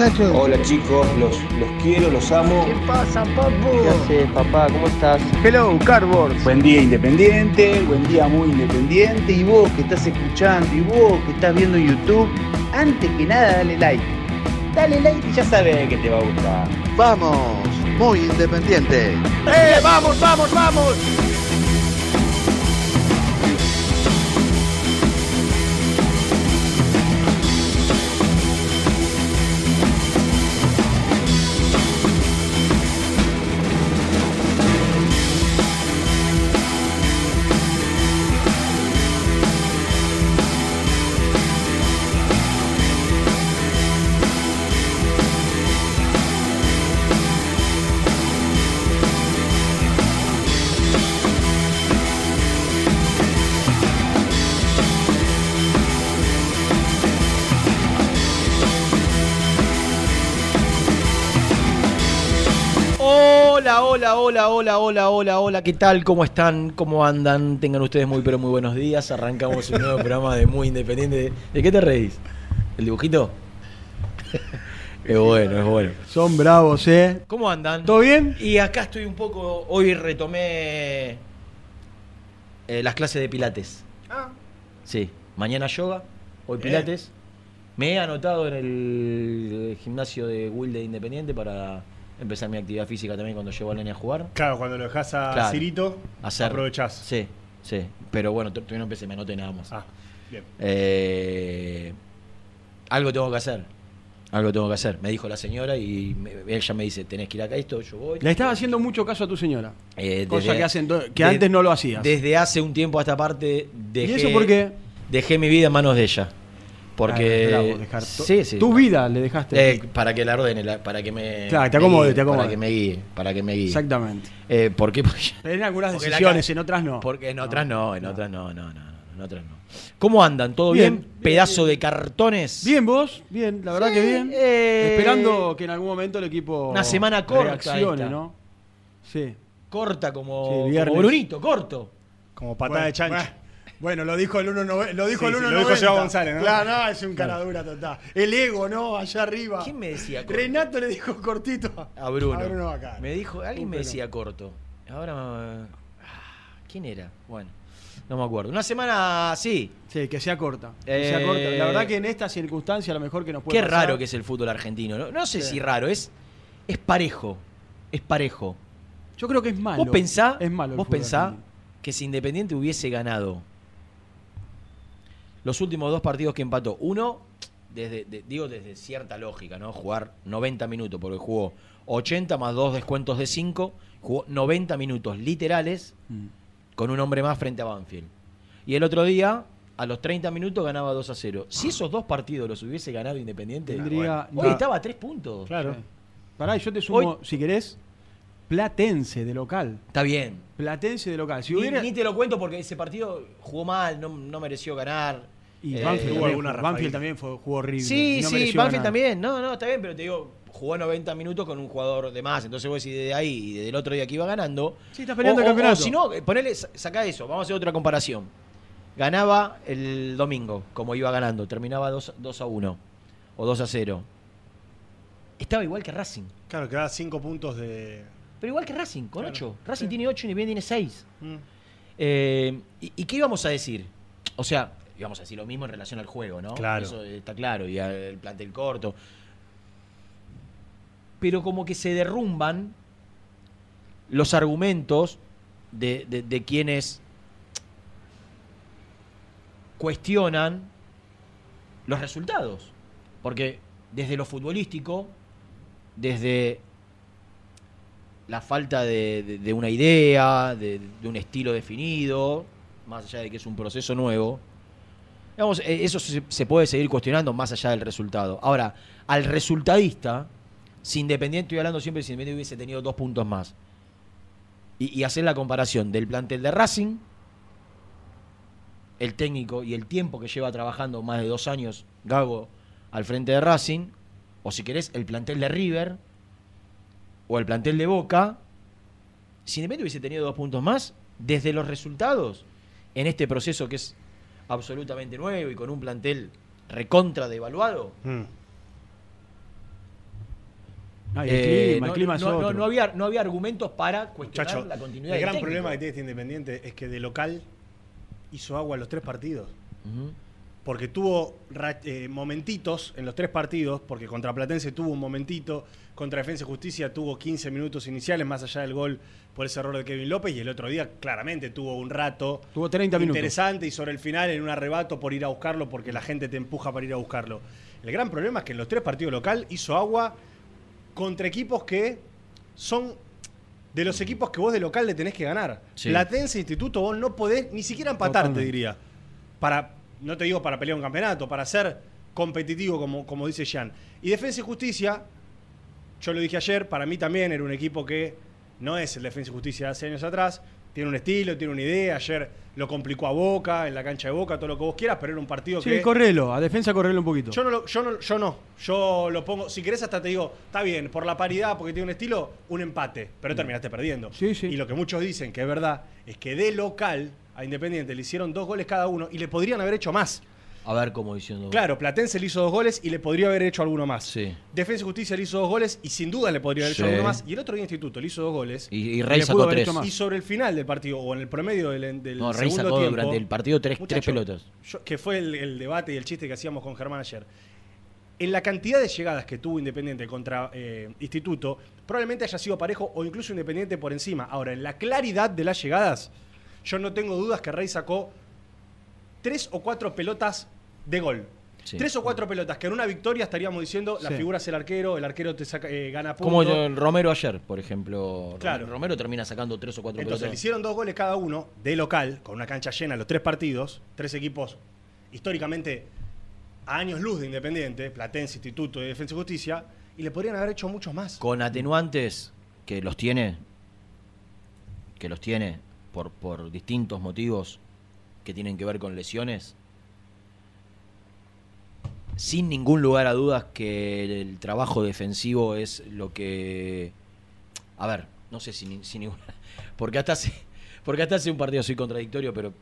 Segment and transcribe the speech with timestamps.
[0.00, 0.32] Muchachos.
[0.34, 2.64] Hola chicos, los, los quiero, los amo.
[2.66, 3.70] ¿Qué pasa, papu?
[3.82, 4.66] ¿Qué haces, papá?
[4.68, 5.20] ¿Cómo estás?
[5.44, 6.42] Hello, Cardboard.
[6.42, 9.32] Buen día independiente, buen día muy independiente.
[9.32, 12.28] Y vos que estás escuchando y vos que estás viendo YouTube,
[12.72, 14.02] antes que nada dale like.
[14.74, 16.68] Dale like y ya sabes que te va a gustar.
[16.96, 17.66] Vamos,
[17.98, 19.12] muy independiente.
[19.46, 21.29] ¡Eh, vamos, vamos, vamos!
[64.30, 66.04] Hola, hola, hola, hola, hola, ¿qué tal?
[66.04, 66.70] ¿Cómo están?
[66.70, 67.58] ¿Cómo andan?
[67.58, 69.10] Tengan ustedes muy, pero muy buenos días.
[69.10, 71.32] Arrancamos un nuevo programa de Muy Independiente.
[71.52, 72.16] ¿De qué te reís?
[72.78, 73.28] ¿El dibujito?
[75.04, 75.90] Es bueno, es bueno.
[76.06, 77.22] Son bravos, ¿eh?
[77.26, 77.84] ¿Cómo andan?
[77.84, 78.36] ¿Todo bien?
[78.38, 79.66] Y acá estoy un poco.
[79.68, 81.16] Hoy retomé
[82.68, 83.82] eh, las clases de Pilates.
[84.08, 84.28] Ah.
[84.84, 86.04] Sí, mañana yoga,
[86.46, 86.68] hoy Bien.
[86.68, 87.10] Pilates.
[87.76, 91.82] Me he anotado en el gimnasio de Wilde Independiente para
[92.20, 94.26] empezar mi actividad física también cuando llevo a Nene a jugar.
[94.34, 95.50] Claro, cuando lo dejas a Claro.
[95.50, 96.46] Cirito, Hacer.
[96.46, 96.94] aprovechás.
[96.94, 97.26] Sí,
[97.62, 97.82] sí.
[98.10, 99.72] Pero bueno, todavía no empecé, me anoté nada más.
[99.72, 99.84] Ah,
[100.30, 100.44] bien.
[100.58, 101.92] Eh,
[102.90, 103.64] algo tengo que hacer.
[104.32, 104.98] Algo tengo que hacer.
[105.02, 107.80] Me dijo la señora y me- ella me dice, tenés que ir acá a esto,
[107.80, 108.18] yo voy.
[108.20, 109.72] Le estás haciendo mucho caso a tu señora.
[109.96, 112.02] Eh, Cosa desde- que, hacen que de- antes no lo hacías.
[112.04, 114.70] Desde hace un tiempo a esta parte dejé, ¿Y eso por qué?
[115.10, 116.28] dejé mi vida en manos de ella.
[117.06, 117.46] Porque...
[117.54, 118.58] Ah, bravo, dejar to- sí, sí.
[118.58, 119.70] Tu vida le dejaste.
[119.70, 121.46] Eh, para que la ordene, la- para que me...
[121.48, 122.38] Claro, te acomode, guíe, te acomode.
[122.42, 123.66] Para que me guíe, para que me guíe.
[123.68, 124.28] Exactamente.
[124.48, 125.02] Eh, ¿Por qué?
[125.02, 127.00] Porque, En algunas porque decisiones, en otras no.
[127.00, 129.60] porque en otras no, en otras no, no, no, no, en otras no.
[129.98, 130.54] ¿Cómo andan?
[130.54, 130.94] ¿Todo bien?
[130.94, 131.74] Bien, bien, Pedazo bien.
[131.76, 132.62] de cartones.
[132.64, 134.30] Bien, vos, bien, la verdad Sí, que bien.
[134.34, 136.70] eh, Esperando que en algún momento el equipo.
[136.70, 137.58] Una semana corta.
[138.08, 138.34] ¿no?
[139.04, 139.34] Sí.
[139.68, 140.94] Corta como, Sí, como.
[140.96, 141.90] Brunito, corto.
[142.34, 143.14] Como patada Bueno, de chancho.
[143.16, 143.30] bueno,
[143.80, 146.34] Bueno, lo dijo el 1 lo dijo Sí, el sí, 1 lo dijo Seba González,
[146.34, 146.40] ¿no?
[146.42, 147.98] Claro, no, es un caradura total.
[148.14, 148.96] El ego, ¿no?
[148.96, 149.62] Allá arriba.
[149.64, 150.38] ¿Quién me decía corto?
[150.38, 152.38] Renato le dijo cortito A Bruno.
[152.38, 152.98] A Bruno acá.
[153.00, 154.52] Me dijo, alguien me decía corto.
[154.90, 155.14] Ahora.
[155.14, 155.66] ah,
[156.70, 157.10] ¿Quién era?
[157.26, 157.48] Bueno,
[158.08, 158.50] no me acuerdo.
[158.50, 159.72] Una semana sí.
[159.88, 160.72] Sí, que sea corta.
[160.84, 161.50] Eh, Que sea corta.
[161.50, 164.04] La verdad que en esta circunstancia lo mejor que nos puede Qué pasar- raro que
[164.04, 164.98] es el fútbol argentino.
[164.98, 165.52] No, no sé Sí.
[165.52, 166.10] si raro, es,
[166.68, 167.38] es parejo.
[167.92, 168.56] Es parejo.
[169.16, 169.84] Yo creo que es malo.
[169.84, 171.46] Vos pensá, es malo el vos pensá argentino.
[171.82, 173.42] que si Independiente hubiese ganado
[175.44, 177.20] los últimos dos partidos que empató, uno,
[177.74, 179.72] desde, de- digo desde cierta lógica, ¿no?
[179.72, 181.52] Jugar 90 minutos, porque jugó
[181.86, 183.72] 80 más dos descuentos de 5,
[184.02, 186.26] jugó 90 minutos literales Mm.
[186.74, 188.06] con un hombre más frente a Banfield.
[188.66, 189.44] Y el otro día,
[189.76, 191.46] a los 30 minutos, ganaba 2 a 0.
[191.48, 194.50] Si esos dos partidos los hubiese ganado Independiente, Tendría- hoy no.
[194.50, 195.46] estaba a 3 puntos.
[195.46, 195.74] Claro.
[195.74, 195.80] Sí.
[196.36, 197.78] Pará, yo te sumo, Hoy- si querés,
[198.48, 199.78] Platense de local.
[199.86, 200.40] Está bien.
[200.56, 201.44] Platense de local.
[201.44, 201.80] Si Ni, hubiera.
[201.82, 205.22] ni te lo cuento porque ese partido jugó mal, no, no mereció ganar.
[205.62, 207.84] Y Eh, Banfield, hubo también, alguna Banfield también fue, jugó horrible.
[207.84, 208.82] Sí, no sí, Banfield ganar.
[208.82, 209.20] también.
[209.20, 212.44] No, no, está bien, pero te digo, jugó 90 minutos con un jugador de más.
[212.44, 214.76] Entonces vos decís de ahí y desde el otro día que iba ganando.
[214.92, 215.76] Sí, está peleando o, el campeonato.
[215.82, 218.24] si no, eh, ponele, sa- sacá eso, vamos a hacer otra comparación.
[218.96, 222.76] Ganaba el domingo, como iba ganando, terminaba 2, 2 a 1
[223.36, 224.02] o 2 a 0.
[225.38, 226.24] Estaba igual que Racing.
[226.48, 228.04] Claro, queda cinco puntos de.
[228.40, 229.56] Pero igual que Racing, con Claro, 8.
[229.66, 229.88] Racing sí.
[229.88, 231.06] tiene 8 y Independiente tiene 6.
[231.20, 231.34] Mm.
[231.98, 233.86] Eh, ¿y, y qué íbamos a decir?
[234.36, 236.54] O sea, íbamos a decir lo mismo en relación al juego, ¿no?
[236.54, 236.84] Claro.
[236.84, 238.94] Eso está claro, y al plantel corto.
[241.18, 242.74] Pero como que se derrumban
[244.10, 245.18] los argumentos
[245.72, 247.00] de, de- de quienes
[249.78, 250.62] cuestionan
[251.86, 252.72] los resultados.
[253.22, 253.58] Porque
[253.92, 255.06] desde lo futbolístico,
[255.96, 256.60] desde
[258.28, 262.44] la falta de, de- de una idea, de, de un estilo definido,
[262.86, 264.40] más allá de que es un proceso nuevo.
[265.40, 268.38] Eh, eso se, se puede seguir cuestionando más allá del resultado.
[268.42, 268.74] Ahora,
[269.06, 270.26] al resultadista,
[270.82, 273.54] si Independiente, estoy hablando siempre si Independiente hubiese tenido dos puntos más,
[274.78, 276.98] y, y hacer la comparación del plantel de Racing,
[278.98, 282.48] el técnico y el tiempo que lleva trabajando más de dos años Gago
[282.90, 283.88] al frente de Racing,
[284.42, 285.96] o si querés, el plantel de River,
[287.28, 288.38] o el plantel de Boca,
[289.46, 292.44] si Independiente hubiese tenido dos puntos más, desde los resultados,
[292.94, 293.96] en este proceso que es
[294.50, 296.30] absolutamente nuevo y con un plantel
[296.68, 298.22] recontra devaluado, Mm.
[301.16, 302.52] El eh, clima, no, el clima es no- no- otro.
[302.58, 305.44] no había, no había argumentos para cuestionar Muchacho, la continuidad el gran técnico.
[305.46, 307.42] problema que tiene este Independiente es que de local
[308.30, 309.48] hizo agua los tres partidos.
[310.64, 311.38] Porque tuvo
[311.84, 315.64] eh, momentitos en los tres partidos, porque contra Platense tuvo un momentito,
[315.94, 319.00] contra Defensa y Justicia tuvo 15 minutos iniciales, más allá del gol
[319.34, 322.68] por ese error de Kevin López, y el otro día claramente tuvo un rato Tuvo
[322.68, 323.16] 30 minutos.
[323.16, 326.28] interesante y sobre el final en un arrebato por ir a buscarlo, porque la gente
[326.28, 327.40] te empuja para ir a buscarlo.
[327.82, 330.14] El gran problema es que en los tres partidos local hizo agua
[330.94, 331.98] contra equipos que
[332.54, 332.94] son
[333.72, 335.62] de los equipos que vos de local le tenés que ganar.
[335.74, 335.88] Sí.
[335.88, 338.40] Platense Instituto vos no podés ni siquiera empatar, Totalmente.
[338.40, 338.76] te diría.
[339.38, 339.70] Para,
[340.02, 341.78] no te digo para pelear un campeonato, para ser
[342.14, 343.72] competitivo, como, como dice Jean.
[344.02, 345.02] Y Defensa y Justicia,
[346.00, 348.14] yo lo dije ayer, para mí también era un equipo que
[348.60, 350.42] no es el Defensa y Justicia de hace años atrás.
[350.72, 351.96] Tiene un estilo, tiene una idea.
[351.96, 354.98] Ayer lo complicó a Boca, en la cancha de Boca, todo lo que vos quieras,
[355.00, 355.82] pero era un partido Sí, que.
[355.82, 357.32] correlo, a defensa correlo un poquito.
[357.32, 358.36] Yo no, lo- yo, no, yo no.
[358.62, 359.48] Yo lo pongo.
[359.50, 362.60] Si querés, hasta te digo, está bien, por la paridad, porque tiene un estilo, un
[362.60, 363.10] empate.
[363.20, 364.12] Pero terminaste perdiendo.
[364.12, 364.46] Sí, sí.
[364.46, 368.00] Y lo que muchos dicen que es verdad es que de local a Independiente le
[368.02, 370.22] hicieron dos goles cada uno y le podrían haber hecho más.
[370.66, 371.48] A ver cómo diciendo.
[371.48, 374.04] Claro, Platense le hizo dos goles y le podría haber hecho alguno más.
[374.04, 374.36] Sí.
[374.54, 376.88] Defensa y Justicia le hizo dos goles y sin duda le podría haber hecho Sí.
[376.90, 377.24] alguno más.
[377.26, 378.68] Y el otro día Instituto le hizo dos goles.
[378.70, 379.62] Y, y le Rey pudo sacó haber tres.
[379.68, 379.86] hecho más.
[379.86, 382.62] Y sobre el final del partido, o en el promedio del, del No, Rey segundo
[382.64, 384.44] sacó tiempo, durante el partido tres, tres pelotas.
[384.70, 387.24] yo- que fue el, el debate y el chiste que hacíamos con Germán ayer.
[388.18, 391.56] En la cantidad de llegadas que tuvo Independiente contra eh, Instituto,
[391.86, 394.24] probablemente haya sido parejo o incluso Independiente por encima.
[394.24, 396.10] Ahora, en la claridad de las llegadas,
[396.64, 398.10] yo no tengo dudas que Rey sacó
[399.22, 400.48] tres o cuatro pelotas
[400.86, 401.26] de gol.
[401.64, 401.76] Sí.
[401.76, 404.14] Tres o cuatro pelotas que en una victoria estaríamos diciendo la Sí.
[404.16, 406.46] figura es el arquero, el arquero te saca, eh, gana puntos.
[406.46, 408.36] Como Romero ayer, por ejemplo.
[408.40, 408.66] Claro.
[408.66, 410.40] Romero termina sacando tres o cuatro Entonces le pelotas.
[410.40, 414.14] hicieron dos goles cada uno de local, con una cancha llena los tres partidos, tres
[414.14, 414.56] equipos
[415.12, 415.86] históricamente
[416.66, 419.64] a años luz de Independiente, Platense, Instituto y Defensa y Justicia,
[419.98, 421.18] y le podrían haber hecho muchos más.
[421.18, 422.32] Con atenuantes
[422.64, 423.36] que los tiene,
[424.98, 425.58] que los tiene
[425.92, 427.58] por, por distintos motivos
[428.24, 429.54] que tienen que ver con lesiones,
[432.16, 436.92] sin ningún lugar a dudas que el trabajo defensivo es lo que...
[437.78, 439.22] A ver, no sé si, si ninguna...
[439.76, 440.32] Porque hasta hace,
[440.84, 442.52] porque hasta hace un partido, soy contradictorio, pero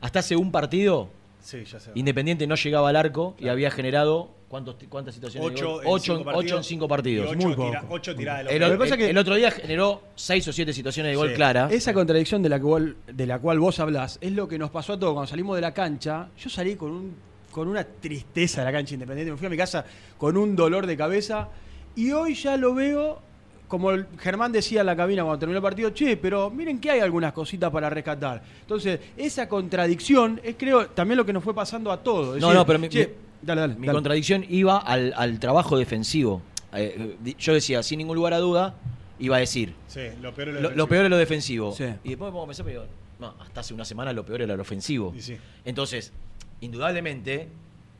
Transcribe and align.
hasta 0.00 0.18
hace 0.18 0.36
un 0.36 0.50
partido 0.50 1.08
Sí, 1.44 1.62
ya 1.66 1.78
sé. 1.78 1.90
Independiente 1.94 2.46
no 2.46 2.54
llegaba 2.54 2.88
al 2.88 2.96
arco 2.96 3.36
y 3.38 3.48
había 3.48 3.70
generado 3.70 4.30
¿cuántos, 4.54 4.76
¿cuántas 4.88 5.14
situaciones? 5.14 5.48
de 5.50 5.54
Ocho, 5.56 5.72
gol? 5.72 5.82
en 5.82 5.88
Ocho, 5.90 6.02
cinco 6.04 6.20
ocho 6.20 6.24
partidos, 6.34 6.56
en 6.58 6.64
cinco 6.64 6.88
partidos. 6.88 7.26
ocho 7.30 7.36
Muy 7.48 7.54
tira- 7.56 7.80
poco. 7.80 7.94
ocho 7.94 8.14
tiradas 8.14 8.44
de 8.44 8.56
El, 8.56 8.62
el- 8.62 8.96
que- 8.98 9.10
el 9.10 9.18
otro 9.18 9.34
día 9.34 9.50
generó 9.50 10.02
seis 10.14 10.46
o 10.46 10.52
siete 10.52 10.72
situaciones 10.72 11.10
de 11.10 11.16
gol 11.16 11.30
Sí. 11.30 11.34
claras. 11.34 11.72
Esa 11.72 11.92
contradicción 11.92 12.40
de 12.40 12.48
la, 12.48 12.60
cual, 12.60 12.96
de 13.12 13.26
la 13.26 13.40
cual 13.40 13.58
vos 13.58 13.80
hablás 13.80 14.18
es 14.20 14.30
lo 14.32 14.46
que 14.46 14.56
nos 14.58 14.70
pasó 14.70 14.92
a 14.92 14.98
todos 14.98 15.12
cuando 15.14 15.26
salimos 15.28 15.56
de 15.56 15.62
la 15.62 15.74
cancha. 15.74 16.28
Yo 16.38 16.48
salí 16.48 16.76
con, 16.76 16.92
un, 16.92 17.14
con 17.50 17.66
una 17.66 17.82
tristeza 17.82 18.60
de 18.60 18.66
la 18.66 18.72
cancha 18.72 18.94
independiente. 18.94 19.32
Me 19.32 19.36
fui 19.38 19.46
a 19.48 19.50
mi 19.50 19.56
casa 19.56 19.84
con 20.16 20.36
un 20.36 20.54
dolor 20.54 20.86
de 20.86 20.96
cabeza. 20.96 21.48
Y 21.96 22.12
hoy 22.12 22.34
ya 22.34 22.56
lo 22.56 22.74
veo, 22.74 23.20
como 23.66 23.90
Germán 24.18 24.52
decía 24.52 24.80
en 24.80 24.86
la 24.86 24.94
cabina 24.96 25.22
cuando 25.24 25.38
terminó 25.40 25.58
el 25.58 25.62
partido, 25.62 25.90
che, 25.90 26.16
pero 26.16 26.48
miren 26.50 26.78
que 26.78 26.90
hay 26.92 27.00
algunas 27.00 27.32
cositas 27.32 27.70
para 27.72 27.90
rescatar. 27.90 28.40
Entonces, 28.60 29.00
esa 29.16 29.48
contradicción 29.48 30.40
es, 30.44 30.54
creo, 30.56 30.86
también 30.88 31.16
lo 31.18 31.24
que 31.26 31.32
nos 31.32 31.42
fue 31.42 31.54
pasando 31.54 31.90
a 31.90 32.00
todos. 32.02 32.36
Es 32.36 32.40
No, 32.40 32.48
decir, 32.48 32.58
no, 32.60 32.66
pero 32.66 32.78
mi- 32.78 32.88
che, 32.88 33.06
mi- 33.06 33.12
dale, 33.44 33.60
dale. 33.62 33.74
Mi 33.76 33.86
dale. 33.86 33.96
contradicción 33.96 34.44
iba 34.48 34.78
al, 34.78 35.12
al 35.16 35.38
trabajo 35.38 35.76
defensivo. 35.78 36.42
Eh, 36.72 37.16
yo 37.38 37.54
decía, 37.54 37.82
sin 37.82 37.98
ningún 37.98 38.16
lugar 38.16 38.32
a 38.34 38.38
duda, 38.38 38.74
iba 39.18 39.36
a 39.36 39.40
decir, 39.40 39.74
Sí, 39.86 40.00
lo 40.20 40.34
peor 40.34 40.48
es 40.48 40.54
lo, 40.54 40.60
lo, 40.62 40.70
lo 40.70 40.88
peor 40.88 41.04
es 41.04 41.10
lo 41.10 41.16
defensivo. 41.16 41.72
Sí. 41.72 41.84
Y 42.02 42.10
después 42.10 42.28
me 42.28 42.32
pongo 42.32 42.44
a 42.44 42.46
pensar, 42.48 42.66
pero 42.66 42.84
no, 43.20 43.34
hasta 43.40 43.60
hace 43.60 43.72
una 43.74 43.84
semana 43.84 44.12
lo 44.12 44.24
peor 44.26 44.42
era 44.42 44.56
lo 44.56 44.62
ofensivo. 44.62 45.12
Y 45.16 45.20
sí. 45.22 45.36
Entonces, 45.64 46.12
indudablemente, 46.60 47.48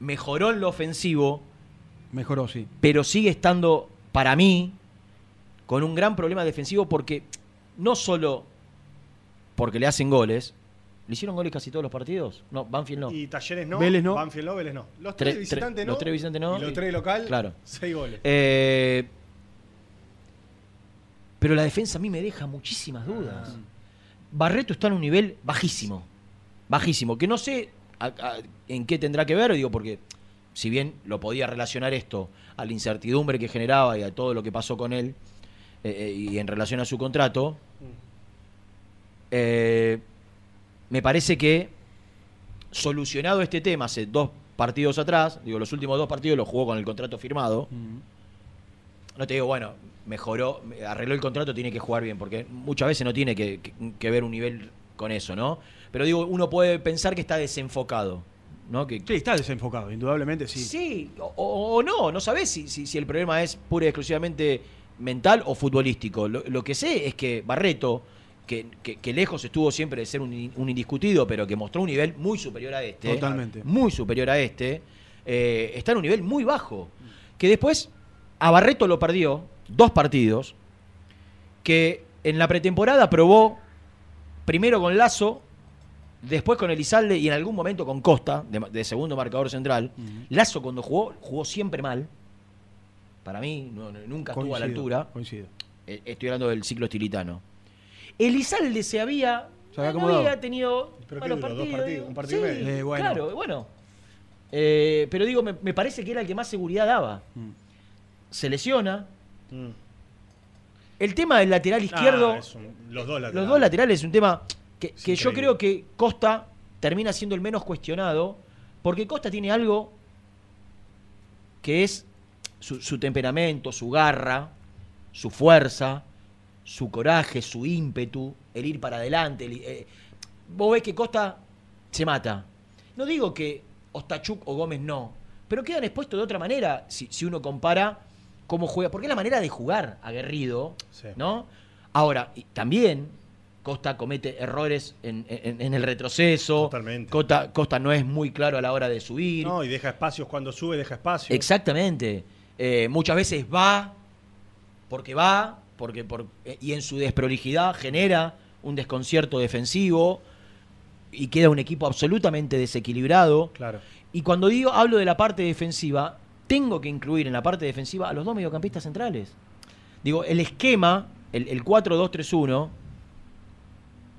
mejoró 0.00 0.50
en 0.50 0.60
lo 0.60 0.68
ofensivo, 0.68 1.40
Mejoró, 2.12 2.48
sí. 2.48 2.66
pero 2.80 3.04
sigue 3.04 3.30
estando, 3.30 3.88
para 4.12 4.34
mí, 4.36 4.72
con 5.66 5.82
un 5.82 5.94
gran 5.94 6.16
problema 6.16 6.44
defensivo 6.44 6.88
porque 6.88 7.22
no 7.78 7.94
solo 7.96 8.44
porque 9.56 9.78
le 9.78 9.86
hacen 9.86 10.10
goles, 10.10 10.52
¿Le 11.06 11.12
hicieron 11.12 11.36
goles 11.36 11.52
casi 11.52 11.70
todos 11.70 11.82
los 11.82 11.92
partidos? 11.92 12.42
No, 12.50 12.64
Banfield 12.64 13.00
no. 13.00 13.10
Y 13.12 13.26
Talleres 13.26 13.66
no, 13.68 13.78
Vélez 13.78 14.02
no. 14.02 14.14
Banfield 14.14 14.46
no, 14.46 14.54
Vélez 14.54 14.72
no. 14.74 14.86
Los 15.00 15.12
Tre- 15.14 15.16
tres 15.18 15.34
tre- 15.36 15.38
visitantes 15.40 15.84
no. 15.84 15.92
los 15.92 15.98
tres 15.98 16.12
visitantes 16.12 16.40
no. 16.40 16.56
Y 16.58 16.60
los 16.62 16.72
tres 16.72 16.92
local, 16.92 17.24
Claro. 17.26 17.52
seis 17.62 17.94
goles. 17.94 18.20
Eh, 18.24 19.06
pero 21.38 21.54
la 21.54 21.62
defensa 21.62 21.98
a 21.98 22.00
mí 22.00 22.08
me 22.08 22.22
deja 22.22 22.46
muchísimas 22.46 23.06
dudas. 23.06 23.54
Barreto 24.32 24.72
está 24.72 24.86
en 24.86 24.94
un 24.94 25.00
nivel 25.02 25.36
bajísimo. 25.44 26.04
Bajísimo. 26.68 27.18
Que 27.18 27.26
no 27.26 27.36
sé 27.36 27.68
a- 27.98 28.06
a- 28.06 28.38
en 28.68 28.86
qué 28.86 28.98
tendrá 28.98 29.26
que 29.26 29.34
ver, 29.34 29.52
digo, 29.52 29.70
porque 29.70 29.98
si 30.54 30.70
bien 30.70 30.94
lo 31.04 31.20
podía 31.20 31.46
relacionar 31.46 31.92
esto 31.92 32.30
a 32.56 32.64
la 32.64 32.72
incertidumbre 32.72 33.38
que 33.38 33.48
generaba 33.48 33.98
y 33.98 34.02
a 34.02 34.14
todo 34.14 34.32
lo 34.32 34.42
que 34.42 34.50
pasó 34.52 34.76
con 34.78 34.92
él 34.94 35.14
eh, 35.84 35.90
eh, 36.08 36.12
y 36.12 36.38
en 36.38 36.46
relación 36.46 36.80
a 36.80 36.86
su 36.86 36.96
contrato, 36.96 37.58
eh, 39.30 39.98
me 40.90 41.02
parece 41.02 41.36
que 41.38 41.68
solucionado 42.70 43.42
este 43.42 43.60
tema 43.60 43.84
hace 43.86 44.06
dos 44.06 44.30
partidos 44.56 44.98
atrás, 44.98 45.40
digo, 45.44 45.58
los 45.58 45.72
últimos 45.72 45.98
dos 45.98 46.08
partidos 46.08 46.36
los 46.36 46.48
jugó 46.48 46.66
con 46.66 46.78
el 46.78 46.84
contrato 46.84 47.18
firmado. 47.18 47.68
No 49.16 49.26
te 49.26 49.34
digo, 49.34 49.46
bueno, 49.46 49.72
mejoró, 50.06 50.60
arregló 50.86 51.14
el 51.14 51.20
contrato, 51.20 51.54
tiene 51.54 51.70
que 51.70 51.78
jugar 51.78 52.02
bien, 52.02 52.18
porque 52.18 52.44
muchas 52.50 52.88
veces 52.88 53.04
no 53.04 53.12
tiene 53.12 53.34
que, 53.34 53.60
que- 53.60 53.72
que 53.98 54.10
ver 54.10 54.24
un 54.24 54.32
nivel 54.32 54.70
con 54.96 55.12
eso, 55.12 55.36
¿no? 55.36 55.60
Pero 55.92 56.04
digo, 56.04 56.26
uno 56.26 56.50
puede 56.50 56.78
pensar 56.80 57.14
que 57.14 57.20
está 57.20 57.36
desenfocado, 57.36 58.22
¿no? 58.70 58.86
Que, 58.86 58.98
Sí, 59.06 59.14
está 59.14 59.36
desenfocado, 59.36 59.92
indudablemente 59.92 60.48
sí. 60.48 60.58
Sí, 60.60 61.10
o, 61.18 61.32
o- 61.36 61.76
o 61.76 61.82
no, 61.82 62.10
no 62.10 62.20
sabes 62.20 62.50
si, 62.50 62.66
si, 62.68 62.86
si 62.86 62.98
el 62.98 63.06
problema 63.06 63.40
es 63.42 63.56
pura 63.56 63.86
y 63.86 63.88
exclusivamente 63.88 64.60
mental 64.98 65.42
o 65.46 65.54
futbolístico. 65.54 66.28
Lo, 66.28 66.42
lo 66.48 66.64
que 66.64 66.74
sé 66.74 67.06
es 67.06 67.14
que 67.14 67.42
Barreto, 67.46 68.02
que, 68.46 68.66
que- 68.82 68.96
que 68.96 69.12
lejos 69.12 69.44
estuvo 69.44 69.70
siempre 69.70 70.00
de 70.02 70.06
ser 70.06 70.20
un, 70.20 70.32
in- 70.32 70.52
un 70.56 70.68
indiscutido, 70.68 71.26
pero 71.26 71.46
que 71.46 71.56
mostró 71.56 71.82
un 71.82 71.88
nivel 71.88 72.14
muy 72.16 72.38
superior 72.38 72.74
a 72.74 72.82
este, 72.82 73.14
Totalmente. 73.14 73.62
muy 73.64 73.90
superior 73.90 74.28
a 74.30 74.38
este, 74.38 74.82
eh, 75.26 75.72
está 75.74 75.92
en 75.92 75.98
un 75.98 76.02
nivel 76.02 76.22
muy 76.22 76.44
bajo. 76.44 76.88
Que 77.38 77.48
después 77.48 77.90
a 78.38 78.50
Barreto 78.50 78.86
lo 78.86 78.98
perdió 78.98 79.44
dos 79.68 79.90
partidos, 79.92 80.54
que 81.62 82.04
en 82.22 82.38
la 82.38 82.46
pretemporada 82.48 83.08
probó 83.10 83.58
primero 84.44 84.80
con 84.80 84.96
Lazo, 84.96 85.40
después 86.22 86.58
con 86.58 86.70
Elizalde 86.70 87.16
y 87.16 87.28
en 87.28 87.34
algún 87.34 87.54
momento 87.54 87.86
con 87.86 88.00
Costa, 88.00 88.44
de, 88.50 88.60
de 88.70 88.84
segundo 88.84 89.16
marcador 89.16 89.48
central. 89.50 89.90
Lazo 90.28 90.60
cuando 90.62 90.82
jugó, 90.82 91.14
jugó 91.20 91.44
siempre 91.44 91.80
mal. 91.82 92.06
Para 93.22 93.40
mí, 93.40 93.70
no- 93.74 93.90
nunca 94.06 94.32
estuvo 94.32 94.54
a 94.54 94.58
la 94.58 94.66
altura. 94.66 95.08
Coincido. 95.12 95.46
Eh, 95.86 96.02
Estoy 96.04 96.28
hablando 96.28 96.48
del 96.48 96.62
ciclo 96.62 96.84
estilitano. 96.86 97.40
Elizalde 98.18 98.82
se 98.82 99.00
había, 99.00 99.48
Se 99.74 99.80
había 99.80 100.00
no 100.00 100.08
había 100.08 100.40
tenido 100.40 100.96
¿Pero 101.08 101.38
partidos. 101.40 102.08
¿Un 102.08 102.14
partido 102.14 102.46
y 102.46 102.56
Sí, 102.58 102.64
medio? 102.64 102.76
Eh, 102.78 102.82
bueno. 102.82 103.04
Claro, 103.04 103.34
bueno. 103.34 103.66
Eh, 104.52 105.08
pero 105.10 105.24
digo, 105.24 105.42
me, 105.42 105.54
me 105.62 105.74
parece 105.74 106.04
que 106.04 106.12
era 106.12 106.20
el 106.20 106.26
que 106.26 106.34
más 106.34 106.48
seguridad 106.48 106.86
daba. 106.86 107.22
Mm. 107.34 107.50
Se 108.30 108.48
lesiona. 108.48 109.06
Mm. 109.50 109.68
El 110.98 111.14
tema 111.14 111.40
del 111.40 111.50
lateral 111.50 111.82
izquierdo. 111.82 112.32
Ah, 112.32 112.40
un- 112.56 112.94
los 112.94 113.06
dos 113.06 113.20
laterales. 113.20 113.34
Los 113.34 113.48
dos 113.48 113.60
laterales 113.60 114.00
es 114.00 114.04
un 114.04 114.12
tema 114.12 114.42
que, 114.78 114.94
yo 115.16 115.32
creo 115.32 115.58
que 115.58 115.84
Costa 115.96 116.46
termina 116.80 117.12
siendo 117.12 117.34
el 117.34 117.40
menos 117.40 117.64
cuestionado, 117.64 118.36
porque 118.82 119.06
Costa 119.06 119.30
tiene 119.30 119.50
algo 119.50 119.92
que 121.62 121.82
es 121.84 122.04
su, 122.60 122.80
su 122.80 122.98
temperamento, 122.98 123.72
su 123.72 123.90
garra, 123.90 124.50
su 125.12 125.30
fuerza, 125.30 126.04
su 126.64 126.90
coraje, 126.90 127.42
su 127.42 127.66
ímpetu, 127.66 128.34
el 128.54 128.64
ir 128.66 128.80
para 128.80 128.96
adelante. 128.96 129.44
el- 129.44 129.60
eh, 129.62 129.86
vos 130.56 130.72
ves 130.72 130.82
que 130.82 130.94
Costa 130.94 131.36
se 131.90 132.04
mata. 132.06 132.44
No 132.96 133.04
digo 133.06 133.32
que 133.34 133.62
Ostachuk 133.92 134.42
o 134.46 134.54
Gómez 134.54 134.80
no, 134.80 135.12
pero 135.46 135.62
quedan 135.62 135.84
expuestos 135.84 136.18
de 136.18 136.24
otra 136.24 136.38
manera 136.38 136.84
si, 136.88 137.06
si 137.10 137.24
uno 137.24 137.40
compara 137.42 138.00
cómo 138.46 138.66
juega, 138.66 138.90
porque 138.90 139.06
es 139.06 139.08
la 139.08 139.14
manera 139.16 139.40
de 139.40 139.48
jugar 139.48 139.98
aguerrido, 140.02 140.74
Sí. 140.90 141.08
¿no? 141.16 141.46
Ahora, 141.92 142.32
y 142.34 142.42
también 142.52 143.08
Costa 143.62 143.96
comete 143.96 144.36
errores 144.42 144.94
en, 145.02 145.24
en- 145.28 145.60
en 145.60 145.72
el 145.74 145.82
retroceso. 145.82 146.64
Totalmente. 146.64 147.10
Costa, 147.10 147.50
Costa 147.52 147.78
no 147.78 147.92
es 147.92 148.04
muy 148.04 148.30
claro 148.30 148.58
a 148.58 148.60
la 148.60 148.72
hora 148.72 148.88
de 148.88 149.00
subir. 149.00 149.46
No, 149.46 149.64
y 149.64 149.68
deja 149.68 149.88
espacios 149.90 150.28
cuando 150.28 150.52
sube, 150.52 150.76
deja 150.76 150.96
espacios. 150.96 151.30
Exactamente. 151.34 152.24
Eh, 152.58 152.88
muchas 152.90 153.16
veces 153.16 153.46
va 153.52 153.94
porque 154.90 155.14
va, 155.14 155.60
porque 155.76 156.04
por, 156.04 156.26
eh, 156.44 156.58
y 156.60 156.72
en 156.72 156.82
su 156.82 156.98
desprolijidad 156.98 157.74
genera 157.74 158.36
un 158.62 158.74
desconcierto 158.74 159.38
defensivo 159.38 160.22
y 161.12 161.28
queda 161.28 161.50
un 161.50 161.58
equipo 161.58 161.86
absolutamente 161.86 162.58
desequilibrado. 162.58 163.52
Claro. 163.52 163.80
Y 164.12 164.22
cuando 164.22 164.48
digo 164.48 164.72
hablo 164.72 164.96
de 164.98 165.04
la 165.04 165.16
parte 165.16 165.42
defensiva, 165.42 166.18
tengo 166.46 166.80
que 166.80 166.88
incluir 166.88 167.26
en 167.26 167.32
la 167.32 167.42
parte 167.42 167.64
defensiva 167.64 168.08
a 168.08 168.12
los 168.12 168.24
dos 168.24 168.34
mediocampistas 168.34 168.82
centrales. 168.82 169.32
Digo, 170.02 170.24
el 170.24 170.40
esquema, 170.40 171.08
el, 171.32 171.48
el 171.48 171.64
4-2-3-1, 171.64 172.68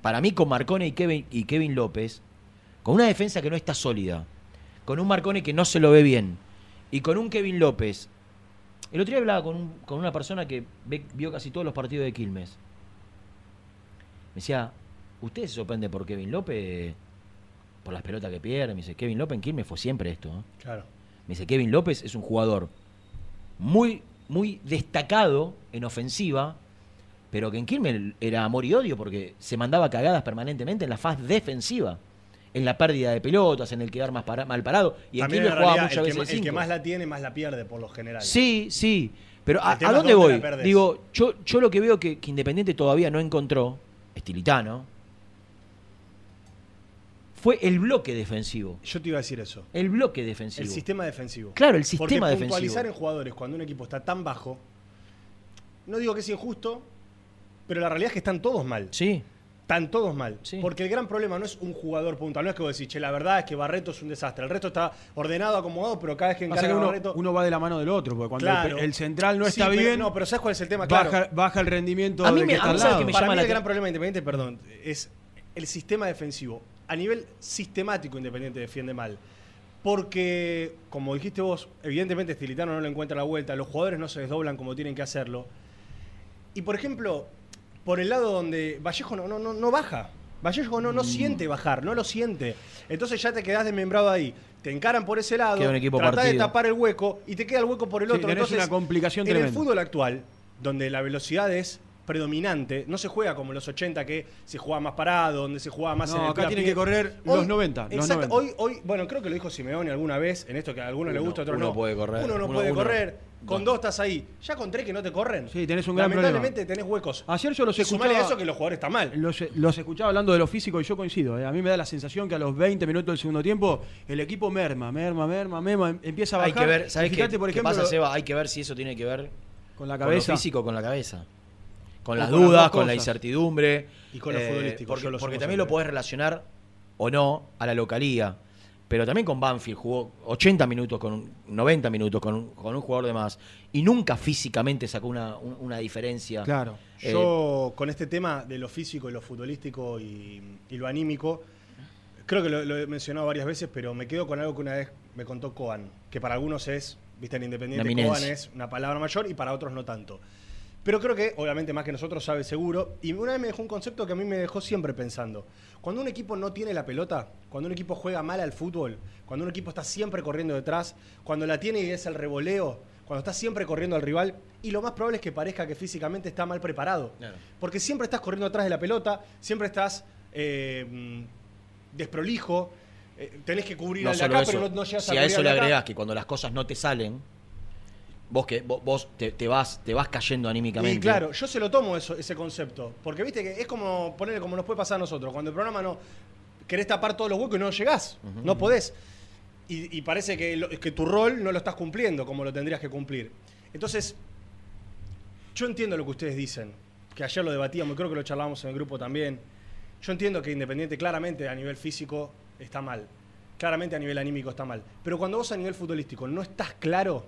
para 0.02 0.20
mí 0.20 0.32
con 0.32 0.48
Marcone 0.48 0.86
y 0.86 0.92
Kevin, 0.92 1.26
y 1.30 1.44
Kevin 1.44 1.74
López, 1.74 2.22
con 2.82 2.96
una 2.96 3.06
defensa 3.06 3.42
que 3.42 3.50
no 3.50 3.56
está 3.56 3.74
sólida, 3.74 4.24
con 4.84 5.00
un 5.00 5.08
Marcone 5.08 5.42
que 5.42 5.52
no 5.52 5.64
se 5.64 5.80
lo 5.80 5.90
ve 5.90 6.02
bien, 6.02 6.38
y 6.90 7.00
con 7.00 7.18
un 7.18 7.30
Kevin 7.30 7.58
López. 7.58 8.08
El 8.96 9.02
otro 9.02 9.10
día 9.12 9.18
hablaba 9.18 9.42
con, 9.44 9.56
un- 9.56 9.72
con 9.84 9.98
una 9.98 10.10
persona 10.10 10.48
que 10.48 10.64
ve- 10.86 11.04
vio 11.12 11.30
casi 11.30 11.50
todos 11.50 11.66
los 11.66 11.74
partidos 11.74 12.06
de 12.06 12.12
Quilmes. 12.12 12.56
Me 14.34 14.36
decía, 14.36 14.72
¿usted 15.20 15.42
se 15.42 15.48
sorprende 15.48 15.90
por 15.90 16.06
Kevin 16.06 16.30
López? 16.30 16.94
Por 17.84 17.92
las 17.92 18.02
pelotas 18.02 18.30
que 18.30 18.40
pierde. 18.40 18.72
Me 18.72 18.80
dice, 18.80 18.94
Kevin 18.94 19.18
López 19.18 19.34
en 19.36 19.42
Quilmes 19.42 19.66
fue 19.66 19.76
siempre 19.76 20.08
esto. 20.10 20.30
¿eh?". 20.30 20.42
Claro. 20.62 20.84
Me 21.28 21.32
dice, 21.32 21.46
Kevin 21.46 21.70
López 21.70 22.02
es 22.04 22.14
un 22.14 22.22
jugador 22.22 22.70
muy, 23.58 24.00
muy 24.30 24.62
destacado 24.64 25.52
en 25.72 25.84
ofensiva, 25.84 26.56
pero 27.30 27.50
que 27.50 27.58
en 27.58 27.66
Quilmes 27.66 28.14
era 28.22 28.44
amor 28.44 28.64
y 28.64 28.72
odio 28.72 28.96
porque 28.96 29.34
se 29.38 29.58
mandaba 29.58 29.90
cagadas 29.90 30.22
permanentemente 30.22 30.84
en 30.84 30.90
la 30.90 30.96
faz 30.96 31.20
defensiva. 31.22 31.98
En 32.56 32.64
la 32.64 32.78
pérdida 32.78 33.12
de 33.12 33.20
pelotas, 33.20 33.70
en 33.72 33.82
el 33.82 33.90
quedar 33.90 34.12
más 34.12 34.24
para- 34.24 34.46
mal 34.46 34.62
parado. 34.62 34.96
Y 35.12 35.18
También 35.18 35.44
en 35.44 35.50
muchas 35.58 35.92
el, 35.96 36.02
veces 36.04 36.28
que, 36.28 36.36
el 36.36 36.40
que 36.42 36.52
más 36.52 36.66
la 36.68 36.82
tiene, 36.82 37.04
más 37.04 37.20
la 37.20 37.34
pierde 37.34 37.64
por 37.66 37.80
lo 37.80 37.88
general. 37.88 38.22
Sí, 38.22 38.68
sí. 38.70 39.10
Pero 39.44 39.60
¿a, 39.62 39.76
dónde 39.76 40.14
voy? 40.14 40.42
Digo, 40.64 41.04
yo, 41.12 41.34
yo 41.44 41.60
lo 41.60 41.70
que 41.70 41.80
veo 41.80 42.00
que, 42.00 42.18
que 42.18 42.30
Independiente 42.30 42.72
todavía 42.74 43.10
no 43.10 43.20
encontró, 43.20 43.78
estilitano, 44.14 44.84
fue 47.34 47.58
el 47.62 47.78
bloque 47.78 48.14
defensivo. 48.14 48.78
Yo 48.82 49.00
te 49.00 49.08
iba 49.10 49.18
a 49.18 49.20
decir 49.20 49.38
eso. 49.38 49.64
El 49.72 49.90
bloque 49.90 50.24
defensivo. 50.24 50.64
El 50.64 50.70
sistema 50.70 51.04
defensivo. 51.04 51.52
Claro, 51.54 51.76
el 51.76 51.82
Porque 51.82 51.96
sistema 51.96 52.28
defensivo. 52.28 52.48
puntualizar 52.56 52.86
en 52.86 52.92
jugadores 52.92 53.34
cuando 53.34 53.54
un 53.56 53.60
equipo 53.62 53.84
está 53.84 54.00
tan 54.00 54.24
bajo, 54.24 54.58
no 55.86 55.98
digo 55.98 56.14
que 56.14 56.20
es 56.20 56.28
injusto, 56.28 56.82
pero 57.68 57.80
la 57.80 57.88
realidad 57.88 58.08
es 58.08 58.12
que 58.14 58.18
están 58.20 58.40
todos 58.40 58.64
mal. 58.64 58.88
Sí. 58.90 59.22
Están 59.66 59.90
todos 59.90 60.14
mal. 60.14 60.38
Sí. 60.44 60.60
Porque 60.62 60.84
el 60.84 60.88
gran 60.88 61.08
problema 61.08 61.40
no 61.40 61.44
es 61.44 61.58
un 61.60 61.72
jugador 61.72 62.16
puntual. 62.16 62.44
No 62.44 62.50
es 62.52 62.56
que 62.56 62.62
vos 62.62 62.72
decís, 62.78 62.86
che, 62.86 63.00
la 63.00 63.10
verdad 63.10 63.40
es 63.40 63.46
que 63.46 63.56
Barreto 63.56 63.90
es 63.90 64.00
un 64.00 64.08
desastre. 64.08 64.44
El 64.44 64.50
resto 64.50 64.68
está 64.68 64.92
ordenado, 65.16 65.56
acomodado, 65.56 65.98
pero 65.98 66.16
cada 66.16 66.28
vez 66.28 66.38
que 66.38 66.44
encarga 66.44 66.68
que 66.68 66.72
uno, 66.74 66.86
Barreto. 66.86 67.14
uno 67.16 67.32
va 67.32 67.44
de 67.44 67.50
la 67.50 67.58
mano 67.58 67.76
del 67.80 67.88
otro, 67.88 68.14
porque 68.14 68.28
cuando 68.28 68.46
el- 68.46 68.52
Claro. 68.52 68.78
el, 68.78 68.94
central 68.94 69.38
no 69.40 69.46
Sí, 69.46 69.50
está 69.60 69.68
pero- 69.68 69.80
bien, 69.82 69.98
No, 69.98 70.12
pero 70.12 70.24
¿sabes 70.24 70.40
cuál 70.40 70.52
es 70.52 70.60
el 70.60 70.68
tema? 70.68 70.86
Claro. 70.86 71.10
baja, 71.10 71.28
baja 71.32 71.60
el 71.60 71.66
rendimiento 71.66 72.24
A 72.24 72.30
mí 72.30 72.42
me- 72.42 72.46
que 72.46 72.52
a 72.52 72.56
está 72.58 72.66
mí 72.68 72.72
al 72.74 72.78
sabe 72.78 72.90
lado. 72.92 73.00
que 73.00 73.06
me 73.06 73.12
Para 73.12 73.22
llama 73.26 73.32
mí 73.32 73.36
la 73.38 73.42
el 73.42 73.48
gran 73.48 73.64
problema 73.64 73.84
de 73.86 73.88
Independiente, 73.90 74.22
perdón, 74.22 74.60
es 74.84 75.10
el 75.56 75.66
sistema 75.66 76.06
defensivo. 76.06 76.62
A 76.86 76.94
nivel 76.94 77.26
sistemático 77.40 78.18
Independiente 78.18 78.60
defiende 78.60 78.94
mal. 78.94 79.18
Porque, 79.82 80.76
como 80.90 81.14
dijiste 81.14 81.40
vos, 81.40 81.68
evidentemente 81.82 82.34
Stilitano 82.34 82.72
no 82.72 82.80
le 82.80 82.88
encuentra 82.88 83.16
la 83.16 83.22
vuelta, 83.24 83.56
los 83.56 83.66
jugadores 83.66 83.98
no 83.98 84.06
se 84.08 84.20
desdoblan 84.20 84.56
como 84.56 84.76
tienen 84.76 84.94
que 84.94 85.02
hacerlo. 85.02 85.46
Y 86.54 86.62
por 86.62 86.74
ejemplo, 86.74 87.26
por 87.86 88.00
el 88.00 88.08
lado 88.10 88.32
donde 88.32 88.80
Vallejo 88.82 89.14
no, 89.16 89.28
no, 89.28 89.38
no, 89.38 89.54
no 89.54 89.70
baja. 89.70 90.10
Vallejo 90.42 90.80
no, 90.80 90.92
no 90.92 91.02
Mm. 91.02 91.06
siente 91.06 91.46
bajar, 91.46 91.84
no 91.84 91.94
lo 91.94 92.02
siente. 92.04 92.56
Entonces 92.88 93.22
ya 93.22 93.32
te 93.32 93.42
quedás 93.44 93.64
desmembrado 93.64 94.10
ahí. 94.10 94.34
Te 94.60 94.72
encaran 94.72 95.06
por 95.06 95.20
ese 95.20 95.38
lado, 95.38 95.58
Queda 95.58 95.70
un 95.70 95.76
equipo 95.76 95.96
tratás 95.98 96.24
de 96.24 96.34
tapar 96.34 96.66
el 96.66 96.72
hueco 96.72 97.20
y 97.28 97.36
te 97.36 97.46
queda 97.46 97.60
el 97.60 97.64
hueco 97.66 97.88
por 97.88 98.02
el 98.02 98.10
Sí, 98.10 98.16
otro. 98.16 98.28
Entonces, 98.30 98.58
una 98.58 98.68
complicación 98.68 99.24
en 99.26 99.32
tremenda. 99.34 99.48
el 99.48 99.54
fútbol 99.54 99.78
actual, 99.78 100.22
donde 100.60 100.90
la 100.90 101.00
velocidad 101.00 101.50
es 101.54 101.78
predominante, 102.06 102.84
no 102.88 102.96
se 102.98 103.08
juega 103.08 103.34
como 103.34 103.50
en 103.50 103.56
los 103.56 103.68
80 103.68 104.06
que 104.06 104.26
se 104.44 104.58
jugaba 104.58 104.80
más 104.80 104.94
parado, 104.94 105.42
donde 105.42 105.60
se 105.60 105.68
jugaba 105.70 105.94
más 105.96 106.10
No, 106.10 106.16
en 106.16 106.22
el 106.24 106.30
acá 106.30 106.46
tienen 106.46 106.64
que 106.64 106.74
correr 106.74 107.16
los 107.24 107.46
90, 107.46 107.82
los 107.84 107.92
exacto, 107.92 108.28
90. 108.28 108.34
Hoy, 108.34 108.52
hoy, 108.56 108.80
bueno, 108.84 109.06
creo 109.06 109.20
que 109.20 109.28
lo 109.28 109.34
dijo 109.34 109.50
Simeone 109.50 109.90
alguna 109.90 110.16
vez, 110.18 110.46
en 110.48 110.56
esto 110.56 110.74
que 110.74 110.80
a 110.80 110.86
algunos 110.88 111.12
les 111.12 111.20
Uno- 111.20 111.30
gusta, 111.30 111.42
a 111.42 111.44
otros 111.44 111.56
uno 111.58 111.66
no. 111.66 111.72
puede 111.74 111.94
correr, 111.96 112.24
Uno 112.24 112.38
no 112.38 112.44
uno- 112.46 112.54
puede 112.54 112.72
uno- 112.72 112.82
correr. 112.82 113.26
Con 113.44 113.58
dos. 113.62 113.74
dos 113.74 113.74
estás 113.76 114.00
ahí. 114.00 114.26
Ya 114.42 114.56
con 114.56 114.70
tres 114.72 114.84
que 114.84 114.92
no 114.94 115.02
te 115.02 115.12
corren. 115.12 115.48
Sí, 115.50 115.66
tenés 115.66 115.86
un 115.86 115.94
gran 115.94 116.08
Lamentablemente 116.10 116.64
tenés 116.64 116.84
huecos. 116.84 117.22
Ayer 117.28 117.52
yo 117.52 117.64
los 117.66 117.78
Y 117.78 117.84
sumale 117.84 118.12
escuchaba, 118.12 118.24
a 118.24 118.28
eso 118.30 118.36
que 118.38 118.44
los 118.46 118.56
jugadores 118.56 118.76
están 118.78 118.92
mal. 118.92 119.12
los, 119.14 119.44
los 119.54 119.78
escuchaba 119.78 120.08
hablando 120.08 120.32
de 120.32 120.38
lo 120.38 120.46
físico 120.48 120.80
y 120.80 120.84
yo 120.84 120.96
coincido. 120.96 121.38
¿eh? 121.38 121.44
A 121.44 121.52
mí 121.52 121.60
me 121.62 121.68
da 121.70 121.76
la 121.76 121.84
sensación 121.84 122.28
que 122.28 122.34
a 122.34 122.38
los 122.40 122.56
20 122.56 122.86
minutos 122.88 123.06
del 123.12 123.18
segundo 123.18 123.42
tiempo 123.42 123.82
el 124.08 124.18
equipo 124.20 124.50
merma, 124.50 124.90
merma, 124.90 125.26
merma, 125.28 125.60
merma, 125.60 125.90
em- 125.90 125.98
empieza 126.02 126.38
a 126.40 126.44
Hay 126.44 126.52
bajar. 126.52 126.64
que 126.66 126.70
ver, 126.78 126.90
¿sabes 126.90 127.08
Y 127.08 127.10
qué, 127.10 127.16
fíjate, 127.16 127.38
por 127.38 127.48
qué 127.48 127.58
ejemplo, 127.60 127.70
pasa, 127.76 127.86
Seba? 127.86 128.12
Hay 128.12 128.22
que 128.22 128.34
ver 128.34 128.48
si 128.48 128.62
eso 128.62 128.74
tiene 128.74 128.96
que 128.96 129.04
ver 129.04 129.30
con 129.76 129.86
la 129.86 129.96
con 129.98 130.06
cabeza. 130.06 130.32
lo 130.32 130.38
físico 130.38 130.64
con 130.64 130.74
la 130.74 130.82
cabeza. 130.82 131.24
Con 132.06 132.18
las 132.18 132.30
con 132.30 132.40
dudas, 132.40 132.70
con 132.70 132.86
la 132.86 132.94
incertidumbre. 132.94 133.88
Y 134.12 134.18
con 134.18 134.32
lo 134.32 134.40
futbolístico, 134.40 134.88
Porque, 134.88 135.02
yo 135.04 135.10
lo 135.10 135.18
porque 135.18 135.38
también 135.38 135.58
lo 135.58 135.66
podés 135.66 135.88
relacionar 135.88 136.44
o 136.96 137.10
no 137.10 137.50
a 137.58 137.66
la 137.66 137.74
localía. 137.74 138.36
Pero 138.88 139.04
también 139.04 139.24
con 139.26 139.40
Banfield 139.40 139.76
jugó 139.76 140.12
80 140.26 140.64
minutos, 140.68 141.00
con 141.00 141.12
un- 141.12 141.32
90 141.48 141.90
minutos 141.90 142.20
con 142.20 142.34
un, 142.34 142.50
con 142.54 142.76
un 142.76 142.80
jugador 142.80 143.06
de 143.06 143.12
más. 143.12 143.36
Y 143.72 143.82
nunca 143.82 144.16
físicamente 144.16 144.86
sacó 144.86 145.08
una, 145.08 145.36
un- 145.36 145.56
una 145.58 145.78
diferencia. 145.78 146.44
Claro. 146.44 146.78
Eh, 147.02 147.10
Yo, 147.10 147.72
con 147.74 147.90
este 147.90 148.06
tema 148.06 148.44
de 148.46 148.58
lo 148.58 148.68
físico 148.68 149.10
y 149.10 149.12
lo 149.12 149.20
futbolístico 149.20 149.98
y, 149.98 150.40
y 150.70 150.76
lo 150.76 150.86
anímico, 150.86 151.42
creo 152.26 152.44
que 152.44 152.48
lo, 152.48 152.64
lo 152.64 152.78
he 152.78 152.86
mencionado 152.86 153.26
varias 153.26 153.44
veces, 153.46 153.68
pero 153.74 153.92
me 153.92 154.06
quedo 154.06 154.28
con 154.28 154.38
algo 154.38 154.54
que 154.54 154.60
una 154.60 154.74
vez 154.74 154.92
me 155.16 155.24
contó 155.24 155.52
Coan, 155.52 155.90
que 156.08 156.20
para 156.20 156.34
algunos 156.34 156.68
es, 156.68 156.96
viste, 157.20 157.36
en 157.38 157.42
Independiente, 157.42 157.82
Coan 158.06 158.22
es 158.22 158.50
una 158.54 158.70
palabra 158.70 159.00
mayor 159.00 159.28
y 159.28 159.34
para 159.34 159.52
otros 159.52 159.72
no 159.72 159.84
tanto. 159.84 160.20
Pero 160.86 161.00
creo 161.00 161.16
que, 161.16 161.34
obviamente, 161.36 161.72
más 161.72 161.84
que 161.84 161.90
nosotros 161.90 162.24
sabe 162.24 162.44
seguro. 162.44 162.98
Y 163.02 163.12
una 163.12 163.32
vez 163.32 163.40
me 163.40 163.48
dejó 163.48 163.60
un 163.60 163.66
concepto 163.66 164.06
que 164.06 164.12
a 164.12 164.14
mí 164.14 164.24
me 164.24 164.38
dejó 164.38 164.60
siempre 164.60 164.94
pensando. 164.94 165.44
Cuando 165.80 166.00
un 166.00 166.06
equipo 166.06 166.36
no 166.36 166.52
tiene 166.52 166.72
la 166.72 166.86
pelota, 166.86 167.26
cuando 167.48 167.66
un 167.66 167.72
equipo 167.72 167.96
juega 167.96 168.22
mal 168.22 168.38
al 168.38 168.52
fútbol, 168.52 168.96
cuando 169.26 169.42
un 169.42 169.50
equipo 169.50 169.70
está 169.70 169.82
siempre 169.82 170.22
corriendo 170.22 170.54
detrás, 170.54 170.94
cuando 171.24 171.44
la 171.44 171.58
tiene 171.58 171.80
y 171.80 171.90
es 171.90 172.06
el 172.06 172.14
revoleo, 172.14 172.78
cuando 173.04 173.18
está 173.18 173.32
siempre 173.32 173.66
corriendo 173.66 173.96
al 173.96 174.02
rival, 174.02 174.36
y 174.62 174.70
lo 174.70 174.80
más 174.80 174.92
probable 174.92 175.16
es 175.16 175.22
que 175.22 175.32
parezca 175.32 175.66
que 175.66 175.74
físicamente 175.74 176.28
está 176.28 176.46
mal 176.46 176.60
preparado. 176.60 177.14
Claro. 177.18 177.34
Porque 177.58 177.80
siempre 177.80 178.04
estás 178.04 178.20
corriendo 178.20 178.46
atrás 178.46 178.62
de 178.62 178.70
la 178.70 178.78
pelota, 178.78 179.24
siempre 179.40 179.66
estás 179.66 180.04
eh, 180.32 180.86
mm, 180.88 181.96
desprolijo, 181.96 182.70
eh, 183.18 183.40
tenés 183.44 183.64
que 183.64 183.76
cubrir 183.76 184.04
no 184.04 184.10
al 184.10 184.16
de 184.16 184.20
solo 184.20 184.34
acá, 184.34 184.42
eso, 184.42 184.52
pero 184.52 184.68
no, 184.68 184.74
no 184.76 184.84
llegas 184.84 185.04
si 185.04 185.16
a 185.16 185.20
a 185.20 185.24
eso 185.24 185.42
le 185.42 185.50
agregás 185.50 185.82
que 185.82 185.96
cuando 185.96 186.14
las 186.14 186.26
cosas 186.26 186.52
no 186.52 186.64
te 186.64 186.76
salen, 186.76 187.20
vos 188.30 188.46
que 188.46 188.60
vos, 188.62 188.82
vos 188.84 189.08
te, 189.16 189.32
te 189.32 189.46
vas 189.48 189.82
te 189.84 189.94
vas 189.94 190.08
cayendo 190.08 190.48
anímicamente. 190.48 190.96
Y 190.96 191.00
claro, 191.00 191.32
yo 191.32 191.46
se 191.46 191.60
lo 191.60 191.70
tomo 191.70 191.96
eso, 191.96 192.16
ese 192.16 192.34
concepto. 192.34 192.92
Porque 193.02 193.22
viste 193.22 193.42
que 193.42 193.60
es 193.60 193.66
como 193.66 194.16
ponerle 194.16 194.40
como 194.40 194.56
nos 194.56 194.64
puede 194.64 194.76
pasar 194.78 194.96
a 194.96 194.98
nosotros. 194.98 195.32
Cuando 195.32 195.50
el 195.50 195.54
programa 195.54 195.80
no 195.82 195.98
querés 196.66 196.86
tapar 196.86 197.16
todos 197.16 197.30
los 197.30 197.38
huecos 197.40 197.56
y 197.56 197.60
no 197.60 197.70
llegás. 197.70 198.18
No 198.42 198.58
podés. 198.58 198.92
Y, 199.68 199.96
y 199.98 200.02
parece 200.02 200.36
que, 200.36 200.56
lo- 200.56 200.68
que 200.68 200.90
tu 200.92 201.04
rol 201.04 201.42
no 201.42 201.50
lo 201.52 201.58
estás 201.58 201.74
cumpliendo 201.74 202.24
como 202.26 202.44
lo 202.44 202.52
tendrías 202.52 202.80
que 202.80 202.88
cumplir. 202.88 203.30
Entonces, 203.72 204.14
yo 205.54 205.66
entiendo 205.66 205.96
lo 205.96 206.04
que 206.04 206.10
ustedes 206.10 206.36
dicen. 206.36 206.72
Que 207.14 207.24
ayer 207.24 207.44
lo 207.44 207.50
debatíamos 207.50 207.94
y 207.94 207.96
creo 207.96 208.08
que 208.10 208.14
lo 208.14 208.22
charlábamos 208.22 208.62
en 208.64 208.70
el 208.70 208.74
grupo 208.76 208.98
también. 208.98 209.40
Yo 210.02 210.12
entiendo 210.12 210.42
que 210.42 210.50
Independiente 210.52 210.98
claramente 210.98 211.48
a 211.48 211.54
nivel 211.54 211.76
físico 211.76 212.30
está 212.58 212.82
mal. 212.82 213.06
Claramente 213.58 213.96
a 213.96 213.98
nivel 213.98 214.18
anímico 214.18 214.50
está 214.50 214.64
mal. 214.66 214.82
Pero 215.02 215.16
cuando 215.16 215.38
vos 215.38 215.50
a 215.52 215.56
nivel 215.56 215.74
futbolístico 215.74 216.28
no 216.28 216.42
estás 216.42 216.74
claro 216.74 217.24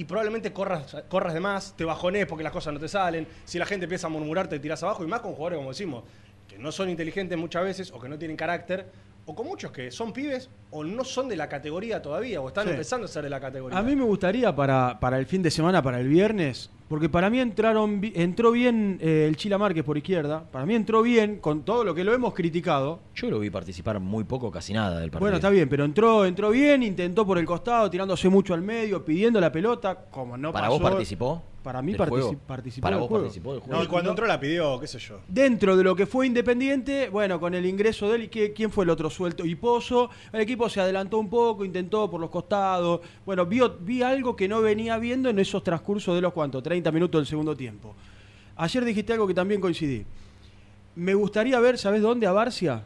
y 0.00 0.04
probablemente 0.04 0.50
corras, 0.50 0.96
corras 1.08 1.34
de 1.34 1.40
más, 1.40 1.74
te 1.76 1.84
bajones 1.84 2.24
porque 2.24 2.42
las 2.42 2.54
cosas 2.54 2.72
no 2.72 2.80
te 2.80 2.88
salen, 2.88 3.26
si 3.44 3.58
la 3.58 3.66
gente 3.66 3.84
empieza 3.84 4.06
a 4.06 4.10
murmurar 4.10 4.48
te 4.48 4.58
tirás 4.58 4.82
abajo 4.82 5.04
y 5.04 5.06
más 5.06 5.20
con 5.20 5.32
jugadores 5.34 5.58
como 5.58 5.68
decimos, 5.68 6.04
que 6.48 6.56
no 6.58 6.72
son 6.72 6.88
inteligentes 6.88 7.36
muchas 7.36 7.64
veces 7.64 7.92
o 7.92 8.00
que 8.00 8.08
no 8.08 8.18
tienen 8.18 8.34
carácter, 8.34 8.86
o 9.26 9.34
con 9.34 9.46
muchos 9.46 9.70
que 9.72 9.90
son 9.90 10.14
pibes 10.14 10.48
o 10.70 10.82
no 10.84 11.04
son 11.04 11.28
de 11.28 11.36
la 11.36 11.50
categoría 11.50 12.00
todavía 12.00 12.40
o 12.40 12.48
están 12.48 12.64
Sí. 12.64 12.70
empezando 12.70 13.04
a 13.04 13.08
ser 13.08 13.24
de 13.24 13.28
la 13.28 13.40
categoría. 13.40 13.78
A 13.78 13.82
mí 13.82 13.94
me 13.94 14.04
gustaría 14.04 14.56
para, 14.56 14.98
para 14.98 15.18
el 15.18 15.26
fin 15.26 15.42
de 15.42 15.50
semana, 15.50 15.82
para 15.82 16.00
el 16.00 16.08
viernes, 16.08 16.70
porque 16.90 17.08
para 17.08 17.30
mí 17.30 17.38
entraron, 17.38 18.00
entró 18.14 18.50
bien 18.50 18.98
eh, 19.00 19.26
el 19.28 19.36
Chila 19.36 19.58
Márquez 19.58 19.84
por 19.84 19.96
izquierda, 19.96 20.42
para 20.50 20.66
mí 20.66 20.74
entró 20.74 21.02
bien 21.02 21.36
con 21.38 21.62
todo 21.62 21.84
lo 21.84 21.94
que 21.94 22.02
lo 22.02 22.12
hemos 22.12 22.34
criticado. 22.34 22.98
Yo 23.14 23.30
lo 23.30 23.38
vi 23.38 23.48
participar 23.48 24.00
muy 24.00 24.24
poco, 24.24 24.50
casi 24.50 24.72
nada 24.72 24.98
del 24.98 25.10
partido. 25.10 25.20
Bueno, 25.20 25.36
está 25.36 25.50
bien, 25.50 25.68
pero 25.68 25.84
entró, 25.84 26.26
entró 26.26 26.50
bien, 26.50 26.82
intentó 26.82 27.24
por 27.24 27.38
el 27.38 27.46
costado, 27.46 27.88
tirándose 27.88 28.28
mucho 28.28 28.54
al 28.54 28.62
medio, 28.62 29.04
pidiendo 29.04 29.40
la 29.40 29.52
pelota, 29.52 30.06
como 30.10 30.36
no 30.36 30.52
¿Para 30.52 30.66
pasó. 30.66 30.80
vos 30.80 30.90
participó? 30.90 31.42
Para 31.62 31.82
mí 31.82 31.92
partici- 31.92 32.08
juego? 32.08 32.34
participó 32.46 32.82
¿Para 32.84 32.96
del 32.96 33.00
vos 33.02 33.08
juego. 33.10 33.24
participó 33.24 33.50
del 33.52 33.60
No, 33.60 33.66
juego? 33.66 33.82
y 33.84 33.86
cuando 33.86 34.06
no- 34.06 34.10
entró 34.12 34.26
la 34.26 34.40
pidió, 34.40 34.80
qué 34.80 34.86
sé 34.86 34.98
yo. 34.98 35.18
Dentro 35.28 35.76
de 35.76 35.84
lo 35.84 35.94
que 35.94 36.06
fue 36.06 36.26
Independiente, 36.26 37.10
bueno, 37.10 37.38
con 37.38 37.52
el 37.52 37.66
ingreso 37.66 38.08
de 38.08 38.16
él, 38.16 38.22
¿y 38.24 38.28
qué- 38.28 38.54
¿quién 38.54 38.70
fue 38.70 38.84
el 38.84 38.90
otro 38.90 39.10
suelto? 39.10 39.44
Y 39.44 39.54
Pozo, 39.56 40.08
el 40.32 40.40
equipo 40.40 40.70
se 40.70 40.80
adelantó 40.80 41.18
un 41.18 41.28
poco, 41.28 41.62
intentó 41.66 42.10
por 42.10 42.18
los 42.18 42.30
costados. 42.30 43.00
Bueno, 43.26 43.44
vio, 43.44 43.76
vi 43.78 44.00
algo 44.02 44.34
que 44.34 44.48
no 44.48 44.62
venía 44.62 44.96
viendo 44.96 45.28
en 45.28 45.38
esos 45.38 45.62
transcursos 45.62 46.14
de 46.14 46.22
los 46.22 46.32
cuantos, 46.32 46.62
30 46.62 46.79
minutos 46.90 47.20
del 47.20 47.26
segundo 47.26 47.54
tiempo. 47.54 47.94
Ayer 48.56 48.84
dijiste 48.84 49.12
algo 49.12 49.26
que 49.26 49.34
también 49.34 49.60
coincidí. 49.60 50.04
Me 50.96 51.14
gustaría 51.14 51.58
ver, 51.60 51.76
¿sabes 51.78 52.00
dónde? 52.02 52.26
A 52.26 52.32
Barcia. 52.32 52.84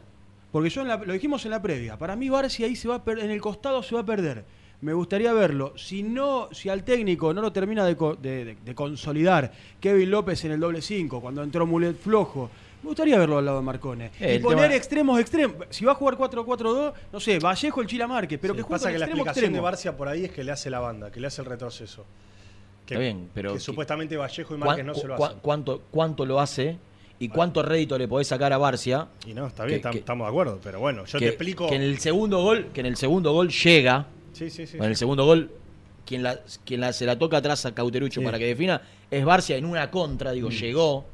Porque 0.51 0.69
yo 0.69 0.81
en 0.81 0.87
la- 0.87 0.97
lo 0.97 1.13
dijimos 1.13 1.43
en 1.45 1.51
la 1.51 1.61
previa. 1.61 1.97
Para 1.97 2.15
mí 2.15 2.29
Barcia 2.29 2.65
ahí 2.67 2.75
se 2.75 2.87
va 2.87 2.95
a 2.95 3.03
per- 3.03 3.19
en 3.19 3.31
el 3.31 3.41
costado 3.41 3.81
se 3.83 3.95
va 3.95 4.01
a 4.01 4.05
perder. 4.05 4.43
Me 4.81 4.93
gustaría 4.93 5.33
verlo. 5.33 5.73
Si 5.77 6.03
no, 6.03 6.49
si 6.51 6.69
al 6.69 6.83
técnico 6.83 7.33
no 7.33 7.41
lo 7.41 7.51
termina 7.51 7.85
de, 7.85 7.95
co- 7.95 8.15
de- 8.15 8.45
de- 8.45 8.57
de 8.63 8.75
consolidar 8.75 9.51
Kevin 9.79 10.11
López 10.11 10.43
en 10.45 10.51
el 10.51 10.59
doble 10.59 10.81
5, 10.81 11.19
cuando 11.21 11.41
entró 11.43 11.65
Mulet 11.65 11.97
flojo, 11.97 12.49
me 12.83 12.89
gustaría 12.89 13.17
verlo 13.17 13.37
al 13.39 13.45
lado 13.45 13.57
de 13.57 13.63
Marcone. 13.63 14.11
Eh, 14.19 14.35
y 14.35 14.39
poner 14.39 14.65
tema- 14.65 14.75
extremos 14.75 15.19
extremos. 15.19 15.55
Si 15.71 15.83
va 15.83 15.93
a 15.93 15.95
jugar 15.95 16.15
4-4-2, 16.17 16.93
no 17.11 17.19
sé, 17.19 17.39
Vallejo 17.39 17.81
el 17.81 17.87
Chila 17.87 18.05
Márquez, 18.07 18.37
pero 18.39 18.53
Sí, 18.53 18.57
que 18.57 18.63
juegue 18.63 18.75
pasa 18.79 18.91
que 18.91 18.99
la 18.99 19.05
extremo 19.05 19.23
explicación 19.23 19.53
de. 19.53 19.59
Barcia 19.59 19.97
por 19.97 20.07
ahí 20.07 20.25
es 20.25 20.31
que 20.31 20.43
le 20.43 20.51
hace 20.51 20.69
la 20.69 20.79
banda, 20.79 21.11
que 21.11 21.19
le 21.19 21.27
hace 21.27 21.41
el 21.41 21.47
retroceso. 21.47 22.05
Que, 22.85 22.93
Está 22.93 22.99
bien, 23.01 23.29
pero 23.33 23.49
que 23.51 23.55
que- 23.55 23.59
supuestamente 23.61 24.15
Vallejo 24.15 24.55
y 24.55 24.57
¿Cuán- 24.59 24.67
Márquez 24.67 24.85
no 24.85 24.93
se 24.93 25.07
lo 25.07 25.15
cu- 25.15 25.25
hacen. 25.25 25.37
cuánto, 25.41 25.81
¿Cuánto 25.91 26.25
lo 26.25 26.39
hace? 26.39 26.77
¿Y 27.17 27.29
cuánto 27.29 27.63
rédito 27.63 27.97
le 27.97 28.07
podés 28.07 28.27
sacar 28.27 28.51
a 28.53 28.57
Barcia? 28.57 29.07
Y 29.25 29.33
no, 29.33 29.47
está 29.47 29.63
bien, 29.65 29.79
que- 29.81 29.87
tam- 29.87 29.91
que- 29.93 29.99
estamos 29.99 30.25
de 30.25 30.29
acuerdo, 30.29 30.59
pero 30.63 30.79
bueno, 30.79 31.05
yo 31.05 31.17
que, 31.17 31.25
te 31.25 31.29
explico. 31.29 31.67
que 31.69 31.75
en 31.75 31.81
el 31.81 31.97
segundo 31.99 32.41
gol, 32.43 32.67
que 32.73 32.81
en 32.81 32.85
el 32.87 32.97
segundo 32.97 33.31
gol 33.33 33.49
llega, 33.49 34.05
Sí, 34.33 34.49
sí, 34.49 34.67
sí. 34.67 34.77
en 34.77 34.83
el 34.83 34.95
segundo 34.97 35.25
gol, 35.25 35.49
quien 36.05 36.21
la, 36.21 36.39
quien 36.65 36.81
la, 36.81 36.93
se 36.93 37.05
la 37.05 37.17
toca 37.17 37.37
atrás 37.37 37.65
a 37.65 37.73
Cauterucho 37.73 38.19
Sí. 38.19 38.25
para 38.25 38.37
que 38.37 38.45
defina, 38.45 38.81
es 39.09 39.23
Barcia 39.25 39.55
en 39.57 39.65
una 39.65 39.89
contra, 39.89 40.31
digo, 40.33 40.49
llegó, 40.49 41.05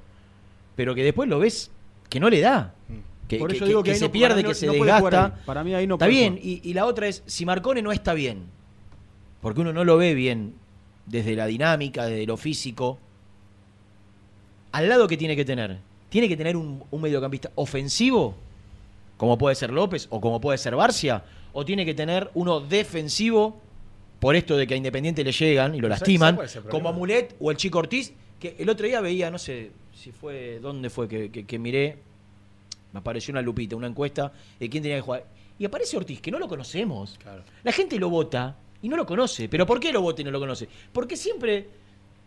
pero 0.75 0.93
que 0.95 1.03
después 1.03 1.29
lo 1.29 1.39
ves 1.39 1.71
que 2.09 2.19
no 2.19 2.29
le 2.29 2.41
da. 2.41 2.73
Mm. 2.89 3.27
Que, 3.29 3.37
Por 3.37 3.51
eso 3.51 3.59
que- 3.63 3.67
digo 3.69 3.83
que 3.83 3.95
se 3.95 4.05
no- 4.07 4.11
pierde, 4.11 4.43
no- 4.43 4.49
que 4.49 4.55
se 4.55 4.65
no 4.65 4.73
desgasta. 4.73 5.39
Para 5.45 5.63
mí 5.63 5.73
ahí 5.73 5.87
no 5.87 5.95
Está 5.95 6.07
puede 6.07 6.17
bien, 6.19 6.37
y 6.41 6.73
la 6.73 6.85
otra 6.85 7.07
es, 7.07 7.23
si 7.27 7.45
Marcone 7.45 7.81
no 7.81 7.93
está 7.93 8.13
bien, 8.13 8.43
porque 9.39 9.61
uno 9.61 9.71
no 9.71 9.85
lo 9.85 9.95
ve 9.97 10.13
bien 10.15 10.55
desde 11.05 11.35
la 11.35 11.45
dinámica, 11.47 12.05
desde 12.05 12.25
lo 12.25 12.37
físico, 12.37 12.99
al 14.71 14.87
lado 14.89 15.07
que 15.07 15.17
tiene 15.17 15.35
que 15.35 15.45
tener, 15.45 15.77
tiene 16.09 16.27
que 16.29 16.37
tener 16.37 16.55
un, 16.55 16.83
un 16.89 17.01
mediocampista 17.01 17.51
ofensivo, 17.55 18.35
como 19.17 19.37
puede 19.37 19.55
ser 19.55 19.71
López 19.71 20.07
o 20.09 20.21
como 20.21 20.39
puede 20.39 20.57
ser 20.57 20.75
Barcia, 20.75 21.23
o 21.53 21.65
tiene 21.65 21.85
que 21.85 21.93
tener 21.93 22.29
uno 22.33 22.59
defensivo, 22.61 23.59
por 24.19 24.35
esto 24.35 24.55
de 24.55 24.67
que 24.67 24.75
a 24.75 24.77
Independiente 24.77 25.23
le 25.23 25.31
llegan 25.31 25.73
y 25.75 25.79
lo 25.79 25.87
¿Sabes- 25.87 25.99
lastiman, 26.01 26.39
como 26.69 26.89
Amulet 26.89 27.35
o 27.39 27.49
el 27.51 27.57
Chico 27.57 27.79
Ortiz, 27.79 28.13
que 28.39 28.55
el 28.59 28.69
otro 28.69 28.85
día 28.85 29.01
veía, 29.01 29.29
no 29.31 29.37
sé 29.39 29.71
si 29.95 30.11
fue, 30.11 30.59
dónde 30.61 30.89
fue 30.89 31.07
que, 31.07 31.31
que- 31.31 31.45
que 31.45 31.59
miré, 31.59 31.97
me 32.93 32.99
apareció 32.99 33.31
una 33.31 33.41
lupita, 33.41 33.75
una 33.75 33.87
encuesta 33.87 34.31
de 34.59 34.69
quién 34.69 34.83
tenía 34.83 34.97
que 34.97 35.01
jugar. 35.01 35.25
Y 35.57 35.65
aparece 35.65 35.97
Ortiz, 35.97 36.21
que 36.21 36.29
no 36.31 36.39
lo 36.39 36.47
conocemos. 36.47 37.17
Claro. 37.21 37.43
La 37.63 37.71
gente 37.71 37.97
lo 37.99 38.09
vota 38.09 38.55
y 38.81 38.89
no 38.89 38.97
lo 38.97 39.05
conoce. 39.05 39.49
¿Pero 39.49 39.65
por 39.65 39.79
qué 39.79 39.91
lo 39.91 40.01
vota 40.01 40.21
y 40.21 40.25
no 40.25 40.31
lo 40.31 40.39
conoce? 40.39 40.67
Porque 40.91 41.15
siempre 41.15 41.67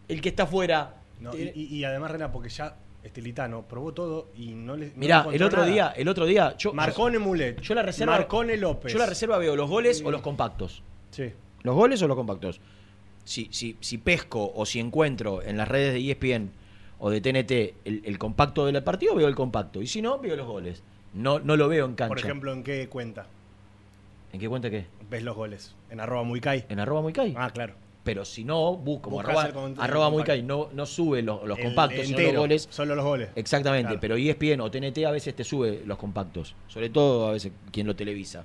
el 0.09 0.21
que 0.21 0.29
está 0.29 0.45
afuera. 0.45 0.95
No, 1.21 1.33
eh, 1.35 1.53
y, 1.55 1.85
además, 1.85 2.11
Rena, 2.11 2.31
porque 2.31 2.49
ya 2.49 2.77
Estilitano 3.03 3.62
probó 3.62 3.93
todo 3.93 4.29
y 4.37 4.49
no 4.55 4.77
le. 4.77 4.87
no 4.87 4.93
mirá, 4.97 5.27
el 5.33 5.43
otro 5.43 5.61
nada. 5.61 5.73
día, 5.73 5.95
el 5.97 6.09
otro 6.09 6.27
día, 6.27 6.57
yo, 6.57 6.73
Marcone 6.73 7.19
Mulet. 7.19 7.61
yo 7.61 7.75
la 7.75 7.83
reserva, 7.83 8.12
Marcone 8.12 8.57
López. 8.57 8.93
yo 8.93 8.99
la 8.99 9.07
reserva 9.07 9.38
veo 9.38 9.57
los 9.57 9.69
goles 9.69 10.03
o 10.05 10.11
los 10.11 10.23
compactos. 10.23 10.83
Sí. 11.11 11.33
Los 11.62 11.75
goles 11.75 12.03
o 12.03 12.09
los 12.09 12.17
compactos. 12.17 12.61
Si, 13.25 13.49
si, 13.53 13.77
si 13.81 13.99
pesco 13.99 14.53
o 14.55 14.67
si 14.67 14.81
encuentro 14.81 15.43
en 15.43 15.57
las 15.57 15.67
redes 15.67 15.95
de 15.95 16.11
ESPN 16.11 16.51
o 16.99 17.09
de 17.11 17.23
TNT 17.23 17.87
el, 17.87 18.03
el 18.05 18.19
compacto 18.19 18.67
del 18.67 18.83
partido, 18.83 19.14
veo 19.14 19.29
el 19.29 19.35
compacto. 19.35 19.81
Y 19.81 19.87
si 19.87 20.03
no, 20.03 20.19
veo 20.19 20.37
los 20.37 20.47
goles. 20.47 20.83
No, 21.14 21.38
no 21.38 21.57
lo 21.57 21.69
veo 21.69 21.87
en 21.87 21.95
cancha. 21.95 22.09
Por 22.09 22.19
ejemplo, 22.19 22.53
¿en 22.53 22.62
qué 22.62 22.88
cuenta 22.88 23.27
¿En 24.35 24.40
qué 24.40 24.49
cuenta 24.49 24.68
qué? 24.68 24.87
ves 25.09 25.23
los 25.23 25.37
goles? 25.37 25.77
En 25.90 26.01
arroba 26.01 26.25
muy 26.25 26.40
kai. 26.40 26.64
En 26.68 26.81
arroba 26.81 27.01
muy 27.03 27.12
cay. 27.12 27.35
Ah, 27.37 27.51
claro. 27.51 27.75
Pero 28.03 28.25
si 28.25 28.42
no, 28.42 28.77
busco 28.77 29.09
como 29.11 29.20
arroba, 29.20 29.47
el 29.47 29.53
con- 29.53 29.81
arroba 29.81 30.11
compacto. 30.11 30.42
no, 30.42 30.68
no 30.73 30.87
sube 30.87 31.23
los, 31.23 31.44
los 31.47 31.57
El 31.57 31.66
compactos, 31.66 32.05
sino 32.05 32.18
entero, 32.18 32.33
los 32.33 32.40
goles. 32.42 32.66
Solo 32.68 32.97
los 32.97 33.05
goles. 33.05 33.29
Exactamente, 33.37 33.90
Claro. 33.90 34.01
pero 34.01 34.16
ESPN 34.16 34.61
o 34.61 34.70
TNT 34.73 35.07
a 35.07 35.12
veces 35.12 35.37
te 35.37 35.44
sube 35.44 35.83
los 35.87 35.97
compactos. 35.99 36.57
Sobre 36.66 36.90
todo 36.90 37.29
a 37.29 37.33
veces 37.33 37.53
quien 37.70 37.87
lo 37.87 37.94
televisa. 37.94 38.44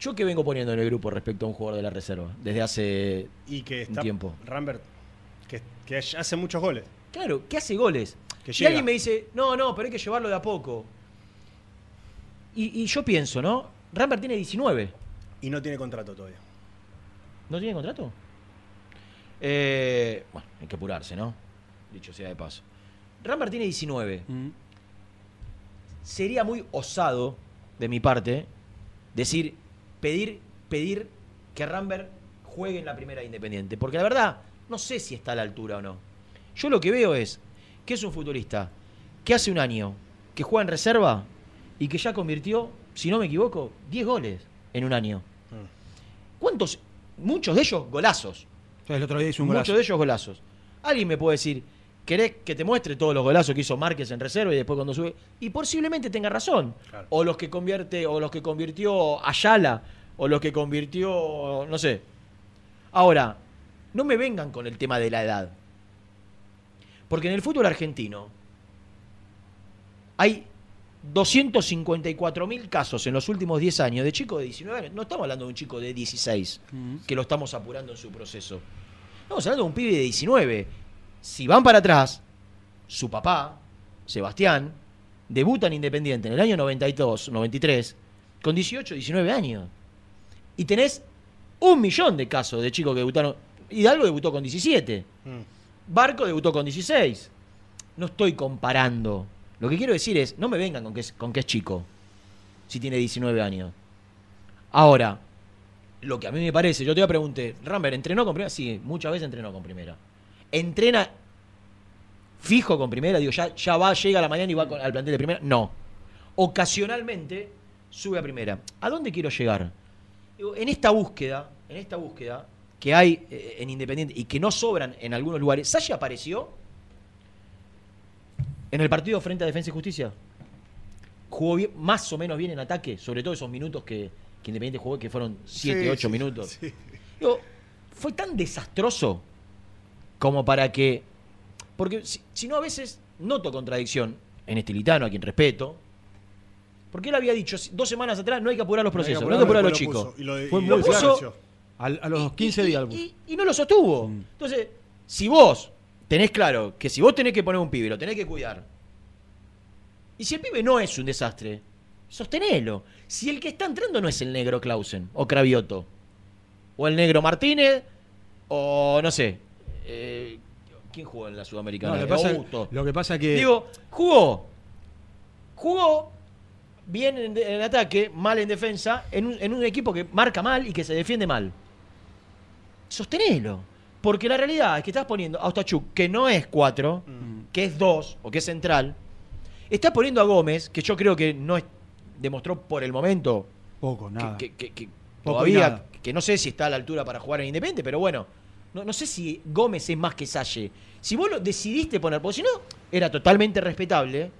Yo 0.00 0.14
que 0.14 0.24
vengo 0.24 0.44
poniendo 0.44 0.72
en 0.72 0.80
el 0.80 0.86
grupo 0.86 1.08
respecto 1.10 1.46
a 1.46 1.48
un 1.48 1.54
jugador 1.54 1.76
de 1.76 1.82
la 1.84 1.90
reserva, 1.90 2.32
desde 2.42 2.62
hace... 2.62 3.28
Y 3.46 3.62
que 3.62 3.82
está. 3.82 4.00
tiempo. 4.00 4.34
Rambert, 4.44 4.82
que, 5.48 5.62
que 5.86 5.98
hace 5.98 6.36
muchos 6.36 6.60
goles. 6.60 6.84
Claro, 7.12 7.48
que 7.48 7.56
hace 7.56 7.76
goles. 7.76 8.16
Que 8.44 8.50
y 8.50 8.54
llega. 8.54 8.68
alguien 8.70 8.84
me 8.84 8.92
dice, 8.92 9.28
no, 9.34 9.56
no, 9.56 9.72
pero 9.74 9.86
hay 9.86 9.92
que 9.92 9.98
llevarlo 9.98 10.28
de 10.28 10.34
a 10.34 10.42
poco. 10.42 10.84
Y, 12.58 12.82
y 12.82 12.86
yo 12.86 13.04
pienso, 13.04 13.40
¿no? 13.40 13.70
Rambert 13.92 14.20
tiene 14.20 14.34
19. 14.34 14.92
Y 15.42 15.48
no 15.48 15.62
tiene 15.62 15.78
contrato 15.78 16.12
todavía. 16.12 16.38
¿No 17.48 17.60
tiene 17.60 17.72
contrato? 17.72 18.10
Eh, 19.40 20.24
bueno, 20.32 20.48
hay 20.60 20.66
que 20.66 20.74
apurarse, 20.74 21.14
¿no? 21.14 21.32
Dicho 21.92 22.12
sea 22.12 22.28
de 22.28 22.34
paso. 22.34 22.62
Rambert 23.22 23.52
tiene 23.52 23.64
19. 23.64 24.24
Mm. 24.26 24.48
Sería 26.02 26.42
muy 26.42 26.66
osado 26.72 27.36
de 27.78 27.88
mi 27.88 28.00
parte 28.00 28.46
decir, 29.14 29.54
pedir, 30.00 30.40
pedir 30.68 31.08
que 31.54 31.64
Rambert 31.64 32.10
juegue 32.42 32.80
en 32.80 32.86
la 32.86 32.96
primera 32.96 33.20
de 33.20 33.26
Independiente. 33.26 33.76
Porque 33.76 33.98
la 33.98 34.02
verdad, 34.02 34.38
no 34.68 34.78
sé 34.78 34.98
si 34.98 35.14
está 35.14 35.30
a 35.30 35.36
la 35.36 35.42
altura 35.42 35.76
o 35.76 35.82
no. 35.82 35.96
Yo 36.56 36.70
lo 36.70 36.80
que 36.80 36.90
veo 36.90 37.14
es 37.14 37.38
que 37.86 37.94
es 37.94 38.02
un 38.02 38.12
futbolista 38.12 38.68
que 39.24 39.32
hace 39.32 39.52
un 39.52 39.60
año 39.60 39.94
que 40.34 40.42
juega 40.42 40.62
en 40.62 40.68
reserva 40.68 41.24
y 41.78 41.88
que 41.88 41.98
ya 41.98 42.12
convirtió, 42.12 42.70
si 42.94 43.10
no 43.10 43.18
me 43.18 43.26
equivoco, 43.26 43.70
10 43.90 44.06
goles 44.06 44.42
en 44.72 44.84
un 44.84 44.92
año. 44.92 45.22
¿Cuántos? 46.38 46.78
Muchos 47.18 47.54
de 47.54 47.62
ellos 47.62 47.84
golazos. 47.90 48.46
El 48.88 49.02
otro 49.02 49.18
día 49.18 49.28
hizo 49.28 49.42
un 49.42 49.48
Muchos 49.48 49.68
golazo. 49.68 49.74
de 49.74 49.80
ellos 49.82 49.98
golazos. 49.98 50.42
Alguien 50.82 51.08
me 51.08 51.18
puede 51.18 51.34
decir, 51.34 51.62
¿querés 52.06 52.36
que 52.44 52.54
te 52.54 52.64
muestre 52.64 52.96
todos 52.96 53.12
los 53.12 53.22
golazos 53.22 53.54
que 53.54 53.60
hizo 53.60 53.76
Márquez 53.76 54.10
en 54.10 54.20
reserva 54.20 54.52
y 54.52 54.56
después 54.56 54.76
cuando 54.76 54.94
sube? 54.94 55.14
Y 55.40 55.50
posiblemente 55.50 56.10
tenga 56.10 56.28
razón. 56.28 56.74
Claro. 56.88 57.06
O 57.10 57.24
los 57.24 57.36
que 57.36 57.50
convierte, 57.50 58.06
o 58.06 58.20
los 58.20 58.30
que 58.30 58.40
convirtió 58.40 59.24
Ayala, 59.26 59.82
o 60.16 60.28
los 60.28 60.40
que 60.40 60.52
convirtió, 60.52 61.66
no 61.68 61.76
sé. 61.78 62.00
Ahora, 62.92 63.36
no 63.94 64.04
me 64.04 64.16
vengan 64.16 64.50
con 64.50 64.66
el 64.66 64.78
tema 64.78 64.98
de 64.98 65.10
la 65.10 65.22
edad. 65.22 65.50
Porque 67.08 67.28
en 67.28 67.34
el 67.34 67.42
fútbol 67.42 67.66
argentino 67.66 68.28
hay 70.16 70.44
254 71.12 72.46
mil 72.46 72.68
casos 72.68 73.06
en 73.06 73.14
los 73.14 73.28
últimos 73.28 73.60
10 73.60 73.80
años 73.80 74.04
de 74.04 74.12
chicos 74.12 74.38
de 74.38 74.44
19 74.46 74.78
años. 74.78 74.92
No 74.92 75.02
estamos 75.02 75.24
hablando 75.24 75.44
de 75.44 75.50
un 75.50 75.54
chico 75.54 75.80
de 75.80 75.94
16 75.94 76.60
que 77.06 77.14
lo 77.14 77.22
estamos 77.22 77.54
apurando 77.54 77.92
en 77.92 77.98
su 77.98 78.10
proceso. 78.10 78.60
Estamos 79.22 79.46
hablando 79.46 79.64
de 79.64 79.68
un 79.68 79.74
pibe 79.74 79.92
de 79.92 80.02
19. 80.02 80.66
Si 81.20 81.46
van 81.46 81.62
para 81.62 81.78
atrás, 81.78 82.22
su 82.86 83.10
papá, 83.10 83.58
Sebastián, 84.06 84.72
debuta 85.28 85.66
en 85.66 85.74
Independiente 85.74 86.28
en 86.28 86.34
el 86.34 86.40
año 86.40 86.56
92, 86.56 87.30
93, 87.30 87.96
con 88.42 88.54
18, 88.54 88.94
19 88.94 89.32
años. 89.32 89.68
Y 90.56 90.64
tenés 90.64 91.02
un 91.60 91.80
millón 91.80 92.16
de 92.16 92.28
casos 92.28 92.62
de 92.62 92.70
chicos 92.70 92.94
que 92.94 93.00
debutaron. 93.00 93.36
Hidalgo 93.70 94.04
debutó 94.04 94.32
con 94.32 94.42
17. 94.42 95.04
Mm. 95.24 95.92
Barco 95.92 96.26
debutó 96.26 96.52
con 96.52 96.64
16. 96.64 97.30
No 97.96 98.06
estoy 98.06 98.32
comparando. 98.32 99.26
Lo 99.60 99.68
que 99.68 99.76
quiero 99.76 99.92
decir 99.92 100.16
es, 100.18 100.38
no 100.38 100.48
me 100.48 100.58
vengan 100.58 100.84
con 100.84 100.94
que 100.94 101.00
es, 101.00 101.12
con 101.12 101.32
que 101.32 101.40
es 101.40 101.46
chico, 101.46 101.84
si 102.68 102.78
tiene 102.78 102.96
19 102.96 103.40
años. 103.40 103.72
Ahora, 104.72 105.18
lo 106.02 106.20
que 106.20 106.28
a 106.28 106.32
mí 106.32 106.40
me 106.40 106.52
parece, 106.52 106.84
yo 106.84 106.94
te 106.94 107.06
pregunté, 107.06 107.56
Rambert, 107.64 107.94
¿entrenó 107.94 108.24
con 108.24 108.34
primera? 108.34 108.50
Sí, 108.50 108.80
muchas 108.84 109.10
veces 109.12 109.24
entrenó 109.24 109.52
con 109.52 109.62
primera. 109.62 109.96
¿Entrena 110.52 111.10
fijo 112.40 112.78
con 112.78 112.88
primera? 112.88 113.18
Digo, 113.18 113.32
ya, 113.32 113.54
ya 113.54 113.76
va, 113.76 113.92
llega 113.94 114.20
a 114.20 114.22
la 114.22 114.28
mañana 114.28 114.50
y 114.50 114.54
va 114.54 114.62
al 114.62 114.92
plantel 114.92 115.12
de 115.12 115.18
primera. 115.18 115.40
No. 115.42 115.70
Ocasionalmente 116.36 117.48
sube 117.90 118.18
a 118.18 118.22
primera. 118.22 118.60
¿A 118.80 118.90
dónde 118.90 119.10
quiero 119.10 119.28
llegar? 119.28 119.72
Digo, 120.36 120.54
en 120.54 120.68
esta 120.68 120.90
búsqueda, 120.90 121.50
en 121.68 121.78
esta 121.78 121.96
búsqueda 121.96 122.46
que 122.78 122.94
hay 122.94 123.26
eh, 123.28 123.56
en 123.58 123.70
Independiente 123.70 124.14
y 124.16 124.24
que 124.24 124.38
no 124.38 124.52
sobran 124.52 124.94
en 125.00 125.14
algunos 125.14 125.40
lugares, 125.40 125.68
¿Sashi 125.68 125.92
apareció 125.92 126.48
en 128.70 128.80
el 128.80 128.88
partido 128.88 129.20
frente 129.20 129.44
a 129.44 129.46
Defensa 129.46 129.70
y 129.70 129.72
Justicia? 129.72 130.12
Jugó 131.30 131.56
bien- 131.56 131.70
más 131.76 132.10
o 132.12 132.18
menos 132.18 132.38
bien 132.38 132.50
en 132.52 132.58
ataque, 132.58 132.96
sobre 132.98 133.22
todo 133.22 133.34
esos 133.34 133.48
minutos 133.50 133.84
que, 133.84 134.10
que 134.42 134.50
Independiente 134.50 134.78
jugó, 134.78 134.98
que 134.98 135.10
fueron 135.10 135.38
7, 135.44 135.82
Sí, 135.82 135.88
8 135.88 136.00
sí, 136.08 136.12
minutos. 136.12 136.48
sí. 136.60 136.72
Digo, 137.20 137.38
fue 137.94 138.12
tan 138.12 138.36
desastroso 138.36 139.20
como 140.18 140.44
para 140.44 140.70
que. 140.72 141.02
Porque 141.76 142.04
si, 142.04 142.20
si 142.32 142.48
no, 142.48 142.56
a 142.56 142.60
veces 142.60 142.98
noto 143.18 143.52
contradicción 143.52 144.16
en 144.46 144.58
Estilitano, 144.58 145.06
a 145.06 145.10
quien 145.10 145.22
respeto. 145.22 145.76
Porque 146.90 147.10
él 147.10 147.14
había 147.14 147.34
dicho 147.34 147.56
dos 147.72 147.88
semanas 147.88 148.18
atrás: 148.18 148.40
no 148.40 148.48
hay 148.50 148.56
que 148.56 148.62
apurar 148.62 148.84
los 148.84 148.94
No 148.94 149.00
hay 149.00 149.04
que 149.06 149.12
procesos, 149.12 149.28
no 149.28 149.34
hay 149.34 149.38
que 149.38 149.44
apurar 149.44 149.60
a 149.60 149.68
los 149.68 149.72
lo 149.72 149.78
chicos. 149.78 150.04
puso, 150.06 150.14
y 150.20 150.24
lo 150.24 150.34
de- 150.36 150.48
Fue 150.48 150.60
muy 150.60 150.70
lo 150.70 150.80
puso- 150.80 151.34
a 151.78 152.08
los 152.08 152.32
15 152.32 152.62
Y- 152.62 152.66
días. 152.66 152.86
Y, 152.90 152.94
y- 152.96 153.14
y 153.34 153.36
no 153.36 153.44
lo 153.44 153.52
sostuvo. 153.52 154.06
Entonces, 154.06 154.68
si 155.06 155.28
vos 155.28 155.70
tenés 156.08 156.30
claro 156.30 156.74
que 156.78 156.88
si 156.88 157.00
vos 157.00 157.14
tenés 157.14 157.32
que 157.32 157.42
poner 157.42 157.60
un 157.60 157.70
pibe, 157.70 157.88
lo 157.88 157.98
tenés 157.98 158.16
que 158.16 158.26
cuidar. 158.26 158.64
Y 160.16 160.24
si 160.24 160.34
el 160.34 160.40
pibe 160.40 160.62
no 160.62 160.80
es 160.80 160.98
un 160.98 161.06
desastre, 161.06 161.62
sostenelo. 162.08 162.82
Si 163.06 163.30
el 163.30 163.38
que 163.38 163.48
está 163.48 163.66
entrando 163.66 164.00
no 164.00 164.08
es 164.08 164.20
el 164.22 164.32
negro 164.32 164.60
Clausen 164.60 165.08
o 165.14 165.26
Cravioto, 165.28 165.86
o 166.76 166.88
el 166.88 166.96
negro 166.96 167.22
Martínez, 167.22 167.82
o 168.48 169.00
no 169.02 169.10
sé. 169.10 169.38
eh, 169.86 170.38
¿Quién 170.92 171.06
jugó 171.06 171.28
en 171.28 171.36
la 171.36 171.44
Sudamericana? 171.44 171.94
No, 171.94 172.00
lo, 172.00 172.06
que 172.06 172.10
pasa, 172.14 172.66
lo 172.70 172.84
que 172.84 172.92
pasa 172.92 173.14
es 173.14 173.20
que. 173.20 173.34
Digo, 173.36 173.68
jugó. 173.90 174.46
Jugó 175.54 176.10
bien 176.86 177.18
en, 177.18 177.36
en 177.36 177.62
ataque, 177.62 178.10
mal 178.14 178.38
en 178.38 178.48
defensa, 178.48 179.04
en 179.12 179.26
un, 179.26 179.36
en 179.40 179.52
un 179.52 179.62
equipo 179.64 179.92
que 179.92 180.04
marca 180.04 180.42
mal 180.42 180.66
y 180.66 180.72
que 180.72 180.82
se 180.84 180.94
defiende 180.94 181.26
mal. 181.26 181.52
Sostenelo. 182.88 183.60
Porque 184.00 184.28
la 184.28 184.36
realidad 184.36 184.78
es 184.78 184.84
que 184.84 184.90
estás 184.90 185.06
poniendo 185.06 185.40
a 185.40 185.48
Ostachuk, 185.48 185.92
que 185.92 186.08
no 186.08 186.28
es 186.28 186.46
4, 186.46 187.02
que 187.52 187.64
es 187.64 187.78
2 187.78 188.18
o 188.22 188.30
que 188.30 188.38
es 188.38 188.44
central. 188.44 188.94
Estás 189.68 189.90
poniendo 189.90 190.20
a 190.20 190.24
Gómez, 190.24 190.70
que 190.70 190.80
yo 190.82 190.96
creo 190.96 191.16
que 191.16 191.34
no 191.34 191.56
es- 191.56 191.64
demostró 192.18 192.60
por 192.60 192.82
el 192.84 192.92
momento 192.92 193.46
poco, 193.80 194.10
nada. 194.10 194.36
que, 194.38 194.52
que- 194.54 194.70
que 194.70 194.86
Poco 194.86 195.46
y 195.46 195.52
todavía, 195.52 195.60
nada. 195.70 195.84
que 196.02 196.12
no 196.12 196.20
sé 196.20 196.38
si 196.38 196.50
está 196.50 196.66
a 196.66 196.70
la 196.70 196.76
altura 196.76 197.04
para 197.04 197.18
jugar 197.20 197.40
en 197.40 197.48
Independiente, 197.48 197.82
pero 197.82 197.98
bueno, 197.98 198.26
no, 198.74 198.84
no 198.84 198.92
sé 198.92 199.06
si 199.06 199.40
Gómez 199.44 199.88
es 199.90 199.96
más 199.98 200.14
que 200.14 200.26
Salle. 200.26 200.70
Si 201.00 201.16
vos 201.16 201.30
lo 201.30 201.40
decidiste 201.40 201.98
poner, 202.00 202.20
porque 202.22 202.36
si 202.36 202.42
no, 202.42 202.48
era 202.90 203.10
totalmente 203.10 203.60
respetable, 203.60 204.30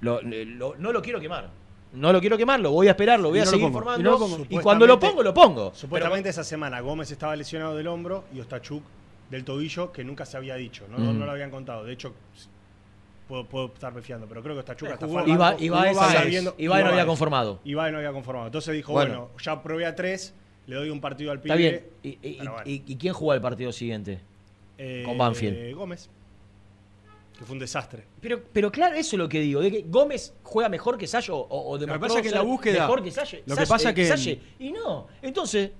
lo- 0.00 0.20
lo- 0.22 0.76
no 0.76 0.92
lo 0.92 1.00
quiero 1.02 1.18
quemar. 1.20 1.48
No 1.94 2.12
lo 2.12 2.20
quiero 2.20 2.36
quemar, 2.36 2.60
lo 2.60 2.70
voy 2.72 2.88
a 2.88 2.90
esperar, 2.90 3.20
lo 3.20 3.30
voy 3.30 3.38
a 3.40 3.44
no 3.44 3.50
seguir 3.50 3.66
pongo, 3.66 3.78
informando. 3.78 4.00
y 4.00 4.04
no 4.04 4.10
lo 4.10 4.18
pongo. 4.18 4.46
Y 4.50 4.58
cuando 4.58 4.86
lo 4.86 4.98
pongo, 4.98 5.22
lo 5.22 5.32
pongo. 5.34 5.72
Supuestamente 5.74 6.28
esa 6.28 6.44
semana 6.44 6.80
Gómez 6.80 7.10
estaba 7.10 7.34
lesionado 7.36 7.76
del 7.76 7.86
hombro 7.86 8.24
y 8.34 8.40
Ostachuk 8.40 8.82
del 9.30 9.44
tobillo, 9.44 9.90
que 9.92 10.04
nunca 10.04 10.26
se 10.26 10.36
había 10.36 10.56
dicho, 10.56 10.86
no, 10.90 10.98
no- 10.98 11.12
Mm. 11.12 11.18
no 11.20 11.26
lo 11.26 11.32
habían 11.32 11.50
contado. 11.50 11.84
De 11.84 11.92
hecho, 11.92 12.12
puedo, 13.28 13.44
puedo 13.46 13.66
estar 13.66 13.94
refiando, 13.94 14.26
pero 14.26 14.42
creo 14.42 14.54
que 14.62 14.72
fue 14.72 14.88
al 15.22 15.28
Iba, 15.28 15.56
iba, 15.58 16.80
no 16.82 16.88
había 16.88 17.06
conformado. 17.06 17.60
Ibai 17.64 17.90
no 17.92 17.98
había 17.98 18.12
conformado. 18.12 18.46
Entonces 18.46 18.74
dijo, 18.74 18.92
Bueno. 18.92 19.10
bueno, 19.20 19.30
ya 19.42 19.62
probé 19.62 19.86
a 19.86 19.94
tres, 19.94 20.34
le 20.66 20.76
doy 20.76 20.90
un 20.90 21.00
partido 21.00 21.30
al 21.32 21.40
pibe. 21.40 21.54
Está 21.54 21.56
bien. 21.56 21.84
¿Y, 22.02 22.08
y- 22.28 22.34
pero 22.38 22.52
bueno. 22.52 22.70
y- 22.70 22.82
y 22.86 22.96
quién 22.96 23.14
jugó 23.14 23.34
el 23.34 23.40
partido 23.40 23.72
siguiente? 23.72 24.20
Eh, 24.78 25.02
con 25.06 25.16
Banfield. 25.16 25.56
eh, 25.56 25.72
Gómez. 25.74 26.10
Que 27.38 27.44
fue 27.44 27.54
un 27.54 27.58
desastre. 27.58 28.04
Pero, 28.20 28.42
pero 28.52 28.70
claro, 28.70 28.94
eso 28.94 29.16
es 29.16 29.18
lo 29.18 29.28
que 29.28 29.40
digo. 29.40 29.60
De 29.60 29.70
que 29.70 29.82
Gómez 29.88 30.34
juega 30.44 30.68
mejor 30.68 30.96
que 30.96 31.06
Sayo 31.06 31.36
o, 31.36 31.74
o 31.74 31.78
que 31.78 31.80
demostró 31.86 32.00
pasa 32.08 32.18
es 32.18 32.22
que 32.22 32.28
en 32.28 32.34
la 32.34 32.42
búsqueda- 32.42 32.80
Mejor 32.82 33.02
que 33.02 33.10
Sayo. 33.10 33.38
lo 33.46 33.56
que 33.56 33.66
pasa 33.66 33.94
que- 33.94 34.40
Y 34.60 34.72
no. 34.72 35.06
Entonces. 35.22 35.70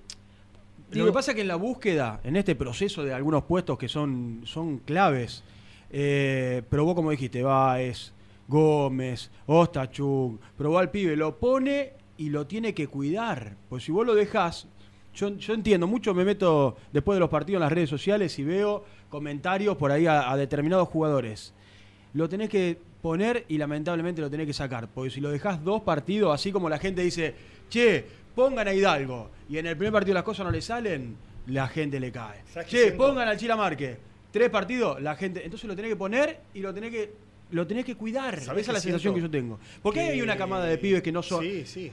Lo 0.90 1.06
que 1.06 1.12
pasa 1.12 1.32
es 1.32 1.34
que 1.36 1.40
en 1.40 1.48
la 1.48 1.56
búsqueda, 1.56 2.20
en 2.22 2.36
este 2.36 2.54
proceso 2.54 3.02
de 3.02 3.12
algunos 3.12 3.44
puestos 3.44 3.76
que 3.78 3.88
son, 3.88 4.42
son 4.44 4.78
claves, 4.78 5.42
eh, 5.90 6.62
probó, 6.68 6.94
como 6.94 7.10
dijiste, 7.10 7.42
Baez, 7.42 8.12
Gómez, 8.46 9.30
Ostachuk, 9.46 10.40
probó 10.56 10.78
al 10.78 10.90
pibe, 10.90 11.16
lo 11.16 11.38
pone 11.38 11.94
y 12.16 12.30
lo 12.30 12.46
tiene 12.46 12.74
que 12.74 12.86
cuidar. 12.86 13.56
Pues 13.68 13.82
si 13.84 13.90
vos 13.92 14.06
lo 14.06 14.14
dejás, 14.14 14.68
yo, 15.14 15.30
yo 15.36 15.54
entiendo, 15.54 15.86
mucho 15.88 16.14
me 16.14 16.24
meto 16.24 16.76
después 16.92 17.16
de 17.16 17.20
los 17.20 17.30
partidos 17.30 17.58
en 17.58 17.62
las 17.62 17.72
redes 17.72 17.90
sociales 17.90 18.38
y 18.38 18.44
veo 18.44 18.84
comentarios 19.14 19.76
por 19.76 19.92
ahí 19.92 20.06
a, 20.08 20.28
a 20.28 20.36
determinados 20.36 20.88
jugadores. 20.88 21.54
Lo 22.14 22.28
tenés 22.28 22.48
que 22.48 22.76
poner 23.00 23.44
y 23.46 23.58
lamentablemente 23.58 24.20
lo 24.20 24.28
tenés 24.28 24.48
que 24.48 24.52
sacar. 24.52 24.88
Porque 24.88 25.08
si 25.10 25.20
lo 25.20 25.30
dejás 25.30 25.62
dos 25.62 25.82
partidos, 25.82 26.34
así 26.34 26.50
como 26.50 26.68
la 26.68 26.78
gente 26.80 27.00
dice, 27.02 27.32
che, 27.68 28.04
pongan 28.34 28.66
a 28.66 28.74
Hidalgo, 28.74 29.30
y 29.48 29.58
en 29.58 29.66
el 29.66 29.76
primer 29.76 29.92
partido 29.92 30.14
las 30.14 30.24
cosas 30.24 30.44
no 30.46 30.50
le 30.50 30.60
salen, 30.60 31.16
la 31.46 31.68
gente 31.68 32.00
le 32.00 32.10
cae. 32.10 32.40
¿Sabes 32.52 32.66
qué 32.66 32.76
Che, 32.76 32.82
siento? 32.86 33.06
pongan 33.06 33.28
al 33.28 33.36
Chila 33.36 33.54
Márquez. 33.54 33.98
Tres 34.32 34.50
partidos, 34.50 35.00
la 35.00 35.14
gente. 35.14 35.44
Entonces 35.44 35.68
lo 35.68 35.76
tenés 35.76 35.92
que 35.92 35.96
poner 35.96 36.40
y 36.52 36.58
lo 36.58 36.74
tenés 36.74 36.90
que. 36.90 37.12
Lo 37.52 37.68
tenés 37.68 37.84
que 37.84 37.94
cuidar. 37.94 38.34
Esa 38.34 38.46
¿Sabés 38.46 38.66
es 38.66 38.74
la 38.74 38.80
sensación 38.80 39.14
que 39.14 39.20
yo 39.20 39.30
tengo. 39.30 39.60
Porque 39.80 40.00
hay 40.00 40.22
una 40.22 40.36
camada 40.36 40.64
de 40.64 40.76
pibes 40.76 41.02
que 41.02 41.12
no 41.12 41.22
son. 41.22 41.44
Sí, 41.44 41.64
sí. 41.66 41.92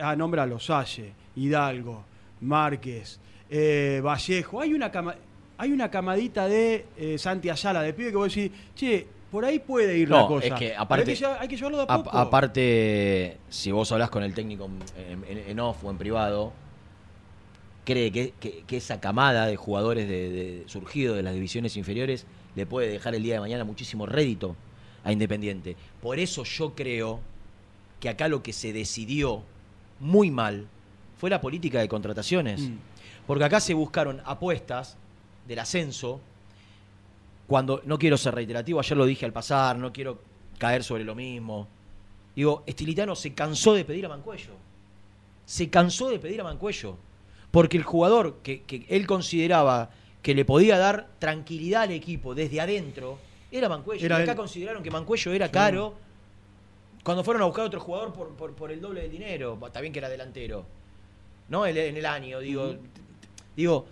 Ah, 0.00 0.16
nómbralo, 0.16 0.58
Salle, 0.58 1.12
Hidalgo, 1.36 2.04
Márquez, 2.40 3.20
eh, 3.48 4.00
Vallejo. 4.02 4.60
Hay 4.60 4.74
una 4.74 4.90
cama, 4.90 5.14
hay 5.58 5.72
una 5.72 5.90
camadita 5.90 6.48
de 6.48 6.86
eh, 6.96 7.18
Santi 7.18 7.50
Ayala, 7.50 7.82
de 7.82 7.92
pibe 7.94 8.10
que 8.10 8.16
vos 8.16 8.34
decís, 8.34 8.50
che, 8.74 9.06
por 9.30 9.44
ahí 9.44 9.58
puede 9.58 9.96
ir 9.98 10.10
la 10.10 10.18
No, 10.20 10.28
cosa. 10.28 10.46
es 10.46 10.54
que 10.54 10.74
aparte- 10.76 11.10
hay 11.10 11.16
que, 11.16 11.20
llevar- 11.24 11.38
hay 11.40 11.48
que 11.48 11.56
llevarlo 11.56 11.78
de 11.78 11.84
a 11.88 11.94
a- 11.94 12.02
poco. 12.02 12.16
aparte, 12.16 13.38
si 13.48 13.70
vos 13.72 13.90
hablás 13.92 14.10
con 14.10 14.22
el 14.22 14.34
técnico 14.34 14.68
en, 14.96 15.24
en- 15.28 15.50
en 15.50 15.60
off 15.60 15.82
o 15.84 15.90
en 15.90 15.98
privado, 15.98 16.52
cree 17.84 18.10
que, 18.12 18.32
que- 18.40 18.64
que 18.66 18.76
esa 18.78 19.00
camada 19.00 19.46
de 19.46 19.56
jugadores 19.56 20.08
de, 20.08 20.30
de- 20.30 20.62
surgidos 20.66 21.16
de 21.16 21.22
las 21.22 21.34
divisiones 21.34 21.76
inferiores 21.76 22.26
le 22.56 22.66
puede 22.66 22.88
dejar 22.88 23.14
el 23.14 23.22
día 23.22 23.34
de 23.34 23.40
mañana 23.40 23.64
muchísimo 23.64 24.06
rédito 24.06 24.56
a 25.02 25.12
Independiente. 25.12 25.76
Por 26.00 26.18
eso 26.18 26.44
yo 26.44 26.74
creo 26.74 27.20
que 28.00 28.08
acá 28.08 28.28
lo 28.28 28.42
que 28.42 28.52
se 28.52 28.72
decidió 28.72 29.42
muy 30.00 30.30
mal 30.30 30.66
fue 31.18 31.28
la 31.30 31.40
política 31.40 31.80
de 31.80 31.88
contrataciones. 31.88 32.60
Mm. 32.62 32.76
Porque 33.26 33.44
acá 33.44 33.60
se 33.60 33.74
buscaron 33.74 34.22
apuestas 34.24 34.96
del 35.46 35.58
ascenso. 35.58 36.20
Cuando 37.46 37.82
no 37.84 37.98
quiero 37.98 38.16
ser 38.16 38.34
reiterativo, 38.34 38.80
ayer 38.80 38.96
lo 38.96 39.04
dije 39.04 39.26
al 39.26 39.32
pasar, 39.32 39.76
no 39.76 39.92
quiero 39.92 40.18
caer 40.58 40.82
sobre 40.82 41.04
lo 41.04 41.14
mismo. 41.14 41.68
Digo, 42.34 42.62
Estilitano 42.66 43.14
se 43.14 43.34
cansó 43.34 43.74
de 43.74 43.84
pedir 43.84 44.06
a 44.06 44.08
Mancuello. 44.08 44.52
Se 45.44 45.68
cansó 45.68 46.08
de 46.08 46.18
pedir 46.18 46.40
a 46.40 46.44
Mancuello. 46.44 46.96
Porque 47.50 47.76
el 47.76 47.82
jugador 47.84 48.38
que, 48.42 48.62
que 48.62 48.86
él 48.88 49.06
consideraba 49.06 49.90
que 50.22 50.34
le 50.34 50.44
podía 50.44 50.78
dar 50.78 51.08
tranquilidad 51.18 51.82
al 51.82 51.90
equipo 51.92 52.34
desde 52.34 52.60
adentro 52.60 53.18
era 53.52 53.68
Mancuello. 53.68 54.04
Era 54.04 54.18
y 54.18 54.22
acá 54.22 54.32
él. 54.32 54.36
consideraron 54.38 54.82
que 54.82 54.90
Mancuello 54.90 55.32
era 55.32 55.50
caro 55.50 55.94
Cuando 57.04 57.22
fueron 57.22 57.42
a 57.42 57.44
buscar 57.44 57.66
otro 57.66 57.78
jugador 57.78 58.12
por, 58.14 58.30
por, 58.30 58.54
por 58.54 58.72
el 58.72 58.80
doble 58.80 59.02
del 59.02 59.10
dinero, 59.10 59.58
está 59.66 59.80
bien 59.82 59.92
que 59.92 59.98
era 59.98 60.08
delantero. 60.08 60.64
¿No? 61.50 61.66
El- 61.66 61.76
en 61.76 61.96
el 61.98 62.06
año, 62.06 62.40
digo. 62.40 62.74
Digo, 63.54 63.86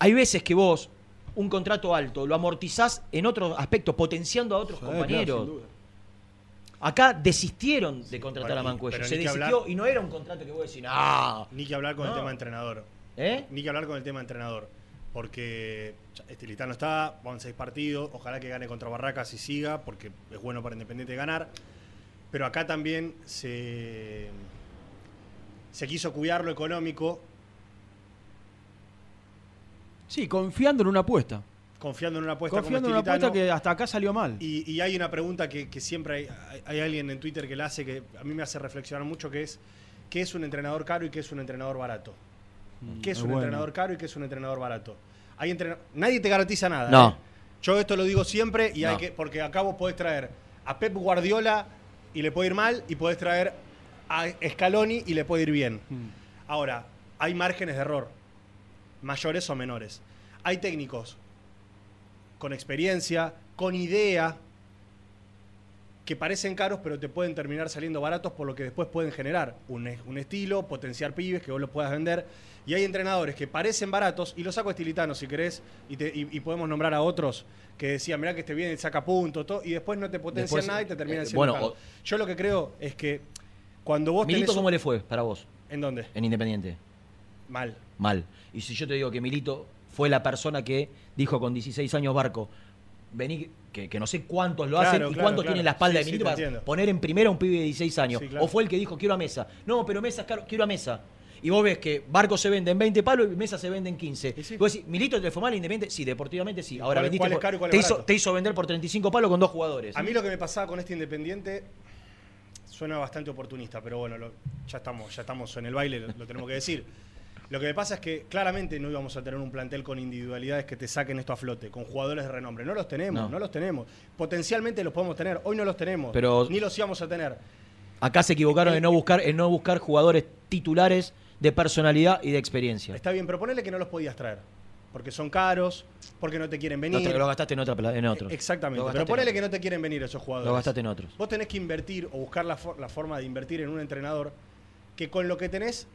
hay 0.00 0.12
veces 0.12 0.42
que 0.42 0.54
vos 0.54 0.88
un 1.36 1.48
contrato 1.48 1.94
alto 1.94 2.26
lo 2.26 2.34
amortizás 2.34 3.02
en 3.12 3.24
otros 3.26 3.54
aspectos, 3.56 3.94
potenciando 3.94 4.56
a 4.56 4.58
otros 4.58 4.80
Sí, 4.80 4.84
compañeros. 4.84 5.24
claro, 5.26 5.44
sin 5.44 5.54
duda. 5.54 5.66
Acá 6.82 7.12
desistieron 7.12 8.08
de 8.10 8.18
contratar 8.20 8.56
a 8.58 8.62
Mancuello. 8.62 8.96
Se 9.04 9.16
desistió 9.16 9.30
hablar- 9.44 9.52
y 9.68 9.74
no 9.74 9.84
era 9.86 10.00
un 10.00 10.08
contrato 10.08 10.44
que 10.44 10.50
vos 10.50 10.66
decís, 10.68 10.82
ah, 10.88 11.46
Ni 11.52 11.66
que 11.66 11.74
hablar 11.74 11.94
con 11.94 12.06
No. 12.06 12.12
el 12.14 12.18
tema 12.18 12.30
entrenador. 12.30 12.84
¿eh? 13.16 13.44
Ni 13.50 13.62
que 13.62 13.68
hablar 13.68 13.86
con 13.86 13.96
el 13.98 14.02
tema 14.02 14.20
entrenador. 14.20 14.68
Porque 15.12 15.94
Estilitano 16.28 16.72
está, 16.72 17.20
van 17.22 17.38
seis 17.40 17.54
partidos, 17.54 18.08
ojalá 18.14 18.40
que 18.40 18.48
gane 18.48 18.66
contra 18.66 18.88
Barracas 18.88 19.34
y 19.34 19.38
siga, 19.38 19.82
porque 19.82 20.10
es 20.30 20.40
bueno 20.40 20.62
para 20.62 20.74
Independiente 20.74 21.14
ganar. 21.16 21.48
Pero 22.30 22.46
acá 22.46 22.66
también 22.66 23.14
se, 23.26 24.28
se 25.72 25.86
quiso 25.86 26.12
cuidar 26.12 26.44
lo 26.44 26.50
económico, 26.52 27.20
Sí, 30.10 30.26
confiando 30.26 30.82
en 30.82 30.88
una 30.88 31.00
apuesta. 31.00 31.40
confiando 31.78 32.18
en 32.18 32.24
una 32.24 32.32
apuesta 32.34 32.56
confiando 32.58 32.88
en 32.88 32.92
como 32.94 33.00
una 33.02 33.12
apuesta 33.12 33.32
que 33.32 33.50
hasta 33.50 33.70
acá 33.70 33.86
salió 33.86 34.12
mal. 34.12 34.36
Y, 34.40 34.68
y 34.70 34.80
hay 34.80 34.96
una 34.96 35.08
pregunta 35.10 35.48
que, 35.48 35.68
que 35.70 35.80
siempre 35.80 36.14
hay, 36.16 36.28
hay- 36.50 36.62
hay 36.66 36.80
alguien 36.80 37.08
en 37.10 37.20
Twitter 37.20 37.46
que 37.46 37.54
la 37.54 37.66
hace 37.66 37.84
que 37.86 38.02
a 38.20 38.24
mí 38.24 38.34
me 38.34 38.42
hace 38.42 38.58
reflexionar 38.58 39.04
mucho, 39.06 39.30
que 39.30 39.42
es 39.42 39.60
¿qué 40.10 40.20
es 40.20 40.34
un 40.34 40.42
entrenador 40.42 40.84
caro 40.84 41.06
y 41.06 41.10
qué 41.10 41.20
es 41.20 41.30
un 41.30 41.38
entrenador 41.40 41.78
barato? 41.78 42.12
¿Qué 43.02 43.12
es 43.12 43.18
un 43.22 43.28
bueno. 43.28 43.42
entrenador 43.42 43.72
caro 43.72 43.92
y 43.92 43.96
qué 43.96 44.06
es 44.06 44.16
un 44.16 44.24
entrenador 44.24 44.58
barato? 44.58 44.96
Hay 45.38 45.56
Nadie 45.94 46.18
te 46.20 46.28
garantiza 46.28 46.68
nada. 46.68 46.90
No. 46.90 47.08
¿eh? 47.10 47.14
Yo 47.62 47.78
esto 47.78 47.94
lo 47.96 48.04
digo 48.04 48.24
siempre 48.24 48.72
y 48.74 48.84
hay 48.84 48.96
que, 48.96 49.12
porque 49.12 49.40
acá 49.42 49.60
vos 49.62 49.76
podés 49.76 49.94
traer 49.96 50.28
a 50.64 50.78
Pep 50.78 50.94
Guardiola 50.94 51.66
y 52.14 52.22
le 52.22 52.32
puede 52.32 52.48
ir 52.48 52.54
mal 52.54 52.82
y 52.88 52.96
podés 52.96 53.16
traer 53.16 53.52
a 54.08 54.26
Scaloni 54.50 55.04
y 55.06 55.14
le 55.14 55.24
puede 55.24 55.44
ir 55.44 55.50
bien. 55.52 55.80
Mm. 55.88 56.06
Ahora, 56.48 56.86
hay 57.18 57.34
márgenes 57.34 57.76
de 57.76 57.82
error, 57.82 58.08
mayores 59.02 59.48
o 59.50 59.54
menores. 59.54 60.00
Hay 60.42 60.58
técnicos 60.58 61.16
con 62.38 62.52
experiencia, 62.52 63.34
con 63.56 63.74
idea, 63.74 64.36
que 66.04 66.16
parecen 66.16 66.54
caros, 66.56 66.80
pero 66.82 66.98
te 66.98 67.08
pueden 67.08 67.34
terminar 67.34 67.68
saliendo 67.68 68.00
baratos 68.00 68.32
por 68.32 68.46
lo 68.46 68.54
que 68.54 68.64
después 68.64 68.88
pueden 68.88 69.12
generar 69.12 69.54
un, 69.68 69.88
un 70.06 70.18
estilo, 70.18 70.66
potenciar 70.66 71.14
pibes 71.14 71.42
que 71.42 71.52
vos 71.52 71.60
los 71.60 71.70
puedas 71.70 71.90
vender. 71.92 72.26
Y 72.66 72.74
hay 72.74 72.84
entrenadores 72.84 73.34
que 73.36 73.46
parecen 73.46 73.90
baratos, 73.90 74.34
y 74.36 74.42
lo 74.42 74.50
saco 74.52 74.68
a 74.70 74.72
Estilitano 74.72 75.14
si 75.14 75.26
querés, 75.26 75.62
y, 75.88 75.96
te- 75.96 76.08
y- 76.14 76.28
y 76.30 76.40
podemos 76.40 76.68
nombrar 76.68 76.94
a 76.94 77.00
otros 77.02 77.44
que 77.78 77.92
decían, 77.92 78.20
mirá 78.20 78.34
que 78.34 78.40
este 78.40 78.54
viene, 78.54 78.76
saca 78.76 79.04
punto, 79.04 79.46
todo, 79.46 79.62
y 79.64 79.70
después 79.70 79.98
no 79.98 80.10
te 80.10 80.18
potencian 80.18 80.44
Después, 80.44 80.66
nada 80.66 80.82
y 80.82 80.86
te 80.86 80.96
terminan 80.96 81.22
eh, 81.22 81.26
siendo 81.26 81.38
bueno, 81.38 81.52
caros. 81.54 81.68
o- 81.70 81.76
Yo 82.04 82.18
lo 82.18 82.26
que 82.26 82.36
creo 82.36 82.72
es 82.80 82.94
que 82.94 83.20
cuando 83.84 84.12
vos 84.12 84.26
Milito, 84.26 84.46
tenés... 84.46 84.50
un- 84.50 84.56
¿cómo 84.56 84.70
le 84.70 84.78
fue 84.78 85.00
para 85.00 85.22
vos 85.22 85.46
¿En 85.70 85.80
dónde? 85.80 86.06
en 86.12 86.24
Independiente? 86.24 86.76
Mal. 87.48 87.76
Mal. 88.00 88.24
Y 88.52 88.60
si 88.62 88.74
yo 88.74 88.88
te 88.88 88.94
digo 88.94 89.10
que 89.10 89.20
Milito 89.20 89.66
fue 89.92 90.08
la 90.08 90.22
persona 90.22 90.64
que 90.64 90.88
dijo 91.16 91.38
con 91.38 91.52
16 91.54 91.92
años 91.94 92.14
Barco, 92.14 92.48
vení, 93.12 93.48
que, 93.72 93.88
que 93.88 94.00
no 94.00 94.06
sé 94.06 94.22
cuántos 94.22 94.68
lo 94.70 94.78
Claro, 94.78 94.88
hacen 94.88 95.02
y 95.02 95.04
claro, 95.12 95.22
cuántos 95.22 95.44
claro. 95.44 95.52
tienen 95.54 95.64
la 95.64 95.72
espalda 95.72 95.98
Sí, 95.98 96.04
de 96.06 96.12
Milito 96.12 96.24
para 96.24 96.60
poner 96.62 96.88
en 96.88 96.98
primera 96.98 97.28
a 97.28 97.32
un 97.32 97.38
pibe 97.38 97.58
de 97.58 97.64
16 97.64 97.98
años. 97.98 98.22
Sí. 98.22 98.30
O 98.40 98.48
fue 98.48 98.62
el 98.62 98.68
que 98.68 98.76
dijo, 98.76 98.96
quiero 98.96 99.14
a 99.14 99.18
Mesa. 99.18 99.46
No, 99.66 99.84
pero 99.84 100.00
Mesa 100.00 100.22
es 100.22 100.26
caro, 100.26 100.44
quiero 100.48 100.64
a 100.64 100.66
Mesa. 100.66 101.00
Y 101.42 101.48
vos 101.50 101.62
ves 101.64 101.78
que 101.78 102.04
Barco 102.10 102.36
se 102.36 102.50
vende 102.50 102.70
en 102.70 102.78
20 102.78 103.02
palos 103.02 103.28
y 103.32 103.36
Mesa 103.36 103.56
se 103.58 103.68
vende 103.70 103.88
en 103.90 103.96
15. 103.96 104.34
Y 104.36 104.42
sí. 104.44 104.56
Vos 104.56 104.72
decís, 104.72 104.86
¿Milito 104.88 105.20
te 105.20 105.30
fue 105.30 105.42
mal 105.42 105.54
Independiente? 105.54 105.94
Sí, 105.94 106.04
deportivamente 106.04 106.62
sí. 106.62 106.78
Ahora 106.80 106.96
cuál- 107.00 107.04
vendiste 107.04 107.18
cuál 107.20 107.32
es 107.32 107.36
por- 107.36 107.42
caro 107.42 107.56
y 107.56 107.58
cuál 107.58 107.70
te, 107.70 107.76
es 107.78 107.84
hizo, 107.86 107.96
te 108.04 108.14
hizo 108.14 108.32
vender 108.32 108.54
por 108.54 108.66
35 108.66 109.10
palos 109.10 109.30
con 109.30 109.40
dos 109.40 109.50
jugadores. 109.50 109.96
A 109.96 110.02
mí 110.02 110.12
lo 110.12 110.22
que 110.22 110.28
me 110.28 110.38
pasaba 110.38 110.66
con 110.66 110.78
este 110.78 110.92
Independiente 110.94 111.64
suena 112.66 112.98
bastante 112.98 113.30
oportunista, 113.30 113.80
pero 113.82 113.98
bueno, 113.98 114.16
lo- 114.18 114.32
ya, 114.66 114.78
estamos, 114.78 115.14
ya 115.14 115.22
estamos 115.22 115.54
en 115.56 115.66
el 115.66 115.74
baile, 115.74 116.00
lo, 116.00 116.06
lo 116.08 116.26
tenemos 116.26 116.46
que 116.48 116.54
decir. 116.54 116.84
Lo 117.50 117.58
que 117.58 117.66
me 117.66 117.74
pasa 117.74 117.94
es 117.94 118.00
que 118.00 118.26
claramente 118.28 118.78
no 118.78 118.88
íbamos 118.90 119.16
a 119.16 119.22
tener 119.24 119.38
un 119.40 119.50
plantel 119.50 119.82
con 119.82 119.98
individualidades 119.98 120.64
que 120.66 120.76
te 120.76 120.86
saquen 120.86 121.18
esto 121.18 121.32
a 121.32 121.36
flote, 121.36 121.68
con 121.68 121.84
jugadores 121.84 122.24
de 122.24 122.30
renombre. 122.30 122.64
No 122.64 122.74
los 122.74 122.86
tenemos, 122.86 123.22
No. 123.24 123.28
no, 123.28 123.38
los 123.40 123.50
tenemos. 123.50 123.88
Potencialmente 124.16 124.84
los 124.84 124.92
podemos 124.92 125.16
tener, 125.16 125.40
hoy 125.44 125.56
no 125.56 125.64
los 125.64 125.76
tenemos, 125.76 126.12
Pero- 126.12 126.46
ni 126.48 126.60
los 126.60 126.76
íbamos 126.78 127.02
a 127.02 127.08
tener. 127.08 127.36
Acá 128.00 128.22
se 128.22 128.34
equivocaron 128.34 128.72
en 128.74 128.82
no 128.82 128.92
buscar, 128.92 129.20
en 129.20 129.36
no 129.36 129.48
buscar 129.50 129.78
jugadores 129.78 130.24
titulares 130.48 131.12
de 131.40 131.50
personalidad 131.52 132.20
y 132.22 132.30
de 132.30 132.38
experiencia. 132.38 132.94
Está 132.94 133.10
bien, 133.10 133.26
pero 133.26 133.38
ponele 133.40 133.62
que 133.64 133.70
no 133.72 133.78
los 133.78 133.88
podías 133.88 134.14
traer, 134.14 134.38
porque 134.92 135.10
son 135.10 135.28
caros, 135.28 135.84
porque 136.20 136.38
no 136.38 136.48
te 136.48 136.56
quieren 136.58 136.80
venir. 136.80 137.00
Lo, 137.10 137.18
lo 137.18 137.26
gastaste 137.26 137.54
en, 137.54 137.60
otra, 137.60 137.96
en 137.98 138.06
otros. 138.06 138.30
Exactamente, 138.32 138.86
pero 138.92 139.06
ponele 139.06 139.32
que 139.32 139.40
no 139.40 139.50
te 139.50 139.58
quieren 139.58 139.82
venir 139.82 140.02
esos 140.04 140.22
jugadores. 140.22 140.48
Lo 140.48 140.54
gastaste 140.54 140.80
en 140.80 140.86
otros. 140.86 141.10
Vos 141.18 141.28
tenés 141.28 141.48
que 141.48 141.56
invertir 141.56 142.06
o 142.12 142.18
buscar 142.18 142.44
la, 142.44 142.56
for- 142.56 142.78
la 142.78 142.88
forma 142.88 143.18
de 143.18 143.24
invertir 143.24 143.60
en 143.60 143.70
un 143.70 143.80
entrenador 143.80 144.32
que 144.94 145.10
con 145.10 145.26
lo 145.26 145.36
que 145.36 145.48
tenés 145.48 145.88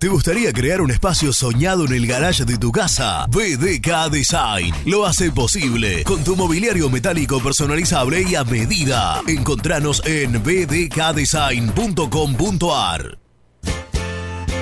¿Te 0.00 0.08
gustaría 0.08 0.52
crear 0.54 0.80
un 0.80 0.90
espacio 0.90 1.30
soñado 1.30 1.84
en 1.84 1.92
el 1.92 2.06
garage 2.06 2.46
de 2.46 2.56
tu 2.56 2.72
casa? 2.72 3.26
BDK 3.26 4.08
Design 4.10 4.74
lo 4.86 5.04
hace 5.04 5.30
posible 5.30 6.04
con 6.04 6.24
tu 6.24 6.36
mobiliario 6.36 6.88
metálico 6.88 7.38
personalizable 7.42 8.22
y 8.22 8.34
a 8.34 8.44
medida. 8.44 9.20
Encontranos 9.28 10.02
en 10.06 10.42
bdkdesign.com.ar. 10.42 13.18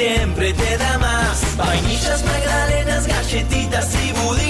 Siempre 0.00 0.54
te 0.54 0.78
da 0.78 0.98
más. 0.98 1.56
Vainillas, 1.56 2.24
magdalenas, 2.24 3.06
galletitas 3.06 3.94
y 4.02 4.12
budines. 4.12 4.49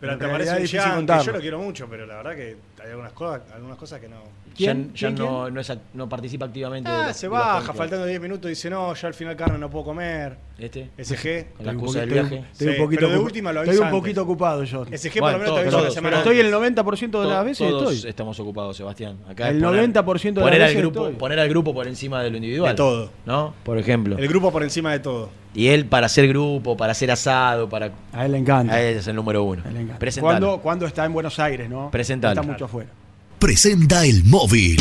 Pero 0.00 0.12
En 0.12 0.18
te 0.18 0.26
realidad 0.26 0.34
parece 0.34 0.50
es 0.50 0.56
un 0.56 0.62
difícil 0.62 1.06
Jean, 1.06 1.18
que 1.18 1.26
yo 1.26 1.32
lo 1.32 1.40
quiero 1.40 1.58
mucho, 1.58 1.86
pero 1.90 2.06
la 2.06 2.16
verdad 2.18 2.36
que 2.36 2.56
hay 2.84 2.90
algunas 2.90 3.12
cosas, 3.12 3.42
algunas 3.52 3.76
cosas 3.76 4.00
que 4.00 4.08
no. 4.08 4.16
¿Quién? 4.56 4.92
Ya, 4.94 5.08
ya 5.10 5.14
¿Quién, 5.14 5.26
no, 5.28 5.50
no, 5.50 5.60
es 5.60 5.70
act- 5.70 5.78
no 5.94 6.08
participa 6.08 6.46
activamente. 6.46 6.90
de 6.90 6.96
Ah, 6.96 7.06
los- 7.08 7.16
se 7.16 7.28
baja, 7.28 7.72
faltando 7.72 8.06
10 8.06 8.20
minutos, 8.20 8.48
dice, 8.48 8.68
no, 8.70 8.92
ya 8.94 9.08
al 9.08 9.14
final 9.14 9.36
carne 9.36 9.56
no 9.58 9.70
puedo 9.70 9.84
comer. 9.86 10.36
¿Este? 10.58 10.90
SG. 10.98 11.52
Con 11.56 11.66
la 11.66 11.72
excusa 11.72 12.00
del 12.00 12.08
poquito- 12.10 12.28
viaje. 12.30 12.48
Estoy 12.52 12.68
un 12.68 12.76
poquito 12.76 13.00
pero 13.00 13.12
de 13.12 13.18
ocup- 13.18 13.24
última 13.24 13.52
lo 13.52 13.62
Estoy 13.62 13.78
un 13.78 13.90
poquito 13.90 14.22
ocupado 14.22 14.64
yo. 14.64 14.84
SG 14.86 15.12
por 15.20 15.20
Bueno, 15.20 15.38
lo 15.38 15.44
menos 15.44 15.54
te 15.56 15.62
una 15.68 15.70
todos, 15.78 15.94
semana 15.94 16.16
estoy 16.18 16.40
el 16.40 16.50
90% 16.52 17.20
de 17.22 17.28
las 17.28 17.38
To- 17.38 17.44
veces 17.44 17.68
todos 17.68 17.94
estoy. 17.94 18.10
estamos 18.10 18.40
ocupados, 18.40 18.76
Sebastián. 18.76 19.18
Acá 19.28 19.48
El 19.50 19.60
poner- 19.62 19.80
90% 19.80 20.40
de 20.40 20.44
las 20.46 20.50
poner 20.50 20.62
al 20.62 20.68
veces 20.68 20.82
grupo, 20.82 21.00
estoy. 21.06 21.18
Poner 21.18 21.38
al 21.40 21.48
grupo 21.48 21.74
por 21.74 21.86
encima 21.86 22.22
de 22.22 22.30
lo 22.30 22.36
individual. 22.36 22.70
De 22.72 22.76
todo. 22.76 23.10
¿No? 23.26 23.54
Por 23.64 23.78
ejemplo. 23.78 24.16
El 24.18 24.26
grupo 24.28 24.50
por 24.50 24.62
encima 24.64 24.90
de 24.92 24.98
todo. 25.00 25.30
Y 25.58 25.68
él 25.70 25.86
para 25.86 26.06
hacer 26.06 26.28
grupo, 26.28 26.76
para 26.76 26.92
hacer 26.92 27.10
asado, 27.10 27.68
para. 27.68 27.90
A 28.12 28.26
él 28.26 28.30
le 28.30 28.38
encanta. 28.38 28.74
A 28.74 28.80
él 28.80 28.98
es 28.98 29.08
el 29.08 29.16
número 29.16 29.42
uno. 29.42 29.60
A 29.64 29.68
él 29.68 29.74
le 29.74 29.80
encanta. 29.80 30.06
Cuando, 30.20 30.58
cuando 30.58 30.86
está 30.86 31.04
en 31.04 31.12
Buenos 31.12 31.40
Aires, 31.40 31.68
¿no? 31.68 31.90
Presentalo. 31.90 32.40
Está 32.40 32.52
mucho 32.52 32.66
afuera. 32.66 32.88
Presenta 33.40 34.06
el 34.06 34.22
móvil. 34.22 34.80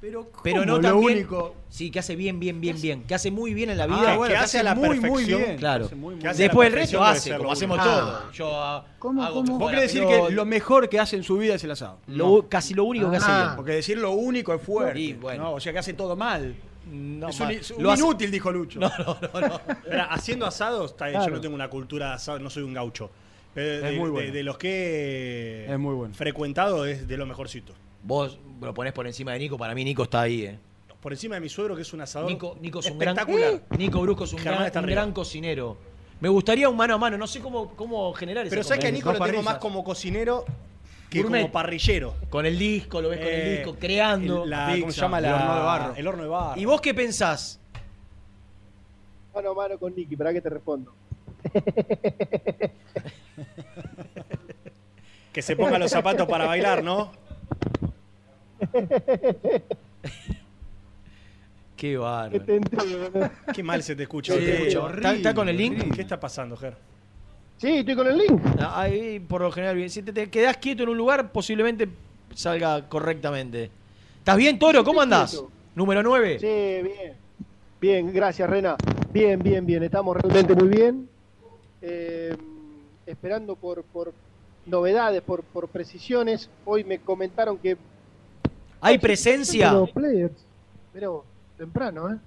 Pero, 0.00 0.28
pero 0.42 0.66
no 0.66 0.76
lo 0.78 0.80
también. 0.82 1.18
único. 1.18 1.54
Sí, 1.68 1.90
que 1.90 2.00
hace 2.00 2.16
bien, 2.16 2.40
bien, 2.40 2.60
bien, 2.60 2.78
bien, 2.80 3.04
que 3.04 3.14
hace 3.14 3.30
muy 3.30 3.54
bien 3.54 3.70
en 3.70 3.78
la 3.78 3.84
Ah, 3.84 3.86
vida. 3.86 4.16
bueno, 4.16 4.34
que 4.34 4.36
hace 4.38 4.58
a 4.58 4.62
la 4.64 4.74
muy, 4.74 4.98
muy 4.98 5.00
perfección. 5.00 5.42
bien. 5.42 5.56
Claro. 5.56 5.84
Hace 5.86 5.94
muy, 5.94 6.14
muy 6.16 6.22
Que 6.22 6.28
hace 6.28 6.38
bien. 6.38 6.48
Después 6.48 6.66
el 6.68 6.74
resto 6.74 7.04
hace, 7.04 7.30
como 7.30 7.44
lo 7.44 7.52
hacemos 7.52 7.78
único. 7.78 7.90
todos. 7.94 8.32
Yo 8.34 8.50
ah, 8.52 8.86
¿Cómo, 8.98 9.22
hago 9.22 9.34
cómo? 9.36 9.58
que 9.58 9.62
Vos 9.64 9.70
querés 9.72 9.92
decir 9.92 10.06
que 10.08 10.34
lo 10.34 10.44
mejor 10.44 10.88
que 10.88 10.98
hace 10.98 11.16
en 11.16 11.22
su 11.22 11.38
vida 11.38 11.54
es 11.54 11.62
el 11.64 11.70
asado. 11.70 11.98
Lo- 12.08 12.46
casi 12.48 12.74
lo 12.74 12.84
único 12.84 13.10
que 13.10 13.16
hace 13.18 13.30
Ah. 13.30 13.42
bien. 13.44 13.56
Porque 13.56 13.72
decir 13.72 13.96
lo 13.96 14.10
único 14.10 14.52
es 14.52 14.60
fuerte. 14.60 14.98
Y 15.00 15.12
bueno. 15.14 15.44
¿no? 15.44 15.52
O 15.54 15.60
sea 15.60 15.72
que 15.72 15.78
hace 15.78 15.92
todo 15.94 16.16
mal. 16.16 16.54
No, 16.90 17.28
es 17.28 17.40
un, 17.40 17.50
es 17.50 17.70
un 17.70 17.82
lo 17.82 17.90
hace- 17.92 18.02
inútil, 18.02 18.30
dijo 18.30 18.50
Lucho. 18.52 18.80
No, 18.80 18.90
no, 18.98 19.16
no, 19.34 19.40
no. 19.48 19.60
Mira, 19.90 20.04
haciendo 20.06 20.46
asados, 20.46 20.92
está 20.92 21.06
bien, 21.08 21.20
yo 21.22 21.30
no 21.30 21.40
tengo 21.40 21.54
una 21.54 21.68
cultura 21.68 22.08
de 22.08 22.14
asado, 22.14 22.38
no 22.38 22.50
soy 22.50 22.62
un 22.64 22.74
gaucho. 22.74 23.10
Pero 23.54 23.86
Es 23.86 23.92
de, 23.92 23.98
muy 23.98 24.06
de- 24.06 24.10
bueno. 24.10 24.32
de 24.32 24.42
los 24.42 24.58
que 24.58 25.66
he 25.68 25.72
Es 25.72 25.78
muy 25.78 25.94
bueno. 25.94 26.14
frecuentado 26.14 26.86
es 26.86 27.06
de 27.06 27.16
lo 27.16 27.26
mejorcito. 27.26 27.72
Vos 28.02 28.38
lo 28.60 28.74
ponés 28.74 28.92
por 28.92 29.06
encima 29.06 29.32
de 29.32 29.38
Nico, 29.38 29.56
para 29.58 29.74
mí 29.74 29.84
Nico 29.84 30.04
está 30.04 30.22
ahí, 30.22 30.42
eh. 30.44 30.58
Por 31.00 31.12
encima 31.12 31.34
de 31.34 31.40
mi 31.40 31.48
suegro, 31.48 31.74
que 31.76 31.82
es 31.82 31.92
un 31.92 32.00
asador 32.00 32.30
Nico, 32.30 32.56
Nico 32.60 32.78
es 32.80 32.86
un 32.90 32.98
gran, 32.98 33.16
espectacular. 33.16 33.62
Nico 33.78 34.00
Brusco 34.00 34.24
es 34.24 34.32
un, 34.32 34.42
gran, 34.42 35.08
un 35.08 35.12
cocinero. 35.12 35.76
Me 36.20 36.28
gustaría 36.28 36.68
un 36.68 36.76
mano 36.76 36.94
a 36.94 36.98
mano, 36.98 37.18
no 37.18 37.26
sé 37.26 37.40
cómo, 37.40 37.74
cómo 37.74 38.12
generar 38.14 38.46
esa 38.46 38.50
Pero 38.50 38.62
sabes 38.62 38.80
que 38.80 38.86
a. 38.86 38.90
Nico 38.92 39.12
lo 39.12 39.18
tengo 39.24 39.42
más 39.42 39.56
como 39.58 39.82
cocinero 39.82 40.44
que 41.12 41.22
Gourmet. 41.22 41.42
como 41.42 41.52
parrillero. 41.52 42.14
Con 42.30 42.46
el 42.46 42.58
disco, 42.58 43.00
lo 43.02 43.10
ves 43.10 43.18
con 43.20 43.28
el 43.28 43.34
Eh, 43.34 43.56
disco, 43.58 43.76
creando. 43.78 44.44
el- 44.44 44.50
la- 44.50 44.76
¿Cómo 44.80 44.90
se 44.92 45.00
llama? 45.00 45.18
el 45.18 45.24
La- 45.24 45.34
horno 45.36 45.54
de 45.56 45.60
barro. 45.62 45.94
El 45.96 46.06
horno 46.08 46.22
de 46.22 46.28
barro. 46.28 46.60
¿Y 46.60 46.64
vos 46.64 46.80
qué 46.80 46.94
pensás? 46.94 47.60
Mano 49.34 49.50
a 49.50 49.54
mano 49.54 49.78
con 49.78 49.94
Nicky, 49.94 50.16
para 50.16 50.32
que 50.32 50.40
te 50.40 50.48
respondo. 50.50 50.92
Que 55.32 55.40
se 55.40 55.56
ponga 55.56 55.78
los 55.78 55.90
zapatos 55.90 56.28
para 56.28 56.44
bailar, 56.46 56.84
¿no? 56.84 57.10
Qué 61.76 61.96
bárbaro. 61.96 62.44
Qué 63.54 63.62
mal 63.62 63.82
se 63.82 63.96
te 63.96 64.02
escucha. 64.04 64.34
Sí, 64.34 64.38
hoy, 64.40 64.44
te 64.44 64.58
escucho. 64.68 64.90
¿Está, 64.94 65.14
está 65.14 65.34
con 65.34 65.48
el 65.48 65.56
link? 65.56 65.94
¿Qué 65.94 66.02
está 66.02 66.20
pasando, 66.20 66.54
Ger? 66.56 66.76
Sí, 67.62 67.76
estoy 67.76 67.94
con 67.94 68.08
el 68.08 68.18
link. 68.18 68.42
Ah, 68.58 68.80
Ahí, 68.80 69.20
por 69.20 69.40
lo 69.40 69.52
general, 69.52 69.76
bien. 69.76 69.88
Si 69.88 70.02
te, 70.02 70.12
te 70.12 70.28
quedás 70.28 70.56
quieto 70.56 70.82
en 70.82 70.88
un 70.88 70.96
lugar, 70.96 71.30
posiblemente 71.30 71.88
salga 72.34 72.88
correctamente. 72.88 73.70
¿Estás 74.18 74.36
bien, 74.36 74.58
Toro? 74.58 74.82
¿Cómo 74.82 75.00
andás? 75.00 75.40
Número 75.76 76.02
9. 76.02 76.40
Sí, 76.40 76.46
bien. 76.82 77.14
Bien, 77.80 78.12
gracias, 78.12 78.50
Rena. 78.50 78.74
Bien, 79.12 79.38
bien, 79.38 79.64
bien. 79.64 79.80
Estamos 79.84 80.16
realmente 80.16 80.56
muy 80.56 80.66
bien. 80.66 81.08
Eh, 81.80 82.36
esperando 83.06 83.54
por, 83.54 83.84
por 83.84 84.12
novedades, 84.66 85.22
por, 85.22 85.44
por 85.44 85.68
precisiones. 85.68 86.50
Hoy 86.64 86.82
me 86.82 86.98
comentaron 86.98 87.58
que. 87.58 87.76
¿Hay 88.80 88.98
presencia? 88.98 89.72
Los 89.72 89.90
players. 89.92 90.34
Pero 90.92 91.24
temprano, 91.56 92.10
¿eh? 92.10 92.18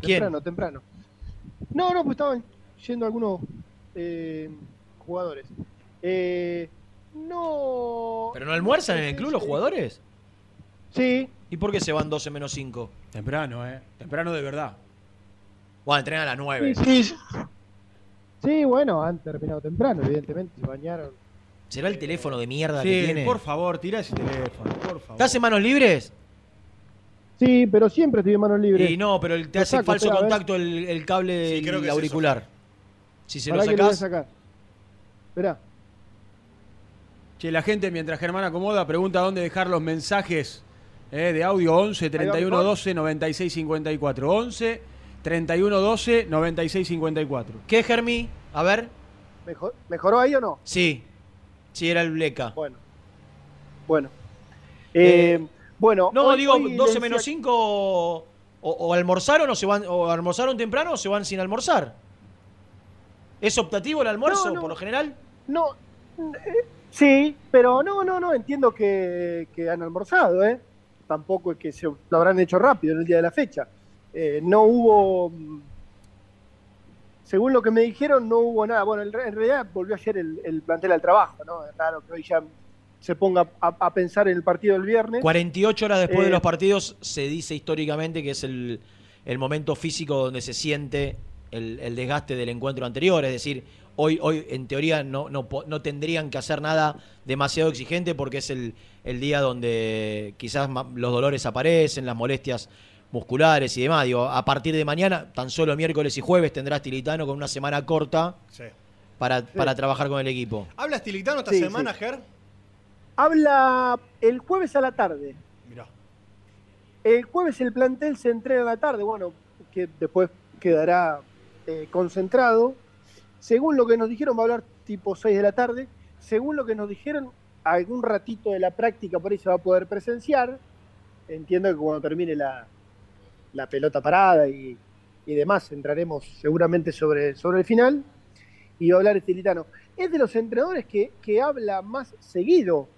¿Quién? 0.00 0.16
Temprano, 0.16 0.40
temprano. 0.40 0.82
No, 1.72 1.94
no, 1.94 2.02
pues 2.02 2.14
estaban 2.16 2.42
yendo 2.84 3.06
algunos 3.06 3.40
eh, 3.96 4.50
jugadores. 5.06 5.46
Eh, 6.02 6.68
no. 7.14 8.30
¿Pero 8.34 8.46
no 8.46 8.52
almuerzan 8.52 8.98
en 8.98 9.04
el 9.04 9.16
club 9.16 9.30
los 9.32 9.42
jugadores? 9.42 10.00
Sí. 10.94 11.28
¿Y 11.50 11.56
por 11.56 11.72
qué 11.72 11.80
se 11.80 11.92
van 11.92 12.08
12 12.10 12.30
menos 12.30 12.52
5? 12.52 12.90
Temprano, 13.12 13.66
¿eh? 13.68 13.80
Temprano 13.98 14.32
de 14.32 14.42
verdad. 14.42 14.76
Bueno, 15.84 15.98
entrenan 16.00 16.22
a 16.24 16.30
las 16.32 16.38
9. 16.38 16.74
Sí, 16.84 17.02
sí. 17.04 17.14
Sí, 18.44 18.64
bueno, 18.64 19.02
han 19.02 19.18
terminado 19.18 19.60
temprano, 19.60 20.02
evidentemente, 20.04 20.60
se 20.60 20.66
bañaron. 20.66 21.10
¿Será 21.68 21.88
el 21.88 21.98
teléfono 21.98 22.38
de 22.38 22.46
mierda 22.46 22.82
Sí, 22.82 22.88
que 22.90 23.04
tiene? 23.06 23.24
por 23.24 23.40
favor, 23.40 23.78
tira 23.78 24.00
ese 24.00 24.14
teléfono, 24.14 24.72
por 24.74 25.00
favor. 25.00 25.12
¿Estás 25.12 25.34
en 25.34 25.42
manos 25.42 25.60
libres? 25.60 26.12
Sí, 27.38 27.66
pero 27.66 27.88
siempre 27.90 28.20
estoy 28.20 28.34
en 28.34 28.40
manos 28.40 28.60
libres. 28.60 28.90
Y 28.90 28.96
no, 28.96 29.18
pero 29.20 29.34
el- 29.34 29.48
te 29.48 29.58
Lo 29.58 29.62
hace 29.62 29.76
saco, 29.78 29.84
falso 29.86 30.06
espera, 30.06 30.20
ver. 30.22 30.30
contacto 30.30 30.54
el, 30.54 30.88
el 30.88 31.04
cable 31.04 31.32
del 31.34 31.62
creo 31.66 31.80
que 31.80 31.86
es 31.88 31.92
auricular. 31.92 32.44
Si 33.26 33.40
se 33.40 33.50
lo 33.50 33.56
que 33.60 33.66
lo 33.76 33.84
voy 33.84 33.92
a 33.92 33.94
sacás. 33.94 33.98
sacar. 33.98 34.26
Esperá. 35.28 35.58
Che, 37.38 37.50
la 37.50 37.62
gente 37.62 37.90
mientras 37.90 38.18
Germán 38.18 38.44
acomoda 38.44 38.86
pregunta 38.86 39.20
dónde 39.20 39.42
dejar 39.42 39.66
los 39.68 39.80
mensajes 39.82 40.62
eh, 41.12 41.32
de 41.32 41.44
audio 41.44 41.74
11 41.76 42.08
31 42.10 42.62
12 42.62 42.94
96 42.94 43.52
54. 43.52 44.30
11 44.32 44.82
31 45.22 45.80
12 45.80 46.26
96 46.28 46.88
54. 46.88 47.54
¿Qué, 47.66 47.82
Germi? 47.82 48.28
A 48.54 48.62
ver. 48.62 48.88
¿Mejor- 49.44 49.74
¿Mejoró 49.88 50.18
ahí 50.20 50.34
o 50.34 50.40
no? 50.40 50.58
Sí. 50.64 51.04
Sí, 51.72 51.90
era 51.90 52.00
el 52.02 52.12
Bleca. 52.12 52.52
Bueno. 52.54 52.76
Bueno. 53.86 54.08
Eh, 54.94 55.44
bueno. 55.78 56.10
No, 56.14 56.28
hoy- 56.28 56.38
digo, 56.38 56.54
hoy 56.54 56.74
12 56.74 56.94
le 56.94 57.00
menos 57.00 57.18
decía- 57.18 57.34
5 57.34 57.50
o, 57.54 58.24
o 58.62 58.94
almorzaron 58.94 59.50
o 59.50 59.54
se 59.54 59.66
van 59.66 59.84
o 59.86 60.10
almorzaron 60.10 60.56
temprano 60.56 60.92
o 60.92 60.96
se 60.96 61.08
van 61.10 61.24
sin 61.26 61.38
almorzar. 61.38 61.94
¿Es 63.40 63.58
optativo 63.58 64.02
el 64.02 64.08
almuerzo 64.08 64.46
No, 64.48 64.54
no. 64.54 64.60
por 64.60 64.70
lo 64.70 64.76
general? 64.76 65.14
No, 65.48 65.66
eh, 66.18 66.66
sí, 66.90 67.36
pero 67.50 67.82
no, 67.82 68.02
no, 68.04 68.18
no, 68.18 68.32
entiendo 68.34 68.72
que, 68.72 69.48
que 69.54 69.68
han 69.70 69.82
almorzado, 69.82 70.42
¿eh? 70.44 70.58
Tampoco 71.06 71.52
es 71.52 71.58
que 71.58 71.70
se 71.72 71.86
lo 71.86 71.96
habrán 72.16 72.40
hecho 72.40 72.58
rápido 72.58 72.94
en 72.94 73.00
el 73.00 73.06
día 73.06 73.16
de 73.16 73.22
la 73.22 73.30
fecha. 73.30 73.68
Eh, 74.12 74.40
no 74.42 74.62
hubo, 74.62 75.30
mm, 75.30 75.60
según 77.24 77.52
lo 77.52 77.60
que 77.62 77.70
me 77.70 77.82
dijeron, 77.82 78.28
no 78.28 78.38
hubo 78.38 78.66
nada. 78.66 78.82
Bueno, 78.84 79.02
en, 79.02 79.12
re- 79.12 79.28
en 79.28 79.34
realidad 79.34 79.66
volvió 79.72 79.94
ayer 79.94 80.18
el, 80.18 80.40
el 80.44 80.62
plantel 80.62 80.92
al 80.92 81.00
trabajo, 81.02 81.44
¿no? 81.44 81.64
Es 81.66 81.76
raro 81.76 82.00
que 82.06 82.12
hoy 82.12 82.22
ya 82.22 82.42
se 83.00 83.14
ponga 83.14 83.46
a, 83.60 83.68
a 83.78 83.92
pensar 83.94 84.26
en 84.28 84.36
el 84.36 84.42
partido 84.42 84.74
del 84.74 84.82
viernes. 84.82 85.22
48 85.22 85.84
horas 85.84 85.98
después 86.00 86.20
de 86.22 86.26
Eh, 86.28 86.30
los 86.30 86.40
partidos 86.40 86.96
se 87.00 87.22
dice 87.22 87.54
históricamente 87.54 88.22
que 88.22 88.30
es 88.30 88.42
el, 88.44 88.80
el 89.24 89.38
momento 89.38 89.74
físico 89.76 90.16
donde 90.24 90.40
se 90.40 90.54
siente 90.54 91.16
el, 91.50 91.78
el 91.80 91.96
desgaste 91.96 92.36
del 92.36 92.48
encuentro 92.48 92.86
anterior. 92.86 93.24
Es 93.24 93.32
decir, 93.32 93.64
hoy, 93.96 94.18
hoy 94.20 94.46
en 94.50 94.66
teoría 94.66 95.02
no, 95.04 95.28
no, 95.30 95.48
no 95.66 95.82
tendrían 95.82 96.30
que 96.30 96.38
hacer 96.38 96.60
nada 96.60 96.96
demasiado 97.24 97.70
exigente 97.70 98.14
porque 98.14 98.38
es 98.38 98.50
el, 98.50 98.74
el 99.04 99.20
día 99.20 99.40
donde 99.40 100.34
quizás 100.36 100.68
los 100.94 101.12
dolores 101.12 101.46
aparecen, 101.46 102.06
las 102.06 102.16
molestias 102.16 102.68
musculares 103.12 103.76
y 103.76 103.82
demás. 103.82 104.04
Digo, 104.04 104.24
a 104.28 104.44
partir 104.44 104.74
de 104.74 104.84
mañana, 104.84 105.32
tan 105.32 105.48
solo 105.50 105.74
miércoles 105.76 106.16
y 106.18 106.20
jueves, 106.20 106.52
tendrás 106.52 106.82
Tilitano 106.82 107.26
con 107.26 107.36
una 107.36 107.48
semana 107.48 107.84
corta 107.86 108.36
Sí. 108.50 108.64
para, 109.18 109.42
para 109.42 109.74
trabajar 109.74 110.08
con 110.08 110.20
el 110.20 110.26
equipo. 110.26 110.66
¿Habla 110.76 110.98
Stilitano 110.98 111.38
esta 111.38 111.52
Sí, 111.52 111.60
semana, 111.60 111.92
sí. 111.92 112.00
Ger? 112.00 112.18
Habla 113.16 113.98
el 114.20 114.38
jueves 114.40 114.76
a 114.76 114.80
la 114.80 114.92
tarde. 114.92 115.34
Mirá. 115.68 115.86
El 117.04 117.22
jueves 117.24 117.60
el 117.60 117.72
plantel 117.72 118.16
se 118.16 118.30
entrena 118.30 118.62
a 118.62 118.64
la 118.64 118.76
tarde, 118.76 119.02
bueno, 119.02 119.32
que 119.72 119.88
después 119.98 120.28
quedará 120.60 121.20
eh, 121.66 121.88
concentrado. 121.90 122.74
Según 123.40 123.76
lo 123.76 123.86
que 123.86 123.96
nos 123.96 124.08
dijeron, 124.08 124.36
va 124.36 124.40
a 124.40 124.44
hablar 124.44 124.64
tipo 124.84 125.14
6 125.16 125.36
de 125.36 125.42
la 125.42 125.52
tarde. 125.52 125.88
Según 126.18 126.56
lo 126.56 126.64
que 126.64 126.74
nos 126.74 126.88
dijeron, 126.88 127.30
algún 127.64 128.02
ratito 128.02 128.50
de 128.50 128.58
la 128.60 128.70
práctica 128.70 129.18
por 129.18 129.32
ahí 129.32 129.38
se 129.38 129.48
va 129.48 129.56
a 129.56 129.58
poder 129.58 129.86
presenciar. 129.86 130.58
Entiendo 131.28 131.68
que 131.68 131.76
cuando 131.76 132.00
termine 132.00 132.34
la, 132.36 132.66
la 133.52 133.68
pelota 133.68 134.00
parada 134.00 134.48
y, 134.48 134.76
y 135.26 135.34
demás, 135.34 135.70
entraremos 135.72 136.24
seguramente 136.40 136.92
sobre, 136.92 137.34
sobre 137.34 137.58
el 137.60 137.64
final. 137.64 138.02
Y 138.78 138.90
va 138.90 138.96
a 138.96 139.00
hablar 139.00 139.16
Estilitano. 139.16 139.66
Es 139.96 140.10
de 140.10 140.18
los 140.18 140.34
entrenadores 140.36 140.84
que, 140.86 141.12
que 141.22 141.40
habla 141.40 141.82
más 141.82 142.14
seguido. 142.20 142.88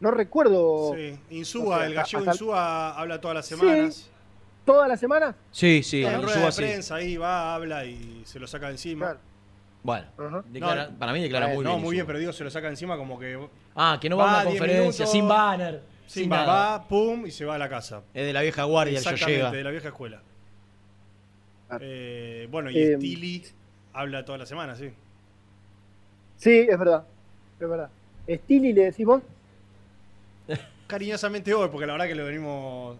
No 0.00 0.10
recuerdo. 0.10 0.94
Sí. 0.94 1.18
Insúa, 1.30 1.86
el 1.86 1.94
gallego 1.94 2.18
hasta- 2.20 2.32
Insúa 2.32 2.98
habla 3.00 3.20
todas 3.20 3.34
las 3.36 3.46
semanas. 3.46 4.10
¿Toda 4.66 4.86
la 4.88 4.96
semana? 4.98 5.34
Sí, 5.52 5.82
sí, 5.82 6.04
en 6.04 6.20
rueda 6.20 6.34
de 6.34 6.38
Insúa 6.40 6.52
sí. 6.52 6.62
prensa 6.62 6.94
ahí 6.96 7.16
va, 7.16 7.54
habla 7.54 7.84
y 7.86 8.22
se 8.26 8.38
lo 8.38 8.46
saca 8.46 8.66
de 8.66 8.72
encima. 8.72 9.16
Bueno, 9.82 10.06
Ajá. 10.18 10.42
declara- 10.50 10.88
No, 10.90 10.98
para 10.98 11.12
mí 11.12 11.22
declara 11.22 11.52
eh, 11.52 11.54
muy 11.54 11.64
no, 11.64 11.70
bien. 11.70 11.82
muy 11.82 11.94
bien, 11.94 12.06
pero 12.06 12.18
digo, 12.18 12.32
se 12.32 12.42
lo 12.44 12.50
saca 12.50 12.66
de 12.66 12.72
encima 12.72 12.96
como 12.98 13.18
que. 13.18 13.38
Ah, 13.76 13.96
que 14.00 14.08
no 14.10 14.16
va 14.16 14.24
a 14.24 14.26
una 14.42 14.50
10 14.50 14.58
conferencia, 14.60 14.82
minutos, 15.04 15.12
sin 15.12 15.28
banner, 15.28 15.82
Sin 16.08 16.22
sin 16.24 16.32
va, 16.32 16.36
nada. 16.38 16.78
va, 16.78 16.88
pum, 16.88 17.24
y 17.26 17.30
se 17.30 17.44
va 17.44 17.54
a 17.54 17.58
la 17.58 17.68
casa. 17.68 18.02
Es 18.12 18.26
de 18.26 18.32
la 18.32 18.42
vieja 18.42 18.64
guardia, 18.64 18.98
Exactamente, 18.98 19.36
llega. 19.36 19.50
de 19.52 19.62
la 19.64 19.70
vieja 19.70 19.88
escuela. 19.88 20.20
Eh, 21.80 22.48
bueno, 22.50 22.70
y 22.70 22.78
Eh, 22.78 22.96
Stili 22.96 23.44
habla 23.92 24.24
toda 24.24 24.38
la 24.38 24.46
semana, 24.46 24.74
sí. 24.74 24.90
Sí, 26.36 26.66
es 26.68 26.78
verdad. 26.78 27.04
Es 27.60 27.68
verdad. 27.68 27.88
Stili 28.28 28.72
le 28.72 28.84
decís 28.86 29.06
vos. 29.06 29.22
Cariñosamente 30.86 31.52
hoy, 31.54 31.68
porque 31.70 31.86
la 31.86 31.92
verdad 31.94 32.06
que 32.06 32.14
lo 32.14 32.24
venimos 32.24 32.96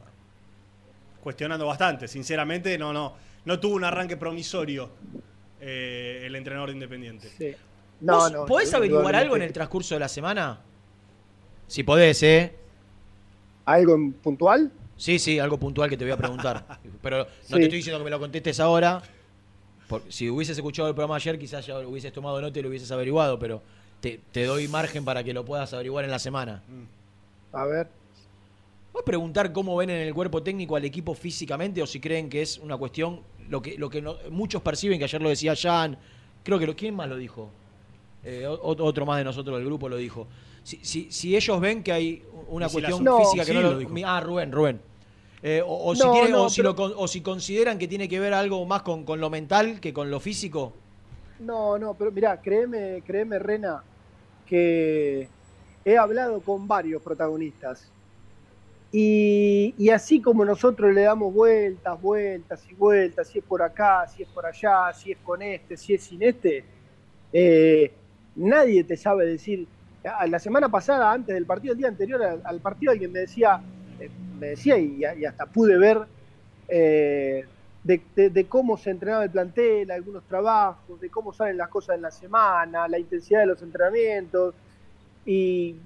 cuestionando 1.27 1.67
bastante. 1.67 2.07
Sinceramente, 2.07 2.79
no, 2.79 2.93
no, 2.93 3.15
no 3.45 3.59
tuvo 3.59 3.75
un 3.75 3.83
arranque 3.83 4.17
promisorio 4.17 4.91
eh, 5.61 6.23
el 6.25 6.37
entrenador 6.37 6.69
de 6.69 6.75
Independiente. 6.75 7.29
Sí. 7.37 7.53
No, 8.01 8.15
¿Vos 8.19 8.33
no. 8.33 8.47
¿Podés 8.47 8.73
averiguar 8.73 9.17
algo 9.17 9.35
en 9.35 9.43
el 9.43 9.53
transcurso 9.53 9.97
de 9.97 9.99
la 9.99 10.07
semana? 10.09 10.61
Si 11.67 11.83
podés, 11.83 12.23
¿eh? 12.23 12.55
¿Algo 13.65 13.99
puntual? 14.23 14.71
Sí, 14.97 15.19
sí, 15.19 15.41
algo 15.41 15.59
puntual 15.59 15.91
que 15.91 15.97
te 15.97 16.05
voy 16.05 16.13
a 16.13 16.17
preguntar. 16.17 16.65
Pero 17.03 17.25
no 17.25 17.31
Sí. 17.43 17.55
te 17.55 17.63
estoy 17.63 17.79
diciendo 17.79 17.99
que 17.99 18.05
me 18.05 18.11
lo 18.11 18.21
contestes 18.21 18.61
ahora. 18.61 19.03
Porque 19.89 20.13
si 20.13 20.31
hubieses 20.31 20.57
escuchado 20.57 20.87
el 20.89 20.95
programa 20.95 21.17
ayer, 21.17 21.41
quizás 21.41 21.67
ya 21.67 21.81
hubieses 21.81 22.13
tomado 22.13 22.41
nota 22.41 22.57
y 22.57 22.63
lo 22.63 22.69
hubieses 22.69 22.93
averiguado, 22.93 23.37
pero 23.41 23.63
te, 24.01 24.21
te 24.31 24.45
doy 24.45 24.69
margen 24.69 25.05
para 25.05 25.25
que 25.25 25.33
lo 25.35 25.45
puedas 25.45 25.73
averiguar 25.75 26.05
en 26.05 26.13
la 26.13 26.21
semana. 26.21 26.63
A 27.53 27.65
ver. 27.67 27.89
¿Puedes 28.97 29.05
preguntar 29.05 29.53
cómo 29.53 29.77
ven 29.77 29.91
en 29.91 30.01
el 30.09 30.15
cuerpo 30.15 30.43
técnico 30.43 30.75
al 30.75 30.83
equipo 30.87 31.13
físicamente 31.15 31.83
o 31.83 31.87
si 31.87 32.01
creen 32.01 32.31
que 32.31 32.41
es 32.41 32.57
una 32.57 32.79
cuestión, 32.79 33.21
lo 33.51 33.61
que, 33.61 33.77
lo 33.77 33.91
que 33.91 34.01
no- 34.01 34.17
muchos 34.31 34.63
perciben, 34.63 34.97
que 34.99 35.05
ayer 35.05 35.21
lo 35.21 35.29
decía 35.29 35.55
Jan, 35.55 35.99
creo 36.43 36.59
que 36.59 36.67
lo, 36.67 36.75
¿quién 36.75 36.95
más 36.97 37.07
lo 37.07 37.19
dijo? 37.19 37.51
Eh, 38.25 38.47
otro 38.49 39.05
más 39.05 39.19
de 39.19 39.25
nosotros 39.25 39.59
del 39.59 39.67
grupo 39.67 39.91
lo 39.91 39.99
dijo. 39.99 40.27
Si, 40.63 40.79
si, 40.83 41.13
si 41.13 41.37
ellos 41.37 41.61
ven 41.61 41.83
que 41.83 41.93
hay 41.93 42.23
una 42.49 42.71
cuestión 42.71 43.05
No, 43.05 43.19
física 43.19 43.45
que 43.45 43.51
sí 43.51 43.55
no 43.59 43.61
lo 43.65 43.73
lo 43.73 43.79
dijo. 43.81 43.93
Ah, 44.07 44.19
Rubén, 44.23 44.51
Rubén. 44.51 44.81
Eh, 45.43 45.61
o, 45.63 45.91
o 45.91 45.95
si 45.95 46.03
No, 46.03 46.13
tiene- 46.15 46.31
no, 46.31 46.45
o 46.45 46.49
si 46.49 46.63
pero- 46.63 46.71
lo 46.71 46.77
con- 46.77 46.95
o 46.97 47.07
si 47.07 47.21
consideran 47.21 47.77
que 47.79 47.89
tiene 47.89 48.09
que 48.09 48.19
ver 48.19 48.33
algo 48.33 48.65
más 48.65 48.81
con, 48.81 49.05
con 49.05 49.21
lo 49.21 49.29
mental 49.29 49.79
que 49.79 49.93
con 49.93 50.11
lo 50.11 50.21
físico. 50.21 50.73
No, 51.41 51.79
no, 51.79 51.93
pero 51.93 52.11
mirá, 52.13 52.41
créeme, 52.41 53.03
créeme, 53.07 53.39
Rena, 53.41 53.83
que 54.47 55.29
he 55.85 55.99
hablado 55.99 56.41
con 56.41 56.67
varios 56.67 57.03
protagonistas. 57.03 57.91
Y, 58.93 59.91
así 59.91 60.21
como 60.23 60.45
nosotros 60.45 60.95
le 60.95 61.03
damos 61.03 61.33
vueltas, 61.35 62.01
vueltas 62.01 62.65
y 62.71 62.75
vueltas, 62.75 63.29
si 63.29 63.39
es 63.39 63.45
por 63.45 63.63
acá, 63.63 64.07
si 64.07 64.23
es 64.23 64.29
por 64.29 64.47
allá, 64.47 64.93
si 64.93 65.13
es 65.13 65.19
con 65.19 65.43
este, 65.43 65.77
si 65.77 65.95
es 65.95 66.05
sin 66.05 66.23
este, 66.23 66.65
eh, 67.33 67.93
nadie 68.37 68.85
te 68.85 68.97
sabe 68.97 69.27
decir. 69.27 69.67
La 70.29 70.39
semana 70.39 70.69
pasada, 70.69 71.11
antes 71.13 71.35
del 71.35 71.47
partido, 71.47 71.73
el 71.73 71.79
día 71.79 71.89
anterior 71.89 72.41
al, 72.45 72.61
partido, 72.61 72.93
alguien 72.93 73.11
me 73.11 73.21
decía, 73.21 73.61
eh, 73.99 74.09
me 74.39 74.49
decía 74.49 74.79
y, 74.79 75.05
hasta 75.25 75.47
pude 75.47 75.77
ver 75.79 75.99
eh, 76.69 77.45
de- 77.83 78.31
de 78.31 78.49
cómo 78.49 78.77
se 78.77 78.91
entrenaba 78.91 79.25
el 79.25 79.31
plantel, 79.31 79.91
algunos 79.91 80.25
trabajos, 80.25 81.01
de 81.01 81.11
cómo 81.11 81.33
salen 81.33 81.57
las 81.57 81.69
cosas 81.69 81.97
en 81.97 82.03
la 82.03 82.11
semana, 82.13 82.87
la 82.89 82.99
intensidad 82.99 83.41
de 83.41 83.47
los 83.47 83.63
entrenamientos. 83.63 84.55
Y 85.25 85.77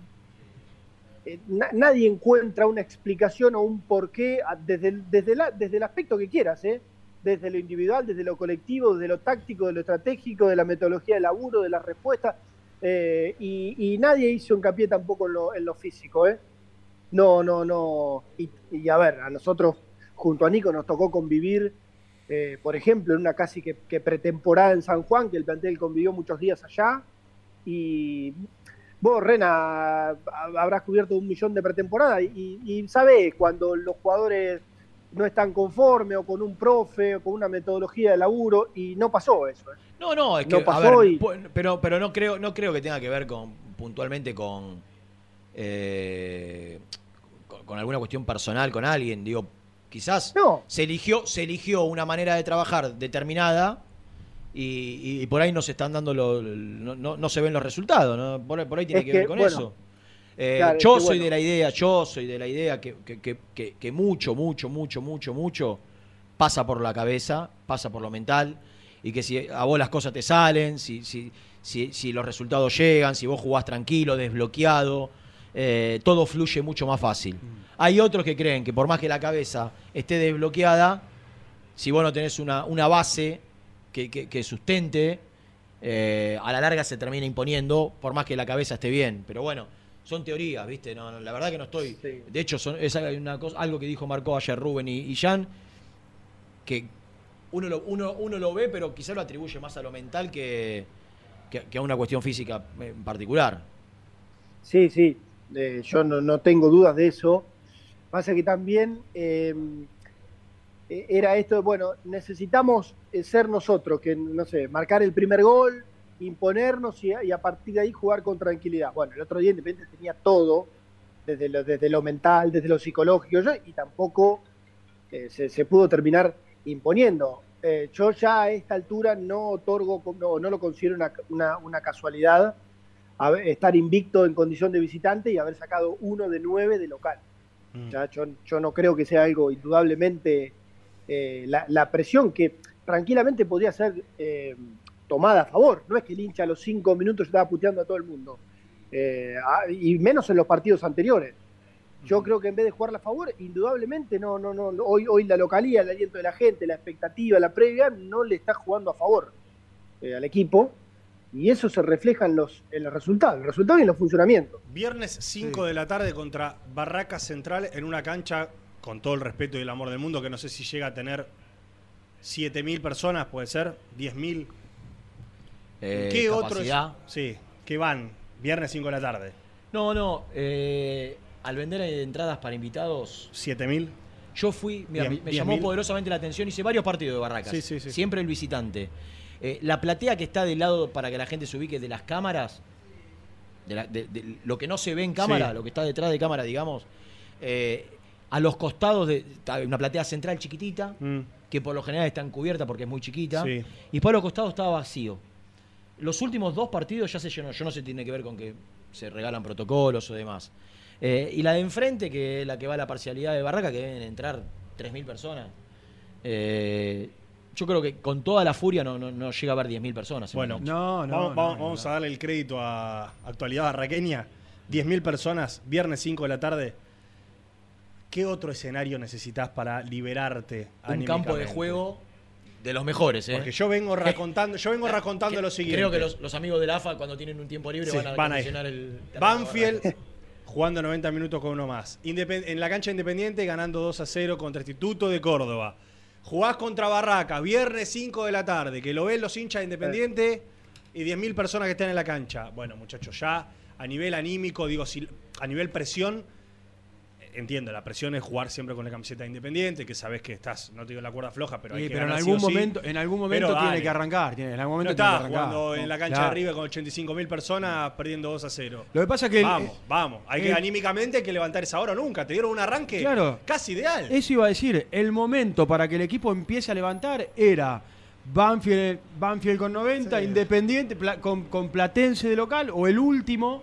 eh, 1.27 1.39
na- 1.49 1.71
nadie 1.73 2.09
encuentra 2.09 2.67
una 2.67 2.81
explicación 2.81 3.55
o 3.55 3.61
un 3.63 3.81
porqué 3.83 4.41
desde 4.67 4.89
el, 4.89 5.11
desde, 5.11 5.35
desde 5.59 5.77
el 5.77 5.83
aspecto 5.83 6.17
que 6.19 6.29
quieras, 6.29 6.65
¿eh? 6.65 6.81
desde 7.23 7.51
lo 7.51 7.59
individual, 7.59 8.07
desde 8.07 8.25
lo 8.25 8.37
colectivo, 8.37 8.95
desde 8.95 9.09
lo 9.09 9.19
táctico, 9.21 9.67
de 9.67 9.73
lo 9.75 9.81
estratégico, 9.81 10.49
de 10.49 10.57
la 10.57 10.65
metodología 10.65 11.17
de 11.17 11.21
laburo, 11.21 11.63
de 11.63 11.69
las 11.71 11.85
respuestas. 11.85 12.37
eh, 12.83 13.35
y, 13.39 13.99
nadie 13.99 14.31
hizo 14.31 14.55
hincapié 14.55 14.89
tampoco 14.89 15.27
en 15.27 15.33
lo, 15.35 15.55
en 15.55 15.65
lo 15.65 15.75
físico. 15.75 16.27
¿eh? 16.27 16.39
no, 17.13 17.43
no, 17.43 17.65
no. 17.65 18.25
Y, 18.39 18.89
a 18.89 18.97
ver, 18.97 19.21
a 19.21 19.31
nosotros, 19.31 19.77
junto 20.15 20.47
a 20.47 20.51
Nico, 20.51 20.73
nos 20.73 20.87
tocó 20.87 21.11
convivir, 21.11 21.73
por 22.63 22.77
ejemplo, 22.77 23.15
en 23.15 23.21
una 23.21 23.35
casi 23.35 23.61
que, 23.61 23.77
que 23.89 24.01
pretemporada 24.01 24.73
en 24.73 24.83
San 24.83 25.03
Juan, 25.03 25.29
que 25.31 25.37
el 25.37 25.45
plantel 25.45 25.79
convivió 25.79 26.13
muchos 26.13 26.39
días 26.39 26.63
allá. 26.65 27.03
Y 27.65 28.33
vos, 29.01 29.23
Rena, 29.23 30.11
hab- 30.11 30.59
habrás 30.59 30.83
cubierto 30.83 31.17
un 31.17 31.27
millón 31.27 31.55
de 31.55 31.63
pretemporada 31.63 32.21
y, 32.21 32.61
y 32.65 32.87
sabés 32.89 33.35
cuando 33.35 33.75
los 33.77 33.97
jugadores 34.03 34.61
no 35.13 35.25
están 35.27 35.53
conformes 35.53 36.19
o 36.19 36.23
con 36.25 36.41
un 36.43 36.55
profe 36.57 37.17
o 37.17 37.21
con 37.23 37.33
una 37.33 37.49
metodología 37.49 38.13
de 38.13 38.17
laburo 38.17 38.69
y 38.75 38.95
no 38.97 39.11
pasó 39.11 39.49
eso. 39.49 39.73
¿eh? 39.73 39.77
No, 39.99 40.15
no, 40.15 40.39
es 40.39 40.47
que 40.47 40.53
No 40.59 40.65
pasó 40.65 40.99
ver, 40.99 41.09
y- 41.11 41.19
pu- 41.19 41.49
pero, 41.53 41.81
pero 41.81 41.99
no 41.99 42.13
creo, 42.13 42.39
no 42.39 42.55
creo 42.55 42.73
que 42.73 42.81
tenga 42.81 43.01
que 43.01 43.09
ver 43.09 43.27
con 43.27 43.53
puntualmente 43.77 44.35
con, 44.35 44.81
eh, 45.55 46.79
con, 47.49 47.65
con 47.65 47.79
alguna 47.79 47.99
cuestión 47.99 48.25
personal 48.25 48.71
con 48.71 48.85
alguien. 48.85 49.25
Digo, 49.25 49.47
quizás 49.89 50.33
se 50.67 50.83
eligió, 50.85 51.27
se 51.27 51.43
eligió 51.43 51.83
una 51.85 52.05
manera 52.07 52.35
de 52.37 52.45
trabajar 52.45 52.95
determinada 52.95 53.83
y, 54.55 55.21
y 55.23 55.27
por 55.27 55.41
ahí 55.43 55.53
no 55.53 55.63
se 55.63 55.73
están 55.73 55.93
dando 55.93 56.13
los, 56.13 56.43
no, 56.43 56.95
no- 56.97 57.17
no 57.17 57.29
se 57.29 57.41
ven 57.41 57.53
los 57.53 57.63
resultados, 57.63 58.17
¿no? 58.19 58.45
Por, 58.47 58.61
ahí- 58.61 58.67
por 58.67 58.79
ahí 58.79 58.87
tiene 58.87 59.01
Es 59.01 59.07
que, 59.07 59.13
ver 59.13 59.27
con 59.27 59.39
bueno, 59.39 59.57
eso. 59.57 59.75
Eh, 60.37 60.57
claro, 60.59 60.79
es 60.79 60.83
yo 60.85 60.95
que, 60.95 61.01
soy 61.01 61.07
bueno. 61.19 61.25
de 61.25 61.31
la 61.31 61.39
idea, 61.41 61.69
yo 61.71 62.07
soy 62.07 62.27
de 62.27 62.39
la 62.39 62.47
idea 62.47 62.81
que, 62.81 62.97
que- 63.05 63.21
que- 63.21 63.39
que- 63.55 63.75
que 63.79 63.93
mucho, 63.93 64.35
mucho, 64.35 64.69
mucho, 64.69 65.01
mucho, 65.03 65.35
mucho 65.35 65.79
pasa 66.37 66.67
por 66.67 66.81
la 66.81 66.93
cabeza, 66.95 67.51
pasa 67.67 67.91
por 67.91 68.01
lo 68.03 68.11
mental, 68.11 68.57
y 69.03 69.13
que 69.13 69.23
si 69.23 69.47
a 69.49 69.65
vos 69.65 69.79
las 69.79 69.89
cosas 69.91 70.13
te 70.13 70.23
salen, 70.23 70.79
si, 70.79 71.05
si, 71.05 71.31
si, 71.63 71.93
si 71.93 72.13
los 72.13 72.25
resultados 72.25 72.77
llegan, 72.77 73.15
si 73.15 73.27
vos 73.27 73.39
jugás 73.41 73.65
tranquilo, 73.65 74.17
desbloqueado, 74.17 75.11
eh, 75.53 76.01
todo 76.03 76.25
fluye 76.27 76.63
mucho 76.63 76.87
más 76.87 76.99
fácil. 77.01 77.37
Hay 77.77 78.01
otros 78.01 78.25
que 78.25 78.35
creen 78.37 78.65
que 78.65 78.73
por 78.73 78.87
más 78.89 78.99
que 78.99 79.09
la 79.09 79.21
cabeza 79.21 79.73
esté 79.93 80.17
desbloqueada, 80.19 81.03
si 81.75 81.91
vos 81.91 82.03
no 82.03 82.13
tenés 82.13 82.39
una, 82.39 82.65
una 82.65 82.89
base 82.89 83.41
que, 83.93 84.11
que- 84.11 84.29
que 84.29 84.43
sustente, 84.43 85.19
eh, 85.83 86.39
a 86.43 86.53
la 86.53 86.61
larga 86.61 86.85
se 86.85 86.97
termina 86.97 87.27
imponiendo, 87.27 87.93
por 88.01 88.13
más 88.15 88.25
que 88.25 88.37
la 88.37 88.47
cabeza 88.47 88.75
esté 88.75 88.91
bien. 88.91 89.25
Pero 89.27 89.43
bueno, 89.43 89.67
son 90.05 90.25
teorías, 90.25 90.67
¿viste? 90.67 90.95
No, 90.95 91.11
no, 91.11 91.21
la 91.21 91.33
verdad 91.33 91.51
que 91.51 91.59
no 91.59 91.65
estoy. 91.65 91.97
De 92.31 92.41
hecho, 92.41 92.59
son, 92.59 92.77
es 92.81 92.95
una 92.95 93.39
cosa, 93.39 93.59
algo 93.59 93.79
que 93.79 93.87
dijo 93.87 94.07
Marcó 94.07 94.37
ayer 94.37 94.59
Rubén 94.59 94.89
y, 94.89 94.99
y 95.01 95.15
Jan, 95.17 95.49
que 96.65 96.85
uno 97.53 97.69
lo, 97.69 97.83
uno, 97.83 98.13
uno 98.13 98.39
lo 98.39 98.55
ve, 98.55 98.69
pero 98.69 98.95
quizá 98.95 99.15
lo 99.15 99.21
atribuye 99.21 99.59
más 99.59 99.77
a 99.77 99.83
lo 99.83 99.91
mental 99.91 100.31
que, 100.31 100.85
que- 101.51 101.63
que 101.65 101.79
a 101.79 101.83
una 101.83 101.97
cuestión 101.97 102.23
física 102.23 102.63
en 102.81 103.03
particular. 103.05 103.61
Sí, 104.63 104.89
sí, 104.91 105.17
eh, 105.55 105.83
yo 105.85 106.05
no, 106.05 106.21
no 106.21 106.41
tengo 106.41 106.69
dudas 106.69 106.95
de 106.97 107.09
eso. 107.09 107.45
Pasa 108.11 108.35
que 108.35 108.43
también 108.43 109.03
eh, 109.15 109.55
era 111.09 111.37
esto, 111.37 111.55
de, 111.57 111.61
bueno, 111.61 111.93
necesitamos 112.05 112.95
eh, 113.13 113.23
ser 113.23 113.49
nosotros, 113.49 114.01
que 114.01 114.17
no 114.17 114.45
sé, 114.45 114.67
marcar 114.69 115.03
el 115.03 115.13
primer 115.13 115.43
gol, 115.43 115.85
imponernos 116.19 117.03
y, 117.05 117.13
a- 117.13 117.23
y 117.25 117.31
a 117.33 117.39
partir 117.39 117.75
de 117.75 117.81
ahí 117.81 117.93
jugar 117.93 118.23
con 118.23 118.39
tranquilidad. 118.39 118.93
Bueno, 118.93 119.13
el 119.15 119.21
otro 119.21 119.39
día 119.39 119.51
Independiente 119.51 119.91
tenía 119.97 120.15
todo, 120.15 120.67
desde 121.25 121.49
lo, 121.49 121.63
desde 121.63 121.89
lo 121.89 122.03
mental, 122.03 122.51
desde 122.51 122.69
lo 122.69 122.79
psicológico, 122.79 123.41
y 123.65 123.73
tampoco 123.73 124.41
eh, 125.13 125.29
se, 125.31 125.49
se 125.49 125.65
pudo 125.65 125.89
terminar 125.89 126.35
imponiendo. 126.65 127.41
Eh, 127.63 127.91
yo 127.93 128.11
ya 128.11 128.43
a 128.43 128.51
esta 128.51 128.75
altura 128.75 129.15
no 129.15 129.51
otorgo, 129.51 130.03
no, 130.19 130.39
no 130.41 130.51
lo 130.51 130.59
considero 130.59 130.97
una, 130.97 131.13
una- 131.29 131.57
una 131.59 131.81
casualidad 131.81 132.55
estar 133.45 133.77
invicto 133.77 134.25
en 134.25 134.33
condición 134.33 134.73
de 134.73 134.81
visitante 134.81 135.31
y 135.31 135.37
haber 135.37 135.55
sacado 135.55 135.99
uno 136.01 136.29
de 136.29 136.41
nueve 136.41 136.79
de 136.79 136.89
local. 136.89 137.19
Ya, 137.91 138.09
yo, 138.11 138.25
yo 138.47 138.61
no 138.61 138.73
creo 138.73 138.97
que 138.97 139.05
sea 139.05 139.25
algo 139.25 139.51
indudablemente 139.51 140.53
eh, 141.13 141.45
la, 141.49 141.65
la 141.69 141.91
presión 141.91 142.31
que 142.31 142.57
tranquilamente 142.85 143.45
podría 143.45 143.73
ser 143.73 144.03
eh, 144.17 144.55
tomada 145.09 145.41
a 145.43 145.45
favor. 145.47 145.83
No 145.89 145.97
es 145.97 146.05
que 146.05 146.13
el 146.13 146.21
hincha 146.21 146.45
a 146.45 146.47
los 146.47 146.61
cinco 146.61 146.95
minutos 146.95 147.27
estaba 147.27 147.49
puteando 147.49 147.81
a 147.81 147.85
todo 147.85 147.97
el 147.97 148.05
mundo. 148.05 148.39
Eh, 148.93 149.35
a- 149.45 149.69
y 149.71 149.99
menos 149.99 150.31
en 150.31 150.37
los 150.37 150.47
partidos 150.47 150.85
anteriores. 150.85 151.35
Yo 152.05 152.23
creo 152.23 152.39
que 152.41 152.49
en 152.49 152.55
vez 152.57 152.65
de 152.65 152.71
jugarla 152.71 152.99
a 152.99 153.03
favor, 153.03 153.35
indudablemente 153.41 154.19
no, 154.21 154.39
no, 154.39 154.55
no. 154.55 154.71
Hoy, 154.85 155.07
hoy 155.09 155.25
la 155.25 155.37
localía, 155.37 155.83
el 155.83 155.91
aliento 155.91 156.17
de 156.17 156.23
la 156.23 156.33
gente, 156.33 156.67
la 156.67 156.75
expectativa, 156.75 157.39
la 157.41 157.53
previa, 157.53 157.91
no 157.91 158.23
le 158.25 158.37
está 158.37 158.55
jugando 158.55 158.91
a 158.93 158.95
favor 158.95 159.33
eh, 160.01 160.15
al 160.15 160.25
equipo. 160.25 160.71
Y 161.33 161.51
eso 161.51 161.69
se 161.69 161.83
refleja 161.83 162.27
en 162.27 162.35
los, 162.37 162.65
en 162.73 162.83
los 162.85 162.93
resultados, 162.93 163.35
en 163.37 163.41
los 163.41 163.49
resultados 163.55 163.79
y 163.81 163.83
en 163.83 163.87
los 163.89 163.97
funcionamientos. 163.97 164.61
Viernes 164.73 165.17
5 165.21 165.65
de 165.65 165.75
la 165.75 165.87
tarde 165.87 166.13
contra 166.13 166.57
Barracas 166.75 167.23
Central 167.23 167.69
en 167.73 167.85
una 167.85 168.03
cancha, 168.03 168.49
con 168.81 169.01
todo 169.01 169.15
el 169.15 169.21
respeto 169.21 169.59
y 169.59 169.63
el 169.63 169.69
amor 169.69 169.91
del 169.91 169.99
mundo, 169.99 170.23
que 170.23 170.31
no 170.31 170.39
sé 170.39 170.49
si 170.49 170.65
llega 170.65 170.87
a 170.89 170.95
tener 170.95 171.27
7.000 172.23 172.81
personas, 172.81 173.27
puede 173.27 173.47
ser, 173.47 173.77
10.000. 173.99 174.47
Eh, 175.83 176.09
¿Qué 176.13 176.29
capacidad. 176.29 176.87
otros? 176.89 177.13
Sí, 177.13 177.37
que 177.65 177.79
van 177.79 178.11
viernes 178.43 178.71
5 178.71 178.87
de 178.87 178.93
la 178.93 179.01
tarde. 179.01 179.33
No, 179.73 179.95
no. 179.95 180.25
eh, 180.35 181.17
al 181.43 181.57
vender 181.57 181.81
entradas 181.81 182.39
para 182.39 182.55
invitados. 182.55 183.31
¿7.000? 183.33 183.89
Yo 184.35 184.53
fui, 184.53 184.87
mira, 184.91 185.09
me, 185.11 185.33
llamó 185.33 185.59
poderosamente 185.59 186.09
la 186.11 186.17
atención. 186.17 186.47
Hice 186.49 186.63
varios 186.63 186.85
partidos 186.85 187.15
de 187.15 187.21
Barracas. 187.21 187.51
Sí, 187.51 187.61
sí, 187.63 187.81
sí. 187.81 187.91
Siempre 187.91 188.21
el 188.21 188.27
visitante. 188.27 188.89
Eh, 189.41 189.59
la 189.63 189.81
platea 189.81 190.17
que 190.17 190.25
está 190.25 190.45
del 190.45 190.59
lado 190.59 190.91
para 190.93 191.11
que 191.11 191.17
la 191.19 191.27
gente 191.27 191.47
se 191.47 191.57
ubique 191.57 191.81
de 191.81 191.89
las 191.89 192.03
cámaras, 192.03 192.61
de, 193.67 193.75
la- 193.75 193.87
de- 193.87 194.07
de 194.09 194.37
lo 194.45 194.59
que 194.59 194.67
no 194.67 194.77
se 194.79 194.95
ve 194.95 195.03
en 195.03 195.15
cámara, 195.15 195.53
lo 195.55 195.63
que 195.63 195.71
está 195.71 195.83
detrás 195.83 196.11
de 196.11 196.19
cámara, 196.19 196.43
digamos, 196.43 196.85
eh, 197.41 197.87
a 198.31 198.41
los 198.41 198.57
costados 198.57 199.09
de 199.09 199.25
una 199.67 199.77
platea 199.79 200.05
central 200.05 200.39
chiquitita, 200.39 200.95
que 201.51 201.61
por 201.61 201.75
lo 201.75 201.83
general 201.83 202.07
está 202.07 202.21
encubierta 202.21 202.65
porque 202.67 202.85
es 202.85 202.89
muy 202.89 203.01
chiquita, 203.01 203.43
Mm. 203.45 203.47
Sí. 203.47 203.65
y 203.93 204.01
por 204.01 204.13
los 204.13 204.23
costados 204.23 204.51
estaba 204.51 204.71
vacío. 204.71 205.19
Los 205.99 206.23
últimos 206.23 206.55
dos 206.55 206.69
partidos 206.69 207.13
ya 207.13 207.19
se 207.19 207.29
llenó. 207.29 207.51
Yo 207.51 207.65
no 207.65 207.71
sé 207.71 207.81
si 207.81 207.85
tiene 207.87 208.05
que 208.05 208.11
ver 208.13 208.23
con 208.23 208.37
que 208.37 208.55
se 208.93 209.11
regalan 209.11 209.43
protocolos 209.43 210.09
o 210.11 210.15
demás. 210.15 210.51
Eh, 211.01 211.31
y 211.35 211.43
la 211.43 211.53
de 211.55 211.61
enfrente, 211.61 212.11
que 212.11 212.43
es 212.43 212.47
la 212.47 212.59
que 212.59 212.67
va 212.67 212.75
a 212.75 212.77
la 212.77 212.87
parcialidad 212.87 213.35
de 213.35 213.43
Barraca, 213.43 213.71
que 213.73 213.79
deben 213.79 214.03
entrar 214.03 214.43
3.000 214.79 215.05
personas. 215.05 215.49
Eh, 216.25 217.11
yo 217.55 217.67
creo 217.67 217.83
que 217.83 217.97
con 217.97 218.23
toda 218.23 218.45
la 218.45 218.55
furia 218.55 218.85
no, 218.85 218.99
no, 218.99 219.11
no 219.11 219.31
llega 219.33 219.53
a 219.53 219.55
haber 219.55 219.69
10.000 219.69 219.93
personas. 219.95 220.33
en 220.33 220.39
Bueno, 220.39 220.55
la 220.55 220.59
cancha. 220.61 220.73
vamos, 221.17 221.35
vamos- 221.35 221.59
vamos 221.59 221.87
a 221.87 221.91
darle 221.91 222.07
el 222.09 222.19
crédito 222.19 222.61
a 222.61 223.13
Actualidad 223.25 223.65
Barraqueña. 223.65 224.27
10.000 224.71 225.03
personas, 225.03 225.63
viernes 225.67 226.01
5 226.01 226.23
de 226.23 226.29
la 226.29 226.39
tarde. 226.41 226.75
¿Qué 228.11 228.27
otro 228.27 228.51
escenario 228.53 228.99
necesitas 228.99 229.49
para 229.51 229.83
liberarte? 229.83 230.69
Un 230.89 231.05
campo 231.05 231.37
de 231.37 231.47
juego 231.47 232.01
de 232.63 232.73
los 232.75 232.85
mejores, 232.85 233.29
¿eh? 233.29 233.35
Porque 233.37 233.53
yo 233.53 233.69
vengo 233.69 233.97
racontando, 233.97 234.57
yo 234.57 234.71
vengo 234.73 234.89
racontando 234.89 235.41
lo 235.41 235.51
siguiente. 235.51 235.77
Creo 235.79 235.91
que 235.91 235.99
los, 235.99 236.21
los 236.21 236.35
amigos 236.35 236.61
del 236.61 236.71
AFA, 236.71 236.97
cuando 236.97 237.17
tienen 237.17 237.41
un 237.41 237.49
tiempo 237.49 237.71
libre, 237.73 237.91
Sí, 237.91 237.97
van 237.97 238.09
a 238.09 238.15
van 238.15 238.31
condicionar 238.33 238.67
el. 238.67 239.01
Banfield 239.19 239.95
jugando 240.45 240.83
90 240.83 241.11
minutos 241.13 241.41
con 241.41 241.53
uno 241.53 241.67
más. 241.67 242.01
Independ- 242.03 242.45
en 242.47 242.59
la 242.61 242.69
cancha 242.69 242.91
independiente 242.91 243.47
ganando 243.47 243.81
2 243.81 244.01
a 244.01 244.07
0 244.07 244.37
contra 244.37 244.61
Instituto 244.61 245.09
de 245.09 245.21
Córdoba. 245.21 245.77
Jugás 246.23 246.57
contra 246.57 246.89
Barraca, 246.89 247.41
viernes 247.41 247.89
5 247.91 248.27
de 248.27 248.33
la 248.33 248.45
tarde, 248.45 248.83
que 248.83 248.93
lo 248.93 249.05
ven 249.07 249.21
los 249.21 249.37
hinchas 249.37 249.61
de 249.61 249.65
Independiente 249.65 250.43
y 250.93 251.05
10.000 251.05 251.35
personas 251.35 251.67
que 251.67 251.73
están 251.73 251.89
en 251.89 251.95
la 251.95 252.05
cancha. 252.05 252.51
Bueno, 252.51 252.77
muchachos, 252.77 253.19
ya 253.19 253.49
a 253.79 253.87
nivel 253.87 254.13
anímico, 254.13 254.67
digo, 254.67 254.85
si, 254.85 255.09
a 255.41 255.47
nivel 255.47 255.71
presión, 255.71 256.25
entiendo, 257.35 257.73
la 257.73 257.83
presión 257.85 258.15
es 258.15 258.23
jugar 258.23 258.51
siempre 258.51 258.75
con 258.75 258.85
la 258.85 258.91
camiseta 258.91 259.23
de 259.25 259.29
Independiente, 259.29 259.85
que 259.87 259.95
sabes 259.95 260.23
que 260.23 260.33
estás, 260.33 260.71
no 260.73 260.83
te 260.85 260.89
digo 260.91 261.01
la 261.01 261.11
cuerda 261.11 261.31
floja, 261.31 261.61
pero 261.63 261.75
hay 261.75 261.83
Sí, 261.85 261.89
que 261.89 261.95
pero 261.95 262.07
en 262.07 262.13
algún 262.13 262.39
sí 262.41 262.45
o 262.45 262.49
sí. 262.49 262.55
momento, 262.55 262.81
en 262.85 262.97
algún 262.97 263.21
momento 263.21 263.47
Pero 263.49 263.59
tiene 263.59 263.71
dale. 263.71 263.83
que 263.83 263.89
arrancar. 263.89 264.35
Tiene, 264.37 264.55
en 264.55 264.61
algún 264.61 264.75
momento 264.79 264.93
No 264.93 264.97
tiene 264.97 265.09
que 265.11 265.15
estás 265.17 265.21
arrancar. 265.33 265.55
jugando 265.55 265.75
en 265.83 265.89
la 265.89 265.99
cancha 265.99 266.15
claro. 266.17 266.29
de 266.31 266.35
River 266.35 266.55
con 266.55 266.65
85.000 266.71 267.29
personas 267.29 267.91
perdiendo 267.93 268.31
2 268.31 268.45
a 268.45 268.51
0. 268.51 268.87
Lo 268.93 269.01
que 269.01 269.07
pasa 269.07 269.27
es 269.27 269.33
que 269.33 269.39
el- 269.41 269.45
Vamos, 269.47 269.81
vamos. 269.89 270.23
Hay 270.29 270.43
que 270.43 270.53
anímicamente 270.53 271.19
hay 271.19 271.23
que 271.23 271.33
levantar 271.33 271.63
esa 271.63 271.81
hora 271.81 271.95
nunca. 271.95 272.27
Te 272.27 272.33
dieron 272.33 272.51
un 272.51 272.59
arranque 272.59 273.01
Claro. 273.01 273.41
casi 273.45 273.73
ideal. 273.73 274.07
Eso 274.11 274.33
iba 274.35 274.45
a 274.45 274.49
decir, 274.49 274.87
el 274.91 275.13
momento 275.13 275.67
para 275.67 275.89
que 275.89 275.97
el 275.97 276.03
equipo 276.03 276.33
empiece 276.33 276.71
a 276.73 276.75
levantar 276.75 277.29
era 277.37 277.83
Banfield, 278.33 278.99
Banfield 279.19 279.59
con 279.59 279.73
90, 279.73 280.23
Independiente 280.23 280.95
Pla- 280.95 281.21
con, 281.21 281.45
con 281.45 281.71
Platense 281.71 282.29
de 282.29 282.37
local, 282.37 282.71
o 282.73 282.87
el 282.87 282.99
último 282.99 283.63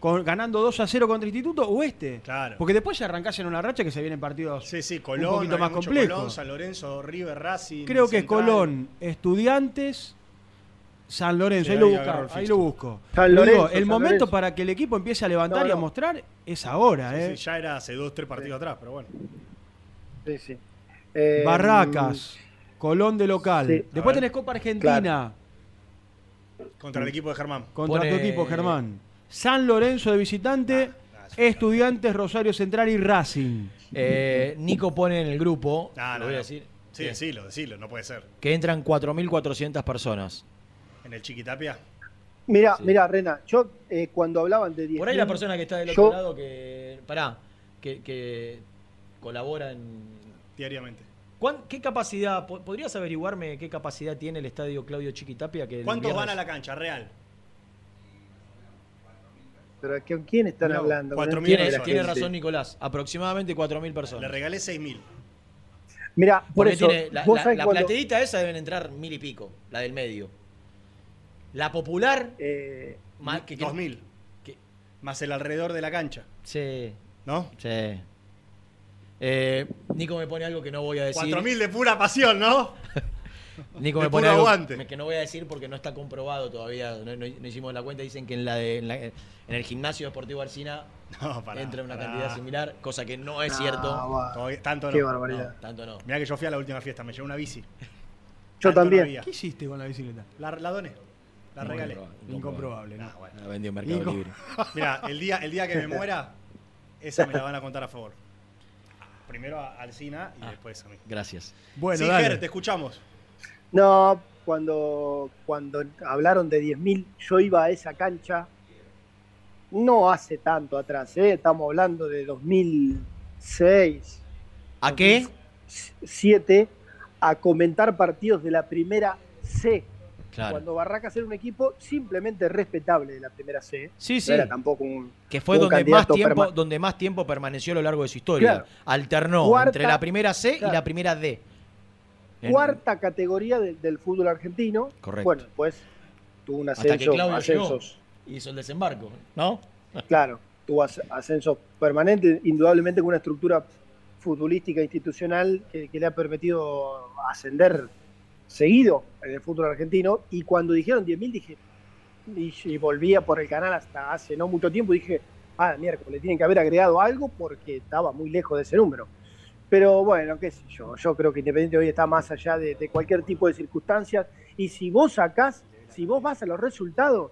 con, 0.00 0.24
ganando 0.24 0.60
2 0.62 0.80
a 0.80 0.86
0 0.86 1.06
contra 1.06 1.28
Instituto, 1.28 1.68
o 1.68 1.82
este. 1.82 2.20
Claro. 2.24 2.56
Porque 2.58 2.72
después 2.72 2.98
ya 2.98 3.04
arrancás 3.04 3.38
en 3.38 3.46
una 3.46 3.60
racha 3.62 3.84
que 3.84 3.90
se 3.90 4.00
vienen 4.00 4.18
partidos 4.18 4.66
Sí, 4.68 4.82
sí, 4.82 4.96
un 5.06 5.22
poquito 5.22 5.58
más 5.58 5.70
complejos. 5.70 6.14
Colón, 6.14 6.30
San 6.30 6.48
Lorenzo, 6.48 7.02
River, 7.02 7.38
Racing. 7.38 7.84
Creo 7.84 8.08
que 8.08 8.20
Central. 8.20 8.40
Colón, 8.46 8.88
Estudiantes, 8.98 10.16
San 11.06 11.38
Lorenzo, 11.38 11.66
Sí, 11.66 11.72
ahí, 11.72 11.78
lo 11.78 11.86
ahí 11.86 11.94
el 11.94 12.30
ahí 12.32 12.46
lo 12.46 12.56
busco. 12.56 13.00
San 13.14 13.26
Pero 13.26 13.28
digo, 13.28 13.44
Lorenzo, 13.44 13.68
el 13.74 13.78
San 13.80 13.88
momento 13.88 14.10
Lorenzo. 14.14 14.30
para 14.30 14.54
que 14.54 14.62
el 14.62 14.70
equipo 14.70 14.96
empiece 14.96 15.24
a 15.24 15.28
levantar 15.28 15.62
No, 15.62 15.68
y 15.68 15.70
a 15.70 15.76
mostrar 15.76 16.24
es 16.46 16.66
ahora. 16.66 17.10
Sí, 17.10 17.16
¿eh? 17.20 17.36
sí, 17.36 17.44
ya 17.44 17.58
era 17.58 17.76
hace 17.76 17.94
dos, 17.94 18.14
tres 18.14 18.26
partidos 18.26 18.56
atrás, 18.56 18.76
pero 18.80 18.92
bueno. 18.92 19.08
Sí, 20.24 20.38
sí. 20.38 20.56
Eh, 21.12 21.42
Barracas, 21.44 22.38
Colón 22.78 23.18
de 23.18 23.26
local. 23.26 23.66
sí. 23.66 23.84
Después 23.92 24.14
tenés 24.14 24.30
Copa 24.30 24.52
Argentina 24.52 25.32
Contra 26.78 27.02
el 27.02 27.08
equipo 27.08 27.28
de 27.30 27.34
Germán. 27.34 27.64
contra 27.74 28.00
tu 28.00 28.14
equipo, 28.14 28.46
Germán. 28.46 29.00
San 29.30 29.66
Lorenzo 29.66 30.10
de 30.12 30.18
visitante 30.18 30.90
Estudiantes, 31.36 32.14
Rosario 32.14 32.52
Central 32.52 32.88
y 32.90 32.98
Racing. 32.98 33.68
Eh, 33.94 34.54
Nico 34.58 34.94
pone 34.94 35.20
en 35.22 35.28
el 35.28 35.38
grupo, 35.38 35.92
No, 35.96 36.12
lo 36.14 36.18
no, 36.18 36.24
voy 36.26 36.34
a 36.34 36.36
no. 36.36 36.38
decir, 36.38 36.64
Sí, 36.92 37.04
decilo, 37.04 37.44
decilo, 37.44 37.78
no 37.78 37.88
puede 37.88 38.04
ser. 38.04 38.24
que 38.40 38.52
entran 38.52 38.84
4.400 38.84 39.82
personas. 39.84 40.44
En 41.04 41.12
el 41.14 41.22
Chiquitapia. 41.22 41.78
Mira, 42.48 42.76
mira, 42.80 43.06
Rena, 43.06 43.40
yo 43.46 43.70
eh, 43.88 44.08
cuando 44.12 44.40
hablaban 44.40 44.74
de 44.74 44.86
10 44.88 44.98
Por 44.98 45.08
ahí 45.08 45.16
la 45.16 45.26
persona 45.26 45.56
que 45.56 45.62
está 45.62 45.76
del 45.78 45.90
yo- 45.94 46.06
otro 46.06 46.16
lado 46.16 46.34
que. 46.34 46.98
Pará, 47.06 47.38
que, 47.80 48.00
que 48.02 48.58
colabora 49.20 49.70
en. 49.70 49.80
Diariamente. 50.56 51.00
¿Cuán- 51.38 51.58
¿Qué 51.68 51.80
capacidad? 51.80 52.46
po- 52.46 52.60
¿Podrías 52.60 52.94
averiguarme 52.96 53.56
qué 53.56 53.70
capacidad 53.70 54.16
tiene 54.16 54.40
el 54.40 54.46
estadio 54.46 54.84
Claudio 54.84 55.10
Chiquitapia? 55.12 55.66
Que 55.68 55.82
¿Cuántos 55.84 56.10
viernes- 56.10 56.16
van 56.16 56.28
a 56.30 56.34
la 56.34 56.44
cancha? 56.46 56.74
Real. 56.74 57.08
Pero 59.80 59.94
¿con 60.06 60.22
quién 60.24 60.46
están 60.46 60.72
No, 60.72 60.78
hablando? 60.80 61.14
cuatro 61.16 61.36
No 61.36 61.40
mil 61.40 61.52
entiendo 61.52 61.70
Tiene, 61.70 61.78
la 61.78 61.84
tiene 61.84 62.02
razón 62.20 62.32
Nicolás, 62.32 62.76
aproximadamente 62.80 63.54
4.000 63.56 63.92
personas. 63.94 64.22
Le 64.22 64.28
regalé 64.28 64.58
6.000. 64.58 65.00
Mira, 66.16 66.40
por 66.40 66.54
Porque 66.54 66.72
eso, 66.74 66.88
tiene 66.88 67.08
la, 67.12 67.24
vos 67.24 67.36
la- 67.36 67.42
sabés 67.44 67.58
la 67.58 67.64
cuando- 67.64 67.80
platerita 67.86 68.20
esa 68.20 68.38
deben 68.38 68.56
entrar 68.56 68.90
mil 68.90 69.12
y 69.12 69.18
pico, 69.18 69.50
la 69.70 69.78
del 69.80 69.92
medio. 69.92 70.28
La 71.54 71.72
popular, 71.72 72.30
eh, 72.38 72.98
más 73.20 73.42
que, 73.42 73.56
que- 73.56 73.64
2.000. 73.64 73.98
Más 75.02 75.22
el 75.22 75.32
alrededor 75.32 75.72
de 75.72 75.80
la 75.80 75.90
cancha. 75.90 76.24
Sí. 76.42 76.92
¿No? 77.24 77.50
Sí. 77.56 78.00
Eh, 79.20 79.66
Nico 79.94 80.16
me 80.18 80.26
pone 80.26 80.44
algo 80.44 80.60
que 80.62 80.70
no 80.70 80.82
voy 80.82 80.98
a 80.98 81.04
decir. 81.06 81.22
4.000 81.34 81.58
de 81.58 81.68
pura 81.70 81.96
pasión, 81.98 82.38
¿no? 82.38 82.74
Nico 83.78 84.00
me 84.00 84.10
pone 84.10 84.28
algo 84.28 84.40
aguante. 84.40 84.86
que 84.86 84.96
no 84.96 85.04
voy 85.04 85.14
a 85.16 85.20
decir 85.20 85.46
porque 85.46 85.68
no 85.68 85.76
está 85.76 85.94
comprobado 85.94 86.50
todavía. 86.50 86.92
No, 87.04 87.16
no- 87.16 87.26
no 87.26 87.46
hicimos 87.46 87.72
la 87.74 87.82
cuenta. 87.82 88.02
Dicen 88.02 88.26
que 88.26 88.34
en 88.34 88.44
la, 88.44 88.54
de, 88.56 88.78
en, 88.78 88.88
la- 88.88 88.96
en 88.96 89.12
el 89.48 89.64
gimnasio 89.64 90.06
deportivo 90.08 90.40
Arcina 90.42 90.84
No, 91.20 91.42
pará, 91.44 91.60
entra 91.62 91.82
una 91.82 91.96
pará. 91.96 92.06
cantidad 92.10 92.34
similar, 92.34 92.76
cosa 92.80 93.04
que 93.04 93.16
no 93.16 93.42
es 93.42 93.52
No, 93.52 93.58
cierto. 93.58 93.82
Todavía- 94.34 94.62
tanto 94.62 94.86
no. 94.88 94.92
Qué 94.92 95.02
barbaridad. 95.02 95.54
No, 95.54 95.60
tanto 95.60 95.86
no. 95.86 95.98
Mirá 96.06 96.18
que 96.18 96.26
yo 96.26 96.36
fui 96.36 96.46
a 96.46 96.50
la 96.50 96.58
última 96.58 96.80
fiesta, 96.80 97.02
me 97.02 97.12
llevé 97.12 97.24
una 97.24 97.36
bici. 97.36 97.60
Yo 97.60 98.68
Tanto 98.68 98.80
también. 98.80 99.20
¿Qué 99.24 99.30
hiciste 99.30 99.66
con 99.66 99.78
la 99.78 99.86
bicicleta? 99.86 100.24
La, 100.38 100.50
la 100.52 100.70
doné. 100.70 100.92
La 101.56 101.64
regalé. 101.64 101.96
Incomprobable, 102.28 102.96
¿no? 102.96 103.04
Ah, 103.06 103.16
bueno. 103.18 103.40
La 103.40 103.48
vendió 103.48 103.70
en 103.70 103.74
Mercado. 103.74 104.12
Libre. 104.12 104.30
Mira, 104.74 105.00
el 105.08 105.18
día, 105.18 105.36
el 105.38 105.50
día 105.50 105.66
que 105.66 105.76
me 105.76 105.88
muera, 105.88 106.32
esa 107.00 107.26
me 107.26 107.32
la 107.34 107.42
van 107.42 107.54
a 107.56 107.60
contar 107.60 107.82
a 107.82 107.88
favor. 107.88 108.12
Primero 109.26 109.58
a 109.60 109.74
Alcina 109.80 110.32
y 110.42 110.46
después 110.46 110.84
a 110.84 110.88
mí. 110.88 110.96
Gracias. 111.06 111.54
Bueno, 111.76 111.98
sí, 111.98 112.06
dale. 112.08 112.24
Ger, 112.28 112.40
te 112.40 112.46
escuchamos. 112.46 113.00
No, 113.72 114.20
cuando, 114.44 115.30
cuando 115.46 115.82
hablaron 116.06 116.48
de 116.50 116.60
10.000, 116.62 117.04
yo 117.18 117.40
iba 117.40 117.64
a 117.64 117.70
esa 117.70 117.94
cancha, 117.94 118.46
no 119.70 120.10
hace 120.10 120.38
tanto 120.38 120.76
atrás, 120.76 121.16
¿eh? 121.16 121.32
estamos 121.34 121.66
hablando 121.66 122.08
de 122.08 122.24
2006, 122.24 124.20
¿A 124.80 124.94
qué? 124.96 125.26
7, 126.02 126.66
a 127.20 127.34
comentar 127.36 127.96
partidos 127.96 128.42
de 128.42 128.50
la 128.50 128.62
primera 128.66 129.16
C. 129.42 129.84
Claro. 130.32 130.52
Cuando 130.52 130.74
Barracas 130.74 131.14
era 131.16 131.26
un 131.26 131.32
equipo 131.32 131.74
simplemente 131.78 132.48
respetable 132.48 133.12
de 133.14 133.20
la 133.20 133.30
primera 133.30 133.60
C. 133.60 133.90
Sí, 133.98 134.14
No 134.14 134.20
sí. 134.20 134.32
era 134.32 134.46
tampoco 134.46 134.84
un. 134.84 135.10
Que 135.28 135.40
fue 135.40 135.56
un 135.58 135.68
donde 135.68 135.84
más, 135.84 136.06
tiempo, 136.06 136.50
donde 136.52 136.78
más 136.78 136.96
tiempo 136.96 137.26
permaneció 137.26 137.72
a 137.72 137.74
lo 137.76 137.82
largo 137.82 138.02
de 138.02 138.08
su 138.08 138.18
historia. 138.18 138.50
Claro. 138.52 138.66
Alternó 138.86 139.46
Cuarta- 139.48 139.68
entre 139.70 139.82
la 139.84 139.98
primera 140.00 140.32
C 140.32 140.56
y 140.56 140.60
la 140.60 140.82
primera 140.84 141.14
D. 141.16 141.40
En- 142.42 142.52
Cuarta 142.52 142.98
categoría 142.98 143.58
del- 143.60 143.80
del 143.80 143.98
fútbol 143.98 144.28
argentino. 144.28 144.90
Correcto. 145.00 145.24
Bueno, 145.24 145.42
después 145.42 145.82
tuvo 146.46 146.58
un 146.58 146.68
Hasta 146.70 146.82
que 146.84 146.90
ascenso, 146.92 147.12
Claudio 147.12 147.36
ascensos. 147.36 147.98
llegó 148.26 148.32
y 148.34 148.36
hizo 148.36 148.50
el 148.50 148.56
desembarco, 148.56 149.10
¿no? 149.36 149.60
Claro, 150.08 150.38
tuvo 150.66 150.82
as- 150.82 151.00
ascenso 151.10 151.58
permanente, 151.78 152.40
indudablemente 152.44 153.00
con 153.00 153.08
una 153.08 153.16
estructura 153.18 153.64
futbolística 154.20 154.82
institucional 154.82 155.62
que, 155.72 155.88
que 155.88 155.98
le 156.00 156.06
ha 156.06 156.14
permitido 156.14 157.08
ascender 157.28 157.88
seguido 158.46 159.02
en 159.22 159.32
el 159.32 159.40
fútbol 159.40 159.66
argentino. 159.66 160.20
Y 160.30 160.42
cuando 160.42 160.72
dijeron 160.72 161.04
10.000 161.06 161.32
dije, 161.32 161.56
y, 162.36 162.54
y 162.64 162.78
volvía 162.78 163.20
por 163.22 163.40
el 163.40 163.48
canal 163.48 163.72
hasta 163.72 164.12
hace 164.12 164.36
no 164.36 164.46
mucho 164.48 164.70
tiempo, 164.70 164.92
dije, 164.92 165.20
ah, 165.58 165.74
miércoles, 165.78 166.20
tienen 166.20 166.36
que 166.38 166.44
haber 166.44 166.58
agregado 166.58 167.00
algo 167.00 167.28
porque 167.28 167.76
estaba 167.76 168.12
muy 168.12 168.30
lejos 168.30 168.58
de 168.58 168.62
ese 168.62 168.76
número. 168.76 169.06
Pero 169.70 170.04
bueno, 170.04 170.36
qué 170.40 170.50
sé 170.50 170.64
yo, 170.68 170.96
yo 170.96 171.14
creo 171.14 171.32
que 171.32 171.38
Independiente 171.38 171.78
hoy 171.78 171.88
está 171.88 172.04
más 172.04 172.28
allá 172.32 172.58
de, 172.58 172.90
cualquier 172.92 173.22
tipo 173.22 173.46
de 173.46 173.54
circunstancias. 173.54 174.26
Y 174.56 174.68
si 174.68 174.90
vos 174.90 175.12
sacás, 175.12 175.64
si 175.88 176.04
vos 176.04 176.20
vas 176.20 176.42
a 176.42 176.46
los 176.46 176.58
resultados, 176.58 177.30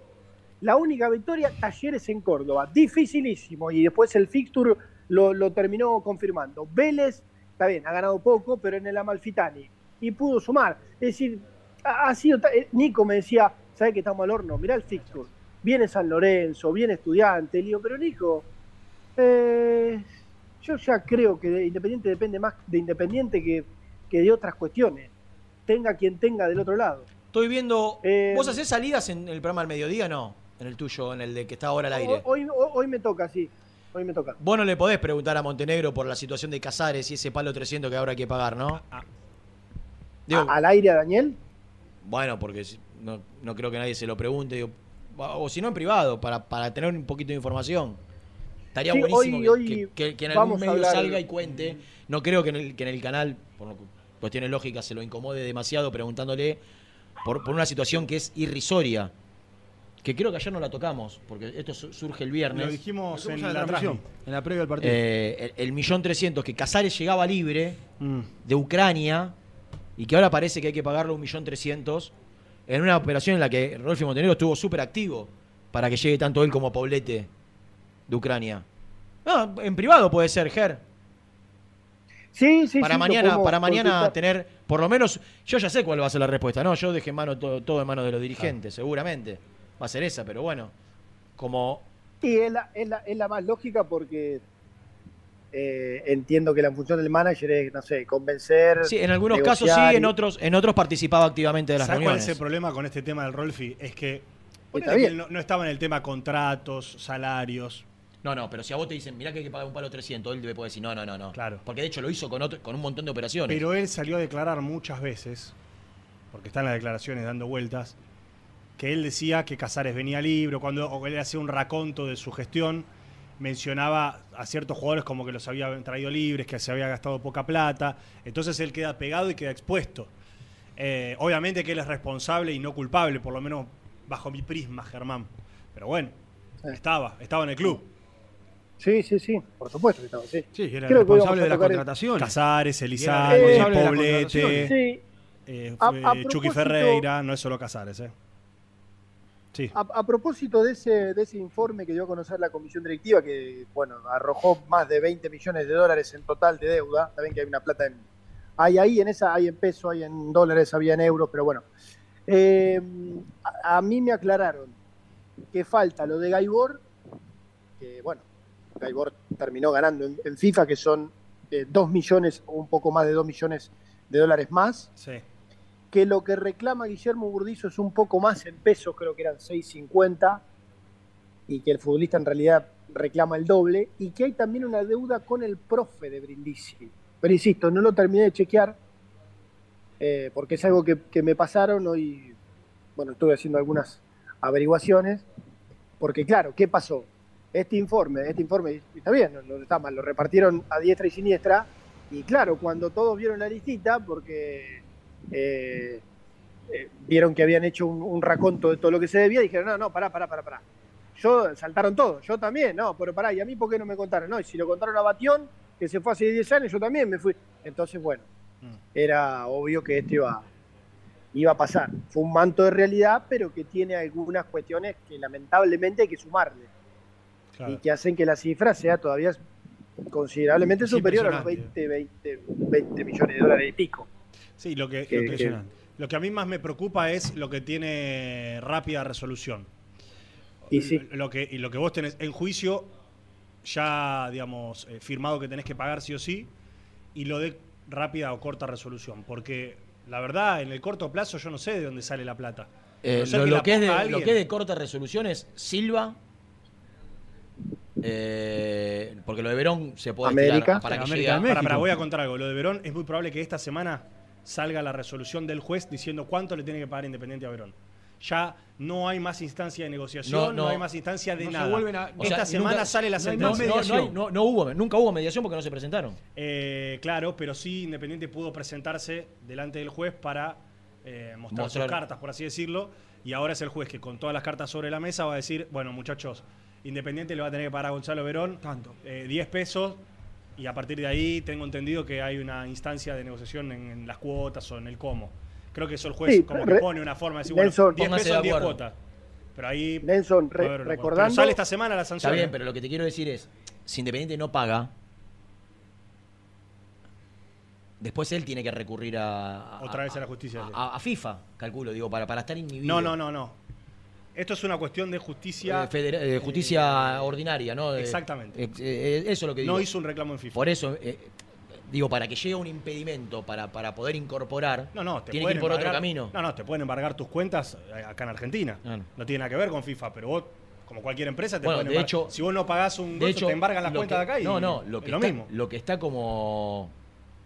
la 0.61 0.77
única 0.77 1.09
victoria, 1.09 1.51
Talleres 1.59 2.07
en 2.07 2.21
Córdoba. 2.21 2.69
Dificilísimo. 2.73 3.69
Y 3.71 3.83
después 3.83 4.15
el 4.15 4.29
fixture 4.29 4.73
lo, 5.09 5.51
terminó 5.51 6.01
confirmando. 6.01 6.65
Vélez, 6.73 7.21
está 7.51 7.67
bien, 7.67 7.85
ha 7.85 7.91
ganado 7.91 8.17
poco, 8.19 8.55
pero 8.55 8.77
en 8.77 8.87
el 8.87 8.97
Amalfitani. 8.97 9.69
Y 9.99 10.11
pudo 10.11 10.39
sumar. 10.39 10.77
Es 10.93 11.09
decir, 11.09 11.39
ha, 11.83 12.15
sido. 12.15 12.39
eh, 12.53 12.69
Nico 12.71 13.03
me 13.03 13.15
decía, 13.15 13.51
¿sabes 13.75 13.93
que 13.93 13.99
estamos 13.99 14.23
al 14.23 14.31
horno? 14.31 14.57
Mirá 14.57 14.75
el 14.75 14.83
fixture. 14.83 15.29
Viene 15.61 15.89
San 15.89 16.07
Lorenzo, 16.07 16.71
viene 16.71 16.93
Estudiante. 16.93 17.61
Le 17.61 17.77
pero 17.79 17.97
Nico, 17.97 18.43
eh, 19.17 20.01
yo 20.69 20.77
ya 20.77 21.03
creo 21.03 21.39
que 21.39 21.49
de 21.49 21.65
Independiente 21.67 22.09
depende 22.09 22.39
más 22.39 22.53
de 22.67 22.77
Independiente 22.77 23.43
que, 23.43 23.63
que 24.09 24.19
de 24.21 24.31
otras 24.31 24.55
cuestiones. 24.55 25.09
Tenga 25.65 25.93
quien 25.95 26.17
tenga 26.17 26.47
del 26.47 26.59
otro 26.59 26.75
lado. 26.75 27.03
Estoy 27.27 27.47
viendo. 27.47 27.99
Eh, 28.03 28.33
¿Vos 28.35 28.47
hacés 28.47 28.67
salidas 28.67 29.09
en 29.09 29.27
el 29.27 29.39
programa 29.41 29.61
del 29.61 29.67
mediodía 29.67 30.07
no? 30.09 30.35
En 30.59 30.67
el 30.67 30.75
tuyo, 30.75 31.13
en 31.13 31.21
el 31.21 31.33
de 31.33 31.47
que 31.47 31.53
está 31.53 31.67
ahora 31.67 31.87
al 31.87 31.93
aire. 31.93 32.21
Hoy, 32.25 32.43
hoy- 32.43 32.69
hoy 32.73 32.87
me 32.87 32.99
toca, 32.99 33.29
sí. 33.29 33.49
Hoy 33.93 34.03
me 34.03 34.13
toca. 34.13 34.35
Vos 34.39 34.57
no 34.57 34.65
le 34.65 34.75
podés 34.77 34.99
preguntar 34.99 35.35
a 35.37 35.41
Montenegro 35.43 35.93
por 35.93 36.05
la 36.05 36.15
situación 36.15 36.51
de 36.51 36.59
Casares 36.59 37.09
y 37.11 37.13
ese 37.15 37.31
palo 37.31 37.51
300 37.53 37.89
que 37.89 37.97
ahora 37.97 38.11
hay 38.11 38.15
que 38.17 38.27
pagar, 38.27 38.55
¿no? 38.57 38.81
Digo, 40.27 40.45
¿Al 40.47 40.65
aire 40.65 40.89
a 40.91 40.95
Daniel? 40.95 41.35
Bueno, 42.05 42.37
porque 42.37 42.63
no, 43.01 43.21
no 43.41 43.55
creo 43.55 43.71
que 43.71 43.79
nadie 43.79 43.95
se 43.95 44.05
lo 44.05 44.15
pregunte. 44.15 44.55
digo, 44.55 44.69
o 45.17 45.49
si 45.49 45.61
no 45.61 45.69
en 45.69 45.73
privado, 45.73 46.19
para, 46.21 46.43
para 46.47 46.73
tener 46.73 46.93
un 46.93 47.03
poquito 47.05 47.29
de 47.29 47.35
información. 47.35 47.95
Estaría 48.81 48.93
Sí, 48.93 48.99
buenísimo 48.99 49.37
hoy- 49.37 49.43
que, 49.43 49.49
hoy 49.49 49.67
que- 49.67 49.89
que- 49.95 50.15
que 50.15 50.25
en 50.25 50.31
algún 50.31 50.59
medio 50.59 50.83
salga 50.83 51.19
y 51.19 51.25
cuente. 51.25 51.77
No 52.07 52.23
creo 52.23 52.43
que 52.43 52.49
en 52.49 52.55
el, 52.55 52.75
que 52.75 52.83
en 52.83 52.89
el 52.89 53.01
canal, 53.01 53.35
por 53.57 53.75
cuestiones 54.19 54.49
lógicas, 54.49 54.85
se 54.85 54.93
lo 54.95 55.01
incomode 55.01 55.41
demasiado 55.43 55.91
preguntándole 55.91 56.57
por, 57.25 57.43
por 57.43 57.53
una 57.53 57.65
situación 57.65 58.07
que 58.07 58.15
es 58.17 58.31
irrisoria. 58.35 59.11
Que 60.03 60.15
creo 60.15 60.31
que 60.31 60.37
ayer 60.37 60.51
no 60.53 60.61
la 60.61 60.69
tocamos, 60.69 61.19
porque 61.27 61.53
esto 61.57 61.73
su- 61.73 61.91
surge 61.91 62.23
el 62.23 62.31
viernes. 62.31 62.65
Lo 62.65 62.71
dijimos 62.71 63.25
en 63.25 63.41
la, 63.41 63.47
en 63.49 63.53
la 63.53 63.65
transmisión, 63.65 63.97
transmisión. 63.97 64.23
en 64.25 64.33
la 64.33 64.41
previa 64.43 64.59
del 64.61 64.67
partido. 64.69 64.93
Eh, 64.93 65.53
el, 65.57 65.65
el 65.65 65.71
millón 65.73 66.01
trescientos 66.01 66.43
que 66.43 66.53
Casares 66.55 66.97
llegaba 66.97 67.27
libre 67.27 67.75
Mm. 67.99 68.19
de 68.45 68.55
Ucrania 68.55 69.33
y 69.97 70.05
que 70.05 70.15
ahora 70.15 70.29
parece 70.29 70.61
que 70.61 70.67
hay 70.67 70.73
que 70.73 70.83
pagarle 70.83 71.11
un 71.11 71.19
millón 71.19 71.43
trescientos 71.43 72.13
en 72.65 72.81
una 72.81 72.95
operación 72.95 73.33
en 73.33 73.39
la 73.41 73.49
que 73.49 73.77
Rolfi 73.77 74.05
Montenegro 74.05 74.31
estuvo 74.33 74.55
súper 74.55 74.79
activo 74.79 75.27
para 75.71 75.89
que 75.89 75.97
llegue 75.97 76.17
tanto 76.17 76.43
él 76.43 76.49
como 76.49 76.71
Paulete 76.71 77.27
de 78.09 78.15
Ucrania. 78.15 78.63
No, 79.25 79.55
en 79.61 79.75
privado 79.75 80.09
puede 80.09 80.27
ser, 80.27 80.49
Ger. 80.49 80.79
Sí, 82.31 82.67
sí, 82.67 82.79
para 82.79 82.95
sí, 82.95 82.99
mañana, 82.99 83.41
para 83.41 83.59
mañana 83.59 83.89
consultar. 83.89 84.13
tener, 84.13 84.47
por 84.65 84.79
lo 84.79 84.89
menos, 84.89 85.19
yo 85.45 85.57
ya 85.57 85.69
sé 85.69 85.83
cuál 85.83 86.01
va 86.01 86.05
a 86.05 86.09
ser 86.09 86.19
la 86.19 86.27
respuesta, 86.27 86.63
¿no? 86.63 86.73
Yo 86.75 86.93
dejé 86.93 87.09
en 87.09 87.15
mano 87.15 87.37
todo, 87.37 87.61
todo 87.61 87.81
en 87.81 87.87
manos 87.87 88.05
de 88.05 88.11
los 88.11 88.21
dirigentes, 88.21 88.73
seguramente. 88.73 89.37
Va 89.81 89.85
a 89.85 89.89
ser 89.89 90.03
esa, 90.03 90.23
pero 90.23 90.41
bueno, 90.41 90.69
como 91.35 91.81
Y 92.21 92.37
es 92.37 92.51
la, 92.51 92.69
es 92.73 92.87
la, 92.87 92.97
es 92.97 93.17
la 93.17 93.27
más 93.27 93.43
lógica 93.43 93.83
porque 93.83 94.39
eh, 95.51 96.03
entiendo 96.05 96.53
que 96.53 96.61
la 96.61 96.71
función 96.71 96.99
del 96.99 97.09
manager 97.09 97.51
es, 97.51 97.73
no 97.73 97.81
sé, 97.81 98.05
convencer. 98.05 98.85
Sí, 98.85 98.99
en 98.99 99.11
algunos 99.11 99.39
casos 99.41 99.69
sí, 99.69 99.95
en 99.95 100.05
otros, 100.05 100.37
en 100.41 100.53
otros 100.53 100.75
participaba 100.75 101.25
activamente 101.25 101.73
de 101.73 101.79
las 101.79 101.87
¿Sabes 101.87 101.99
cuál 101.99 102.15
reuniones. 102.15 102.23
es 102.23 102.29
el 102.29 102.37
problema 102.37 102.71
con 102.71 102.85
este 102.85 103.01
tema 103.01 103.23
del 103.23 103.33
Rolfi? 103.33 103.75
Es 103.79 103.95
que, 103.95 104.21
no 105.29 105.39
estaba 105.39 105.65
en 105.65 105.71
el 105.71 105.79
tema 105.79 106.03
contratos, 106.03 106.95
salarios. 106.99 107.85
No, 108.23 108.35
no, 108.35 108.49
pero 108.49 108.63
si 108.63 108.73
a 108.73 108.75
vos 108.75 108.87
te 108.87 108.95
dicen, 108.95 109.17
mirá 109.17 109.31
que 109.31 109.39
hay 109.39 109.45
que 109.45 109.51
pagar 109.51 109.67
un 109.67 109.73
palo 109.73 109.89
300, 109.89 110.35
él 110.35 110.41
te 110.41 110.53
puede 110.53 110.67
decir, 110.67 110.83
no, 110.83 110.93
no, 110.93 111.05
no, 111.05 111.17
no. 111.17 111.31
Claro. 111.31 111.59
Porque 111.63 111.81
de 111.81 111.87
hecho 111.87 112.01
lo 112.01 112.09
hizo 112.09 112.29
con, 112.29 112.41
otro, 112.41 112.61
con 112.61 112.75
un 112.75 112.81
montón 112.81 113.05
de 113.05 113.11
operaciones. 113.11 113.55
Pero 113.55 113.73
él 113.73 113.87
salió 113.87 114.17
a 114.17 114.19
declarar 114.19 114.61
muchas 114.61 115.01
veces, 115.01 115.53
porque 116.31 116.49
están 116.49 116.65
las 116.65 116.73
declaraciones 116.73 117.23
dando 117.23 117.47
vueltas, 117.47 117.95
que 118.77 118.91
él 118.91 119.03
decía 119.03 119.45
que 119.45 119.55
Casares 119.55 119.95
venía 119.95 120.21
libre, 120.21 120.57
o 120.57 120.59
cuando 120.59 120.89
o 120.89 121.07
él 121.07 121.17
hacía 121.17 121.39
un 121.39 121.47
raconto 121.47 122.07
de 122.07 122.17
su 122.17 122.31
gestión, 122.31 122.83
mencionaba 123.39 124.19
a 124.35 124.45
ciertos 124.45 124.77
jugadores 124.77 125.05
como 125.05 125.25
que 125.25 125.31
los 125.31 125.47
había 125.47 125.81
traído 125.83 126.09
libres, 126.09 126.45
que 126.45 126.59
se 126.59 126.71
había 126.71 126.89
gastado 126.89 127.21
poca 127.21 127.45
plata, 127.45 127.97
entonces 128.25 128.59
él 128.59 128.73
queda 128.73 128.97
pegado 128.97 129.29
y 129.29 129.35
queda 129.35 129.51
expuesto. 129.51 130.07
Eh, 130.75 131.15
obviamente 131.19 131.63
que 131.63 131.71
él 131.71 131.79
es 131.79 131.87
responsable 131.87 132.51
y 132.51 132.59
no 132.59 132.73
culpable, 132.73 133.19
por 133.19 133.33
lo 133.33 133.41
menos 133.41 133.65
bajo 134.07 134.29
mi 134.29 134.41
prisma, 134.41 134.83
Germán. 134.83 135.25
Pero 135.73 135.87
bueno, 135.87 136.09
estaba, 136.65 137.17
estaba 137.19 137.43
en 137.43 137.51
el 137.51 137.55
club. 137.55 137.81
Sí, 138.79 139.03
sí, 139.03 139.19
sí, 139.19 139.37
por 139.57 139.69
supuesto 139.69 140.01
que 140.01 140.05
estaba, 140.05 140.23
sí. 140.23 140.43
Sí, 140.53 140.63
era 140.73 140.87
Creo 140.87 141.01
hoy 141.01 141.05
responsable 141.05 141.41
de 141.43 141.49
las 141.49 141.55
el- 141.57 141.59
contrataciones. 141.59 142.23
Casares, 142.23 142.81
Elizalde, 142.81 143.39
Poblete, 143.59 143.83
contrataciones. 143.83 144.69
Sí. 144.69 145.01
eh, 145.47 145.75
A- 145.79 145.87
a 146.11 146.23
Chucky 146.29 146.49
Ferreira, 146.49 147.21
no 147.21 147.33
es 147.33 147.39
solo 147.41 147.59
Casares, 147.59 147.99
¿eh? 147.99 148.09
Sí. 149.51 149.69
A, 149.73 149.81
a 149.81 150.03
propósito 150.05 150.63
de 150.63 150.71
ese, 150.71 151.13
de 151.13 151.21
ese 151.23 151.37
informe 151.37 151.85
que 151.85 151.91
dio 151.91 152.05
a 152.05 152.07
conocer 152.07 152.39
la 152.39 152.49
comisión 152.49 152.83
directiva, 152.83 153.21
que 153.21 153.65
bueno, 153.73 153.95
arrojó 154.09 154.63
más 154.69 154.87
de 154.87 155.01
20 155.01 155.29
millones 155.29 155.67
de 155.67 155.73
dólares 155.73 156.13
en 156.13 156.21
total 156.23 156.57
de 156.57 156.69
deuda, 156.69 157.11
saben 157.15 157.33
que 157.33 157.41
hay 157.41 157.47
una 157.47 157.59
plata 157.59 157.85
en, 157.87 157.95
hay 158.55 158.77
ahí 158.77 159.01
en 159.01 159.09
esa, 159.09 159.33
hay 159.33 159.47
en 159.49 159.55
peso, 159.57 159.89
hay 159.89 160.03
en 160.03 160.31
dólares, 160.31 160.73
había 160.73 160.93
en 160.93 161.01
euros, 161.01 161.27
pero 161.31 161.43
bueno. 161.43 161.63
Eh, 162.27 162.79
a, 163.43 163.77
a 163.77 163.81
mí 163.81 163.99
me 164.01 164.11
aclararon 164.13 164.67
que 165.51 165.65
falta 165.65 166.05
lo 166.05 166.19
de 166.19 166.29
Gaibor, 166.29 166.79
que 167.79 168.01
bueno, 168.03 168.21
Gaibor 168.79 169.13
terminó 169.37 169.71
ganando 169.71 170.05
en, 170.05 170.19
en 170.23 170.37
FIFA, 170.37 170.65
que 170.65 170.75
son 170.75 171.11
2 171.49 171.89
millones 171.89 172.43
o 172.45 172.53
un 172.53 172.67
poco 172.67 172.91
más 172.91 173.05
de 173.05 173.13
2 173.13 173.25
millones 173.25 173.71
de 174.09 174.19
dólares 174.19 174.51
más. 174.51 174.91
Sí. 174.95 175.13
Que 175.91 176.05
lo 176.05 176.23
que 176.23 176.35
reclama 176.35 176.85
Guillermo 176.85 177.29
Burdizo 177.29 177.67
es 177.67 177.79
un 177.79 177.91
poco 177.91 178.19
más 178.19 178.45
en 178.45 178.55
pesos, 178.57 178.95
creo 178.95 179.15
que 179.15 179.23
eran 179.23 179.37
6.50, 179.37 180.39
y 181.47 181.61
que 181.61 181.71
el 181.71 181.79
futbolista 181.79 182.17
en 182.17 182.25
realidad 182.25 182.67
reclama 182.93 183.37
el 183.37 183.45
doble, 183.45 183.89
y 183.97 184.11
que 184.11 184.25
hay 184.25 184.33
también 184.33 184.65
una 184.65 184.83
deuda 184.83 185.19
con 185.19 185.43
el 185.43 185.57
profe 185.57 186.09
de 186.09 186.19
Brindisi. 186.19 186.89
Pero 187.19 187.33
insisto, 187.33 187.71
no 187.71 187.81
lo 187.81 187.93
terminé 187.93 188.23
de 188.25 188.31
chequear, 188.31 188.75
eh, 189.99 190.31
porque 190.33 190.55
es 190.55 190.65
algo 190.65 190.83
que, 190.83 191.01
que 191.11 191.23
me 191.23 191.35
pasaron 191.35 191.85
hoy, 191.87 192.35
bueno, 192.95 193.13
estuve 193.13 193.33
haciendo 193.33 193.57
algunas 193.57 193.99
averiguaciones, 194.41 195.25
porque 195.97 196.25
claro, 196.25 196.53
¿qué 196.55 196.67
pasó? 196.67 197.03
Este 197.51 197.77
informe, 197.77 198.21
este 198.29 198.41
informe, 198.41 198.81
está 198.95 199.11
bien, 199.11 199.33
no, 199.33 199.41
no 199.41 199.63
está 199.63 199.79
mal, 199.79 199.95
lo 199.95 200.01
repartieron 200.01 200.63
a 200.69 200.79
diestra 200.79 201.07
y 201.07 201.11
siniestra, 201.11 201.65
y 202.11 202.23
claro, 202.23 202.57
cuando 202.57 202.89
todos 202.89 203.17
vieron 203.17 203.39
la 203.39 203.49
listita, 203.49 203.99
porque 203.99 204.81
eh, 205.31 205.99
eh, 206.71 206.89
vieron 207.07 207.33
que 207.33 207.43
habían 207.43 207.63
hecho 207.63 207.87
un, 207.87 208.01
un 208.01 208.21
raconto 208.21 208.69
de 208.69 208.77
todo 208.77 208.91
lo 208.91 208.99
que 208.99 209.07
se 209.07 209.19
debía, 209.19 209.41
dijeron, 209.41 209.67
no, 209.67 209.77
no, 209.77 209.91
pará, 209.91 210.11
pará, 210.11 210.27
pará, 210.27 210.43
pará. 210.43 210.61
Yo, 211.17 211.55
saltaron 211.55 211.95
todos, 211.95 212.25
yo 212.25 212.37
también, 212.37 212.75
no, 212.75 212.95
pero 212.95 213.13
pará, 213.13 213.33
¿y 213.33 213.41
a 213.41 213.45
mí 213.45 213.55
por 213.55 213.69
qué 213.69 213.77
no 213.77 213.85
me 213.85 213.95
contaron? 213.95 214.29
No, 214.29 214.39
y 214.39 214.43
si 214.43 214.57
lo 214.57 214.67
contaron 214.67 214.95
a 214.95 215.01
Batión, 215.01 215.47
que 215.77 215.87
se 215.87 215.99
fue 215.99 216.13
hace 216.13 216.31
10 216.31 216.51
años, 216.51 216.71
yo 216.71 216.79
también 216.79 217.09
me 217.09 217.17
fui. 217.17 217.35
Entonces, 217.63 218.01
bueno, 218.01 218.23
era 218.93 219.47
obvio 219.47 219.83
que 219.83 219.99
esto 219.99 220.15
iba, 220.15 220.41
iba 221.33 221.51
a 221.51 221.57
pasar. 221.57 221.89
Fue 222.09 222.23
un 222.23 222.33
manto 222.33 222.63
de 222.63 222.71
realidad, 222.71 223.23
pero 223.29 223.53
que 223.53 223.63
tiene 223.63 223.95
algunas 223.95 224.45
cuestiones 224.45 224.95
que 225.07 225.17
lamentablemente 225.17 226.03
hay 226.03 226.07
que 226.07 226.17
sumarle. 226.17 226.65
Y 227.67 227.77
que 227.77 227.91
hacen 227.91 228.15
que 228.15 228.25
la 228.25 228.35
cifra 228.35 228.73
sea 228.73 228.97
todavía 228.97 229.31
considerablemente 230.09 230.85
Es 230.85 230.91
superior 230.91 231.27
a 231.27 231.29
los 231.31 231.39
impresionante. 231.39 231.87
20, 231.87 232.37
20, 232.47 232.69
20 232.69 233.03
millones 233.05 233.35
de 233.35 233.41
dólares 233.41 233.69
y 233.69 233.71
pico. 233.73 234.07
Sí, 234.55 234.75
lo 234.75 234.87
que, 234.87 235.05
Que- 235.07 235.21
lo, 235.21 235.31
que, 235.31 235.37
que- 235.37 235.55
lo 235.97 236.07
que 236.07 236.15
a 236.15 236.19
mí 236.21 236.31
más 236.31 236.47
me 236.47 236.59
preocupa 236.59 237.11
es 237.11 237.35
lo 237.35 237.49
que 237.49 237.59
tiene 237.59 238.59
rápida 238.61 239.03
resolución. 239.03 239.65
Y 240.69 240.81
sí. 240.81 240.99
Lo 241.11 241.29
que, 241.29 241.47
y 241.51 241.57
lo 241.57 241.69
que 241.71 241.77
vos 241.77 241.91
tenés 241.91 242.15
en 242.19 242.31
juicio, 242.31 242.85
ya, 243.65 244.29
digamos, 244.31 244.87
eh, 244.89 244.99
firmado 245.01 245.39
que 245.39 245.47
tenés 245.49 245.65
que 245.65 245.75
pagar 245.75 246.01
sí 246.01 246.13
o 246.13 246.19
sí, 246.19 246.47
y 247.13 247.25
lo 247.25 247.39
de 247.39 247.57
rápida 247.89 248.31
o 248.31 248.39
corta 248.39 248.67
resolución. 248.67 249.23
Porque 249.23 249.75
la 250.07 250.21
verdad, 250.21 250.61
en 250.61 250.71
el 250.71 250.79
corto 250.79 251.11
plazo 251.11 251.37
yo 251.37 251.49
no 251.49 251.57
sé 251.57 251.73
de 251.73 251.81
dónde 251.83 252.01
sale 252.01 252.23
la 252.23 252.37
plata. 252.37 252.67
Eh, 253.03 253.25
no 253.31 253.37
lo, 253.39 253.43
que 253.45 253.49
lo 253.49 253.57
la 253.57 253.63
que 253.63 253.73
es 253.73 253.81
de, 253.81 254.09
lo 254.09 254.19
que 254.21 254.29
es 254.31 254.35
de 254.37 254.47
corta 254.47 254.75
resolución 254.75 255.25
es 255.25 255.47
Silva. 255.55 256.15
Eh, 258.03 259.15
porque 259.25 259.41
lo 259.41 259.49
de 259.49 259.55
Verón 259.55 259.93
se 259.95 260.13
puede 260.13 260.33
estirar 260.47 260.81
para 260.81 260.99
que 260.99 261.05
llegue 261.11 261.29
a- 261.31 261.41
Para, 261.41 261.61
para, 261.61 261.77
voy 261.77 261.89
a 261.89 261.95
contar 261.97 262.21
algo. 262.21 262.37
Lo 262.37 262.47
de 262.47 262.53
Verón 262.53 262.81
es 262.83 262.93
muy 262.93 263.03
probable 263.03 263.31
que 263.31 263.41
esta 263.41 263.57
semana 263.57 264.03
salga 264.43 264.81
la 264.81 264.91
resolución 264.91 265.45
del 265.47 265.59
juez 265.59 265.89
diciendo 265.89 266.25
cuánto 266.25 266.55
le 266.55 266.63
tiene 266.63 266.79
que 266.79 266.87
pagar 266.87 267.05
Independiente 267.05 267.45
a 267.45 267.49
Verón. 267.49 267.73
Ya 268.21 268.53
no 268.79 269.07
hay 269.07 269.17
más 269.19 269.41
instancia 269.41 269.85
de 269.85 269.89
negociación, 269.91 270.41
no, 270.41 270.47
No, 270.51 270.63
no. 270.63 270.67
hay 270.69 270.77
más 270.77 270.93
instancia 270.93 271.37
de 271.37 271.45
No 271.45 271.51
se 271.51 271.57
nada. 271.57 271.69
vuelven 271.69 271.95
a- 271.95 272.11
O 272.17 272.23
esta 272.23 272.35
sea, 272.37 272.45
semana 272.45 272.71
nunca- 272.71 272.85
sale 272.85 273.09
la 273.09 273.19
sentencia. 273.19 273.65
No, 273.67 273.81
no, 273.81 273.93
hay- 273.95 274.09
no- 274.09 274.29
no 274.31 274.43
hubo, 274.43 274.73
nunca 274.73 274.97
hubo 274.97 275.11
mediación 275.13 275.41
porque 275.41 275.55
no 275.55 275.61
se 275.61 275.71
presentaron. 275.71 276.15
Eh, 276.35 276.99
claro, 277.01 277.37
pero 277.37 277.53
sí 277.53 277.83
Independiente 277.83 278.27
pudo 278.27 278.51
presentarse 278.51 279.27
delante 279.47 279.79
del 279.79 279.89
juez 279.89 280.13
para 280.13 280.57
eh, 281.05 281.35
mostrar, 281.37 281.63
Mostrar. 281.65 281.83
sus 281.85 281.89
cartas, 281.91 282.17
por 282.17 282.29
así 282.29 282.43
decirlo, 282.43 282.89
y 283.23 283.31
ahora 283.31 283.53
es 283.53 283.61
el 283.61 283.69
juez 283.69 283.87
que 283.87 284.01
con 284.01 284.19
todas 284.19 284.33
las 284.33 284.43
cartas 284.43 284.69
sobre 284.69 284.91
la 284.91 284.99
mesa 284.99 285.23
va 285.25 285.33
a 285.33 285.35
decir, 285.37 285.67
bueno 285.71 285.93
muchachos, 285.93 286.43
Independiente 286.83 287.35
le 287.35 287.41
va 287.41 287.47
a 287.49 287.51
tener 287.51 287.67
que 287.67 287.71
pagar 287.71 287.87
a 287.87 287.89
Gonzalo 287.89 288.23
Verón 288.23 288.57
Tanto. 288.61 288.95
eh, 289.03 289.25
10 289.27 289.47
pesos 289.47 289.95
y 290.57 290.65
a 290.65 290.73
partir 290.73 290.97
de 290.97 291.07
ahí 291.07 291.41
tengo 291.41 291.65
entendido 291.65 292.05
que 292.05 292.21
hay 292.21 292.37
una 292.37 292.67
instancia 292.67 293.15
de 293.15 293.23
negociación 293.23 293.71
en, 293.71 293.91
en 293.91 294.07
las 294.07 294.17
cuotas 294.17 294.69
o 294.71 294.77
en 294.77 294.87
el 294.87 294.97
cómo. 294.97 295.29
Creo 295.73 295.87
que 295.87 295.95
eso 295.95 296.07
el 296.07 296.13
juez 296.13 296.35
Sí, 296.35 296.43
como 296.43 296.65
re- 296.65 296.75
que 296.75 296.79
pone 296.79 297.01
una 297.01 297.15
forma 297.15 297.39
de 297.39 297.43
decir, 297.43 297.53
bueno, 297.53 297.67
Nelson, 297.69 297.95
10 297.95 298.07
póngase 298.07 298.23
pesos 298.23 298.35
en 298.37 298.41
de 298.41 298.43
10 298.47 298.55
acuerdo. 298.55 298.67
cuotas. 298.77 298.93
Pero 299.55 299.67
ahí 299.67 299.99
Nelson, 300.03 300.49
re- 300.49 300.65
acuerdo. 300.65 300.83
recordando- 300.85 301.27
Pero 301.29 301.35
sale 301.35 301.51
esta 301.51 301.65
semana 301.65 301.95
la 301.95 302.01
Está 302.03 302.09
sanción. 302.15 302.33
bien, 302.33 302.45
¿eh? 302.45 302.49
pero 302.51 302.65
lo 302.65 302.73
que 302.73 302.81
te 302.81 302.87
quiero 302.89 303.03
decir 303.03 303.27
es, 303.29 303.49
si 303.85 304.01
Independiente 304.01 304.37
no 304.37 304.51
paga, 304.51 304.89
después 307.99 308.31
él 308.31 308.45
tiene 308.45 308.63
que 308.63 308.71
recurrir 308.71 309.17
a... 309.17 309.77
a- 309.79 309.81
Otra 309.83 310.03
vez 310.03 310.15
a 310.15 310.19
la 310.21 310.27
justicia. 310.27 310.63
A, 310.73 310.95
a 310.95 310.99
FIFA, 310.99 311.39
calculo, 311.57 311.91
digo, 311.91 312.09
para, 312.09 312.25
para 312.25 312.41
estar 312.41 312.57
inhibido. 312.57 312.85
No, 312.87 313.01
no, 313.01 313.15
no, 313.15 313.31
no. 313.31 313.51
Esto 314.39 314.53
es 314.53 314.63
una 314.63 314.77
cuestión 314.77 315.11
de 315.11 315.17
justicia. 315.17 315.83
Eh, 315.83 315.87
federa- 315.91 316.21
eh, 316.23 316.39
justicia 316.39 317.21
ordinaria, 317.21 317.75
¿no? 317.75 317.93
Exactamente. 317.95 318.63
eh, 318.63 318.69
eh, 318.79 319.23
eso 319.25 319.31
es 319.45 319.47
lo 319.49 319.53
que 319.53 319.61
digo. 319.61 319.73
No 319.73 319.81
hizo 319.81 319.97
un 319.97 320.05
reclamo 320.05 320.31
en 320.31 320.39
FIFA. 320.39 320.53
Por 320.53 320.69
eso, 320.69 320.97
eh, 321.01 321.17
digo, 321.91 322.07
para 322.07 322.25
que 322.25 322.35
llegue 322.35 322.55
un 322.55 322.65
impedimento 322.65 323.43
para, 323.43 323.69
para 323.69 323.93
poder 323.93 324.15
incorporar, 324.15 324.87
No, 324.93 325.03
no, 325.03 325.21
te 325.23 325.31
tiene 325.31 325.45
que 325.47 325.53
ir 325.55 325.59
por 325.59 325.73
otro 325.73 325.91
camino. 325.91 326.29
No, 326.33 326.41
no, 326.41 326.55
te 326.55 326.63
pueden 326.63 326.83
embargar 326.83 327.15
tus 327.15 327.27
cuentas 327.27 327.77
eh, 327.93 328.01
acá 328.01 328.23
en 328.23 328.29
Argentina. 328.29 328.79
No 329.17 329.25
tiene 329.25 329.39
nada 329.39 329.49
que 329.49 329.57
ver 329.57 329.67
con 329.69 329.83
FIFA, 329.83 330.13
pero 330.13 330.29
vos, 330.29 330.43
como 330.85 331.01
cualquier 331.01 331.27
empresa, 331.27 331.59
te 331.59 331.65
Bueno, 331.67 331.81
pueden 331.81 331.97
de 331.97 332.01
hecho- 332.01 332.27
Si 332.29 332.41
vos 332.41 332.53
no 332.53 332.65
pagás 332.65 332.97
un 332.97 333.19
De 333.19 333.25
gozo, 333.25 333.27
hecho, 333.31 333.47
te 333.47 333.51
embargan 333.51 333.83
las 333.83 333.91
cuentas 333.91 334.19
que- 334.19 334.25
de 334.25 334.31
acá 334.31 334.39
y 334.39 334.43
No, 334.45 334.61
no, 334.61 334.83
lo 334.87 335.01
que, 335.01 335.11
es 335.11 335.21
está, 335.21 335.45
lo 335.51 335.67
que 335.67 335.75
está 335.75 335.99
como 335.99 336.89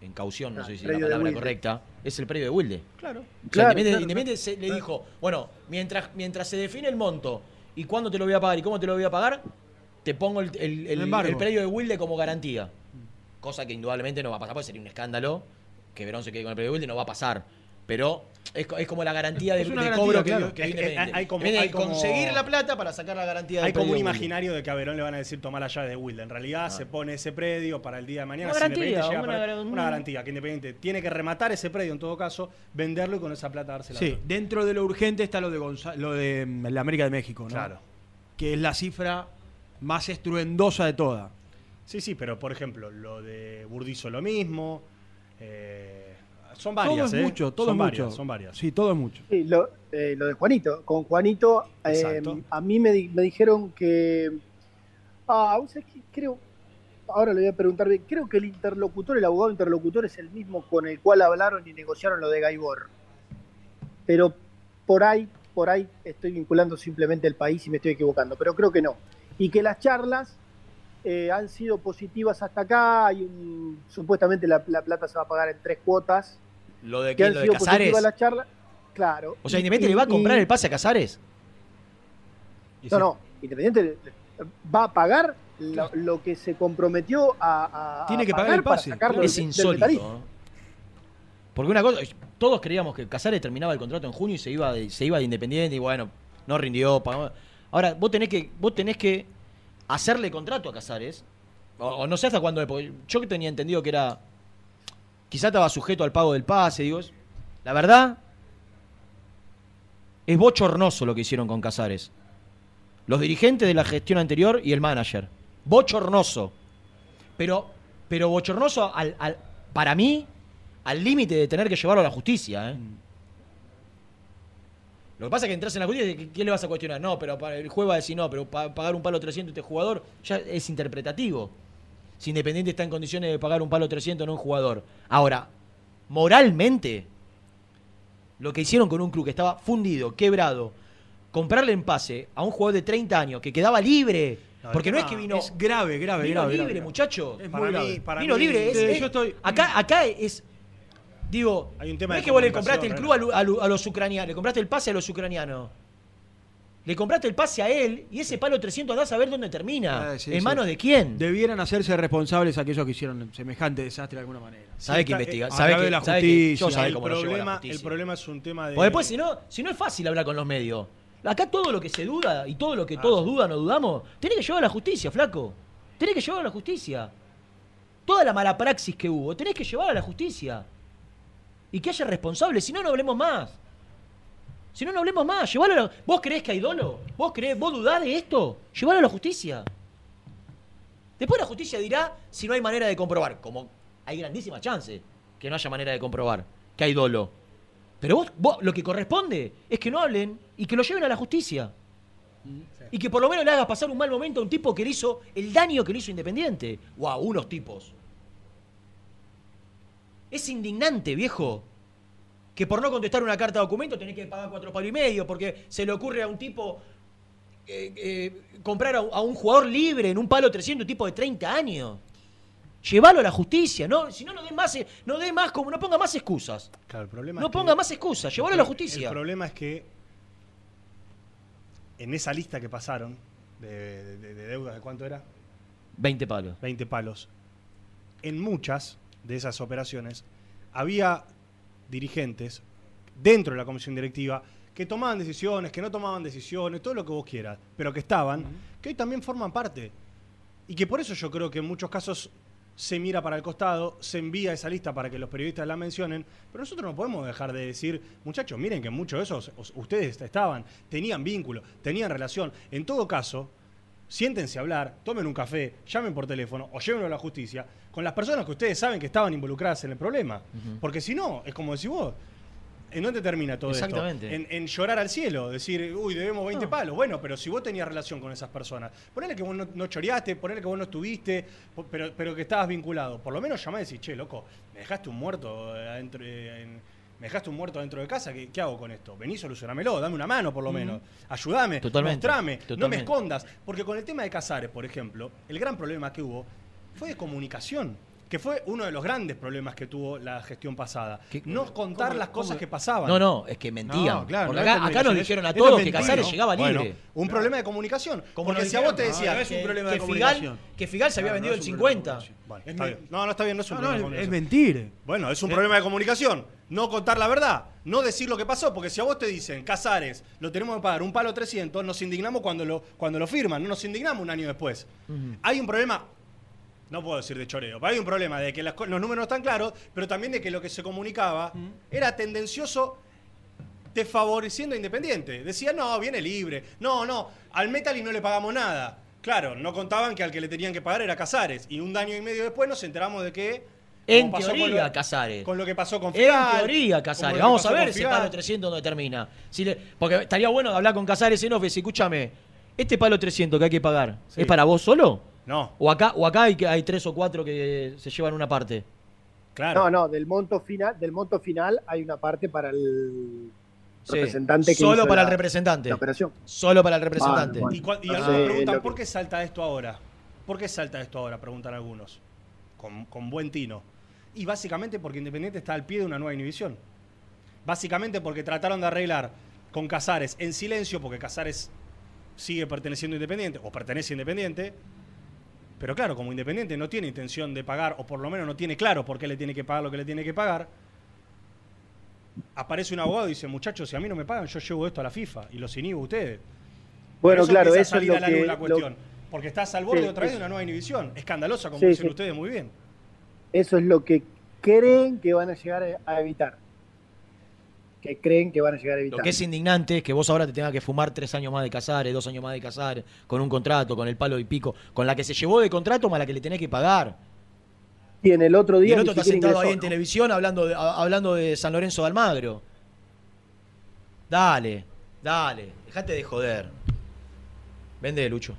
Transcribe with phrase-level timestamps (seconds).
[0.04, 2.82] en caución, no Ah, sé si es la palabra correcta, es el predio de Wilde.
[2.98, 3.20] Claro.
[3.20, 6.96] O sea, Claro, Independiente, claro, Independiente se- le dijo, bueno, mientras, mientras se define el
[6.96, 7.42] monto
[7.76, 9.42] y cuándo te lo voy a pagar y cómo te lo voy a pagar,
[10.02, 11.30] te pongo el, el, el- embargo.
[11.30, 12.70] el predio de Wilde como garantía.
[13.40, 15.42] Cosa que indudablemente no va a pasar, porque sería un escándalo
[15.94, 17.44] que Verón se quede con el predio de Wilde, no va a pasar.
[17.86, 18.24] Pero
[18.54, 20.54] es, co- es como la garantía de, Es una de garantía, cobro que, claro.
[20.54, 21.00] que Es- Independiente.
[21.02, 23.92] hay- hay como- hay como- conseguir la plata para sacar la garantía del Hay como
[23.92, 26.22] un imaginario de que a Verón le van a decir tomar la llave de Wilde.
[26.22, 28.50] En realidad se pone ese predio para el día de mañana.
[28.52, 30.24] Una si Independiente garantía, llega a una perder- gar- una garantía.
[30.24, 33.72] Que Independiente tiene que rematar ese predio en todo caso, venderlo y con esa plata
[33.72, 33.98] dársela.
[33.98, 37.10] Sí, dentro de lo urgente está lo de, Gonza- lo de mm, la América de
[37.10, 37.48] México, ¿no?
[37.50, 37.80] Claro.
[38.36, 39.26] Que es la cifra
[39.80, 41.30] más estruendosa de toda.
[41.84, 44.82] Sí, sí, pero por ejemplo, lo de Burdizo lo mismo.
[45.40, 46.03] eh,
[46.64, 47.22] son varias, todo es ¿eh?
[47.22, 48.16] mucho, todo son es varias, mucho.
[48.16, 48.56] son varias.
[48.56, 49.22] Sí, todo es mucho.
[49.28, 50.82] Sí, lo, eh, lo de Juanito.
[50.86, 54.30] Con Juanito, eh, a mí me, di- me dijeron que.
[55.28, 56.00] Ah, ¿vos sabés qué?
[56.10, 56.38] creo.
[57.06, 58.02] Ahora le voy a preguntar bien.
[58.08, 61.74] Creo que el interlocutor, el abogado interlocutor, es el mismo con el cual hablaron y
[61.74, 62.88] negociaron lo de Gaibor.
[64.06, 64.32] Pero
[64.86, 68.36] por ahí, por ahí estoy vinculando simplemente el país y me estoy equivocando.
[68.36, 68.96] Pero creo que no.
[69.36, 70.34] Y que las charlas
[71.04, 73.06] eh, han sido positivas hasta acá.
[73.06, 76.38] Hay un- supuestamente la, la plata se va a pagar en tres cuotas.
[76.84, 77.94] Lo de, Que lo de Casares.
[78.92, 79.36] Claro.
[79.42, 81.18] O sea, Independiente y- le va a comprar y- el pase a Casares.
[82.90, 83.96] No, no, Independiente
[84.74, 88.62] va a pagar lo, lo que se comprometió a, a- Tiene a que pagar el
[88.62, 88.90] pase.
[89.22, 90.20] Es del- insólito.
[91.54, 92.00] Porque una cosa,
[92.38, 95.18] todos creíamos que Casares terminaba el contrato en junio y se iba de, se iba
[95.18, 96.10] de Independiente y bueno,
[96.46, 97.00] no rindió.
[97.02, 97.30] pagó.
[97.70, 99.24] Ahora, vos tenés que, vos tenés que
[99.88, 101.24] hacerle contrato a Casares.
[101.78, 102.64] O, o no sé hasta cuándo,
[103.08, 104.18] yo que tenía entendido que era.
[105.34, 107.00] Quizá estaba sujeto al pago del pase, digo.
[107.64, 108.18] La verdad,
[110.28, 112.12] Es bochornoso lo que hicieron con Casares.
[113.08, 115.28] Los dirigentes de la gestión anterior y el manager.
[115.64, 116.52] Bochornoso.
[117.36, 117.68] Pero,
[118.08, 119.36] pero bochornoso al, al-
[119.72, 120.24] para mí,
[120.84, 122.70] al límite de tener que llevarlo a la justicia.
[122.70, 122.76] ¿eh?
[125.18, 127.00] Lo que pasa es que entras en la justicia y ¿qué le vas a cuestionar?
[127.00, 129.50] No, pero para el juez va a decir no, pero pa- pagar un palo 300
[129.50, 131.50] a este jugador ya es interpretativo.
[132.18, 134.82] Si Independiente está en condiciones de pagar un palo 300 no un jugador.
[135.08, 135.48] Ahora,
[136.08, 137.06] moralmente,
[138.38, 140.72] lo que hicieron con un club que estaba fundido, quebrado,
[141.30, 144.38] comprarle en pase a un jugador de 30 años que quedaba libre.
[144.62, 145.36] No, porque no es que vino.
[145.36, 146.80] es grave, grave, vino grave, libre, grave.
[146.80, 147.36] muchacho.
[147.40, 148.00] Es Para muy mí- grave.
[148.00, 148.70] para vino mí- libre.
[148.70, 150.42] es- Sí, es- yo estoy- acá, acá es.
[151.30, 153.42] Digo, Hay un tema no es que vos le compraste el club a, lu- a
[153.42, 155.68] lu- a los ucranianos, le compraste el pase a los ucranianos.
[156.86, 160.14] Le compraste el pase a él y ese palo 300 andás a ver dónde termina.
[160.14, 160.44] Eh, sí, ¿En sí.
[160.44, 161.16] manos de quién?
[161.16, 164.64] Debieran hacerse responsables aquellos que hicieron semejante desastre de alguna manera.
[164.76, 166.66] Sabe que está- investiga, a sabe que la sabe que justicia.
[166.66, 167.76] yo sabe el, cómo lo llevo a la problema, justicia.
[167.76, 168.74] el problema es un tema de.
[168.74, 170.86] Porque después, si no, si no es fácil hablar con los medios.
[171.24, 174.36] Acá todo lo que se duda y todo lo que todos dudan o dudamos, tenés
[174.36, 175.54] que llevar a la justicia, flaco.
[175.96, 177.10] Tenés que llevar a la justicia.
[178.04, 180.66] Toda la mala praxis que hubo, tenés que llevar a la justicia.
[181.72, 183.48] Y que haya responsables, si no, no hablemos más.
[184.74, 185.50] Si no, no hablemos más.
[185.50, 186.98] Llevalo a la- ¿Vos creés que hay dolo?
[187.16, 188.58] ¿Vos creés, vos dudás de esto?
[188.78, 189.64] Llevalo a la justicia.
[191.18, 193.40] Después la justicia dirá si no hay manera de comprobar.
[193.40, 193.68] Como
[194.04, 195.00] hay grandísima chance
[195.38, 196.44] que no haya manera de comprobar
[196.76, 197.30] que hay dolo.
[198.00, 201.08] Pero vos, vos lo que corresponde es que no hablen y que lo lleven a
[201.08, 201.72] la justicia.
[202.90, 204.84] Y que por lo menos le hagas pasar un mal momento a un tipo que
[204.84, 206.78] le hizo el daño que le hizo Independiente.
[206.98, 207.92] O a unos tipos.
[210.30, 211.62] Es indignante, viejo.
[212.54, 215.26] Que por no contestar una carta de documento tenés que pagar cuatro palos y medio.
[215.26, 216.80] Porque se le ocurre a un tipo
[217.66, 221.12] eh, eh, comprar a, a un jugador libre en un palo 300, un tipo de
[221.12, 221.98] 30 años.
[222.90, 224.12] Llévalo a la justicia, ¿no?
[224.12, 226.70] Si no, no dé más, eh, no dé más, como no ponga más excusas.
[226.86, 229.08] Claro, el problema No es que- ponga más excusas, llévalo a la justicia.
[229.08, 229.84] El problema es que
[231.98, 233.16] en esa lista que pasaron
[233.60, 235.22] de, de- de deudas, ¿de cuánto era?
[235.96, 236.60] 20 palos.
[236.60, 237.28] 20 palos.
[238.22, 240.24] En muchas de esas operaciones
[240.72, 241.24] había
[241.88, 242.62] dirigentes
[243.22, 244.42] dentro de la comisión directiva
[244.74, 248.44] que tomaban decisiones, que no tomaban decisiones, todo lo que vos quieras, pero que estaban,
[248.82, 249.92] que hoy también forman parte.
[250.66, 252.30] Y que por eso yo creo que en muchos casos
[252.74, 256.26] se mira para el costado, se envía esa lista para que los periodistas la mencionen,
[256.50, 260.20] pero nosotros no podemos dejar de decir, muchachos, miren que muchos de esos os- ustedes
[260.20, 262.52] estaban, tenían vínculo, tenían relación.
[262.72, 263.48] En todo caso,
[264.14, 268.04] siéntense a hablar, tomen un café, llamen por teléfono o llévenlo a la justicia con
[268.04, 270.40] las personas que ustedes saben que estaban involucradas en el problema.
[270.80, 272.14] Porque si no, es como decís vos,
[272.92, 274.32] ¿en dónde termina todo Exactamente.
[274.32, 274.36] esto?
[274.52, 276.94] En, en llorar al cielo, decir, uy, debemos 20 palos.
[276.94, 280.36] Bueno, pero si vos tenías relación con esas personas, ponele que vos no, no choreaste,
[280.36, 281.44] ponele que vos no estuviste,
[281.90, 283.20] pero, pero que estabas vinculado.
[283.20, 286.93] Por lo menos llamá y decís, che, loco, me dejaste un muerto adentro, eh, en-
[287.24, 289.16] me dejaste un muerto dentro de casa, ¿qué, qué hago con esto?
[289.16, 291.00] Vení, solucionamelo, dame una mano por lo menos.
[291.30, 293.46] Ayúdame, Totalmente, mostrame, no me escondas.
[293.64, 296.44] Porque con el tema de Casares, por ejemplo, el gran problema que hubo
[296.94, 297.96] fue de comunicación.
[298.34, 301.20] Que fue uno de los grandes problemas que tuvo la gestión pasada.
[301.44, 303.06] No contar cómo- las cosas que pasaban.
[303.08, 304.06] No, no, es que mentían.
[304.06, 306.28] No, claro, Porque no es acá, acá nos dijeron a es- todos que es Casares
[306.32, 306.96] llegaba Bueno, libre.
[307.14, 308.24] un problema de comunicación.
[308.34, 310.58] Como porque si a vos te decían es un que- problema que de Figal- comunicación.
[310.76, 312.10] que Figal se había vendido el es un problema de 50.
[312.10, 312.48] comunicación.
[312.48, 312.98] Vale, está bien.
[313.08, 314.30] No, no está bien, no es un problema de es comunicación.
[314.32, 314.92] mentir.
[315.06, 316.46] Bueno, es un problema de comunicación.
[316.70, 317.66] No contar la verdad.
[317.84, 318.74] No decir lo que pasó.
[318.74, 322.02] Porque si a vos te dicen, Casares, lo tenemos que pagar un palo 300, nos
[322.02, 323.62] indignamos cuando lo, cuando lo firman.
[323.62, 324.88] No nos indignamos un año después.
[325.42, 326.04] Hay un problema,
[326.90, 329.16] no puedo decir de choreo, pero hay un problema de que las co- los números
[329.16, 331.52] no están claros, pero también de que lo que se comunicaba
[331.90, 332.98] era tendencioso
[333.94, 335.42] desfavoreciendo a Independiente.
[335.44, 336.64] Decía, no, viene libre.
[336.80, 338.98] No, no, al Metal y no le pagamos nada.
[339.20, 341.66] Claro, no contaban que al que le tenían que pagar era Casares.
[341.70, 343.66] Y un año y medio después nos enteramos de que...
[344.06, 345.44] En como pasó con teoría, lo- Casares.
[345.44, 346.58] Con lo que pasó con En Figal.
[346.58, 347.32] teoría, como Casares.
[347.32, 348.18] lo que Vamos a pasó ver con ese Figal.
[348.18, 349.28] palo 300 dónde termina.
[349.48, 352.30] Si le- porque estaría bueno hablar con Casares en off y decir, escúchame,
[352.76, 354.42] este palo 300 que hay que pagar, Sí.
[354.42, 355.22] ¿es para vos solo?
[355.46, 355.72] No.
[355.78, 358.84] O acá, o acá hay, que- hay tres o cuatro que se llevan una parte.
[359.52, 359.84] Claro.
[359.84, 363.50] No, no, del monto final, del monto final hay una parte para el
[364.02, 364.16] Sí.
[364.16, 365.88] representante que Solo hizo para la- el representante.
[365.90, 366.32] la operación.
[366.44, 367.60] Solo para el representante.
[367.60, 369.98] Bueno, Y, algunos preguntan, ¿por qué salta esto ahora?
[370.46, 371.38] ¿Por qué salta esto ahora?
[371.40, 372.20] Preguntan algunos.
[372.76, 373.82] Con, con buen tino.
[374.34, 376.76] Y básicamente porque Independiente está al pie de una nueva inhibición.
[377.64, 379.30] Básicamente porque trataron de arreglar
[379.72, 381.70] con Casares en silencio, porque Casares
[382.36, 384.74] sigue perteneciendo a Independiente, o pertenece a Independiente.
[385.78, 388.76] Pero claro, como Independiente no tiene intención de pagar, o por lo menos no tiene
[388.76, 390.68] claro por qué le tiene que pagar lo que le tiene que pagar,
[392.54, 395.00] aparece un abogado y dice, muchachos, si a mí no me pagan, yo llevo esto
[395.00, 396.40] a la FIFA y los inhibo a ustedes.
[397.20, 398.96] Bueno, claro, eso es lo la luz que la lo- cuestión.
[399.30, 401.12] porque estás al borde Sí, otra vez de una nueva inhibición.
[401.16, 402.10] Escandalosa, como Sí, dicen sí.
[402.10, 402.70] ustedes muy bien.
[403.52, 404.22] Eso es lo que
[404.60, 406.58] creen que van a llegar a evitar.
[408.04, 409.18] Que creen que van a llegar a evitar.
[409.18, 411.62] Lo que es indignante es que vos ahora te tengas que fumar tres años más
[411.62, 414.74] de Casares, dos años más de Casares, con un contrato, con el palo y pico,
[414.92, 417.16] con la que se llevó de contrato más la que le tenés que pagar.
[418.22, 419.82] Y en el otro Y día el ni otro está sentado ahí ingresó, en ¿no?
[419.82, 422.60] televisión hablando de, a- hablando de San Lorenzo de Almagro.
[424.28, 424.84] Dale,
[425.22, 426.68] dale, dejate de joder.
[428.02, 428.54] Vende, Lucho.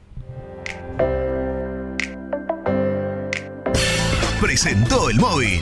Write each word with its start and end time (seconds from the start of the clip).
presentó 4.42 5.10
el 5.10 5.18
móvil. 5.20 5.62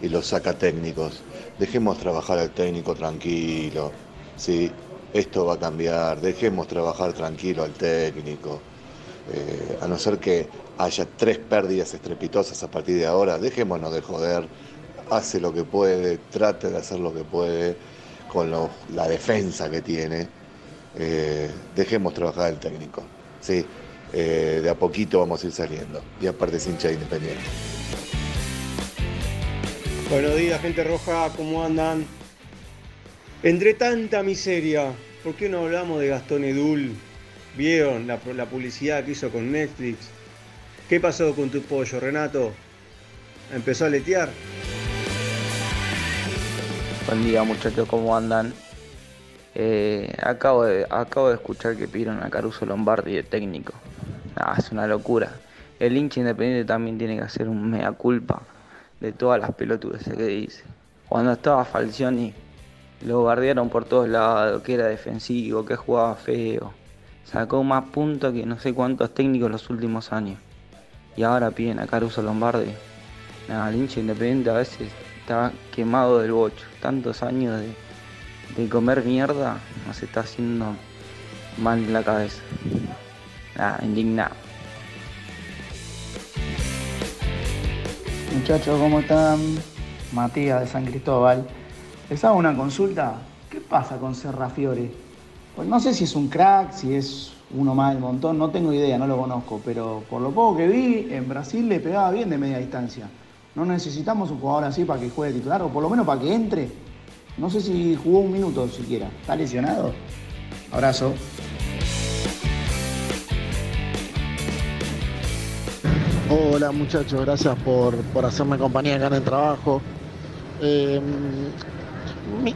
Y 0.02 0.10
los 0.10 0.26
saca 0.26 0.58
técnicos. 0.58 1.22
Dejemos 1.58 1.98
trabajar 1.98 2.38
al 2.38 2.50
técnico 2.50 2.94
tranquilo. 2.94 3.92
Sí, 4.36 4.70
esto 5.12 5.46
va 5.46 5.54
a 5.54 5.58
cambiar. 5.58 6.20
Dejemos 6.20 6.68
trabajar 6.68 7.12
tranquilo 7.12 7.62
al 7.62 7.72
técnico. 7.72 8.60
Eh, 9.32 9.78
a 9.80 9.88
no 9.88 9.98
ser 9.98 10.18
que 10.18 10.48
haya 10.78 11.06
tres 11.16 11.38
pérdidas 11.38 11.92
estrepitosas 11.94 12.62
a 12.62 12.70
partir 12.70 12.96
de 12.96 13.06
ahora, 13.06 13.38
dejémonos 13.38 13.92
de 13.92 14.02
joder. 14.02 14.46
Hace 15.10 15.40
lo 15.40 15.52
que 15.52 15.64
puede, 15.64 16.18
trate 16.18 16.68
de 16.68 16.78
hacer 16.78 16.98
lo 16.98 17.14
que 17.14 17.24
puede 17.24 17.76
con 18.30 18.50
la 18.94 19.08
defensa 19.08 19.70
que 19.70 19.80
tiene. 19.80 20.28
Eh, 20.98 21.50
dejemos 21.74 22.12
trabajar 22.14 22.46
al 22.46 22.58
técnico. 22.58 23.02
Sí, 23.40 23.64
eh, 24.12 24.60
de 24.62 24.70
a 24.70 24.74
poquito 24.74 25.20
vamos 25.20 25.42
a 25.42 25.46
ir 25.46 25.52
saliendo. 25.52 26.02
Y 26.20 26.26
aparte 26.26 26.56
es 26.56 26.66
hincha 26.66 26.88
de 26.88 26.94
independiente. 26.94 27.44
Buenos 30.08 30.36
días, 30.36 30.60
gente 30.60 30.84
roja, 30.84 31.30
¿cómo 31.36 31.64
andan? 31.64 32.06
Entre 33.42 33.74
tanta 33.74 34.22
miseria, 34.22 34.92
¿por 35.24 35.34
qué 35.34 35.48
no 35.48 35.62
hablamos 35.64 35.98
de 35.98 36.06
Gastón 36.06 36.44
Edul? 36.44 36.92
¿Vieron 37.56 38.06
la, 38.06 38.18
publicidad 38.18 39.04
que 39.04 39.10
hizo 39.10 39.30
con 39.30 39.50
Netflix? 39.50 40.08
¿Qué 40.88 41.00
pasó 41.00 41.34
con 41.34 41.50
tu 41.50 41.60
pollo, 41.60 41.98
Renato? 41.98 42.52
¿Empezó 43.52 43.86
a 43.86 43.88
letear? 43.88 44.28
Buen 47.08 47.24
día 47.24 47.42
muchachos, 47.42 47.88
¿cómo 47.88 48.16
andan? 48.16 48.54
Eh, 49.56 50.14
acabo, 50.22 50.66
de, 50.66 50.86
acabo 50.88 51.30
de 51.30 51.34
escuchar 51.34 51.76
que 51.76 51.88
pidieron 51.88 52.22
a 52.22 52.30
Caruso 52.30 52.64
Lombardi 52.64 53.12
de 53.12 53.24
técnico. 53.24 53.72
Ah, 54.36 54.54
es 54.56 54.70
una 54.70 54.86
locura. 54.86 55.32
El 55.80 55.96
hincha 55.96 56.20
independiente 56.20 56.64
también 56.64 56.96
tiene 56.96 57.16
que 57.16 57.22
hacer 57.22 57.48
un 57.48 57.72
mea 57.72 57.90
culpa 57.90 58.40
de 59.00 59.12
todas 59.12 59.40
las 59.40 59.54
pelotudeces 59.54 60.14
que 60.14 60.26
dice. 60.26 60.64
Cuando 61.08 61.32
estaba 61.32 61.64
Falcioni, 61.64 62.34
lo 63.04 63.24
bardearon 63.24 63.68
por 63.68 63.84
todos 63.84 64.08
lados, 64.08 64.62
que 64.62 64.74
era 64.74 64.86
defensivo, 64.86 65.64
que 65.64 65.76
jugaba 65.76 66.14
feo. 66.14 66.72
Sacó 67.24 67.62
más 67.62 67.84
puntos 67.86 68.32
que 68.32 68.46
no 68.46 68.58
sé 68.58 68.72
cuántos 68.72 69.12
técnicos 69.12 69.50
los 69.50 69.68
últimos 69.70 70.12
años. 70.12 70.38
Y 71.16 71.22
ahora 71.22 71.50
piden 71.50 71.78
a 71.78 71.86
Caruso 71.86 72.22
Lombardi. 72.22 72.72
Nada, 73.48 73.68
el 73.70 73.76
hincha 73.76 74.00
independiente 74.00 74.50
a 74.50 74.54
veces 74.54 74.90
está 75.20 75.52
quemado 75.74 76.20
del 76.20 76.32
bocho. 76.32 76.64
Tantos 76.80 77.22
años 77.22 77.60
de, 77.60 78.62
de 78.62 78.68
comer 78.68 79.04
mierda 79.04 79.58
nos 79.86 80.02
está 80.02 80.20
haciendo 80.20 80.74
mal 81.58 81.78
en 81.78 81.92
la 81.92 82.02
cabeza. 82.02 82.42
Nada, 83.56 83.78
indignado. 83.82 84.45
Muchachos, 88.36 88.78
¿cómo 88.78 89.00
están? 89.00 89.40
Matías 90.12 90.60
de 90.60 90.66
San 90.66 90.84
Cristóbal. 90.84 91.46
Les 92.10 92.22
hago 92.22 92.36
una 92.36 92.54
consulta. 92.54 93.14
¿Qué 93.48 93.62
pasa 93.62 93.96
con 93.96 94.14
Serrafiore? 94.14 94.92
Pues 95.56 95.66
no 95.66 95.80
sé 95.80 95.94
si 95.94 96.04
es 96.04 96.14
un 96.14 96.28
crack, 96.28 96.70
si 96.72 96.94
es 96.94 97.32
uno 97.50 97.74
más 97.74 97.94
del 97.94 98.02
montón, 98.02 98.36
no 98.36 98.50
tengo 98.50 98.74
idea, 98.74 98.98
no 98.98 99.06
lo 99.06 99.16
conozco, 99.16 99.62
pero 99.64 100.02
por 100.10 100.20
lo 100.20 100.32
poco 100.32 100.58
que 100.58 100.68
vi, 100.68 101.08
en 101.10 101.26
Brasil 101.26 101.66
le 101.66 101.80
pegaba 101.80 102.10
bien 102.10 102.28
de 102.28 102.36
media 102.36 102.58
distancia. 102.58 103.08
No 103.54 103.64
necesitamos 103.64 104.30
un 104.30 104.38
jugador 104.38 104.64
así 104.64 104.84
para 104.84 105.00
que 105.00 105.08
juegue 105.08 105.38
titular, 105.38 105.62
o 105.62 105.68
por 105.68 105.82
lo 105.82 105.88
menos 105.88 106.06
para 106.06 106.20
que 106.20 106.34
entre. 106.34 106.68
No 107.38 107.48
sé 107.48 107.62
si 107.62 107.96
jugó 107.96 108.18
un 108.18 108.32
minuto 108.32 108.68
siquiera. 108.68 109.08
¿Está 109.22 109.34
lesionado? 109.34 109.92
Abrazo. 110.70 111.14
Hola 116.28 116.72
muchachos, 116.72 117.20
gracias 117.20 117.56
por, 117.62 117.94
por 118.06 118.24
hacerme 118.24 118.58
compañía 118.58 118.96
acá 118.96 119.06
en 119.06 119.14
el 119.14 119.22
trabajo. 119.22 119.80
Eh, 120.60 121.00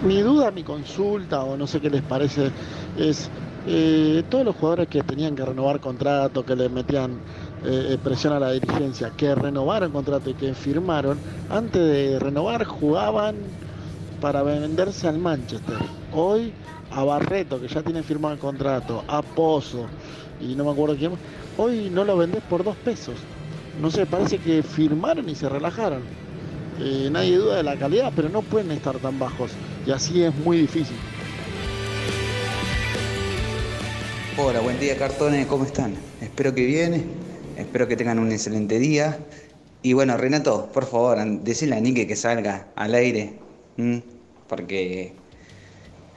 mi, 0.03 0.21
duda, 0.23 0.51
mi 0.51 0.65
consulta, 0.65 1.45
o 1.45 1.57
no 1.57 1.69
sé 1.69 1.81
qué 1.81 1.89
les 1.89 2.03
parece, 2.03 2.51
es 2.99 3.31
eh, 3.69 4.25
todos 4.29 4.45
los 4.45 4.57
jugadores 4.57 4.89
que 4.89 5.05
tenían 5.05 5.37
que 5.37 5.45
renovar 5.45 5.79
contrato, 5.79 6.45
que 6.45 6.57
le 6.57 6.69
metían 6.69 7.13
eh, 7.65 7.97
presión 8.03 8.33
a 8.33 8.41
la 8.41 8.51
dirigencia, 8.51 9.13
que 9.17 9.37
renovaron 9.37 9.93
contrato 9.93 10.31
y 10.31 10.35
que 10.35 10.53
firmaron, 10.53 11.21
antes 11.49 11.81
de 11.81 12.19
renovar 12.19 12.65
jugaban 12.65 13.37
para 14.21 14.43
venderse 14.43 15.07
al 15.07 15.19
Manchester. 15.19 15.79
Hoy 16.11 16.53
a 16.91 17.05
Barreto, 17.05 17.61
que 17.61 17.69
ya 17.69 17.83
tiene 17.83 18.03
firmado 18.03 18.35
el 18.35 18.41
contrato, 18.41 19.05
a 19.07 19.23
Pozo 19.23 19.87
y 20.41 20.57
no 20.57 20.65
me 20.65 20.73
acuerdo 20.73 20.97
quién 20.97 21.13
hoy 21.57 21.89
no 21.91 22.05
lo 22.05 22.17
vendés 22.17 22.43
por 22.43 22.65
dos 22.65 22.77
pesos. 22.77 23.15
No 23.81 23.91
sé, 23.91 24.05
parece 24.05 24.37
que 24.37 24.63
firmaron 24.63 25.27
y 25.27 25.35
se 25.35 25.49
relajaron. 25.49 26.03
Eh, 26.79 27.09
nadie 27.11 27.37
duda 27.37 27.57
de 27.57 27.63
la 27.63 27.77
calidad, 27.77 28.13
pero 28.15 28.29
no 28.29 28.43
pueden 28.43 28.71
estar 28.73 28.99
tan 28.99 29.19
bajos. 29.19 29.53
Y 29.87 29.91
así 29.91 30.23
es 30.23 30.35
muy 30.37 30.59
difícil. 30.59 30.97
Hola, 34.37 34.61
buen 34.61 34.79
día 34.79 34.97
cartones, 34.99 35.47
¿cómo 35.47 35.65
están? 35.65 35.95
Espero 36.21 36.55
que 36.55 36.67
bien, 36.67 37.07
espero 37.57 37.89
que 37.89 37.97
tengan 37.97 38.19
un 38.19 38.31
excelente 38.33 38.79
día. 38.79 39.19
Y 39.83 39.95
bueno, 39.95 40.15
Renato, 40.19 40.71
por 40.73 40.85
favor, 40.85 41.19
decirle 41.41 41.77
a 41.77 41.81
Nike 41.81 42.07
que 42.07 42.17
salga 42.17 42.67
al 42.77 42.95
aire, 42.95 43.39
porque 44.47 45.15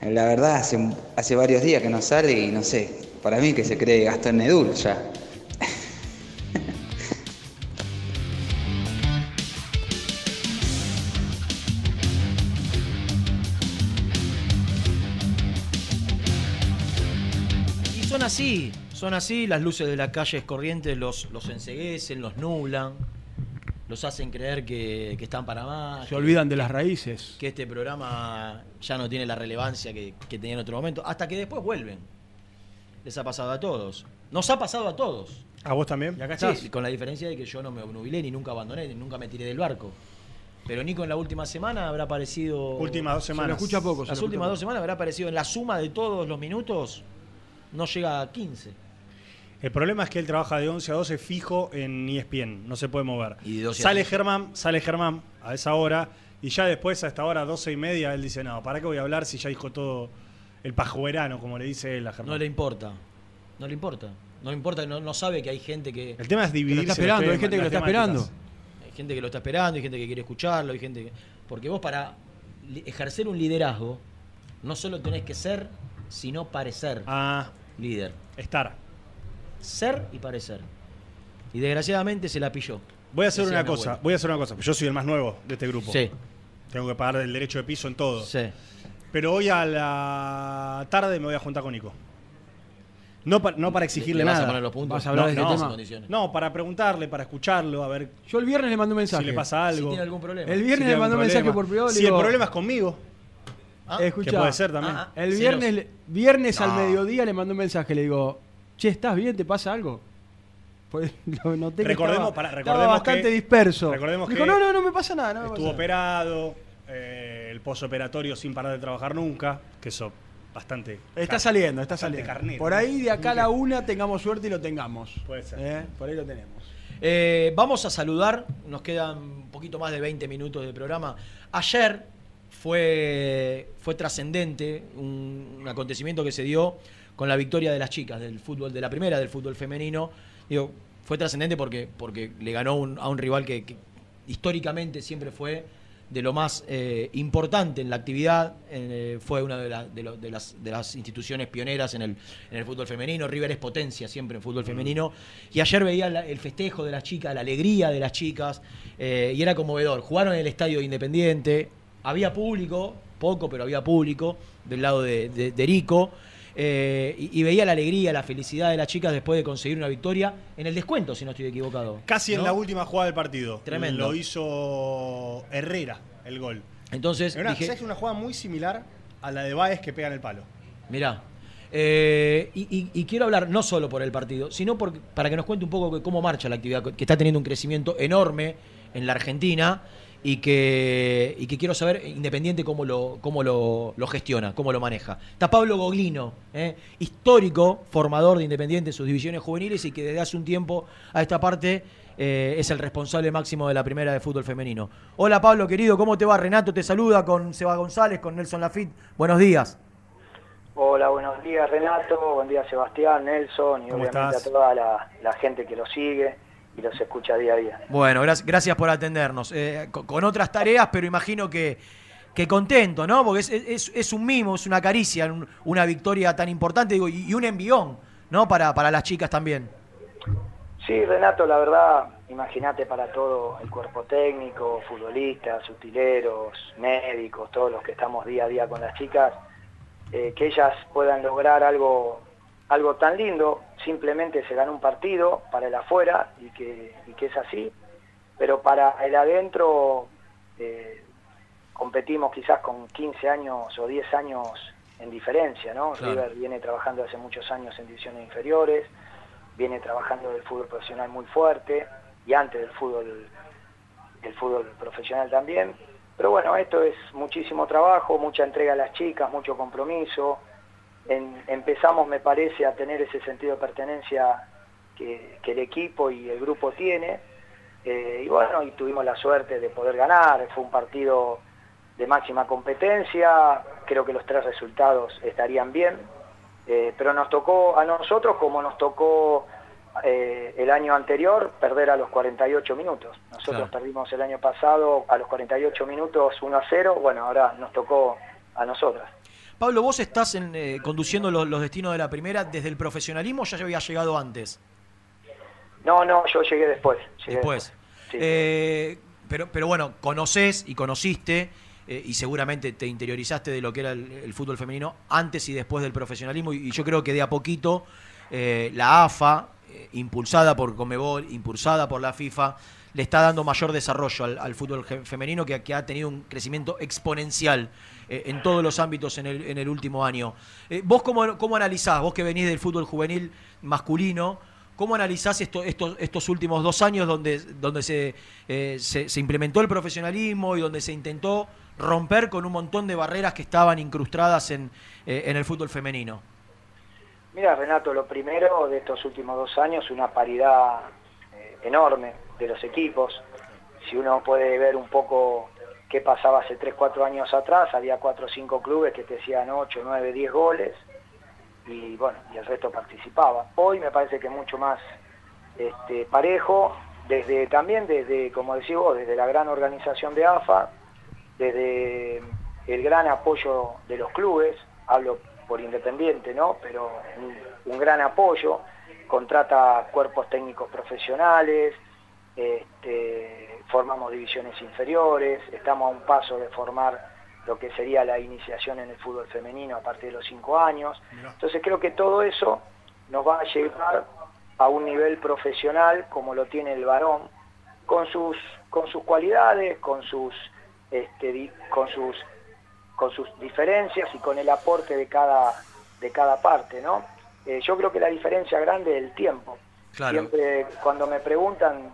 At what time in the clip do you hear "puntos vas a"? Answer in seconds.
94.74-95.10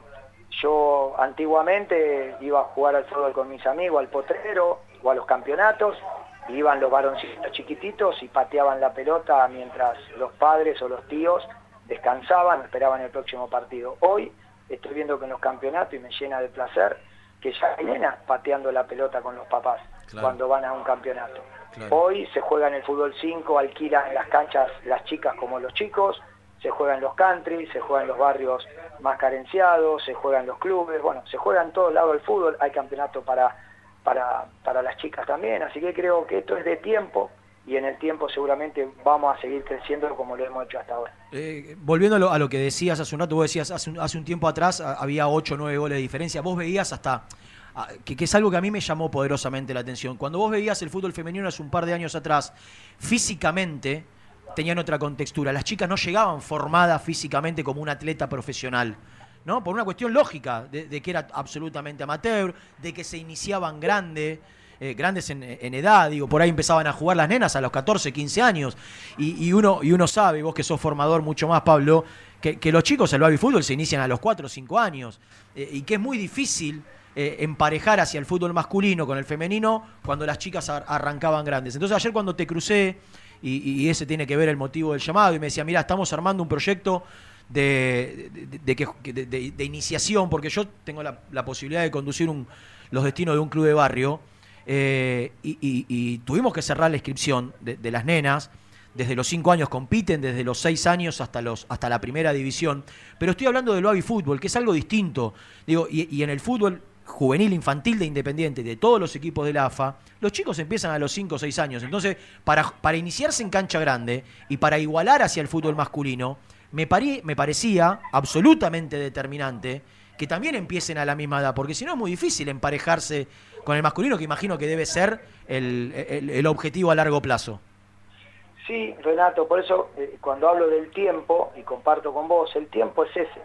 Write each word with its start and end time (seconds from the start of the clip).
yo 0.61 1.15
antiguamente 1.19 2.35
iba 2.41 2.61
a 2.61 2.63
jugar 2.65 2.95
al 2.95 3.05
fútbol 3.05 3.33
con 3.33 3.49
mis 3.49 3.65
amigos, 3.65 3.99
al 3.99 4.07
potrero 4.09 4.79
o 5.03 5.11
a 5.11 5.15
los 5.15 5.25
campeonatos, 5.25 5.97
y 6.47 6.53
iban 6.53 6.79
los 6.79 6.89
varoncitos 6.89 7.51
chiquititos 7.51 8.21
y 8.23 8.27
pateaban 8.27 8.81
la 8.81 8.93
pelota 8.93 9.47
mientras 9.47 9.97
los 10.17 10.31
padres 10.33 10.81
o 10.81 10.89
los 10.89 11.07
tíos 11.07 11.47
descansaban, 11.85 12.61
esperaban 12.61 13.01
el 13.01 13.09
próximo 13.09 13.49
partido. 13.49 13.97
Hoy 14.01 14.31
estoy 14.67 14.93
viendo 14.95 15.17
que 15.19 15.25
en 15.25 15.31
los 15.31 15.39
campeonatos 15.39 15.93
y 15.93 15.99
me 15.99 16.09
llena 16.11 16.39
de 16.41 16.49
placer 16.49 16.97
que 17.41 17.53
ya 17.53 17.75
hay 17.77 17.85
nenas 17.85 18.15
pateando 18.27 18.71
la 18.71 18.85
pelota 18.85 19.21
con 19.21 19.35
los 19.35 19.47
papás 19.47 19.79
Claro. 20.07 20.25
cuando 20.25 20.47
van 20.47 20.65
a 20.65 20.73
un 20.73 20.83
campeonato. 20.83 21.39
Claro. 21.73 21.95
Hoy 21.95 22.25
se 22.33 22.41
juega 22.41 22.67
en 22.67 22.73
el 22.73 22.83
fútbol 22.83 23.13
5, 23.21 23.59
alquilan 23.59 24.07
en 24.07 24.15
las 24.15 24.27
canchas 24.29 24.69
las 24.85 25.03
chicas 25.05 25.35
como 25.35 25.59
los 25.59 25.71
chicos, 25.75 26.19
se 26.61 26.69
juega 26.69 26.95
en 26.95 27.01
los 27.01 27.15
country, 27.15 27.67
se 27.67 27.79
juega 27.79 28.03
en 28.03 28.09
los 28.09 28.17
barrios 28.17 28.67
más 29.01 29.17
carenciados, 29.17 30.03
se 30.03 30.13
juega 30.13 30.41
en 30.41 30.47
los 30.47 30.57
clubes, 30.57 31.01
bueno, 31.01 31.23
se 31.29 31.37
juega 31.37 31.63
en 31.63 31.71
todos 31.71 31.93
lados 31.93 32.15
el 32.15 32.21
fútbol, 32.21 32.57
hay 32.59 32.71
campeonato 32.71 33.21
para, 33.21 33.55
para, 34.03 34.45
para 34.63 34.81
las 34.81 34.97
chicas 34.97 35.25
también, 35.25 35.63
así 35.63 35.79
que 35.79 35.93
creo 35.93 36.27
que 36.27 36.39
esto 36.39 36.57
es 36.57 36.65
de 36.65 36.77
tiempo 36.77 37.31
y 37.65 37.77
en 37.77 37.85
el 37.85 37.97
tiempo 37.99 38.27
seguramente 38.29 38.89
vamos 39.05 39.37
a 39.37 39.39
seguir 39.39 39.63
creciendo 39.63 40.15
como 40.15 40.35
lo 40.35 40.43
hemos 40.43 40.65
hecho 40.65 40.79
hasta 40.79 40.95
ahora. 40.95 41.13
Eh, 41.31 41.75
volviendo 41.77 42.15
a 42.15 42.19
lo, 42.19 42.31
a 42.31 42.39
lo 42.39 42.49
que 42.49 42.57
decías 42.57 42.99
hace 42.99 43.15
un 43.15 43.21
rato, 43.21 43.35
vos 43.35 43.43
decías 43.43 43.69
hace 43.69 43.91
un, 43.91 43.99
hace 43.99 44.17
un 44.17 44.25
tiempo 44.25 44.47
atrás 44.47 44.81
había 44.81 45.27
8 45.27 45.53
o 45.53 45.57
9 45.57 45.77
goles 45.77 45.97
de 45.97 46.01
diferencia. 46.01 46.41
Vos 46.41 46.57
veías 46.57 46.91
hasta. 46.91 47.25
Que, 48.03 48.15
que 48.15 48.25
es 48.25 48.35
algo 48.35 48.49
que 48.51 48.57
a 48.57 48.61
mí 48.61 48.71
me 48.71 48.81
llamó 48.81 49.11
poderosamente 49.11 49.73
la 49.73 49.81
atención. 49.81 50.17
Cuando 50.17 50.39
vos 50.39 50.51
veías 50.51 50.81
el 50.81 50.89
fútbol 50.89 51.13
femenino 51.13 51.47
hace 51.47 51.61
un 51.61 51.69
par 51.69 51.85
de 51.85 51.93
años 51.93 52.15
atrás, 52.15 52.51
físicamente 52.97 54.03
tenían 54.59 54.77
otra 54.77 54.99
contextura. 54.99 55.53
Las 55.53 55.63
chicas 55.63 55.87
no 55.87 55.95
llegaban 55.95 56.41
formadas 56.41 57.01
físicamente 57.01 57.63
como 57.63 57.81
un 57.81 57.87
atleta 57.87 58.27
profesional. 58.27 58.93
¿no? 59.45 59.63
Por 59.63 59.73
una 59.73 59.85
cuestión 59.85 60.11
lógica, 60.11 60.65
de, 60.69 61.01
que 61.01 61.11
era 61.11 61.29
absolutamente 61.33 62.03
amateur, 62.03 62.53
de 62.81 62.93
que 62.93 63.05
se 63.05 63.17
iniciaban 63.17 63.79
grande, 63.79 64.41
eh, 64.81 64.95
grandes 64.95 65.29
en, 65.29 65.41
edad, 65.73 66.09
digo, 66.09 66.27
por 66.27 66.41
ahí 66.41 66.49
empezaban 66.49 66.87
a 66.87 66.91
jugar 66.91 67.15
las 67.15 67.29
nenas 67.29 67.55
a 67.55 67.61
los 67.61 67.71
14, 67.71 68.11
15 68.11 68.41
años, 68.41 68.75
y, 69.17 69.53
uno, 69.53 69.79
y 69.81 69.93
uno 69.93 70.07
sabe, 70.07 70.43
vos 70.43 70.53
que 70.53 70.63
sos 70.63 70.81
formador 70.81 71.21
mucho 71.21 71.47
más, 71.47 71.61
Pablo, 71.61 72.03
que, 72.41 72.59
los 72.69 72.83
chicos 72.83 73.11
del 73.11 73.21
baby 73.21 73.37
fútbol 73.37 73.63
se 73.63 73.71
inician 73.71 74.01
a 74.01 74.09
los 74.09 74.19
4 74.19 74.45
o 74.45 74.49
5 74.49 74.77
años, 74.77 75.21
eh, 75.55 75.69
y 75.71 75.83
que 75.83 75.93
es 75.93 75.99
muy 76.01 76.17
difícil 76.17 76.83
eh, 77.15 77.37
emparejar 77.39 78.01
hacia 78.01 78.19
el 78.19 78.25
fútbol 78.25 78.53
masculino 78.53 79.07
con 79.07 79.17
el 79.17 79.23
femenino 79.23 79.85
cuando 80.05 80.25
las 80.25 80.37
chicas 80.37 80.67
ar- 80.69 80.83
arrancaban 80.85 81.45
grandes. 81.45 81.75
Entonces 81.75 81.95
ayer 81.95 82.11
cuando 82.11 82.35
te 82.35 82.45
crucé, 82.45 82.99
y, 83.41 83.87
ese 83.89 84.05
tiene 84.05 84.27
que 84.27 84.35
ver 84.37 84.49
el 84.49 84.57
motivo 84.57 84.93
del 84.93 85.01
llamado, 85.01 85.35
y 85.35 85.39
me 85.39 85.47
decía, 85.47 85.63
mira, 85.63 85.81
estamos 85.81 86.11
armando 86.13 86.43
un 86.43 86.49
proyecto 86.49 87.03
de, 87.49 88.29
de- 88.63 89.63
iniciación, 89.63 90.29
porque 90.29 90.49
yo 90.49 90.67
tengo 90.83 91.01
la, 91.03 91.19
la 91.31 91.45
posibilidad 91.45 91.81
de 91.81 91.91
conducir 91.91 92.29
un- 92.29 92.47
los 92.91 93.03
destinos 93.03 93.35
de 93.35 93.39
un 93.39 93.49
club 93.49 93.65
de 93.65 93.73
barrio, 93.73 94.19
eh, 94.65 95.31
y, 95.41 96.17
tuvimos 96.19 96.53
que 96.53 96.61
cerrar 96.61 96.91
la 96.91 96.97
inscripción 96.97 97.53
de, 97.61 97.91
las 97.91 98.05
nenas. 98.05 98.51
Desde 98.93 99.15
los 99.15 99.27
5 99.27 99.51
años 99.51 99.69
compiten, 99.69 100.19
desde 100.19 100.43
los 100.43 100.59
6 100.59 100.85
años 100.87 101.21
hasta, 101.21 101.41
los, 101.41 101.65
hasta 101.69 101.89
la 101.89 102.01
primera 102.01 102.33
división. 102.33 102.83
Pero 103.17 103.31
estoy 103.31 103.47
hablando 103.47 103.73
del 103.73 103.83
baby 103.83 104.01
fútbol, 104.01 104.39
que 104.39 104.47
es 104.47 104.55
algo 104.55 104.73
distinto. 104.73 105.33
Digo, 105.65 105.87
y 105.89 106.21
en 106.21 106.29
el 106.29 106.39
fútbol 106.39 106.81
juvenil, 107.09 107.51
infantil 107.53 107.97
de 107.99 108.05
Independiente, 108.05 108.63
de 108.63 108.75
todos 108.77 108.99
los 108.99 109.15
equipos 109.15 109.45
de 109.45 109.53
la 109.53 109.65
AFA, 109.65 109.97
los 110.21 110.31
chicos 110.31 110.57
empiezan 110.59 110.91
a 110.91 110.99
los 110.99 111.11
5 111.11 111.35
o 111.35 111.39
6 111.39 111.59
años. 111.59 111.83
Entonces, 111.83 112.15
para, 112.43 112.63
para 112.63 112.97
iniciarse 112.97 113.43
en 113.43 113.49
cancha 113.49 113.79
grande 113.79 114.23
y 114.47 114.57
para 114.57 114.77
igualar 114.79 115.21
hacia 115.21 115.41
el 115.41 115.47
fútbol 115.47 115.75
masculino, 115.75 116.37
me, 116.71 116.85
pare- 116.87 117.21
me 117.23 117.35
parecía 117.35 117.99
absolutamente 118.11 118.97
determinante 118.97 119.81
que 120.17 120.27
también 120.27 120.55
empiecen 120.55 120.97
a 120.97 121.05
la 121.05 121.15
misma 121.15 121.39
edad, 121.39 121.55
porque 121.55 121.73
si 121.73 121.85
no 121.85 121.93
es 121.93 121.97
muy 121.97 122.11
difícil 122.11 122.47
emparejarse 122.49 123.27
con 123.63 123.75
el 123.75 123.83
masculino, 123.83 124.17
que 124.17 124.23
imagino 124.25 124.57
que 124.57 124.67
debe 124.67 124.85
ser 124.85 125.19
el, 125.47 125.93
el- 126.07 126.29
el 126.29 126.45
objetivo 126.47 126.91
a 126.91 126.95
largo 126.95 127.21
plazo. 127.21 127.59
Sí, 128.67 128.93
Renato, 129.01 129.47
por 129.47 129.59
eso 129.61 129.89
eh, 129.97 130.17
cuando 130.21 130.47
hablo 130.47 130.67
del 130.67 130.91
tiempo, 130.91 131.51
y 131.57 131.61
comparto 131.63 132.13
con 132.13 132.27
vos, 132.27 132.55
el 132.55 132.67
tiempo 132.67 133.03
es 133.05 133.11
ese. 133.17 133.41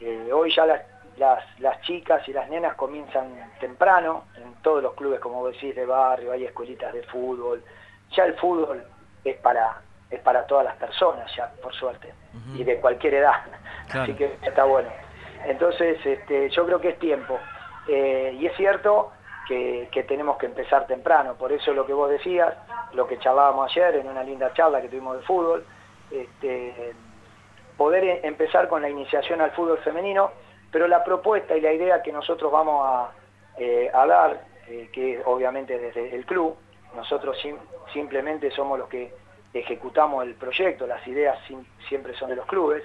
Eh, 0.00 0.30
hoy 0.32 0.52
ya 0.54 0.66
las, 0.66 0.82
las, 1.22 1.60
las 1.60 1.80
chicas 1.82 2.26
y 2.28 2.32
las 2.32 2.48
nenas 2.48 2.74
comienzan 2.74 3.52
temprano, 3.60 4.24
en 4.36 4.54
todos 4.62 4.82
los 4.82 4.94
clubes, 4.94 5.20
como 5.20 5.40
vos 5.40 5.52
decís, 5.52 5.74
de 5.74 5.86
barrio, 5.86 6.32
hay 6.32 6.44
escuelitas 6.44 6.92
de 6.92 7.02
fútbol. 7.04 7.62
Ya 8.16 8.24
el 8.24 8.34
fútbol 8.34 8.82
es 9.24 9.36
para, 9.36 9.80
es 10.10 10.20
para 10.20 10.44
todas 10.46 10.64
las 10.64 10.76
personas, 10.76 11.30
ya, 11.36 11.48
por 11.62 11.72
suerte, 11.74 12.12
y 12.56 12.64
de 12.64 12.80
cualquier 12.80 13.14
edad. 13.14 13.38
Claro. 13.88 14.02
Así 14.02 14.14
que 14.14 14.36
está 14.42 14.64
bueno. 14.64 14.90
Entonces, 15.44 16.04
este, 16.04 16.50
yo 16.50 16.66
creo 16.66 16.80
que 16.80 16.90
es 16.90 16.98
tiempo. 16.98 17.38
Eh, 17.88 18.36
y 18.40 18.46
es 18.46 18.56
cierto 18.56 19.12
que, 19.46 19.88
que 19.92 20.02
tenemos 20.02 20.36
que 20.38 20.46
empezar 20.46 20.86
temprano, 20.86 21.34
por 21.34 21.52
eso 21.52 21.72
lo 21.72 21.86
que 21.86 21.92
vos 21.92 22.10
decías, 22.10 22.52
lo 22.92 23.06
que 23.06 23.18
charlábamos 23.18 23.70
ayer 23.70 23.96
en 23.96 24.08
una 24.08 24.22
linda 24.22 24.52
charla 24.54 24.80
que 24.80 24.88
tuvimos 24.88 25.16
de 25.18 25.22
fútbol, 25.24 25.64
este, 26.10 26.94
poder 27.76 28.04
e- 28.04 28.20
empezar 28.26 28.68
con 28.68 28.82
la 28.82 28.88
iniciación 28.88 29.40
al 29.40 29.50
fútbol 29.52 29.78
femenino, 29.78 30.30
pero 30.72 30.88
la 30.88 31.04
propuesta 31.04 31.56
y 31.56 31.60
la 31.60 31.72
idea 31.72 32.02
que 32.02 32.10
nosotros 32.12 32.50
vamos 32.50 32.84
a, 32.84 33.10
eh, 33.58 33.88
a 33.94 34.06
dar, 34.06 34.40
eh, 34.68 34.88
que 34.92 35.14
es 35.14 35.22
obviamente 35.26 35.78
desde 35.78 36.14
el 36.16 36.24
club, 36.26 36.56
nosotros 36.96 37.38
sim- 37.40 37.58
simplemente 37.92 38.50
somos 38.50 38.78
los 38.78 38.88
que 38.88 39.12
ejecutamos 39.54 40.24
el 40.24 40.34
proyecto, 40.34 40.86
las 40.86 41.06
ideas 41.06 41.38
siempre 41.88 42.14
son 42.14 42.30
de 42.30 42.36
los 42.36 42.46
clubes, 42.46 42.82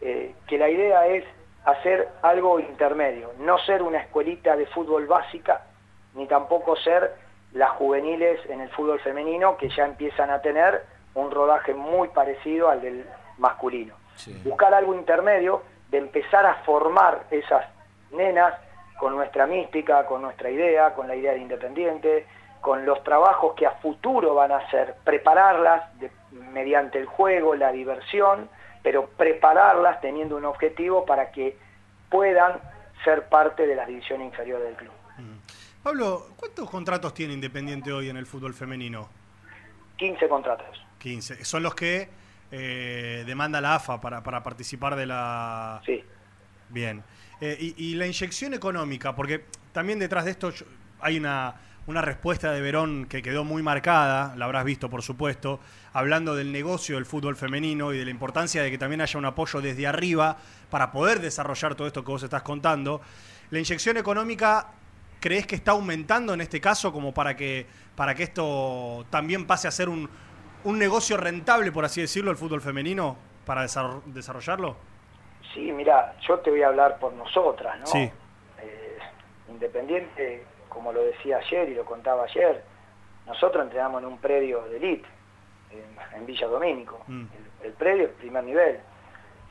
eh, 0.00 0.32
que 0.46 0.56
la 0.56 0.68
idea 0.70 1.06
es 1.08 1.24
hacer 1.64 2.08
algo 2.22 2.60
intermedio, 2.60 3.32
no 3.40 3.58
ser 3.58 3.82
una 3.82 3.98
escuelita 3.98 4.56
de 4.56 4.66
fútbol 4.66 5.06
básica, 5.06 5.62
ni 6.14 6.26
tampoco 6.26 6.76
ser 6.76 7.12
las 7.52 7.70
juveniles 7.72 8.38
en 8.48 8.60
el 8.60 8.70
fútbol 8.70 9.00
femenino 9.00 9.56
que 9.56 9.68
ya 9.70 9.84
empiezan 9.86 10.30
a 10.30 10.40
tener 10.40 10.82
un 11.14 11.30
rodaje 11.32 11.74
muy 11.74 12.08
parecido 12.08 12.68
al 12.70 12.80
del 12.80 13.04
masculino. 13.38 13.94
Buscar 14.44 14.72
algo 14.74 14.94
intermedio, 14.94 15.62
de 15.90 15.98
empezar 15.98 16.44
a 16.46 16.54
formar 16.64 17.24
esas 17.30 17.64
nenas 18.12 18.54
con 18.98 19.14
nuestra 19.14 19.46
mística, 19.46 20.06
con 20.06 20.22
nuestra 20.22 20.50
idea, 20.50 20.94
con 20.94 21.06
la 21.08 21.14
idea 21.16 21.32
de 21.32 21.38
Independiente, 21.38 22.26
con 22.60 22.84
los 22.84 23.02
trabajos 23.04 23.54
que 23.54 23.66
a 23.66 23.72
futuro 23.72 24.34
van 24.34 24.50
a 24.52 24.56
hacer, 24.58 24.96
prepararlas 25.04 25.96
de- 26.00 26.10
mediante 26.32 26.98
el 26.98 27.06
juego, 27.06 27.54
la 27.54 27.70
diversión, 27.72 28.48
pero 28.82 29.06
prepararlas 29.06 30.00
teniendo 30.00 30.36
un 30.36 30.44
objetivo 30.44 31.04
para 31.06 31.30
que 31.30 31.56
puedan 32.10 32.60
ser 33.04 33.28
parte 33.28 33.66
de 33.66 33.76
las 33.76 33.86
divisiones 33.86 34.26
inferiores 34.26 34.66
del 34.66 34.76
club. 34.76 34.92
Pablo, 35.82 36.26
¿cuántos 36.36 36.68
contratos 36.68 37.14
tiene 37.14 37.32
Independiente 37.34 37.92
hoy 37.92 38.10
en 38.10 38.16
el 38.16 38.26
fútbol 38.26 38.52
femenino? 38.52 39.08
15 39.96 40.28
contratos. 40.28 40.84
15. 40.98 41.44
Son 41.44 41.62
los 41.62 41.74
que 41.74 42.08
eh, 42.50 43.24
demanda 43.26 43.60
la 43.60 43.76
AFA 43.76 44.00
para, 44.00 44.22
para 44.22 44.42
participar 44.42 44.96
de 44.96 45.06
la... 45.06 45.80
Sí. 45.84 46.02
Bien. 46.68 47.02
Eh, 47.40 47.56
y, 47.60 47.90
y 47.90 47.94
la 47.94 48.06
inyección 48.06 48.54
económica, 48.54 49.14
porque 49.14 49.44
también 49.72 49.98
detrás 49.98 50.24
de 50.24 50.32
esto 50.32 50.52
hay 51.00 51.18
una, 51.18 51.54
una 51.86 52.02
respuesta 52.02 52.52
de 52.52 52.60
Verón 52.60 53.06
que 53.06 53.22
quedó 53.22 53.44
muy 53.44 53.62
marcada, 53.62 54.34
la 54.36 54.44
habrás 54.44 54.64
visto 54.64 54.90
por 54.90 55.02
supuesto, 55.02 55.60
hablando 55.92 56.34
del 56.34 56.52
negocio 56.52 56.96
del 56.96 57.06
fútbol 57.06 57.36
femenino 57.36 57.94
y 57.94 57.98
de 57.98 58.04
la 58.04 58.10
importancia 58.10 58.62
de 58.62 58.70
que 58.70 58.78
también 58.78 59.00
haya 59.00 59.18
un 59.18 59.24
apoyo 59.24 59.60
desde 59.60 59.86
arriba 59.86 60.36
para 60.70 60.92
poder 60.92 61.20
desarrollar 61.20 61.74
todo 61.74 61.86
esto 61.86 62.04
que 62.04 62.10
vos 62.10 62.22
estás 62.22 62.42
contando. 62.42 63.00
La 63.50 63.58
inyección 63.58 63.96
económica 63.96 64.68
¿Crees 65.20 65.46
que 65.46 65.56
está 65.56 65.72
aumentando 65.72 66.32
en 66.32 66.40
este 66.40 66.60
caso 66.60 66.92
como 66.92 67.12
para 67.12 67.36
que, 67.36 67.66
para 67.96 68.14
que 68.14 68.22
esto 68.22 69.04
también 69.10 69.46
pase 69.46 69.66
a 69.66 69.70
ser 69.72 69.88
un, 69.88 70.08
un 70.64 70.78
negocio 70.78 71.16
rentable, 71.16 71.72
por 71.72 71.84
así 71.84 72.00
decirlo, 72.00 72.30
el 72.30 72.36
fútbol 72.36 72.60
femenino, 72.60 73.16
para 73.46 73.62
desarro- 73.62 74.02
desarrollarlo? 74.06 74.76
Sí, 75.54 75.72
mira, 75.72 76.14
yo 76.26 76.38
te 76.40 76.50
voy 76.50 76.62
a 76.62 76.68
hablar 76.68 76.98
por 76.98 77.12
nosotras, 77.14 77.78
¿no? 77.80 77.86
Sí. 77.86 78.10
Eh, 78.60 78.98
Independiente, 79.48 80.44
como 80.68 80.92
lo 80.92 81.02
decía 81.02 81.38
ayer 81.38 81.68
y 81.70 81.74
lo 81.74 81.84
contaba 81.84 82.24
ayer, 82.24 82.62
nosotros 83.26 83.64
entrenamos 83.64 84.02
en 84.02 84.08
un 84.08 84.18
predio 84.18 84.62
de 84.64 84.76
elite, 84.76 85.08
en, 85.70 86.16
en 86.18 86.26
Villa 86.26 86.46
Domínico. 86.46 87.02
Mm. 87.06 87.22
El, 87.62 87.66
el 87.68 87.72
predio 87.72 88.04
es 88.04 88.10
primer 88.12 88.44
nivel. 88.44 88.78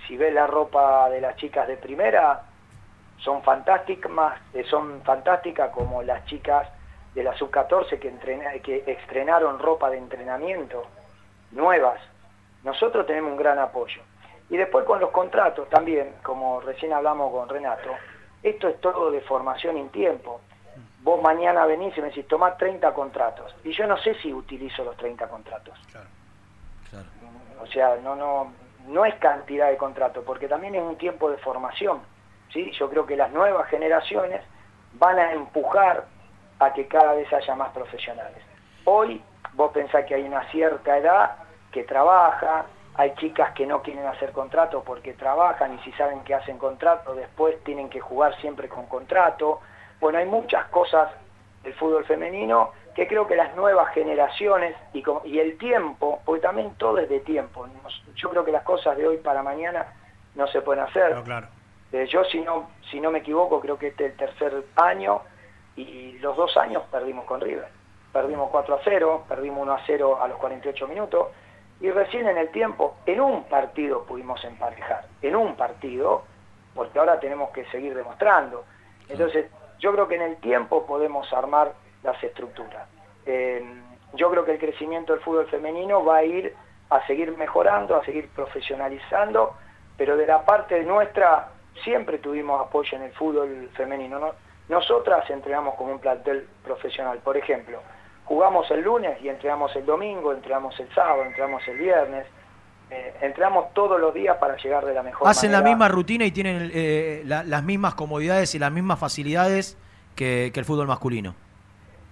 Si 0.07 0.15
ves 0.15 0.33
la 0.33 0.47
ropa 0.47 1.09
de 1.09 1.19
las 1.21 1.35
chicas 1.37 1.67
de 1.67 1.77
primera, 1.77 2.43
son 3.17 3.41
fantásticas, 3.43 4.11
eh, 4.53 4.63
son 4.69 5.01
fantásticas 5.03 5.71
como 5.71 6.03
las 6.03 6.23
chicas 6.25 6.69
de 7.15 7.23
la 7.23 7.35
sub-14 7.35 7.99
que, 7.99 8.09
entrena- 8.09 8.53
que 8.61 8.83
estrenaron 8.85 9.57
ropa 9.59 9.89
de 9.89 9.97
entrenamiento 9.97 10.83
nuevas. 11.51 11.99
Nosotros 12.63 13.05
tenemos 13.05 13.31
un 13.31 13.37
gran 13.37 13.59
apoyo. 13.59 14.01
Y 14.49 14.57
después 14.57 14.85
con 14.85 14.99
los 14.99 15.11
contratos 15.11 15.69
también, 15.69 16.15
como 16.23 16.61
recién 16.61 16.93
hablamos 16.93 17.31
con 17.31 17.49
Renato, 17.49 17.89
esto 18.43 18.67
es 18.69 18.79
todo 18.79 19.11
de 19.11 19.21
formación 19.21 19.77
en 19.77 19.89
tiempo. 19.89 20.41
Vos 21.01 21.21
mañana 21.21 21.65
venís 21.65 21.97
y 21.97 22.01
me 22.01 22.07
decís, 22.07 22.27
tomá 22.27 22.55
30 22.55 22.93
contratos. 22.93 23.55
Y 23.63 23.71
yo 23.71 23.87
no 23.87 23.97
sé 23.97 24.15
si 24.15 24.33
utilizo 24.33 24.83
los 24.83 24.95
30 24.97 25.27
contratos. 25.27 25.77
O 27.59 27.65
sea, 27.67 27.97
no, 28.01 28.15
no, 28.15 28.53
no 28.87 29.05
es 29.05 29.15
cantidad 29.15 29.69
de 29.69 29.77
contratos, 29.77 30.23
porque 30.25 30.47
también 30.47 30.75
es 30.75 30.81
un 30.81 30.97
tiempo 30.97 31.29
de 31.29 31.37
formación. 31.37 31.99
¿sí? 32.53 32.71
Yo 32.71 32.89
creo 32.89 33.05
que 33.05 33.17
las 33.17 33.31
nuevas 33.31 33.67
generaciones 33.69 34.41
van 34.93 35.19
a 35.19 35.33
empujar 35.33 36.05
a 36.59 36.73
que 36.73 36.87
cada 36.87 37.13
vez 37.13 37.31
haya 37.33 37.55
más 37.55 37.71
profesionales. 37.71 38.41
Hoy 38.85 39.21
vos 39.57 39.71
pensás 39.73 40.05
que 40.05 40.15
hay 40.15 40.23
una 40.23 40.49
cierta 40.51 40.97
edad 40.97 41.31
que 41.71 41.83
trabaja, 41.83 42.65
hay 42.95 43.13
chicas 43.15 43.51
que 43.53 43.65
no 43.65 43.81
quieren 43.81 44.05
hacer 44.05 44.31
contrato 44.31 44.83
porque 44.85 45.13
trabajan 45.13 45.73
y 45.73 45.79
si 45.79 45.91
saben 45.93 46.21
que 46.21 46.33
hacen 46.33 46.57
contrato 46.57 47.13
después 47.15 47.61
tienen 47.63 47.89
que 47.89 47.99
jugar 47.99 48.39
siempre 48.39 48.69
con 48.69 48.85
contrato. 48.85 49.59
Bueno, 49.99 50.19
hay 50.19 50.27
muchas 50.27 50.65
cosas 50.67 51.09
del 51.63 51.73
fútbol 51.73 52.05
femenino 52.05 52.71
que 52.95 53.07
creo 53.07 53.27
que 53.27 53.35
las 53.35 53.55
nuevas 53.55 53.93
generaciones 53.93 54.75
y, 54.93 55.03
el 55.39 55.57
tiempo, 55.57 56.21
porque 56.23 56.41
también 56.41 56.73
todo 56.77 56.99
es 56.99 57.09
de 57.09 57.19
tiempo. 57.19 57.67
Yo 58.15 58.29
creo 58.29 58.45
que 58.45 58.51
las 58.51 58.63
cosas 58.63 58.95
de 58.97 59.07
hoy 59.07 59.17
para 59.17 59.43
mañana 59.43 59.85
no 60.35 60.47
se 60.47 60.61
pueden 60.61 60.83
hacer. 60.83 61.21
claro. 61.23 61.47
Eh, 61.91 62.05
yo, 62.07 62.23
si 62.25 62.41
no, 62.41 62.69
si 62.91 62.99
no 62.99 63.11
me 63.11 63.19
equivoco, 63.19 63.61
creo 63.61 63.77
que 63.77 63.87
este 63.87 64.05
es 64.05 64.11
el 64.11 64.17
tercer 64.17 64.63
año 64.75 65.21
y 65.75 66.13
los 66.19 66.35
dos 66.35 66.57
años 66.57 66.83
perdimos 66.91 67.25
con 67.25 67.39
River. 67.39 67.76
Perdimos 68.17 68.49
4 68.49 68.73
a 68.73 68.79
0, 68.83 69.25
perdimos 69.29 69.61
1 69.61 69.73
a 69.73 69.79
0 69.85 70.19
a 70.19 70.27
los 70.27 70.39
48 70.39 70.87
minutos 70.87 71.27
y 71.79 71.91
recién 71.91 72.27
en 72.27 72.39
el 72.39 72.49
tiempo, 72.49 72.95
en 73.05 73.21
un 73.21 73.43
partido 73.43 74.05
pudimos 74.05 74.43
emparejar. 74.43 75.05
En 75.21 75.35
un 75.35 75.55
partido, 75.55 76.23
porque 76.73 76.97
ahora 76.97 77.19
tenemos 77.19 77.51
que 77.51 77.65
seguir 77.65 77.93
demostrando. 77.93 78.65
Entonces, 79.07 79.51
yo 79.77 79.91
creo 79.91 80.07
que 80.07 80.15
en 80.15 80.23
el 80.23 80.37
tiempo 80.37 80.87
podemos 80.87 81.31
armar 81.31 81.73
las 82.01 82.23
estructuras. 82.23 82.89
Eh, 83.27 83.63
yo 84.13 84.31
creo 84.31 84.43
que 84.43 84.53
el 84.53 84.59
crecimiento 84.59 85.13
del 85.13 85.21
fútbol 85.21 85.45
femenino 85.45 86.03
va 86.03 86.17
a 86.17 86.23
ir 86.23 86.55
a 86.89 87.05
seguir 87.05 87.37
mejorando, 87.37 87.97
a 87.97 88.03
seguir 88.03 88.29
profesionalizando, 88.29 89.53
pero 89.95 90.17
de 90.17 90.25
la 90.25 90.43
parte 90.43 90.81
nuestra 90.81 91.49
siempre 91.83 92.17
tuvimos 92.17 92.65
apoyo 92.65 92.97
en 92.97 93.03
el 93.03 93.11
fútbol 93.11 93.69
femenino. 93.75 94.17
¿no? 94.17 94.31
Nosotras 94.69 95.29
entrenamos 95.29 95.75
como 95.75 95.91
un 95.91 95.99
plantel 95.99 96.47
profesional. 96.63 97.19
Por 97.19 97.37
ejemplo, 97.37 97.79
jugamos 98.27 98.69
el 98.71 98.81
lunes 98.81 99.17
y 99.21 99.29
entrenamos 99.29 99.75
el 99.75 99.85
domingo, 99.85 100.31
entrenamos 100.33 100.79
el 100.79 100.93
sábado, 100.93 101.23
entrenamos 101.23 101.67
el 101.67 101.77
viernes. 101.77 102.25
eh, 102.89 103.13
entrenamos 103.21 103.73
todos 103.73 103.99
los 103.99 104.13
días 104.13 104.37
para 104.37 104.55
llegar 104.55 104.85
de 104.85 104.93
la 104.93 105.03
mejor 105.03 105.27
Hacen 105.27 105.51
la 105.51 105.61
misma 105.61 105.89
rutina 105.89 106.23
y 106.23 106.31
tienen 106.31 106.71
eh, 106.73 107.21
la- 107.25 107.43
las 107.43 107.61
mismas 107.61 107.95
comodidades 107.95 108.55
y 108.55 108.59
las 108.59 108.71
mismas 108.71 108.97
facilidades 108.97 109.77
que, 110.15 110.51
que 110.53 110.59
el 110.61 110.65
fútbol 110.65 110.87
masculino. 110.87 111.35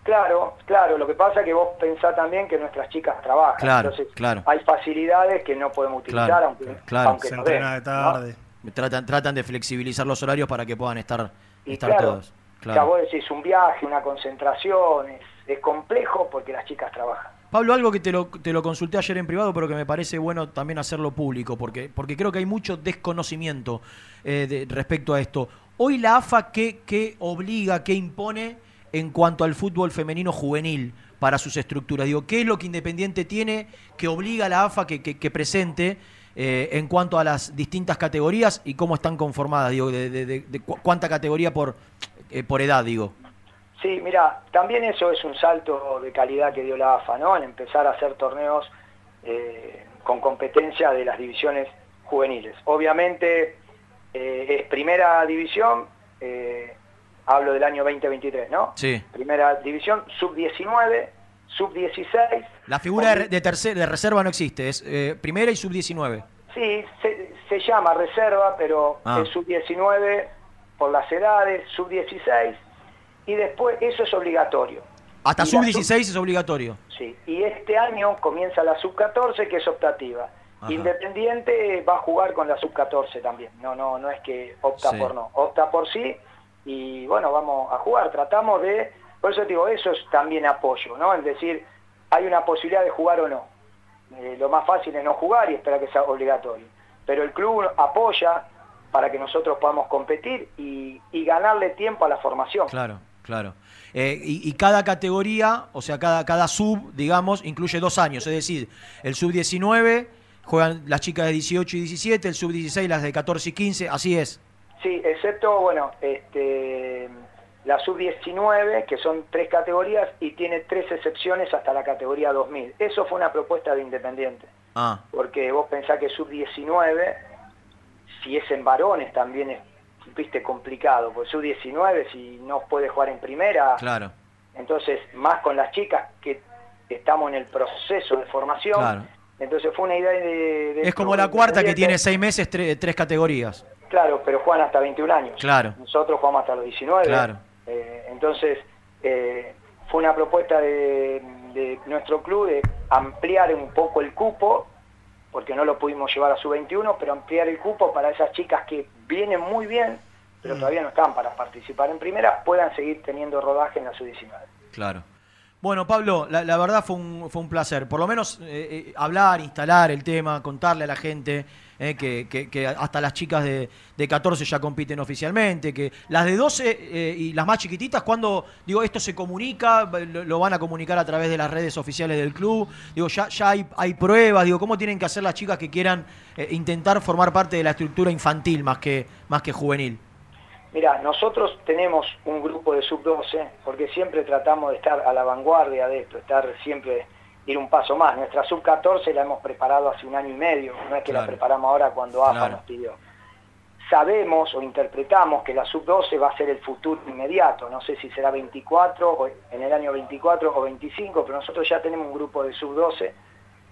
Claro, 0.04 0.56
claro, 0.66 0.98
lo 0.98 1.08
que 1.08 1.14
pasa 1.14 1.40
es 1.40 1.46
que 1.46 1.54
vos 1.54 1.70
pensás 1.80 2.14
también 2.18 2.50
que 2.50 2.58
nuestras 2.58 2.90
chicas 2.90 3.16
trabajan, 3.24 3.56
Claro, 3.62 3.90
entonces 3.90 4.14
claro. 4.16 4.44
hay 4.46 4.60
facilidades 4.60 5.44
que 5.46 5.56
no 5.56 5.72
podemos 5.72 6.02
utilizar, 6.02 6.28
Claro, 6.28 6.46
aunque, 6.48 6.66
claro. 6.86 7.10
aunque 7.12 7.32
nos 7.32 7.46
den, 7.46 7.62
¿no? 7.64 8.72
Tratan, 8.74 9.06
tratan 9.06 9.34
de 9.36 9.44
flexibilizar 9.44 10.06
los 10.06 10.22
horarios 10.24 10.48
para 10.50 10.66
que 10.66 10.76
puedan 10.76 10.98
estar, 10.98 11.32
Y 11.66 11.74
estar 11.74 11.90
claro, 11.92 12.06
todos. 12.12 12.32
O 12.32 12.62
Claro. 12.64 12.74
sea, 12.82 12.84
vos 12.84 13.00
decís 13.00 13.32
un 13.32 13.42
viaje, 13.42 13.86
una 13.86 14.02
concentración, 14.02 15.10
es, 15.10 15.22
es 15.48 15.60
complejo 15.60 16.28
porque 16.32 16.52
las 16.54 16.66
chicas 16.66 16.92
trabajan. 16.92 17.32
Pablo, 17.52 17.74
algo 17.74 17.92
que 17.92 18.00
te 18.00 18.12
lo, 18.12 18.26
te 18.26 18.52
lo 18.52 18.62
consulté 18.62 18.98
ayer 18.98 19.18
en 19.18 19.28
privado, 19.28 19.54
pero 19.54 19.68
que 19.68 19.76
me 19.76 19.86
parece 19.86 20.18
bueno 20.18 20.50
también 20.50 20.78
hacerlo 20.80 21.12
público, 21.12 21.56
porque, 21.58 21.90
porque 21.94 22.18
creo 22.18 22.32
que 22.32 22.40
hay 22.40 22.46
mucho 22.46 22.76
desconocimiento 22.76 23.82
eh, 24.24 24.46
de- 24.50 24.66
respecto 24.74 25.14
a 25.14 25.22
esto. 25.22 25.48
Hoy 25.78 25.98
la 25.98 26.18
AFA, 26.18 26.52
¿qué, 26.52 26.82
qué 26.86 27.16
obliga, 27.20 27.84
qué 27.84 27.94
impone 27.94 28.58
en 28.92 29.12
cuanto 29.12 29.44
al 29.44 29.56
fútbol 29.56 29.92
femenino 29.92 30.32
juvenil 30.32 30.94
para 31.20 31.38
sus 31.38 31.56
estructuras? 31.58 32.08
Digo, 32.08 32.26
¿qué 32.26 32.42
es 32.42 32.46
lo 32.46 32.58
que 32.58 32.66
Independiente 32.66 33.24
tiene 33.26 33.68
que 33.98 34.08
obliga 34.08 34.48
a 34.48 34.50
la 34.50 34.64
AFA 34.66 34.86
que, 34.88 35.02
que- 35.02 35.32
presente 35.32 35.98
eh, 36.36 36.70
en 36.74 36.88
cuanto 36.88 37.18
a 37.20 37.24
las 37.24 37.56
distintas 37.56 37.98
categorías 37.98 38.62
y 38.66 38.74
cómo 38.74 38.96
están 38.96 39.16
conformadas? 39.16 39.72
Digo, 39.72 39.92
de, 39.92 40.10
de- 40.10 40.26
de- 40.26 40.42
de 40.42 40.60
cu- 40.60 40.78
cuánta 40.82 41.08
categoría 41.08 41.54
por, 41.54 41.76
eh, 42.32 42.44
por 42.44 42.62
edad, 42.62 42.84
digo. 42.84 43.14
Sí, 43.86 44.02
mira, 44.04 44.40
también 44.52 44.84
eso 44.84 45.12
es 45.12 45.24
un 45.24 45.36
salto 45.36 46.00
de 46.02 46.12
calidad 46.12 46.52
que 46.56 46.64
dio 46.64 46.76
la 46.76 46.96
AFA, 46.96 47.20
¿no? 47.20 47.38
En 47.38 47.44
empezar 47.44 47.86
a 47.86 47.92
hacer 47.92 48.16
torneos 48.16 48.68
eh, 49.24 49.86
con 50.04 50.20
competencia 50.22 50.90
de 50.90 51.06
las 51.06 51.20
divisiones 51.20 51.68
juveniles. 52.06 52.56
Obviamente 52.66 53.58
eh, 54.12 54.46
es 54.62 54.68
primera 54.70 55.24
división, 55.28 55.86
eh, 56.20 56.74
hablo 57.28 57.54
del 57.54 57.64
año 57.64 57.84
2023, 57.84 58.50
¿no? 58.50 58.74
Sí. 58.76 59.00
Primera 59.14 59.54
división, 59.62 60.04
sub-19, 60.20 61.08
sub-16. 61.50 62.48
La 62.66 62.80
figura 62.80 63.14
de, 63.16 63.28
de, 63.28 63.44
tercer- 63.44 63.76
de 63.76 63.86
reserva 63.86 64.24
no 64.24 64.30
existe, 64.30 64.68
es 64.68 64.82
primera 65.22 65.52
y 65.52 65.56
sub-19. 65.56 66.24
Sí, 66.56 66.84
se, 67.04 67.34
se 67.50 67.60
llama 67.60 67.94
reserva, 67.94 68.56
pero 68.58 69.00
Ah. 69.06 69.20
es 69.22 69.30
sub-19 69.30 70.26
por 70.80 70.90
las 70.90 71.12
edades, 71.12 71.68
sub-16, 71.76 72.56
y 73.26 73.34
después 73.36 73.78
eso 73.82 74.04
es 74.04 74.14
obligatorio. 74.14 74.82
Hasta 75.24 75.44
Y 75.44 75.46
la 75.46 75.52
sub-16 75.52 76.00
es 76.02 76.16
obligatorio. 76.16 76.78
Sí, 76.98 77.16
y 77.26 77.44
este 77.44 77.78
año 77.78 78.16
comienza 78.22 78.64
la 78.64 78.78
sub-14 78.80 79.48
que 79.48 79.58
es 79.58 79.68
optativa. 79.68 80.30
Ajá. 80.62 80.72
Independiente 80.72 81.82
va 81.82 81.96
a 81.96 82.00
jugar 82.00 82.34
con 82.34 82.48
la 82.48 82.58
sub-14 82.58 83.22
también, 83.22 83.52
no, 83.62 83.76
no, 83.76 83.98
no 83.98 84.10
es 84.10 84.20
que 84.22 84.56
opta 84.62 84.90
Sí. 84.92 84.98
por 84.98 85.14
no, 85.14 85.30
opta 85.34 85.70
por 85.70 85.88
sí 85.90 86.16
y 86.66 87.06
bueno, 87.08 87.32
vamos 87.32 87.72
a 87.72 87.78
jugar, 87.80 88.12
tratamos 88.12 88.62
de, 88.62 88.92
por 89.22 89.32
eso 89.32 89.42
te 89.42 89.48
digo, 89.48 89.68
eso 89.68 89.92
es 89.92 90.00
también 90.12 90.46
apoyo, 90.46 90.98
¿no? 90.98 91.14
Es 91.14 91.24
decir, 91.24 91.64
hay 92.10 92.26
una 92.26 92.46
posibilidad 92.46 92.84
de 92.84 92.90
jugar 92.90 93.20
o 93.20 93.28
no. 93.28 93.46
Eh, 94.18 94.38
lo 94.40 94.50
más 94.50 94.66
fácil 94.66 94.96
es 94.96 95.04
no 95.04 95.14
jugar 95.16 95.52
y 95.52 95.56
esperar 95.56 95.80
que 95.80 95.88
sea 95.88 96.04
obligatorio. 96.04 96.66
Pero 97.06 97.24
el 97.24 97.34
club 97.34 97.64
apoya 97.78 98.46
para 98.92 99.12
que 99.12 99.20
nosotros 99.20 99.58
podamos 99.60 99.88
competir 99.88 100.50
y, 100.58 101.02
y 101.12 101.26
ganarle 101.26 101.72
tiempo 101.72 102.06
a 102.06 102.10
la 102.10 102.18
formación. 102.18 102.68
Claro, 102.70 103.00
claro. 103.26 103.56
Eh, 103.94 104.22
y, 104.24 104.48
y 104.48 104.54
cada 104.54 104.84
categoría, 104.84 105.66
o 105.74 105.82
sea, 105.82 105.98
cada, 105.98 106.26
cada 106.26 106.48
sub, 106.48 106.94
digamos, 106.94 107.44
incluye 107.44 107.80
dos 107.80 107.98
años. 107.98 108.28
Es 108.28 108.34
decir, 108.34 108.70
el 109.04 109.16
sub-19 109.16 110.08
juegan 110.44 110.84
las 110.86 111.02
chicas 111.02 111.26
de 111.26 111.32
18 111.32 111.78
y 111.78 111.80
17, 111.82 112.28
el 112.28 112.36
sub-16 112.36 112.88
las 112.88 113.02
de 113.02 113.12
14 113.12 113.50
y 113.50 113.54
15, 113.54 113.90
así 113.90 114.18
es. 114.18 114.40
Sí, 114.84 115.02
excepto, 115.04 115.60
bueno, 115.62 115.92
este, 116.02 117.10
la 117.66 117.80
sub-19, 117.80 118.86
que 118.86 118.98
son 118.98 119.26
tres 119.32 119.50
categorías 119.50 120.08
y 120.20 120.32
tiene 120.32 120.60
tres 120.60 120.92
excepciones 120.92 121.52
hasta 121.54 121.74
la 121.74 121.84
categoría 121.84 122.32
2000. 122.32 122.76
Eso 122.78 123.06
fue 123.06 123.18
una 123.18 123.32
propuesta 123.32 123.74
de 123.74 123.82
Independiente, 123.82 124.46
Ah, 124.76 125.00
porque 125.10 125.52
vos 125.52 125.68
pensás 125.70 126.00
que 126.00 126.10
sub-19, 126.10 127.16
si 128.24 128.38
es 128.38 128.52
en 128.52 128.64
varones 128.64 129.12
también 129.14 129.50
es, 129.52 129.60
viste, 130.16 130.42
complicado, 130.42 131.12
porque 131.14 131.30
sub-19 131.30 132.12
si 132.12 132.40
no 132.44 132.62
puede 132.62 132.88
jugar 132.90 133.10
en 133.10 133.20
primera, 133.20 133.76
claro, 133.78 134.12
entonces 134.56 135.00
más 135.14 135.42
con 135.42 135.56
las 135.56 135.72
chicas 135.72 136.10
que 136.22 136.42
estamos 136.90 137.30
en 137.30 137.36
el 137.36 137.46
proceso 137.46 138.16
de 138.16 138.26
formación, 138.26 138.80
claro. 138.80 139.02
entonces 139.40 139.72
fue 139.76 139.86
una 139.86 139.98
idea 139.98 140.12
de... 140.12 140.74
de 140.76 140.82
Es 140.84 140.94
como 140.96 141.16
la 141.16 141.28
cuarta 141.30 141.64
que 141.64 141.74
tiene 141.74 141.98
seis 141.98 142.18
meses, 142.20 142.50
tre- 142.50 142.78
tres 142.80 142.96
categorías. 142.96 143.66
Claro, 143.90 144.22
pero 144.26 144.40
juegan 144.40 144.66
hasta 144.66 144.80
21 144.80 145.14
años. 145.14 145.40
Claro. 145.40 145.74
Nosotros 145.78 146.20
jugamos 146.20 146.42
hasta 146.42 146.56
los 146.56 146.66
19. 146.66 147.06
Claro. 147.06 147.38
Eh, 147.68 148.08
entonces, 148.10 148.58
eh, 149.04 149.54
fue 149.90 150.02
una 150.02 150.14
propuesta 150.16 150.60
de, 150.60 151.22
de 151.54 151.80
nuestro 151.86 152.22
club 152.24 152.48
de 152.48 152.62
ampliar 152.90 153.54
un 153.54 153.70
poco 153.74 154.02
el 154.02 154.14
cupo, 154.14 154.68
porque 155.32 155.54
no 155.56 155.66
lo 155.66 155.78
pudimos 155.78 156.14
llevar 156.14 156.32
a 156.32 156.38
su 156.38 156.50
21, 156.50 156.98
pero 157.00 157.14
ampliar 157.14 157.48
el 157.48 157.60
cupo 157.60 157.94
para 157.94 158.10
esas 158.10 158.32
chicas 158.32 158.66
que 158.68 158.88
vienen 159.08 159.40
muy 159.40 159.66
bien, 159.68 160.00
pero 160.46 160.58
Mm. 160.58 160.60
todavía 160.60 160.82
no 160.84 160.90
están 160.90 161.16
para 161.16 161.36
participar 161.36 161.90
en 161.90 161.98
primera, 161.98 162.44
puedan 162.44 162.74
seguir 162.76 163.02
teniendo 163.04 163.42
rodaje 163.42 163.80
en 163.80 163.86
la 163.86 163.94
sub-19. 163.98 164.30
Claro. 164.72 165.04
Bueno, 165.60 165.88
Pablo, 165.88 166.28
la, 166.30 166.44
la 166.44 166.56
verdad 166.58 166.86
fue 166.86 166.98
un, 166.98 167.28
fue 167.32 167.42
un 167.42 167.50
placer. 167.50 167.88
Por 167.90 168.00
lo 168.00 168.06
menos 168.06 168.38
eh, 168.44 168.46
eh, 168.90 168.94
hablar, 168.96 169.42
instalar 169.42 169.90
el 169.90 170.04
tema, 170.04 170.44
contarle 170.44 170.84
a 170.84 170.88
la 170.88 170.96
gente 170.96 171.44
eh, 171.80 171.96
que, 171.96 172.28
que- 172.30 172.52
que 172.52 172.68
hasta 172.68 173.02
las 173.02 173.14
chicas 173.14 173.44
de, 173.44 173.68
de 173.98 174.08
14 174.08 174.46
ya 174.46 174.60
compiten 174.60 175.00
oficialmente, 175.00 175.74
que 175.74 175.92
las 176.10 176.26
de 176.26 176.36
12 176.38 176.70
eh, 176.80 177.16
y 177.18 177.34
las 177.34 177.48
más 177.48 177.58
chiquititas, 177.58 178.04
cuando 178.04 178.46
digo 178.68 178.84
esto 178.84 179.00
se 179.00 179.16
comunica, 179.16 179.86
lo, 179.86 180.24
lo 180.24 180.38
van 180.40 180.54
a 180.54 180.60
comunicar 180.60 181.00
a 181.00 181.06
través 181.06 181.30
de 181.32 181.38
las 181.38 181.50
redes 181.50 181.76
oficiales 181.78 182.18
del 182.20 182.32
club. 182.32 182.70
Digo, 182.94 183.08
ya, 183.08 183.28
ya 183.30 183.50
hay, 183.50 183.66
hay 183.76 183.96
pruebas, 183.96 184.46
digo, 184.46 184.60
¿cómo 184.60 184.78
tienen 184.78 185.00
que 185.00 185.06
hacer 185.06 185.24
las 185.24 185.34
chicas 185.34 185.58
que 185.58 185.72
quieran 185.72 186.06
intentar 186.52 187.02
formar 187.02 187.34
parte 187.34 187.58
de 187.58 187.64
la 187.64 187.72
estructura 187.72 188.12
infantil 188.12 188.64
más 188.64 188.78
que, 188.78 189.08
más 189.30 189.42
que 189.42 189.52
juvenil? 189.52 189.98
Mira, 190.76 190.98
nosotros 190.98 191.58
tenemos 191.64 192.06
un 192.26 192.44
grupo 192.44 192.74
de 192.74 192.82
sub-12 192.82 193.48
porque 193.64 193.88
siempre 193.88 194.26
tratamos 194.26 194.72
de 194.72 194.76
estar 194.76 195.00
a 195.08 195.14
la 195.14 195.24
vanguardia 195.24 195.88
de 195.88 196.00
esto, 196.00 196.18
estar 196.18 196.46
siempre, 196.66 197.08
ir 197.46 197.58
un 197.58 197.70
paso 197.70 197.96
más. 197.96 198.18
Nuestra 198.18 198.44
sub-14 198.44 199.14
la 199.14 199.22
hemos 199.22 199.40
preparado 199.40 199.88
hace 199.88 200.06
un 200.06 200.16
año 200.16 200.28
y 200.32 200.38
medio, 200.38 200.74
no 200.90 200.98
es 200.98 201.04
que 201.06 201.14
la 201.14 201.26
preparamos 201.26 201.70
ahora 201.70 201.92
cuando 201.92 202.22
AFA 202.26 202.34
Claro. 202.34 202.52
nos 202.58 202.62
pidió. 202.64 202.92
Sabemos 203.90 204.54
o 204.54 204.62
interpretamos 204.62 205.44
que 205.44 205.54
la 205.54 205.64
sub-12 205.64 206.22
va 206.22 206.28
a 206.28 206.36
ser 206.36 206.50
el 206.50 206.58
futuro 206.60 207.00
inmediato, 207.08 207.70
no 207.70 207.80
sé 207.80 207.96
si 207.96 208.10
será 208.10 208.30
24 208.32 209.10
o 209.10 209.28
en 209.52 209.64
el 209.64 209.72
año 209.72 209.94
24 209.94 210.58
o 210.58 210.62
25, 210.64 211.24
pero 211.24 211.38
nosotros 211.38 211.70
ya 211.70 211.82
tenemos 211.82 212.08
un 212.08 212.14
grupo 212.16 212.44
de 212.44 212.52
sub-12 212.52 213.14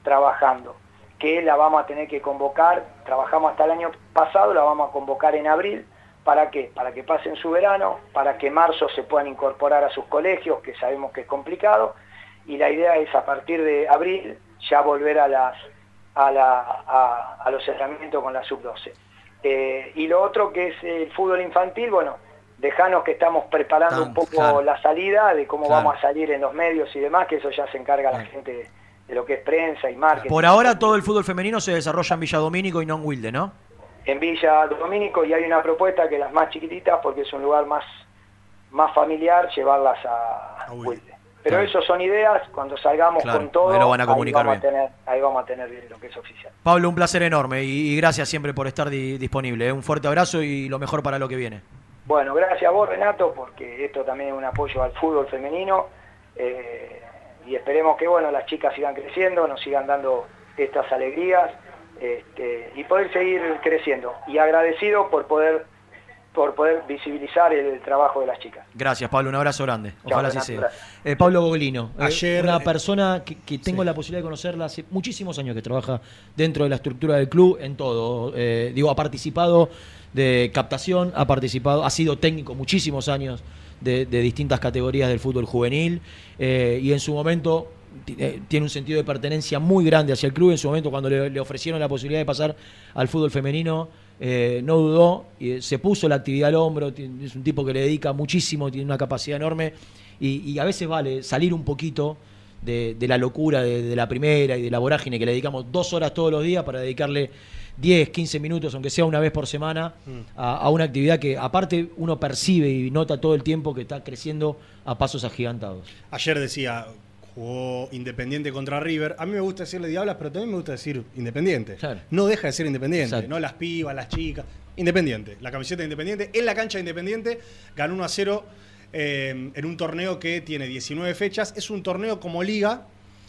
trabajando, 0.03 0.77
que 1.19 1.41
la 1.41 1.57
vamos 1.57 1.83
a 1.83 1.85
tener 1.85 2.07
que 2.07 2.21
convocar, 2.21 2.85
trabajamos 3.03 3.51
hasta 3.51 3.65
el 3.65 3.71
año 3.71 3.91
pasado, 4.13 4.53
la 4.53 4.63
vamos 4.63 4.87
a 4.87 4.93
convocar 4.93 5.35
en 5.35 5.47
abril, 5.47 5.85
¿para 6.23 6.49
qué? 6.51 6.71
Para 6.73 6.91
que 6.93 7.03
pasen 7.03 7.35
su 7.35 7.51
verano, 7.51 7.99
para 8.13 8.37
que 8.37 8.47
en 8.47 8.53
marzo 8.53 8.87
se 8.89 9.03
puedan 9.03 9.27
incorporar 9.27 9.83
a 9.83 9.89
sus 9.89 10.05
colegios, 10.05 10.61
que 10.61 10.73
sabemos 10.75 11.11
que 11.11 11.21
es 11.21 11.27
complicado, 11.27 11.95
y 12.45 12.57
la 12.57 12.69
idea 12.69 12.95
es 12.97 13.13
a 13.15 13.25
partir 13.25 13.63
de 13.63 13.87
abril 13.87 14.37
ya 14.69 14.81
volver 14.81 15.19
a, 15.19 15.27
las, 15.27 15.55
a, 16.15 16.31
la, 16.31 16.59
a, 16.87 17.37
a 17.43 17.51
los 17.51 17.67
entrenamientos 17.67 18.23
con 18.23 18.33
la 18.33 18.43
sub-12. 18.43 18.91
Eh, 19.43 19.91
y 19.95 20.07
lo 20.07 20.21
otro 20.21 20.53
que 20.53 20.69
es 20.69 20.83
el 20.83 21.11
fútbol 21.11 21.41
infantil, 21.41 21.91
bueno, 21.91 22.15
dejanos 22.57 23.03
que 23.03 23.11
estamos 23.11 23.45
preparando 23.51 23.97
Tan- 23.99 24.07
un 24.09 24.13
poco 24.13 24.29
claro. 24.31 24.61
la 24.61 24.81
salida, 24.81 25.33
de 25.33 25.45
cómo 25.45 25.65
Claro. 25.67 25.83
vamos 25.83 25.97
a 25.97 26.01
salir 26.01 26.31
en 26.31 26.39
los 26.41 26.53
medios 26.53 26.95
y 26.95 26.99
demás, 26.99 27.27
que 27.27 27.35
eso 27.37 27.49
ya 27.49 27.69
se 27.71 27.77
encarga 27.77 28.11
la 28.11 28.23
gente 28.25 28.53
de, 28.53 28.69
de 29.07 29.15
lo 29.15 29.25
que 29.25 29.33
es 29.33 29.39
prensa 29.41 29.89
y 29.91 29.95
marketing. 29.97 30.29
Por 30.29 30.45
ahora 30.45 30.79
todo 30.79 30.95
el 30.95 31.01
fútbol 31.01 31.25
femenino 31.25 31.59
se 31.59 31.73
desarrolla 31.73 32.13
en 32.13 32.19
Villa 32.21 32.37
Domínico 32.37 32.81
y 32.81 32.85
no 32.85 32.95
en 32.95 33.05
Wilde, 33.05 33.31
¿no? 33.33 33.51
En 34.05 34.19
Villa 34.19 34.67
Domínico 34.67 35.23
y 35.25 35.33
hay 35.33 35.43
una 35.45 35.61
propuesta 35.61 36.07
que 36.09 36.17
las 36.19 36.31
más 36.33 36.49
chiquititas, 36.49 36.99
porque 37.01 37.21
es 37.21 37.33
un 37.33 37.41
lugar 37.41 37.65
más, 37.65 37.83
más 38.71 38.93
familiar, 38.93 39.49
llevarlas 39.55 39.97
a 40.05 40.67
Wilde. 40.71 41.13
Pero 41.43 41.57
Claro. 41.57 41.67
eso 41.67 41.81
son 41.81 41.99
ideas, 41.99 42.41
cuando 42.53 42.77
salgamos 42.77 43.21
Claro, 43.21 43.37
con 43.39 43.49
todo, 43.49 43.73
ahí 43.73 43.79
lo 43.79 43.89
van 43.89 43.99
a 43.99 44.05
comunicar 44.07 44.45
vamos, 44.45 44.59
a 44.59 44.61
tener, 44.61 44.89
ahí 45.05 45.19
vamos 45.19 45.43
a 45.43 45.45
tener 45.45 45.69
bien 45.69 45.83
lo 45.89 45.99
que 45.99 46.07
es 46.07 46.15
oficial. 46.15 46.53
Pablo, 46.63 46.87
un 46.87 46.95
placer 46.95 47.21
enorme 47.21 47.63
y, 47.63 47.89
y 47.93 47.97
gracias 47.97 48.29
siempre 48.29 48.53
por 48.53 48.65
estar 48.65 48.89
di- 48.89 49.17
disponible. 49.17 49.67
¿eh? 49.67 49.71
Un 49.73 49.83
fuerte 49.83 50.07
abrazo 50.07 50.41
y 50.41 50.69
lo 50.69 50.79
mejor 50.79 51.03
para 51.03 51.19
lo 51.19 51.27
que 51.27 51.35
viene. 51.35 51.59
Bueno, 52.05 52.33
gracias 52.33 52.63
a 52.63 52.69
vos 52.71 52.87
Renato, 52.87 53.33
porque 53.33 53.83
esto 53.83 54.03
también 54.05 54.29
es 54.29 54.35
un 54.35 54.45
apoyo 54.45 54.83
al 54.83 54.93
fútbol 54.93 55.27
femenino 55.27 55.87
eh, 56.37 57.01
y 57.45 57.55
esperemos 57.55 57.97
que 57.97 58.07
bueno 58.07 58.31
las 58.31 58.45
chicas 58.45 58.73
sigan 58.73 58.93
creciendo, 58.95 59.45
nos 59.45 59.59
sigan 59.61 59.85
dando 59.85 60.25
estas 60.55 60.89
alegrías 60.93 61.51
este, 62.03 62.71
y 62.75 62.83
poder 62.83 63.11
seguir 63.13 63.41
creciendo. 63.63 64.13
Y 64.27 64.37
agradecido 64.37 65.09
por 65.09 65.25
poder 65.25 65.65
por 66.33 66.55
poder 66.55 66.81
visibilizar 66.87 67.53
el 67.53 67.79
trabajo 67.81 68.21
de 68.21 68.25
las 68.25 68.39
chicas. 68.39 68.65
Gracias, 68.73 69.07
Pablo. 69.07 69.29
Un 69.29 69.35
abrazo 69.35 69.63
grande. 69.65 69.93
Ojalá 70.03 70.29
así 70.29 70.39
sea. 70.41 70.67
Eh, 71.05 71.15
Pablo 71.15 71.41
Boglino. 71.41 71.91
eh, 71.99 72.05
Ayer, 72.05 72.43
una 72.43 72.57
eh, 72.57 72.61
persona 72.65 73.21
que, 73.23 73.35
que 73.35 73.59
tengo 73.59 73.83
la 73.83 73.93
posibilidad 73.93 74.21
de 74.21 74.23
conocerla 74.23 74.65
hace 74.65 74.83
muchísimos 74.89 75.37
años 75.37 75.55
que 75.55 75.61
trabaja 75.61 76.01
dentro 76.35 76.63
de 76.63 76.71
la 76.71 76.77
estructura 76.77 77.17
del 77.17 77.29
club 77.29 77.59
en 77.61 77.75
todo. 77.77 78.33
Eh, 78.35 78.71
digo, 78.73 78.89
ha 78.89 78.95
participado 78.95 79.69
de 80.13 80.49
captación, 80.51 81.11
ha 81.15 81.27
participado, 81.27 81.85
ha 81.85 81.89
sido 81.91 82.17
técnico 82.17 82.55
muchísimos 82.55 83.09
años 83.09 83.43
de, 83.81 84.07
de 84.07 84.21
distintas 84.21 84.59
categorías 84.59 85.09
del 85.09 85.19
fútbol 85.19 85.45
juvenil 85.45 86.01
eh, 86.39 86.79
y 86.81 86.93
en 86.93 86.99
su 86.99 87.13
momento 87.13 87.67
tiene 88.47 88.63
un 88.63 88.69
sentido 88.69 88.97
de 88.97 89.03
pertenencia 89.03 89.59
muy 89.59 89.85
grande 89.85 90.13
hacia 90.13 90.27
el 90.27 90.33
club. 90.33 90.51
En 90.51 90.57
su 90.57 90.67
momento, 90.67 90.89
cuando 90.91 91.09
le, 91.09 91.29
le 91.29 91.39
ofrecieron 91.39 91.79
la 91.79 91.87
posibilidad 91.87 92.21
de 92.21 92.25
pasar 92.25 92.55
al 92.93 93.07
fútbol 93.07 93.31
femenino, 93.31 93.89
eh, 94.19 94.61
no 94.63 94.77
dudó, 94.77 95.25
y, 95.39 95.51
eh, 95.51 95.61
se 95.61 95.79
puso 95.79 96.07
la 96.07 96.15
actividad 96.15 96.49
al 96.49 96.55
hombro. 96.55 96.89
Es 96.89 97.35
un 97.35 97.43
tipo 97.43 97.65
que 97.65 97.73
le 97.73 97.81
dedica 97.81 98.13
muchísimo, 98.13 98.71
tiene 98.71 98.85
una 98.85 98.97
capacidad 98.97 99.37
enorme 99.37 99.73
y, 100.19 100.51
y 100.51 100.59
a 100.59 100.65
veces 100.65 100.87
vale 100.87 101.23
salir 101.23 101.53
un 101.53 101.63
poquito 101.63 102.17
de, 102.61 102.95
de 102.97 103.07
la 103.07 103.17
locura 103.17 103.61
de, 103.61 103.81
de 103.81 103.95
la 103.95 104.07
primera 104.07 104.57
y 104.57 104.61
de 104.61 104.71
la 104.71 104.79
vorágine 104.79 105.19
que 105.19 105.25
le 105.25 105.31
dedicamos 105.31 105.65
dos 105.71 105.91
horas 105.93 106.13
todos 106.13 106.31
los 106.31 106.43
días 106.43 106.63
para 106.63 106.79
dedicarle 106.79 107.31
10, 107.77 108.09
15 108.09 108.39
minutos, 108.39 108.73
aunque 108.75 108.89
sea 108.89 109.05
una 109.05 109.19
vez 109.19 109.31
por 109.31 109.47
semana, 109.47 109.95
a, 110.37 110.57
a 110.57 110.69
una 110.69 110.85
actividad 110.85 111.19
que 111.19 111.37
aparte 111.37 111.89
uno 111.97 112.19
percibe 112.19 112.69
y 112.69 112.91
nota 112.91 113.19
todo 113.19 113.33
el 113.33 113.43
tiempo 113.43 113.73
que 113.73 113.81
está 113.81 114.03
creciendo 114.03 114.59
a 114.85 114.97
pasos 114.97 115.23
agigantados. 115.23 115.87
Ayer 116.11 116.39
decía, 116.39 116.85
jugó 117.35 117.89
Independiente 117.91 118.51
contra 118.51 118.79
River. 118.79 119.15
A 119.17 119.25
mí 119.25 119.31
me 119.33 119.39
gusta 119.39 119.63
decirle 119.63 119.87
Diablas, 119.87 120.15
pero 120.17 120.31
también 120.31 120.49
me 120.51 120.55
gusta 120.55 120.73
decir 120.73 121.03
Independiente. 121.15 121.77
No 122.11 122.25
deja 122.27 122.47
de 122.47 122.53
ser 122.53 122.65
Independiente, 122.65 123.05
Exacto. 123.15 123.29
no 123.29 123.39
las 123.39 123.53
pibas, 123.53 123.95
las 123.95 124.07
chicas. 124.09 124.45
Independiente, 124.75 125.37
la 125.41 125.51
camiseta 125.51 125.79
de 125.79 125.85
Independiente. 125.85 126.29
En 126.33 126.45
la 126.45 126.55
cancha 126.55 126.77
de 126.77 126.81
Independiente 126.81 127.39
ganó 127.75 127.93
1 127.93 128.03
a 128.03 128.09
0 128.09 128.45
eh, 128.91 129.51
en 129.53 129.65
un 129.65 129.77
torneo 129.77 130.19
que 130.19 130.41
tiene 130.41 130.67
19 130.67 131.13
fechas. 131.15 131.53
Es 131.57 131.69
un 131.69 131.83
torneo 131.83 132.19
como 132.19 132.43
liga, 132.43 132.87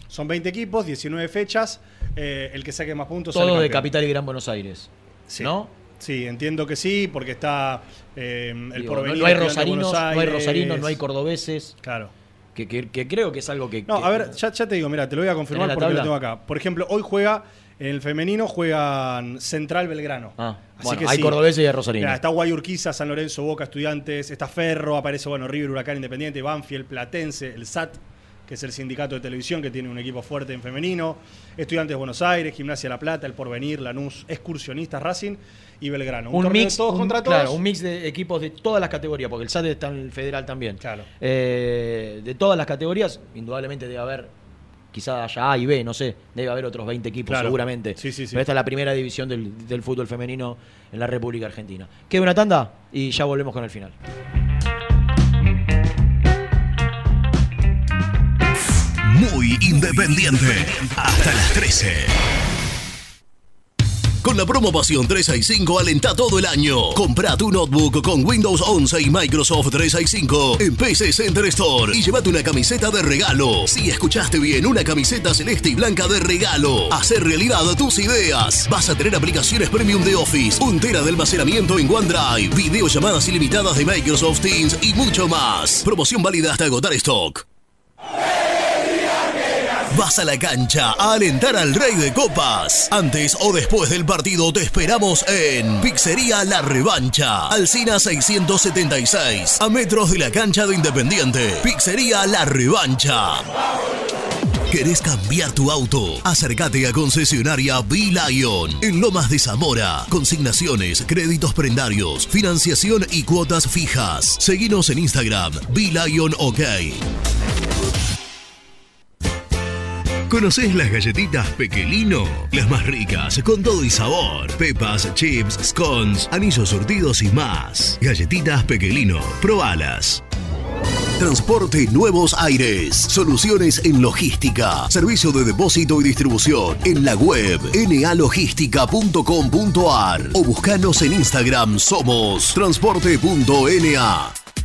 son 0.09 0.29
20 0.29 0.49
equipos, 0.49 0.87
19 0.87 1.29
fechas. 1.29 1.81
eh, 2.17 2.51
el 2.55 2.63
que 2.63 2.73
saque 2.73 2.95
más 2.95 3.09
puntos 3.09 3.35
sale 3.35 3.47
Todo 3.49 3.61
de. 3.61 3.71
Capital 3.71 4.05
y 4.05 4.09
Gran 4.09 4.25
Buenos 4.25 4.49
Aires. 4.49 4.89
Sí. 5.27 5.43
¿No? 5.43 5.69
Sí, 5.99 6.27
entiendo 6.27 6.67
que 6.67 6.77
sí, 6.77 7.09
porque 7.11 7.31
está 7.33 7.83
eh, 8.15 8.51
el 8.55 8.83
Digo, 8.83 8.95
porvenir. 8.95 9.17
no, 9.17 9.23
no 9.23 9.27
hay 9.27 9.35
rosarinos, 9.35 9.93
no 9.93 10.21
hay 10.21 10.27
rosarinos, 10.27 10.79
no 10.79 10.87
hay 10.87 10.97
cordobeses. 10.97 11.77
Claro. 11.81 12.11
Que, 12.55 12.69
que- 12.69 12.89
que 12.89 13.09
creo 13.09 13.33
que 13.33 13.41
es 13.41 13.49
algo 13.51 13.69
que. 13.69 13.83
No, 13.83 13.99
que- 13.99 14.05
a 14.05 14.09
ver, 14.11 14.31
ya, 14.33 14.53
ya 14.53 14.67
te 14.69 14.77
digo, 14.77 14.89
mira, 14.89 15.09
te 15.09 15.17
lo 15.17 15.23
voy 15.23 15.29
a 15.29 15.35
confirmar 15.35 15.69
¿Tenés 15.69 15.81
la 15.81 15.87
porque 15.87 15.95
lo 15.99 16.03
tengo 16.03 16.15
acá. 16.15 16.47
Por 16.47 16.57
ejemplo, 16.57 16.87
hoy 16.89 17.03
juega, 17.05 17.43
en 17.81 17.89
el 17.89 18.01
femenino 18.01 18.47
juegan 18.47 19.41
Central 19.41 19.89
Belgrano. 19.89 20.33
Ah, 20.39 20.57
Así 20.79 20.85
bueno, 20.87 21.01
que 21.01 21.07
hay 21.09 21.17
sí. 21.17 21.23
cordobeses 21.23 21.63
y 21.65 21.67
hay 21.67 21.73
rosarinos. 21.73 22.13
Está 22.15 22.29
Guayurquiza, 22.29 22.93
San 22.93 23.09
Lorenzo, 23.09 23.43
Boca, 23.43 23.65
Estudiantes, 23.65 24.31
está 24.31 24.47
Ferro, 24.47 24.97
aparece, 24.97 25.29
bueno, 25.29 25.49
River, 25.49 25.71
Huracán, 25.71 25.97
Independiente, 25.97 26.41
Banfield, 26.43 26.87
Platense, 26.87 27.53
el 27.55 27.67
SAT, 27.67 27.97
que 28.47 28.55
es 28.55 28.63
el 28.63 28.71
sindicato 28.73 29.15
de 29.17 29.21
televisión 29.21 29.61
que 29.63 29.71
tiene 29.71 29.89
un 29.89 29.99
equipo 29.99 30.23
fuerte 30.23 30.53
en 30.53 30.61
femenino, 30.63 31.17
Estudiantes 31.57 31.91
de 31.91 31.97
Buenos 31.97 32.23
Aires, 32.23 32.55
Gimnasia 32.55 32.89
La 32.91 32.99
Plata, 32.99 33.27
El 33.27 33.33
Porvenir, 33.33 33.81
Lanús, 33.81 34.25
Excursionistas, 34.29 35.03
Racing 35.03 35.37
y 35.81 35.91
Belgrano. 35.91 36.31
un 36.31 36.51
mix, 36.53 36.77
todos 36.77 36.93
un- 36.95 36.99
contra 37.01 37.23
todos. 37.23 37.37
claro, 37.37 37.53
un 37.53 37.63
mix 37.63 37.81
de 37.81 38.07
equipos 38.09 38.41
de 38.41 38.51
todas 38.51 38.81
las 38.81 38.89
categorías, 38.91 39.29
porque 39.31 39.45
el 39.45 39.51
SAT 39.51 39.67
está 39.67 39.89
en 39.89 39.99
el 39.99 40.13
federal 40.13 40.45
también. 40.47 40.77
Claro. 40.77 41.03
Eh, 41.21 42.21
de 42.25 42.35
todas 42.35 42.57
las 42.57 42.67
categorías, 42.67 43.21
indudablemente 43.35 43.87
debe 43.87 43.99
haber, 44.01 44.29
quizá 44.93 45.25
haya 45.25 45.51
A 45.53 45.59
y 45.59 45.67
B, 45.67 45.83
no 45.85 45.93
sé, 45.93 46.15
debe 46.35 46.49
haber 46.51 46.65
otros 46.65 46.87
20 46.87 47.09
equipos 47.09 47.31
Claro. 47.31 47.49
seguramente. 47.49 47.95
Sí, 47.97 48.13
sí, 48.13 48.27
sí. 48.27 48.31
Pero 48.33 48.41
esta 48.43 48.53
es 48.53 48.57
la 48.57 48.65
primera 48.65 48.93
división 48.93 49.29
del, 49.29 49.67
del 49.67 49.83
fútbol 49.83 50.07
femenino 50.07 50.57
en 50.93 50.99
la 51.01 51.07
República 51.07 51.47
Argentina. 51.47 51.89
Queda 52.09 52.23
una 52.23 52.35
tanda 52.35 52.73
y 52.93 53.11
ya 53.11 53.25
volvemos 53.25 53.53
con 53.53 53.65
el 53.65 53.71
final. 53.71 53.93
Muy 59.33 59.59
independiente. 59.63 60.67
Hasta 60.97 61.33
las 61.33 61.53
13. 61.53 62.07
Con 64.25 64.39
la 64.39 64.47
promo 64.47 64.73
Pasión 64.73 65.07
365 65.07 65.79
alenta 65.79 66.17
todo 66.17 66.39
el 66.39 66.47
año. 66.47 66.95
Compra 66.95 67.37
tu 67.37 67.51
notebook 67.53 68.03
con 68.03 68.25
Windows 68.25 68.63
11 68.63 69.03
y 69.03 69.11
Microsoft 69.11 69.69
365 69.69 70.61
en 70.61 70.75
PC 70.77 71.13
Center 71.13 71.45
Store 71.45 71.95
y 71.95 72.01
llévate 72.01 72.31
una 72.31 72.43
camiseta 72.43 72.91
de 72.91 73.03
regalo. 73.03 73.67
Si 73.67 73.91
escuchaste 73.91 74.39
bien, 74.39 74.65
una 74.65 74.83
camiseta 74.83 75.35
celeste 75.35 75.69
y 75.69 75.75
blanca 75.75 76.09
de 76.09 76.21
regalo. 76.21 76.91
Hacer 76.91 77.23
realidad 77.23 77.61
tus 77.77 77.99
ideas. 77.99 78.67
Vas 78.71 78.89
a 78.89 78.95
tener 78.95 79.15
aplicaciones 79.15 79.69
premium 79.69 80.03
de 80.03 80.15
Office, 80.15 80.59
un 80.65 80.81
tera 80.81 81.03
de 81.03 81.11
almacenamiento 81.11 81.79
en 81.79 81.95
OneDrive, 81.95 82.57
videollamadas 82.57 83.29
ilimitadas 83.29 83.77
de 83.77 83.85
Microsoft 83.85 84.41
Teams 84.41 84.79
y 84.81 84.95
mucho 84.95 85.29
más. 85.29 85.83
Promoción 85.85 86.23
válida 86.23 86.53
hasta 86.53 86.65
agotar 86.65 86.95
stock. 86.95 87.47
Vas 89.97 90.19
a 90.19 90.25
la 90.25 90.37
cancha 90.37 90.93
a 90.99 91.13
alentar 91.13 91.57
al 91.57 91.73
Rey 91.73 91.95
de 91.95 92.13
Copas. 92.13 92.89
Antes 92.91 93.37
o 93.39 93.53
después 93.53 93.91
del 93.91 94.05
partido 94.05 94.53
te 94.53 94.61
esperamos 94.61 95.25
en 95.29 95.81
Pizzería 95.81 96.45
La 96.45 96.63
Revancha. 96.63 97.47
Alcina 97.47 98.01
676. 98.01 99.59
A 99.61 99.69
metros 99.69 100.11
de 100.11 100.19
la 100.19 100.33
cancha 100.33 100.67
de 100.67 100.75
Independiente. 100.75 101.61
Pizzería 101.63 102.27
La 102.27 102.45
Revancha. 102.45 103.35
¿Querés 104.73 105.01
cambiar 105.01 105.53
tu 105.53 105.71
auto? 105.71 106.19
Acércate 106.25 106.89
a 106.89 106.93
concesionaria 106.93 107.81
B-Lion 107.81 108.77
en 108.83 109.01
Lomas 109.01 109.31
de 109.31 109.39
Zamora. 109.39 110.05
Consignaciones, 110.09 111.05
créditos 111.07 111.55
prendarios, 111.55 112.27
financiación 112.27 113.07
y 113.13 113.23
cuotas 113.23 113.69
fijas. 113.69 114.39
Seguinos 114.41 114.91
en 114.91 114.99
Instagram, 114.99 115.53
B-Lion 115.71 116.35
OK. 116.39 116.61
¿Conocés 120.29 120.75
las 120.75 120.91
galletitas 120.91 121.49
Pequelino? 121.51 122.25
Las 122.53 122.69
más 122.69 122.85
ricas, 122.87 123.41
con 123.43 123.63
todo 123.63 123.85
y 123.85 123.91
sabor. 123.91 124.51
Pepas, 124.57 125.13
chips, 125.15 125.59
scones, 125.63 126.29
anillos 126.33 126.71
surtidos 126.71 127.23
y 127.23 127.29
más. 127.29 127.99
Galletitas 128.01 128.65
Pequelino, 128.65 129.21
probalas. 129.41 130.25
Transporte 131.19 131.87
Nuevos 131.93 132.35
Aires. 132.37 132.97
Soluciones 132.97 133.81
en 133.85 134.03
logística. 134.03 134.91
Servicio 134.91 135.31
de 135.33 135.45
depósito 135.45 136.01
y 136.01 136.05
distribución. 136.05 136.77
En 136.85 137.05
la 137.05 137.15
web 137.15 137.61
nalogística.com.ar 137.73 140.31
o 140.33 140.45
buscanos 140.45 141.03
en 141.03 141.13
Instagram. 141.15 141.79
Somos 141.79 142.53
transporte.na. 142.53 144.44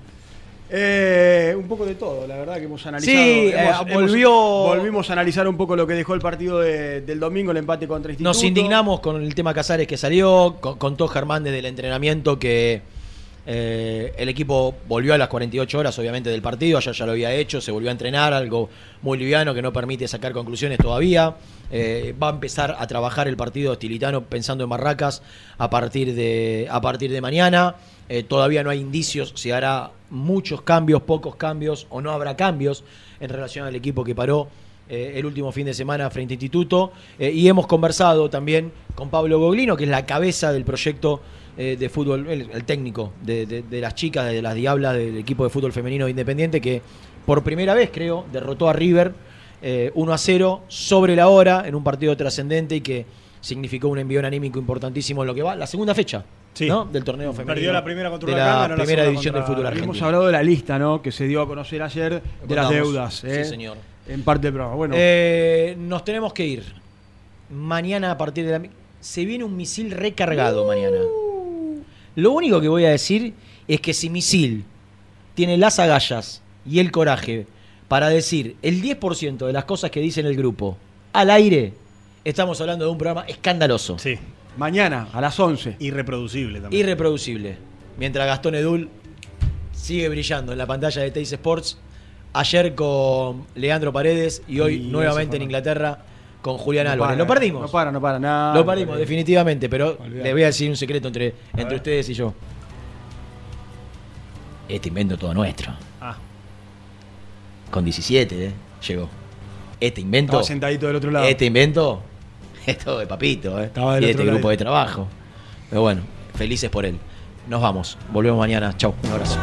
eh, 0.71 1.55
un 1.57 1.69
poco 1.69 1.87
de 1.87 1.95
todo, 1.95 2.27
la 2.27 2.37
verdad 2.37 2.57
que 2.57 2.65
hemos 2.65 2.85
analizado. 2.87 3.17
Sí, 3.17 3.51
hemos- 3.55 3.55
eh, 3.55 3.85
hemos- 3.89 3.95
volvió- 3.95 4.31
volvimos 4.33 5.09
a 5.11 5.13
analizar 5.13 5.47
un 5.47 5.57
poco 5.57 5.77
lo 5.77 5.87
que 5.87 5.95
dejó 5.95 6.15
el 6.15 6.21
partido 6.21 6.61
de- 6.61 7.01
del 7.03 7.21
domingo, 7.21 7.53
el 7.53 7.59
empate 7.59 7.87
contra 7.87 8.11
Instituto. 8.11 8.29
Nos 8.29 8.43
indignamos 8.43 9.01
con 9.01 9.23
el 9.23 9.35
tema 9.35 9.55
Casares 9.55 9.87
que 9.87 9.97
salió, 9.97 10.57
con- 10.61 10.77
contó 10.79 11.07
Germán 11.09 11.45
desde 11.45 11.61
el 11.61 11.67
entrenamiento 11.67 12.39
que 12.39 12.83
eh, 13.49 14.13
el 14.19 14.29
equipo 14.29 14.75
volvió 14.89 15.15
a 15.15 15.19
las 15.19 15.29
48 15.29 15.79
horas 15.79 15.97
obviamente 16.01 16.31
del 16.31 16.43
partido, 16.43 16.79
ayer 16.79 16.93
ya 16.93 17.07
lo 17.07 17.13
había 17.13 17.33
hecho, 17.33 17.61
se 17.61 17.71
volvió 17.71 17.91
a 17.91 17.93
entrenar, 17.93 18.33
algo 18.33 18.69
muy 19.03 19.19
liviano 19.19 19.55
que 19.55 19.63
no 19.63 19.73
permite 19.73 20.09
sacar 20.09 20.33
conclusiones 20.33 20.79
todavía. 20.79 21.37
Va 22.21 22.27
a 22.29 22.31
empezar 22.31 22.75
a 22.77 22.87
trabajar 22.89 23.29
el 23.29 23.37
partido 23.37 23.73
estilitano 23.75 24.23
pensando 24.25 24.65
en 24.65 24.71
Barracas 24.71 25.23
a 25.59 25.71
partir 25.71 26.15
de, 26.17 26.67
a 26.69 26.81
partir 26.81 27.13
de 27.13 27.21
mañana. 27.21 27.77
Todavía 28.27 28.65
no 28.65 28.71
hay 28.71 28.81
indicios 28.81 29.33
si 29.37 29.53
hará 29.53 29.91
muchos 30.11 30.63
cambios, 30.63 31.03
pocos 31.03 31.37
cambios 31.37 31.87
o 31.91 32.01
no 32.01 32.11
habrá 32.11 32.37
cambios 32.37 32.85
en 33.21 33.29
relación 33.29 33.67
al 33.67 33.75
equipo 33.75 34.05
que 34.05 34.15
paró 34.15 34.49
eh, 34.89 35.15
el 35.17 35.27
último 35.27 35.51
fin 35.53 35.67
de 35.67 35.75
semana 35.75 36.09
frente 36.11 36.33
a 36.33 36.37
Instituto. 36.37 36.93
eh, 37.19 37.31
y 37.31 37.49
hemos 37.49 37.67
conversado 37.67 38.31
también 38.31 38.73
con 38.95 39.11
Pablo 39.11 39.39
Goglino, 39.39 39.77
que 39.77 39.85
es 39.85 39.91
la 39.91 40.07
cabeza 40.07 40.53
del 40.53 40.65
proyecto 40.65 41.21
eh, 41.59 41.77
de 41.79 41.89
fútbol, 41.89 42.29
el, 42.29 42.65
técnico 42.65 43.15
de, 43.23 43.65
las 43.71 43.95
chicas, 43.95 44.31
de 44.31 44.43
las 44.43 44.55
diablas 44.55 44.95
del 44.95 45.17
equipo 45.17 45.43
de 45.43 45.49
fútbol 45.49 45.73
femenino 45.73 46.07
independiente, 46.07 46.61
que 46.61 46.83
por 47.25 47.43
primera 47.43 47.73
vez, 47.73 47.91
creo, 47.91 48.27
derrotó 48.31 48.69
a 48.69 48.75
River 48.75 49.15
eh, 49.63 49.91
1 49.95 50.13
a 50.13 50.19
0 50.19 50.65
sobre 50.69 51.17
la 51.17 51.29
hora 51.29 51.67
en 51.67 51.75
un 51.75 51.83
partido 51.83 52.15
trascendente 52.15 52.77
y 52.77 52.83
que 52.83 53.07
significó 53.41 53.89
un 53.89 53.99
envío 53.99 54.21
anímico 54.25 54.59
importantísimo 54.59 55.23
en 55.23 55.29
lo 55.29 55.35
que 55.35 55.43
va 55.43 55.57
la 55.57 55.67
segunda 55.67 55.95
fecha 55.95 56.27
Sí. 56.57 56.67
¿no? 56.69 56.87
del 56.87 57.05
torneo 57.05 57.33
femenino. 57.35 57.55
Perdió 57.55 57.73
la 57.73 57.85
primera 57.85 58.09
contra 58.11 58.31
de 58.31 58.37
la 58.71 58.75
primera 58.77 59.05
división 59.05 59.35
del 59.35 59.45
fútbol 59.45 59.67
Hemos 59.67 59.73
argentino. 59.73 60.07
hablado 60.07 60.27
de 60.27 60.33
la 60.33 60.43
lista, 60.43 60.79
¿no? 60.79 61.03
Que 61.03 61.13
se 61.13 61.27
dio 61.27 61.43
a 61.43 61.47
conocer 61.47 61.83
ayer 61.83 62.23
de 62.49 62.55
las 62.55 62.71
deudas. 62.71 63.23
¿eh? 63.25 63.45
Sí, 63.45 63.51
señor. 63.51 63.77
En 64.09 64.23
parte 64.23 64.47
del 64.47 64.55
programa. 64.55 64.75
Bueno, 64.75 64.95
Eh, 64.97 65.77
nos 65.79 66.03
tenemos 66.03 66.33
que 66.33 66.47
ir. 66.47 66.65
Mañana 67.51 68.13
a 68.13 68.17
partir 68.19 68.47
de 68.47 68.59
la... 68.59 68.63
Se 69.01 69.27
viene 69.27 69.45
un 69.45 69.55
misil 69.55 69.91
recargado 69.91 70.67
mañana. 70.67 70.97
Lo 72.15 72.33
único 72.33 72.61
que 72.63 72.69
voy 72.69 72.87
a 72.87 72.91
decir 72.91 73.35
es 73.69 73.81
que 73.83 73.93
si 73.93 74.09
misil 74.09 74.65
tiene 75.35 75.59
las 75.59 75.79
agallas 75.79 76.41
y 76.65 76.79
el 76.79 76.91
coraje 76.91 77.47
para 77.89 78.09
decir 78.09 78.57
el 78.63 78.83
10% 78.83 79.47
de 79.47 79.53
las 79.53 79.65
cosas 79.67 79.91
que 79.91 80.01
dice 80.01 80.21
en 80.21 80.27
el 80.27 80.37
grupo 80.37 80.79
al 81.13 81.31
aire, 81.31 81.75
estamos 82.25 82.59
hablando 82.61 82.87
de 82.87 82.91
un 82.91 82.99
programa 82.99 83.27
escandaloso. 83.29 83.99
Sí. 83.99 84.19
Mañana 84.57 85.09
a 85.13 85.21
las 85.21 85.39
11. 85.39 85.77
Irreproducible 85.81 86.61
también. 86.61 86.81
Irreproducible. 86.83 87.57
Mientras 87.99 88.27
Gastón 88.27 88.55
Edul 88.55 88.89
sigue 89.73 90.09
brillando 90.09 90.53
en 90.53 90.59
la 90.59 90.67
pantalla 90.67 91.03
de 91.03 91.11
Teis 91.11 91.33
Sports. 91.33 91.79
Ayer 92.33 92.75
con 92.75 93.47
Leandro 93.55 93.93
Paredes 93.93 94.43
y 94.47 94.61
hoy 94.61 94.75
Y 94.75 94.79
nuevamente 94.89 95.37
en 95.37 95.43
Inglaterra 95.43 96.01
con 96.43 96.59
Julián 96.59 96.85
No 96.85 96.93
Álvarez. 96.93 97.13
para, 97.15 97.25
Lo 97.25 97.27
perdimos. 97.27 97.63
No 97.63 97.69
para, 97.69 97.91
no 97.91 98.01
para 98.01 98.19
nada. 98.19 98.55
Lo 98.55 98.65
perdimos, 98.67 98.99
definitivamente, 98.99 99.69
pero 99.69 99.97
Olvidate. 99.99 100.23
les 100.23 100.33
voy 100.33 100.43
a 100.43 100.47
decir 100.47 100.69
un 100.69 100.77
secreto 100.77 101.09
entre, 101.09 101.35
entre 101.53 101.65
ver. 101.65 101.75
ustedes 101.77 102.09
y 102.11 102.15
yo. 102.15 102.35
Este 104.69 104.89
invento 104.89 105.17
todo 105.17 105.33
nuestro. 105.33 105.73
Ah. 106.01 106.17
Con 107.71 107.85
17, 107.85 108.47
¿eh? 108.47 108.53
Llegó. 108.87 109.09
Este 109.81 110.01
invento. 110.01 110.33
Estaba 110.33 110.45
sentadito 110.45 110.87
del 110.87 110.97
otro 110.97 111.11
lado. 111.11 111.25
Este 111.27 111.47
invento. 111.47 112.03
Esto 112.73 112.99
de 112.99 113.07
papito, 113.07 113.61
¿eh? 113.61 113.67
Estaba 113.67 113.95
del 113.95 114.05
y 114.05 114.11
otro 114.11 114.23
este 114.23 114.33
grupo 114.33 114.51
de 114.51 114.57
trabajo. 114.57 115.07
Pero 115.71 115.83
bueno, 115.83 116.03
felices 116.35 116.69
por 116.69 116.85
él. 116.85 116.99
Nos 117.49 117.63
vamos. 117.63 117.97
Volvemos 118.13 118.39
mañana. 118.41 118.77
Chau. 118.77 118.95
Un 119.05 119.11
abrazo. 119.11 119.39